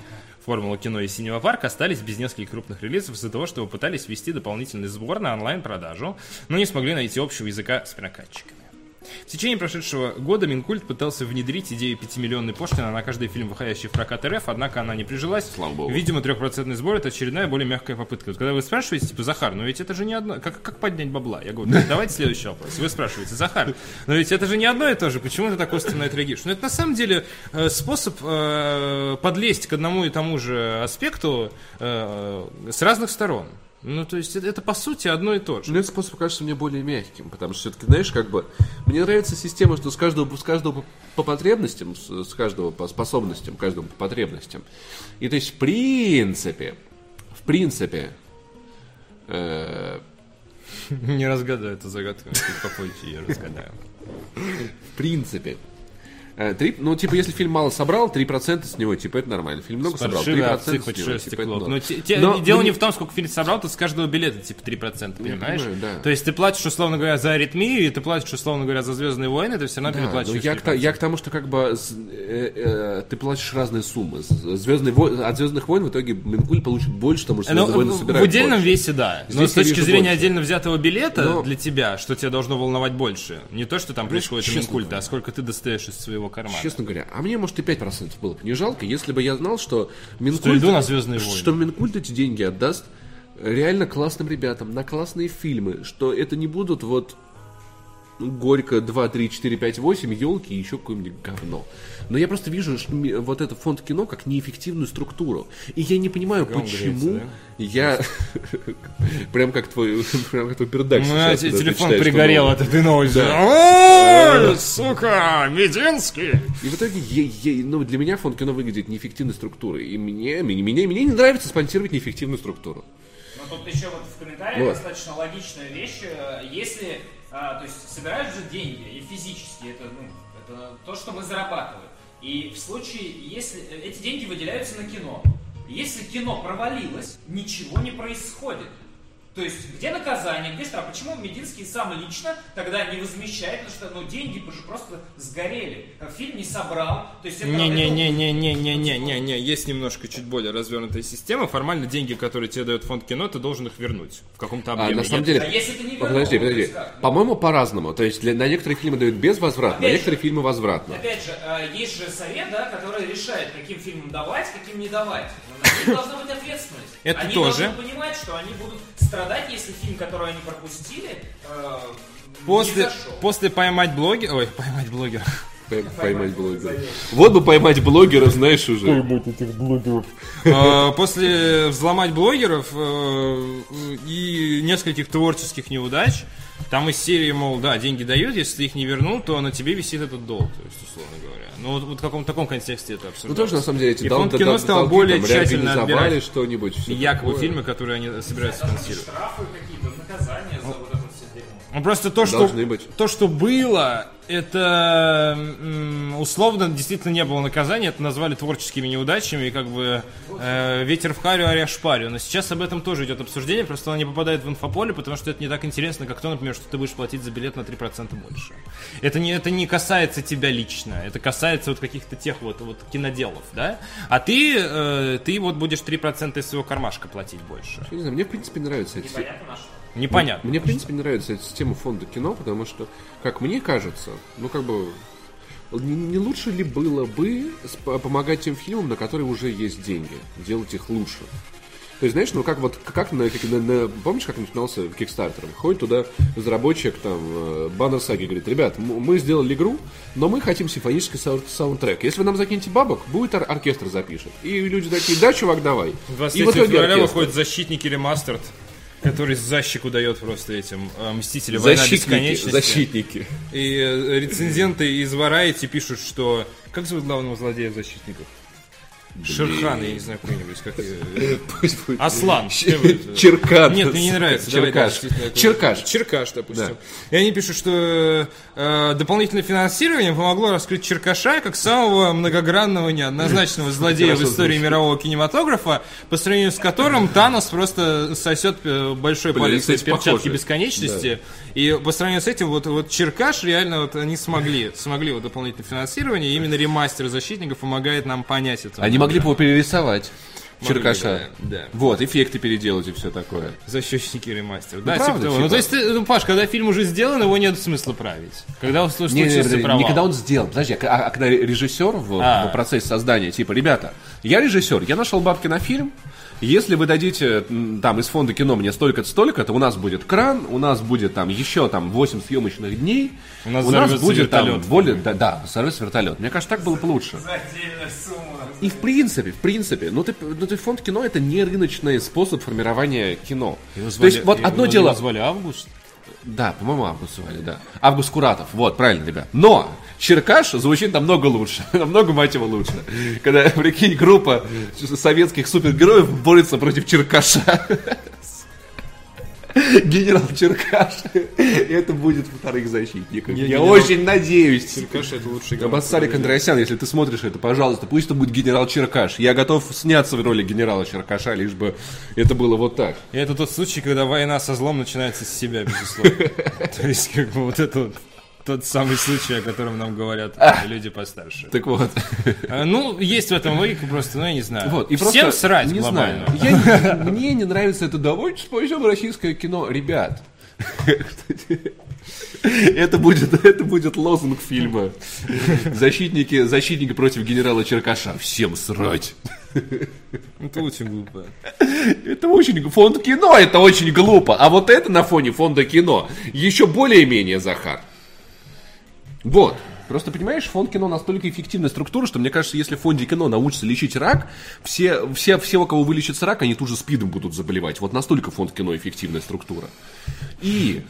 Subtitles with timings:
[0.43, 4.31] Формула кино и Синема парк остались без нескольких крупных релизов из-за того, что попытались ввести
[4.31, 6.17] дополнительный сбор на онлайн-продажу,
[6.49, 8.60] но не смогли найти общего языка с прокатчиками.
[9.01, 13.91] В течение прошедшего года Минкульт пытался внедрить идею 5-миллионной пошлины на каждый фильм, выходящий в
[13.91, 15.49] прокат РФ, однако она не прижилась.
[15.55, 15.91] Слава богу.
[15.91, 18.29] Видимо, трехпроцентный сбор это очередная более мягкая попытка.
[18.29, 20.39] Вот когда вы спрашиваете, типа, Захар, ну ведь это же не одно...
[20.39, 21.41] Как, как поднять бабла?
[21.43, 22.77] Я говорю, «Ну, давайте следующий вопрос.
[22.77, 23.73] Вы спрашиваете, Захар,
[24.05, 25.19] но ведь это же не одно и то же.
[25.19, 26.45] Почему ты так остро на это реагируешь?
[26.45, 31.51] Ну, это на самом деле э, способ э, подлезть к одному и тому же аспекту
[31.79, 33.47] э, с разных сторон.
[33.83, 35.71] Ну, то есть, это, это, по сути одно и то же.
[35.71, 38.45] Ну, этот способ кажется мне более мягким, потому что все-таки, знаешь, как бы
[38.85, 40.85] мне нравится система, что с каждого, с каждого по,
[41.15, 44.61] по потребностям, с, с каждого по способностям, каждому по потребностям.
[45.19, 46.75] И то есть, в принципе,
[47.33, 48.11] в принципе,
[49.27, 49.99] э,
[50.89, 53.71] Не разгадаю эту загадку, чуть попозже ее разгадаю.
[54.35, 55.57] в принципе,
[56.49, 59.61] э, три, ну, типа, если фильм мало собрал, 3% с него, типа, это нормально.
[59.61, 61.67] Фильм много собрал, 3% Паршивые с него, типа, это.
[61.69, 64.07] Но, те- те- Но дело мне- не в том, сколько фильм собрал, тут с каждого
[64.07, 65.61] билета типа 3%, понимаешь?
[65.61, 65.99] понимаю, да.
[66.01, 69.29] То есть ты платишь, условно говоря, за аритмию, и ты платишь, условно говоря, за Звездные
[69.29, 70.43] войны, ты все равно Да, но переплачиваешь.
[70.43, 70.77] я, к, та- 3%.
[70.81, 74.21] я к тому, что как бы с- э, э, ты платишь разные суммы.
[74.21, 74.93] Звездный
[75.25, 77.99] от Звездных войн в итоге Минкуль получит больше, потому что Ну, Звездные войны в- в
[77.99, 78.65] собирают отдельном больше.
[78.65, 79.23] весе, да.
[79.29, 80.13] Но Здесь с я точки зрения больше.
[80.13, 83.41] отдельно взятого билета Но- для тебя, что тебя должно волновать больше.
[83.51, 84.99] Не то, что там происходит честно Минкульт, говоря.
[84.99, 86.57] а сколько ты достаешь из своего кармана.
[86.61, 89.57] Честно говоря, а мне, может, и 5% было бы не жалко, если бы я знал,
[89.57, 91.35] что Что Минкульт, иду на Звездные войны.
[91.37, 92.85] что Минкульт эти деньги отдаст
[93.41, 97.15] реально классным ребятам на классные фильмы, что это не будут вот
[98.21, 101.65] Горько 2, 3, 4, 5, 8, елки и еще какое-нибудь говно.
[102.09, 105.47] Но я просто вижу что вот этот фонд кино как неэффективную структуру.
[105.75, 107.23] И я не понимаю, он почему греется,
[107.57, 108.01] я...
[109.33, 113.19] Прям как твой, прям как твой пердак Ну, ты телефон пригорел этой новости.
[113.19, 116.31] Ой, сука, Мединский!
[116.63, 119.87] И в итоге ну, для меня фонд кино выглядит неэффективной структурой.
[119.87, 122.83] И мне, мне, мне, мне не нравится спонсировать неэффективную структуру.
[123.37, 124.73] Но тут еще вот в комментариях Вот.
[124.73, 126.01] достаточно логичная вещь.
[126.03, 126.99] Э, Если,
[127.31, 130.07] а, то есть собирают же деньги, и физически это, ну,
[130.43, 131.89] это то, что мы зарабатываем.
[132.21, 135.23] И в случае, если э, эти деньги выделяются на кино,
[135.67, 138.67] если кино провалилось, ничего не происходит.
[139.33, 140.87] То есть, где наказание, где штраф?
[140.91, 145.85] Почему Мединский сам лично тогда не возмещает, потому что ну, деньги бы же просто сгорели.
[146.17, 147.07] Фильм не собрал.
[147.21, 149.39] То есть, это, это- Не-не-не-не-не-не-не-не.
[149.39, 151.47] Есть немножко чуть более развернутая система.
[151.47, 154.95] Формально деньги, которые тебе дает фонд кино, ты должен их вернуть в каком-то А объеме.
[154.95, 155.39] на самом деле...
[155.39, 156.67] А если ты не вернул, Подожди, подожди.
[156.67, 156.99] как?
[157.01, 157.93] По-моему, по-разному.
[157.93, 160.21] То есть для, на некоторые фильмы дают безвозвратно, на Опять некоторые же.
[160.23, 160.95] фильмы возвратно.
[160.95, 165.31] Опять же, э, есть же совет, да, который решает, каким фильмам давать, каким не давать.
[165.85, 166.93] Должна быть ответственность.
[167.03, 167.63] Это они тоже.
[167.65, 171.09] должны понимать, что они будут страдать, если фильм, который они пропустили,
[171.49, 171.79] э,
[172.39, 173.11] не После, зашел.
[173.21, 174.33] после поймать блогера...
[174.33, 175.25] Ой, поймать блогера.
[175.69, 176.75] Пой- Поймать блогера.
[177.13, 178.87] Вот бы поймать блогера, знаешь, уже.
[180.43, 183.61] Э, После взломать блогеров э,
[184.07, 186.23] и нескольких творческих неудач,
[186.71, 189.73] там из серии, мол, да, деньги дают, если ты их не вернул, то на тебе
[189.75, 191.41] висит этот долг, то есть, условно говоря.
[191.59, 193.37] Ну, вот, вот в каком таком контексте это Ну обсуждалось.
[193.37, 196.23] тоже на самом деле эти И дол- кино дол- стал долги более там тщательно отбирать
[196.23, 196.87] что-нибудь.
[196.87, 197.47] якобы такое.
[197.47, 199.01] фильмы, которые они собираются финансировать.
[199.07, 201.47] штрафы какие-то, наказания за вот это все дерьмо.
[201.75, 202.89] Ну, просто то, что, Должны быть.
[202.97, 205.37] то, что было, это
[206.17, 210.03] условно действительно не было наказания, это назвали творческими неудачами, и как бы
[210.39, 212.09] э, ветер в харю, аря шпарю.
[212.09, 215.31] Но сейчас об этом тоже идет обсуждение, просто оно не попадает в инфополе, потому что
[215.31, 218.15] это не так интересно, как то, например, что ты будешь платить за билет на 3%
[218.15, 218.53] больше.
[219.01, 223.43] Это не, это не касается тебя лично, это касается вот каких-то тех вот, вот киноделов,
[223.53, 223.79] да?
[224.09, 227.85] А ты, э, ты вот будешь 3% из своего кармашка платить больше.
[227.91, 229.80] Я не знаю, мне в принципе нравится эти Непонятно на что.
[229.95, 230.49] Непонятно.
[230.49, 232.87] Мне, в принципе, нравится эта система фонда кино, потому что,
[233.23, 234.89] как мне кажется, ну, как бы,
[235.71, 237.51] не, не лучше ли было бы
[238.01, 241.19] помогать тем фильмам, на которые уже есть деньги, делать их лучше?
[241.99, 245.53] То есть, знаешь, ну как вот, как на, как на- на- помнишь, как начинался Kickstarter?
[245.55, 246.05] Ходит туда
[246.35, 249.77] разработчик, там, э, Баннер Саги, говорит, ребят, мы сделали игру,
[250.15, 252.03] но мы хотим симфонический сау- саундтрек.
[252.03, 254.31] Если вы нам закинете бабок, будет ор- оркестр запишет.
[254.41, 255.89] И люди такие, да, чувак, давай.
[255.91, 257.01] И 23 в итоге февраля оркестр.
[257.19, 258.41] выходит «Защитники ремастерд»,
[259.01, 261.57] который защику дает просто этим э, «Мстители.
[261.57, 262.49] Война бесконечности».
[262.49, 263.25] защитники.
[263.51, 266.47] И э, рецензенты из Variety пишут, что...
[266.71, 268.27] Как зовут главного злодея «Защитников»?
[269.23, 270.57] Шерхан, я не знаю, какой-нибудь.
[270.63, 270.73] Как...
[271.61, 272.01] Пусть будет.
[272.01, 272.49] Аслан.
[272.49, 273.73] Черкан.
[273.73, 274.51] Нет, мне не нравится.
[274.51, 274.93] Давай, Черкаш.
[274.99, 275.83] такой- Черкаш.
[275.83, 276.67] Черкаш, допустим.
[277.11, 277.17] Да.
[277.17, 284.15] И они пишут, что э, дополнительное финансирование помогло раскрыть Черкаша как самого многогранного, неоднозначного злодея
[284.15, 290.29] в истории мирового кинематографа, по сравнению с которым Танос просто сосет э, большой палец перчатки
[290.29, 291.19] бесконечности.
[291.53, 295.67] И по сравнению с этим, вот, вот Черкаш реально вот они смогли, смогли вот дополнительное
[295.67, 298.81] финансирование, и именно ремастер защитников помогает нам понять это.
[298.81, 300.11] Они могли бы его перерисовать.
[300.65, 301.29] Черкаша.
[301.39, 301.63] да, да.
[301.73, 303.51] Вот, эффекты переделать и все такое.
[303.65, 304.81] Защитники ремастер.
[304.81, 305.31] Да, правда, типа того.
[305.33, 305.41] типа.
[305.41, 308.43] Ну, то есть, ты, ну, Паш, когда фильм уже сделан, его нет смысла править.
[308.59, 309.79] Когда Не, случился не, провал.
[309.79, 310.47] не когда он сделал.
[310.47, 312.47] Подожди, а, а когда режиссер в, А.
[312.47, 315.91] в процессе создания, типа, ребята, я режиссер, я нашел бабки на фильм.
[316.41, 317.41] Если вы дадите
[317.81, 321.29] там из фонда кино мне столько-то, столько-то, у нас будет кран, у нас будет там
[321.29, 323.11] еще там 8 съемочных дней,
[323.45, 324.67] У нас взорвется будет там вертолет.
[324.67, 326.19] более, да, да, взорвется вертолет.
[326.19, 327.17] Мне кажется, так было бы лучше.
[328.59, 332.41] И в принципе, в принципе, ну ты, ну ты фонд кино это не рыночный способ
[332.41, 333.57] формирования кино.
[333.99, 335.67] То есть вот одно дело, звали Август.
[336.23, 337.57] Да, по-моему, Август звали, да.
[337.81, 339.27] Август Куратов, вот, правильно, ребят.
[339.33, 342.73] Но Черкаш звучит намного лучше, намного, мать его, лучше.
[343.23, 344.45] Когда, прикинь, группа
[344.77, 347.67] советских супергероев борется против Черкаша.
[349.55, 350.93] Генерал Черкаш.
[351.37, 353.35] Это будет вторых защитников.
[353.35, 354.73] Я, генерал- очень надеюсь.
[354.75, 359.19] Черкаш это лучший Абассарик Андреасян, если ты смотришь это, пожалуйста, пусть это будет генерал Черкаш.
[359.19, 361.75] Я готов сняться в роли генерала Черкаша, лишь бы
[362.15, 362.97] это было вот так.
[363.11, 366.11] И это тот случай, когда война со злом начинается с себя, безусловно.
[366.81, 367.95] То есть, как бы вот это вот
[368.45, 370.35] тот самый случай, о котором нам говорят
[370.67, 371.47] люди постарше.
[371.51, 371.89] Так вот.
[372.49, 374.69] А, Ну, есть в этом логика просто, ну, я не знаю.
[374.69, 376.25] Вот, и Всем просто, срать не глобально.
[376.37, 376.59] знаю.
[376.83, 377.97] Я- мне не нравится это.
[377.97, 379.67] Давайте спасем российское кино.
[379.69, 380.21] Ребят,
[382.75, 384.89] это будет, это будет лозунг фильма.
[385.73, 388.17] Защитники, защитники против генерала Черкаша.
[388.17, 389.13] Всем срать.
[390.39, 391.25] Это очень глупо.
[392.05, 392.69] Это очень...
[392.69, 394.35] Фонд кино это очень глупо.
[394.35, 397.81] А вот это на фоне фонда кино еще более-менее Захар.
[399.23, 399.55] Вот.
[399.87, 403.65] Просто понимаешь, фонд кино настолько эффективная структура, что мне кажется, если в фонде кино научится
[403.65, 404.29] лечить рак,
[404.63, 407.81] все, все, все, у кого вылечится рак, они тут же спидом будут заболевать.
[407.81, 409.67] Вот настолько фонд кино эффективная структура.
[410.41, 410.81] И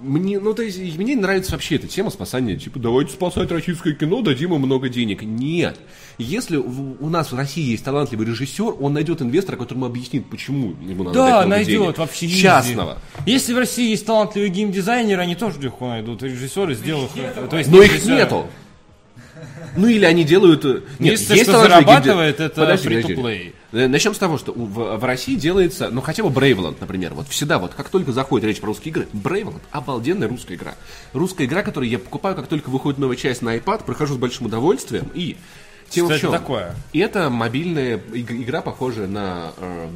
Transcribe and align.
мне, 0.00 0.38
ну, 0.38 0.54
то 0.54 0.62
есть, 0.62 0.78
мне 0.98 1.16
нравится 1.16 1.52
вообще 1.52 1.76
эта 1.76 1.86
тема 1.88 2.10
спасания. 2.10 2.56
Типа, 2.56 2.78
давайте 2.78 3.12
спасать 3.12 3.50
российское 3.50 3.94
кино, 3.94 4.22
дадим 4.22 4.54
им 4.54 4.60
много 4.60 4.88
денег. 4.88 5.22
Нет. 5.22 5.78
Если 6.18 6.56
в- 6.56 7.02
у 7.02 7.08
нас 7.08 7.32
в 7.32 7.36
России 7.36 7.62
есть 7.62 7.84
талантливый 7.84 8.26
режиссер, 8.26 8.74
он 8.80 8.92
найдет 8.92 9.22
инвестора, 9.22 9.56
которому 9.56 9.86
объяснит, 9.86 10.26
почему 10.30 10.74
ему 10.82 11.04
надо 11.04 11.14
дать 11.18 11.28
Да, 11.30 11.36
много 11.38 11.46
найдет 11.48 11.80
денег. 11.82 11.98
вообще. 11.98 12.28
Частного. 12.28 12.98
Если 13.26 13.52
в 13.54 13.58
России 13.58 13.90
есть 13.90 14.06
талантливые 14.06 14.50
геймдизайнеры, 14.50 15.20
они 15.22 15.34
тоже 15.34 15.60
легко 15.60 15.88
найдут 15.88 16.22
режиссеры, 16.22 16.74
сделав... 16.74 17.10
То 17.50 17.56
есть 17.58 17.70
Но 17.70 17.82
их 17.82 18.04
нету. 18.04 18.46
Ну 19.76 19.86
или 19.88 20.04
они 20.04 20.24
делают... 20.24 20.64
э, 20.64 20.82
Нет, 20.98 21.12
Единственное, 21.14 21.42
что 21.42 21.52
талантливые 21.52 21.84
зарабатывает, 21.84 22.36
геймде- 22.38 22.46
это 22.46 22.60
Подожди, 22.60 22.88
free-to-play. 22.88 23.14
подожди. 23.16 23.52
Э, 23.72 23.88
Начнем 23.88 24.14
с 24.14 24.18
того, 24.18 24.38
что 24.38 24.52
в, 24.52 24.96
в 24.98 25.04
России 25.04 25.34
делается, 25.34 25.88
ну 25.90 26.00
хотя 26.00 26.22
бы 26.22 26.30
Бравеланд, 26.30 26.80
например, 26.80 27.14
вот 27.14 27.28
всегда, 27.28 27.58
вот 27.58 27.74
как 27.74 27.88
только 27.88 28.12
заходит 28.12 28.46
речь 28.46 28.60
про 28.60 28.68
русские 28.68 28.90
игры, 28.92 29.08
Бравеланд 29.12 29.62
обалденная 29.72 30.28
русская 30.28 30.54
игра. 30.54 30.74
Русская 31.12 31.44
игра, 31.46 31.62
которую 31.62 31.90
я 31.90 31.98
покупаю, 31.98 32.36
как 32.36 32.46
только 32.46 32.68
выходит 32.70 32.98
новая 32.98 33.16
часть 33.16 33.42
на 33.42 33.56
iPad, 33.56 33.84
прохожу 33.84 34.14
с 34.14 34.18
большим 34.18 34.46
удовольствием 34.46 35.10
и... 35.14 35.36
Тема 35.90 36.06
в 36.08 36.10
Кстати, 36.12 36.22
чем? 36.22 36.32
такое. 36.32 36.74
И 36.94 36.98
это 36.98 37.28
мобильная 37.28 38.00
иг- 38.14 38.32
игра, 38.32 38.62
похожая 38.62 39.06
на, 39.06 39.52
э, 39.58 39.88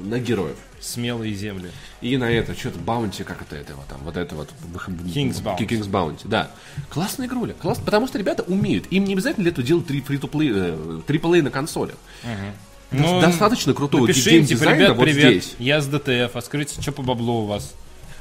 на 0.00 0.18
героев. 0.18 0.56
Смелые 0.82 1.32
земли. 1.32 1.70
И 2.00 2.16
на 2.16 2.24
это, 2.24 2.54
что-то 2.54 2.78
Баунти, 2.80 3.22
как 3.22 3.40
это, 3.40 3.54
это 3.54 3.74
вот 3.76 3.86
там, 3.86 4.00
вот 4.02 4.16
это 4.16 4.34
вот. 4.34 4.50
King's 4.88 5.40
Bounty. 5.40 5.60
King's 5.60 5.88
Bounty, 5.88 6.22
да. 6.24 6.50
Классная 6.90 7.28
игруля, 7.28 7.54
класс, 7.54 7.78
потому 7.78 8.08
что 8.08 8.18
ребята 8.18 8.42
умеют. 8.42 8.86
Им 8.90 9.04
не 9.04 9.12
обязательно 9.12 9.44
для 9.44 9.52
этого 9.52 9.64
делать 9.64 9.86
три 9.86 10.00
free-to-play, 10.00 10.50
э, 10.52 11.42
на 11.42 11.50
консолях. 11.50 11.96
Ну, 12.90 13.20
Достаточно 13.20 13.72
крутого 13.72 14.06
Напиши, 14.06 14.44
типа, 14.44 14.64
ребят, 14.64 14.96
вот 14.96 15.04
привет, 15.04 15.44
здесь. 15.44 15.54
я 15.58 15.80
с 15.80 15.86
DTF, 15.86 16.36
а 16.36 16.42
скажите, 16.42 16.82
что 16.82 16.92
по 16.92 17.02
баблу 17.02 17.44
у 17.44 17.46
вас? 17.46 17.72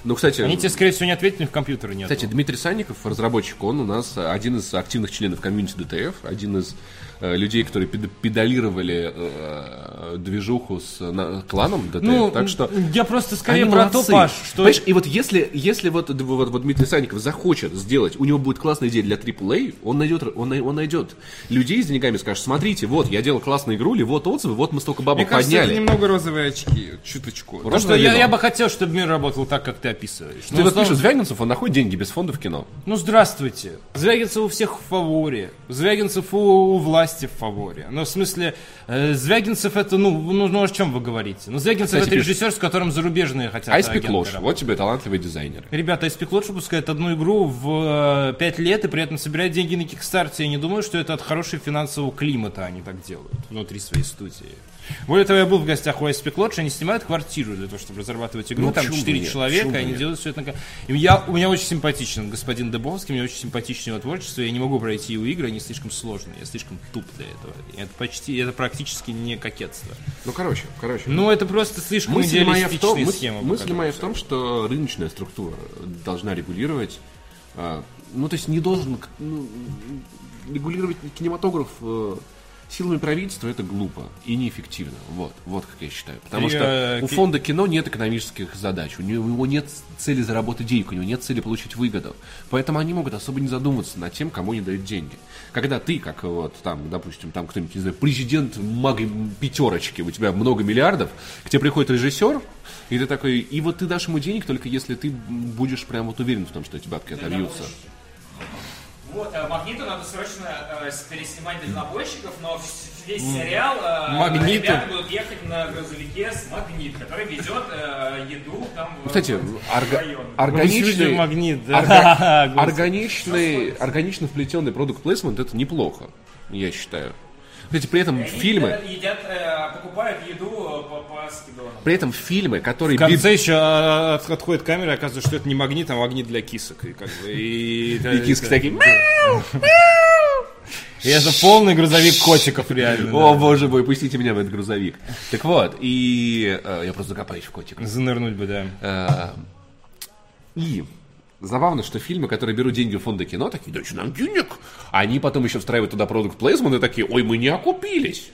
Ну, 0.03 0.15
кстати, 0.15 0.41
Они 0.41 0.57
тебе, 0.57 0.69
скорее 0.69 0.91
всего, 0.91 1.05
не 1.05 1.11
ответили, 1.11 1.45
в 1.45 1.51
компьютере 1.51 1.95
нет. 1.95 2.09
кстати, 2.09 2.25
Дмитрий 2.25 2.57
Санников, 2.57 3.05
разработчик, 3.05 3.63
он 3.63 3.79
у 3.81 3.85
нас 3.85 4.13
один 4.17 4.57
из 4.57 4.73
активных 4.73 5.11
членов 5.11 5.39
комьюнити 5.41 5.75
DTF, 5.77 6.13
один 6.23 6.57
из 6.57 6.75
э, 7.19 7.35
людей, 7.37 7.63
которые 7.63 7.87
пед- 7.87 8.09
педалировали 8.21 9.13
э, 9.13 10.15
движуху 10.17 10.79
с 10.79 10.99
на- 10.99 11.41
кланом 11.43 11.89
DTF. 11.93 12.01
ну, 12.01 12.31
так 12.31 12.47
что 12.49 12.69
я 12.93 13.03
просто 13.03 13.35
скорее 13.35 13.67
про 13.67 13.85
то, 13.89 14.03
Паш, 14.03 14.31
что... 14.45 14.57
Понимаешь, 14.57 14.81
и 14.87 14.93
вот 14.93 15.05
если, 15.05 15.47
если 15.53 15.89
вот, 15.89 16.09
вот, 16.09 16.49
вот 16.49 16.61
Дмитрий 16.63 16.85
Санников 16.87 17.19
захочет 17.19 17.73
сделать, 17.75 18.19
у 18.19 18.25
него 18.25 18.39
будет 18.39 18.57
классная 18.57 18.89
идея 18.89 19.03
для 19.03 19.17
AAA, 19.17 19.75
он 19.83 19.99
найдет, 19.99 20.23
он, 20.35 20.51
он 20.51 20.75
найдет 20.75 21.11
людей 21.49 21.83
с 21.83 21.85
деньгами, 21.85 22.17
скажет, 22.17 22.43
смотрите, 22.43 22.87
вот, 22.87 23.07
я 23.11 23.21
делал 23.21 23.39
классную 23.39 23.77
игру, 23.77 23.93
или 23.93 24.01
вот 24.03 24.25
отзывы, 24.25 24.55
вот 24.55 24.73
мы 24.73 24.81
столько 24.81 25.01
Мне 25.03 25.05
бабок 25.07 25.27
кажется, 25.29 25.51
подняли. 25.51 25.71
это 25.73 25.79
немного 25.79 26.07
розовые 26.07 26.47
очки, 26.49 26.93
чуточку. 27.03 27.57
Розовое 27.57 27.71
То, 27.71 27.79
что 27.79 27.95
я, 27.95 28.15
я 28.15 28.27
бы 28.27 28.39
хотел, 28.39 28.67
чтобы 28.69 28.95
мир 28.95 29.07
работал 29.07 29.45
так, 29.45 29.63
как 29.63 29.77
ты 29.77 29.89
описываешь. 29.91 30.45
Ты 30.49 30.55
Ну, 30.57 30.63
вот 30.63 30.73
пишешь, 30.75 30.97
Звягинцев, 30.97 31.39
он 31.39 31.47
находит 31.47 31.75
деньги 31.75 31.95
без 31.95 32.09
фонда 32.09 32.33
в 32.33 32.39
кино. 32.39 32.67
Ну, 32.85 32.95
здравствуйте. 32.95 33.73
Звягинцев 33.93 34.43
у 34.43 34.47
всех 34.47 34.77
в 34.77 34.81
фаворе. 34.89 35.51
Звягинцев 35.69 36.33
у, 36.33 36.37
у 36.37 36.77
власти 36.79 37.27
в 37.27 37.31
фаворе. 37.39 37.87
Ну, 37.91 38.03
в 38.03 38.07
смысле, 38.07 38.55
э, 38.87 39.13
Звягинцев 39.13 39.77
это, 39.77 39.97
ну, 39.97 40.11
ну, 40.11 40.47
ну, 40.47 40.63
о 40.63 40.67
чем 40.67 40.91
вы 40.91 40.99
говорите? 40.99 41.51
Ну, 41.51 41.59
Звягинцев 41.59 41.99
Кстати, 41.99 42.03
это 42.03 42.11
пишет. 42.11 42.27
режиссер, 42.27 42.51
с 42.51 42.55
которым 42.55 42.91
зарубежные 42.91 43.49
хотят 43.49 43.73
Ice-Pick 43.73 44.05
работать. 44.05 44.35
вот 44.39 44.55
тебе 44.57 44.75
талантливые 44.75 45.19
дизайнеры. 45.19 45.65
Ребята, 45.71 46.05
Ice-Pick 46.05 46.31
Lodge 46.31 46.47
выпускает 46.47 46.89
одну 46.89 47.13
игру 47.15 47.45
в 47.45 48.35
5 48.37 48.59
лет 48.59 48.85
и 48.85 48.87
при 48.87 49.03
этом 49.03 49.17
собирает 49.17 49.51
деньги 49.51 49.75
на 49.75 49.83
Кикстарте. 49.83 50.43
Я 50.43 50.49
не 50.49 50.57
думаю, 50.57 50.83
что 50.83 50.97
это 50.97 51.13
от 51.13 51.21
хорошего 51.21 51.61
финансового 51.63 52.11
климата 52.11 52.65
они 52.65 52.81
так 52.81 53.01
делают 53.03 53.31
внутри 53.49 53.79
своей 53.79 54.03
студии. 54.03 54.31
Более 55.07 55.25
того, 55.25 55.39
я 55.39 55.45
был 55.45 55.57
в 55.59 55.65
гостях 55.65 56.01
у 56.01 56.05
Айспик 56.05 56.37
Лодж, 56.37 56.59
они 56.59 56.69
снимают 56.69 57.03
квартиру 57.03 57.55
для 57.55 57.67
того, 57.67 57.77
чтобы 57.79 57.99
разрабатывать 58.01 58.51
игру. 58.51 58.67
Ну, 58.67 58.73
Там 58.73 58.85
почему 58.85 58.97
4 58.99 59.13
бы 59.13 59.23
нет? 59.23 59.31
человека, 59.31 59.77
они 59.77 59.93
делают 59.93 60.19
все 60.19 60.29
это. 60.31 60.55
И 60.87 60.95
я, 60.95 61.23
у 61.27 61.33
меня 61.33 61.49
очень 61.49 61.65
симпатичен 61.65 62.29
господин 62.29 62.71
Дебовский, 62.71 63.13
мне 63.13 63.23
очень 63.23 63.37
симпатичное 63.37 63.93
его 63.93 64.01
творчество. 64.01 64.41
Я 64.41 64.51
не 64.51 64.59
могу 64.59 64.79
пройти 64.79 65.13
его 65.13 65.25
игры, 65.25 65.47
они 65.47 65.59
слишком 65.59 65.91
сложные, 65.91 66.35
я 66.39 66.45
слишком 66.45 66.79
туп 66.93 67.05
для 67.17 67.25
этого. 67.27 67.53
И 67.73 67.81
Это 67.81 67.91
почти, 67.97 68.35
это 68.37 68.51
практически 68.51 69.11
не 69.11 69.37
кокетство. 69.37 69.95
Ну, 70.25 70.31
короче, 70.31 70.63
короче. 70.79 71.03
Ну, 71.07 71.29
это 71.29 71.45
просто 71.45 71.81
слишком 71.81 72.15
Мысль 72.15 72.43
в 72.43 72.79
том, 72.79 72.99
мысль 72.99 73.21
показывают. 73.21 73.71
моя 73.71 73.91
в 73.91 73.95
том, 73.95 74.15
что 74.15 74.67
рыночная 74.67 75.09
структура 75.09 75.55
должна 76.05 76.33
регулировать, 76.35 76.99
а, 77.55 77.83
ну 78.13 78.29
то 78.29 78.35
есть 78.35 78.47
не 78.47 78.59
должен 78.59 78.97
ну, 79.19 79.47
регулировать 80.49 80.97
кинематограф 81.17 81.67
э, 81.81 82.17
силами 82.71 82.97
правительства 82.97 83.49
это 83.49 83.63
глупо 83.63 84.03
и 84.25 84.35
неэффективно. 84.35 84.93
Вот, 85.09 85.33
вот 85.45 85.65
как 85.65 85.75
я 85.81 85.89
считаю. 85.89 86.19
Потому 86.21 86.47
И, 86.47 86.49
что 86.49 86.63
э, 86.63 87.01
у 87.01 87.07
ки- 87.07 87.13
фонда 87.13 87.39
кино 87.39 87.67
нет 87.67 87.87
экономических 87.87 88.55
задач, 88.55 88.97
у 88.97 89.01
него, 89.01 89.25
у 89.25 89.27
него 89.27 89.45
нет 89.45 89.67
цели 89.97 90.21
заработать 90.21 90.67
денег, 90.67 90.91
у 90.91 90.95
него 90.95 91.03
нет 91.03 91.21
цели 91.23 91.41
получить 91.41 91.75
выгоду. 91.75 92.15
Поэтому 92.49 92.79
они 92.79 92.93
могут 92.93 93.13
особо 93.13 93.41
не 93.41 93.47
задумываться 93.47 93.99
над 93.99 94.13
тем, 94.13 94.29
кому 94.29 94.53
они 94.53 94.61
дают 94.61 94.85
деньги. 94.85 95.17
Когда 95.51 95.79
ты, 95.79 95.99
как 95.99 96.23
вот 96.23 96.55
там, 96.63 96.89
допустим, 96.89 97.31
там 97.31 97.45
кто-нибудь, 97.45 97.75
не 97.75 97.81
знаю, 97.81 97.95
президент 97.95 98.57
маг 98.57 98.99
пятерочки, 99.39 100.01
у 100.01 100.11
тебя 100.11 100.31
много 100.31 100.63
миллиардов, 100.63 101.09
к 101.43 101.49
тебе 101.49 101.59
приходит 101.59 101.91
режиссер, 101.91 102.41
и 102.89 102.97
ты 102.97 103.05
такой, 103.05 103.39
и 103.39 103.61
вот 103.61 103.79
ты 103.79 103.85
дашь 103.85 104.07
ему 104.07 104.19
денег 104.19 104.45
только 104.45 104.69
если 104.69 104.95
ты 104.95 105.09
будешь 105.09 105.85
прям 105.85 106.07
вот 106.07 106.19
уверен 106.19 106.45
в 106.45 106.51
том, 106.51 106.63
что 106.63 106.77
эти 106.77 106.87
бабки 106.87 107.13
отобьются. 107.13 107.63
Вот, 109.13 109.31
а 109.35 109.47
Магниту 109.47 109.85
надо 109.85 110.03
срочно 110.05 110.47
э, 110.81 110.89
переснимать 111.09 111.59
дальнобойщиков, 111.59 112.31
но 112.41 112.59
весь 113.05 113.21
сериал 113.21 113.75
э, 113.83 114.11
Магниту? 114.13 114.63
ребята 114.63 114.87
будут 114.87 115.11
ехать 115.11 115.47
на 115.49 115.67
грузовике 115.67 116.31
с 116.31 116.49
Магнит, 116.49 116.97
который 116.97 117.25
везет 117.25 117.63
э, 117.71 118.25
еду 118.29 118.67
там 118.73 118.95
в, 119.03 119.07
Кстати, 119.07 119.33
в 119.33 119.57
орга- 119.69 119.97
район. 119.97 120.25
органичный, 120.37 121.13
магнит. 121.15 121.65
да. 121.67 122.43
Органичный, 122.57 123.71
органично 123.71 124.27
вплетенный 124.27 124.71
продукт 124.71 125.03
плейсмент 125.03 125.39
это 125.39 125.57
неплохо, 125.57 126.05
я 126.49 126.71
считаю. 126.71 127.13
Кстати, 127.71 127.87
при 127.87 128.01
этом 128.01 128.17
Они 128.17 128.25
фильмы, 128.25 128.77
едят, 128.85 129.19
э, 129.23 129.71
покупают 129.73 130.17
еду 130.27 130.45
э, 130.45 130.89
по, 130.89 131.03
по 131.03 131.29
скидонам. 131.31 131.71
при 131.85 131.93
этом 131.93 132.11
фильмы, 132.11 132.59
которые 132.59 132.97
В 132.97 132.99
конце 132.99 133.31
еще 133.31 133.53
а, 133.55 134.15
от- 134.15 134.29
отходит 134.29 134.63
камера, 134.63 134.91
оказывается, 134.91 135.25
что 135.29 135.37
это 135.37 135.47
не 135.47 135.55
магнит, 135.55 135.89
а 135.89 135.95
магнит 135.95 136.27
для 136.27 136.41
кисок. 136.41 136.83
И, 136.83 136.91
как 136.91 137.07
бы, 137.07 137.31
и, 137.31 137.95
И 137.95 138.25
киски 138.25 138.47
такие, 138.47 138.73
И 141.03 141.09
это 141.09 141.29
полный 141.41 141.73
грузовик 141.73 142.19
котиков 142.19 142.69
реально. 142.71 143.11
О, 143.17 143.33
да. 143.33 143.39
боже 143.39 143.67
мой, 143.69 143.83
пустите 143.85 144.17
меня 144.17 144.33
в 144.33 144.39
этот 144.39 144.51
грузовик. 144.51 144.95
Так 145.31 145.43
вот, 145.45 145.77
и 145.79 146.59
э, 146.63 146.83
я 146.85 146.93
просто 146.93 147.11
закопаюсь 147.13 147.45
в 147.45 147.51
котика. 147.51 147.85
Занырнуть 147.85 148.33
бы, 148.33 148.47
да. 148.47 148.65
Э, 148.81 149.29
И 150.55 150.83
забавно, 151.41 151.83
что 151.83 151.99
фильмы, 151.99 152.27
которые 152.27 152.55
берут 152.55 152.73
деньги 152.73 152.95
у 152.95 152.99
фонда 152.99 153.25
кино, 153.25 153.49
такие, 153.49 153.71
дайте 153.71 153.95
нам 153.95 154.13
денег, 154.13 154.47
они 154.91 155.19
потом 155.19 155.43
еще 155.43 155.59
встраивают 155.59 155.91
туда 155.91 156.05
продукт 156.05 156.37
плейсмент 156.37 156.75
и 156.75 156.79
такие, 156.79 157.05
ой, 157.05 157.23
мы 157.23 157.37
не 157.37 157.49
окупились. 157.49 158.31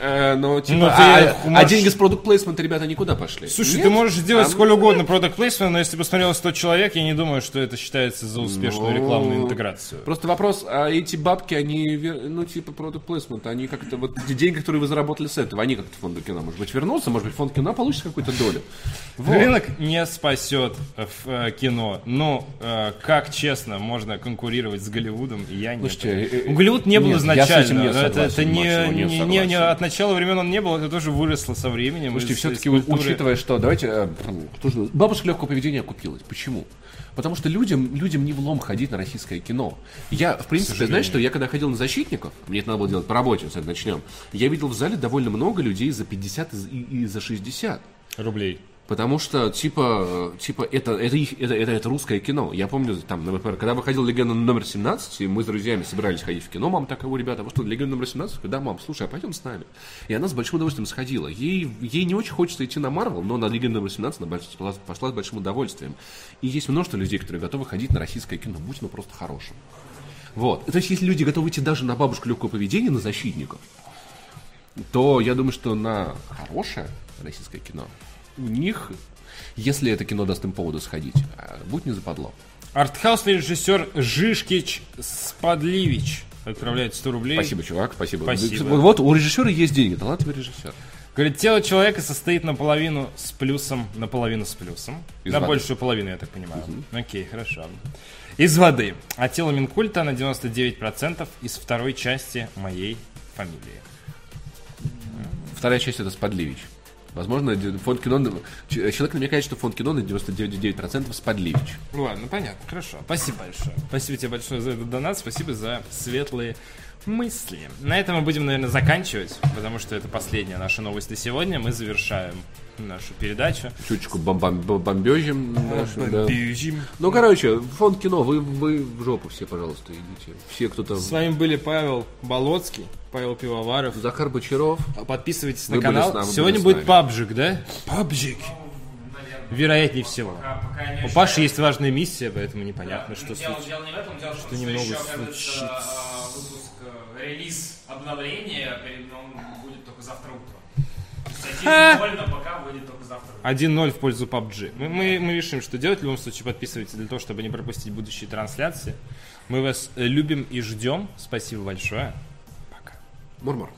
Э, 0.00 0.34
но, 0.36 0.60
типа, 0.60 0.78
Ну, 0.78 0.86
а, 0.86 1.34
а 1.44 1.48
можешь- 1.48 1.70
деньги 1.70 1.88
с 1.88 1.94
продукт 1.94 2.22
плейсмента, 2.22 2.62
ребята, 2.62 2.86
никуда 2.86 3.14
пошли. 3.16 3.48
Слушай, 3.48 3.76
Нет? 3.76 3.82
ты 3.84 3.90
можешь 3.90 4.14
сделать 4.16 4.46
А, 4.46 4.50
сколь 4.50 4.70
угодно 4.70 5.04
продукт 5.04 5.34
плейсмент, 5.34 5.72
но 5.72 5.78
если 5.78 5.96
посмотрел 5.96 6.34
100 6.34 6.52
человек, 6.52 6.94
я 6.94 7.02
не 7.02 7.14
думаю, 7.14 7.40
что 7.40 7.58
это 7.58 7.76
считается 7.76 8.26
за 8.26 8.40
успешную 8.40 8.90
Ну, 8.92 8.96
рекламную 8.96 9.42
интеграцию. 9.42 10.02
Просто 10.02 10.28
вопрос, 10.28 10.64
а 10.68 10.88
эти 10.88 11.16
бабки, 11.16 11.54
они, 11.54 11.84
ну, 11.96 12.44
типа, 12.44 12.72
продукт 12.72 13.06
плейсмент, 13.06 13.46
они 13.46 13.66
как-то, 13.66 13.96
вот, 13.96 14.16
эти 14.18 14.34
деньги, 14.34 14.58
которые 14.58 14.80
вы 14.80 14.86
заработали 14.86 15.26
с 15.26 15.38
этого, 15.38 15.62
они 15.62 15.74
как-то 15.74 15.96
фонду 15.98 16.20
кино, 16.20 16.42
может 16.42 16.60
быть, 16.60 16.72
вернутся, 16.74 17.10
может 17.10 17.26
быть, 17.26 17.34
фонд 17.34 17.54
кино 17.54 17.72
получит 17.72 18.02
какую-то 18.02 18.32
долю. 18.38 18.62
Вот. 19.16 19.34
Рынок 19.34 19.78
не 19.80 20.04
спасет 20.06 20.74
в, 20.96 21.28
э, 21.28 21.50
кино, 21.50 22.02
но 22.04 22.46
э, 22.60 22.92
как 23.02 23.32
честно 23.32 23.78
можно 23.78 24.18
конкурировать 24.18 24.82
с 24.82 24.88
Голливудом, 24.88 25.44
я 25.50 25.74
не 25.74 25.80
Слушайте, 25.80 26.44
Голливуд 26.48 26.86
не 26.86 27.00
был 27.00 27.16
изначально. 27.16 27.88
это, 27.88 28.44
не, 28.44 28.52
не 28.92 29.04
не- 29.24 29.46
не- 29.46 29.77
от 29.78 29.80
начала 29.80 30.14
времен 30.14 30.36
он 30.38 30.50
не 30.50 30.60
был, 30.60 30.76
это 30.76 30.88
тоже 30.88 31.10
выросло 31.12 31.54
со 31.54 31.70
временем. 31.70 32.10
Слушайте, 32.12 32.34
все-таки 32.34 32.68
культуры. 32.68 32.98
учитывая, 33.00 33.36
что 33.36 33.58
давайте 33.58 33.86
э, 33.88 34.08
бабушка 34.92 35.26
легкого 35.28 35.46
поведения 35.48 35.80
окупилась. 35.80 36.22
Почему? 36.28 36.64
Потому 37.14 37.34
что 37.36 37.48
людям, 37.48 37.94
людям 37.94 38.24
не 38.24 38.32
влом 38.32 38.58
ходить 38.58 38.90
на 38.90 38.96
российское 38.96 39.38
кино. 39.40 39.78
Я, 40.10 40.36
в 40.36 40.46
принципе, 40.46 40.86
знаешь, 40.86 41.06
что 41.06 41.18
я 41.18 41.30
когда 41.30 41.46
ходил 41.48 41.68
на 41.70 41.76
защитников, 41.76 42.32
мне 42.48 42.60
это 42.60 42.68
надо 42.68 42.78
было 42.78 42.88
делать 42.88 43.06
по 43.06 43.14
работе, 43.14 43.46
с 43.46 43.50
этого 43.52 43.66
начнем, 43.66 44.02
я 44.32 44.48
видел 44.48 44.68
в 44.68 44.74
зале 44.74 44.96
довольно 44.96 45.30
много 45.30 45.62
людей 45.62 45.90
за 45.90 46.04
50 46.04 46.52
и, 46.52 46.56
за- 46.56 46.68
и- 46.68 46.82
и 47.02 47.06
за 47.06 47.20
60. 47.20 47.80
рублей. 48.18 48.60
Потому 48.88 49.18
что, 49.18 49.50
типа, 49.50 50.32
э, 50.34 50.38
типа 50.40 50.62
это, 50.62 50.92
это, 50.92 51.14
их, 51.14 51.38
это, 51.38 51.54
это, 51.54 51.72
это 51.72 51.88
русское 51.90 52.20
кино. 52.20 52.54
Я 52.54 52.68
помню, 52.68 52.96
там, 52.96 53.22
например, 53.22 53.56
когда 53.58 53.74
выходил 53.74 54.02
«Легенда 54.02 54.32
номер 54.32 54.62
17», 54.62 55.16
и 55.18 55.26
мы 55.26 55.42
с 55.42 55.46
друзьями 55.46 55.82
собирались 55.82 56.22
ходить 56.22 56.42
в 56.42 56.48
кино, 56.48 56.70
мама 56.70 56.86
такая, 56.86 57.10
«О, 57.10 57.16
ребята, 57.18 57.42
вы 57.42 57.50
что, 57.50 57.62
«Легенда 57.62 57.96
номер 57.96 58.06
17»? 58.06 58.16
Я 58.16 58.26
говорю, 58.38 58.48
Да, 58.48 58.60
мам, 58.60 58.78
слушай, 58.82 59.06
а 59.06 59.08
пойдем 59.08 59.34
с 59.34 59.44
нами. 59.44 59.64
И 60.08 60.14
она 60.14 60.26
с 60.26 60.32
большим 60.32 60.56
удовольствием 60.56 60.86
сходила. 60.86 61.28
Ей, 61.28 61.70
ей 61.82 62.04
не 62.06 62.14
очень 62.14 62.32
хочется 62.32 62.64
идти 62.64 62.80
на 62.80 62.88
Марвел, 62.88 63.20
но 63.20 63.36
на 63.36 63.44
«Легенду 63.44 63.80
номер 63.80 63.90
17» 63.92 64.14
она 64.20 64.36
больш- 64.36 64.78
пошла 64.86 65.10
с 65.10 65.12
большим 65.12 65.36
удовольствием. 65.36 65.94
И 66.40 66.46
есть 66.46 66.70
множество 66.70 66.96
людей, 66.96 67.18
которые 67.18 67.42
готовы 67.42 67.66
ходить 67.66 67.90
на 67.92 68.00
российское 68.00 68.38
кино, 68.38 68.58
будь 68.58 68.78
оно 68.80 68.88
просто 68.88 69.12
хорошим. 69.14 69.54
Вот. 70.34 70.64
То 70.64 70.78
есть, 70.78 70.88
если 70.88 71.04
люди 71.04 71.24
готовы 71.24 71.50
идти 71.50 71.60
даже 71.60 71.84
на 71.84 71.94
бабушку 71.94 72.26
легкого 72.26 72.48
поведения, 72.48 72.90
на 72.90 73.00
защитников, 73.00 73.60
то 74.92 75.20
я 75.20 75.34
думаю, 75.34 75.52
что 75.52 75.74
на 75.74 76.14
хорошее 76.30 76.88
российское 77.22 77.58
кино 77.58 77.86
у 78.38 78.42
них, 78.42 78.92
если 79.56 79.92
это 79.92 80.04
кино 80.04 80.24
даст 80.24 80.44
им 80.44 80.52
поводу 80.52 80.80
сходить, 80.80 81.16
а, 81.36 81.58
будь 81.66 81.86
не 81.86 81.92
западло. 81.92 82.32
Артхаусный 82.72 83.34
режиссер 83.34 83.88
Жишкич 83.94 84.82
Спадливич 85.00 86.24
отправляет 86.44 86.94
100 86.94 87.10
рублей. 87.10 87.36
Спасибо, 87.36 87.62
чувак, 87.62 87.92
спасибо. 87.94 88.22
Спасибо. 88.24 88.74
Вот 88.74 89.00
у 89.00 89.12
режиссера 89.14 89.50
есть 89.50 89.74
деньги, 89.74 89.94
талантливый 89.94 90.36
режиссер. 90.36 90.74
Говорит, 91.16 91.36
тело 91.36 91.60
человека 91.60 92.00
состоит 92.00 92.44
наполовину 92.44 93.10
с 93.16 93.32
плюсом, 93.32 93.88
наполовину 93.96 94.44
с 94.44 94.54
плюсом. 94.54 95.02
Из 95.24 95.32
на 95.32 95.40
воды. 95.40 95.48
большую 95.48 95.76
половину, 95.76 96.10
я 96.10 96.16
так 96.16 96.28
понимаю. 96.28 96.62
Окей, 96.92 97.24
хорошо. 97.24 97.66
Из 98.36 98.56
воды. 98.56 98.94
А 99.16 99.28
тело 99.28 99.50
Минкульта 99.50 100.04
на 100.04 100.10
99% 100.10 101.28
из 101.42 101.56
второй 101.56 101.92
части 101.92 102.48
моей 102.54 102.96
фамилии. 103.34 103.58
Вторая 105.56 105.80
часть 105.80 105.98
это 105.98 106.10
Спадливич. 106.10 106.58
Возможно, 107.14 107.56
фонд 107.84 108.00
кино... 108.00 108.24
ч- 108.68 108.92
Человек 108.92 109.14
намекает, 109.14 109.44
что 109.44 109.56
фонд 109.56 109.74
кино 109.74 109.92
на 109.92 110.00
99% 110.00 111.12
Спадливич. 111.12 111.74
Ладно, 111.92 112.28
понятно, 112.28 112.60
хорошо. 112.68 112.98
Спасибо 113.04 113.38
большое. 113.38 113.74
Спасибо 113.88 114.18
тебе 114.18 114.28
большое 114.30 114.60
за 114.60 114.70
этот 114.70 114.88
донат, 114.90 115.18
спасибо 115.18 115.54
за 115.54 115.82
светлые 115.90 116.56
мысли. 117.06 117.70
На 117.80 117.98
этом 117.98 118.16
мы 118.16 118.22
будем, 118.22 118.44
наверное, 118.46 118.68
заканчивать, 118.68 119.38
потому 119.54 119.78
что 119.78 119.94
это 119.96 120.08
последняя 120.08 120.58
наша 120.58 120.82
новость 120.82 121.10
на 121.10 121.16
сегодня. 121.16 121.58
Мы 121.58 121.72
завершаем 121.72 122.34
нашу 122.86 123.14
передачу. 123.18 123.70
Чуточку 123.88 124.18
бом- 124.18 124.38
бомбежим. 124.78 125.54
нашим, 125.54 126.10
да. 126.10 126.24
Бежим. 126.26 126.80
Ну, 126.98 127.10
короче, 127.10 127.58
фонд 127.60 127.98
кино, 128.00 128.22
вы, 128.22 128.40
вы 128.40 128.78
в 128.84 129.02
жопу 129.02 129.28
все, 129.28 129.46
пожалуйста, 129.46 129.92
идите. 129.92 130.38
Все, 130.50 130.68
кто 130.68 130.82
там... 130.82 130.98
С 130.98 131.10
вами 131.10 131.30
были 131.30 131.56
Павел 131.56 132.06
Болоцкий, 132.22 132.86
Павел 133.12 133.34
Пивоваров. 133.34 133.94
Захар 133.96 134.28
Бочаров. 134.28 134.78
Подписывайтесь 135.06 135.68
Вы 135.68 135.76
на 135.76 135.82
канал. 135.82 136.12
нами, 136.12 136.26
Сегодня 136.26 136.60
будет 136.60 136.84
пабжик, 136.86 137.32
да? 137.34 137.60
Пабжик. 137.86 138.38
Вероятнее 139.50 140.04
всего. 140.04 140.32
Пока, 140.32 140.56
пока 140.56 140.90
У 140.92 141.04
очень 141.06 141.14
Паши 141.14 141.40
есть 141.40 141.58
важная 141.58 141.90
миссия, 141.90 142.30
поэтому 142.30 142.64
непонятно, 142.64 143.14
что 143.16 143.34
дело, 143.34 143.54
случится. 143.54 143.68
дело 143.68 143.86
не 143.86 143.92
в 143.92 143.96
этом, 143.96 144.18
дело 144.18 144.32
в 144.34 144.36
том, 144.36 144.46
что, 144.46 144.56
немного 144.56 144.84
еще, 144.84 144.94
случится. 144.94 145.68
а, 145.70 146.26
выпуск, 146.36 146.70
э, 147.16 147.24
релиз 147.26 147.80
обновления, 147.88 148.78
он 149.10 149.62
будет 149.62 149.84
только 149.86 150.02
завтра 150.02 150.32
утром. 150.32 150.57
То 151.42 151.48
есть 151.48 151.62
1.0 151.62 152.16
на 152.16 152.28
пока 152.28 152.58
выйдет 152.58 152.86
только 152.86 153.04
завтра 153.04 153.34
утром. 153.38 153.56
1-0 153.56 153.90
в 153.90 153.98
пользу 153.98 154.26
PUBG. 154.26 154.72
Мы, 154.76 154.88
мы, 154.88 155.18
мы 155.20 155.34
решим, 155.34 155.62
что 155.62 155.78
делать. 155.78 156.00
В 156.00 156.02
любом 156.02 156.18
случае, 156.18 156.44
подписывайтесь 156.44 156.94
для 156.94 157.06
того, 157.06 157.18
чтобы 157.18 157.42
не 157.42 157.50
пропустить 157.50 157.92
будущие 157.92 158.28
трансляции. 158.28 158.94
Мы 159.48 159.62
вас 159.62 159.90
э, 159.96 160.04
любим 160.04 160.46
и 160.50 160.60
ждем. 160.60 161.08
Спасибо 161.16 161.64
большое. 161.64 162.12
Пока. 162.70 162.94
Мурмур. 163.40 163.70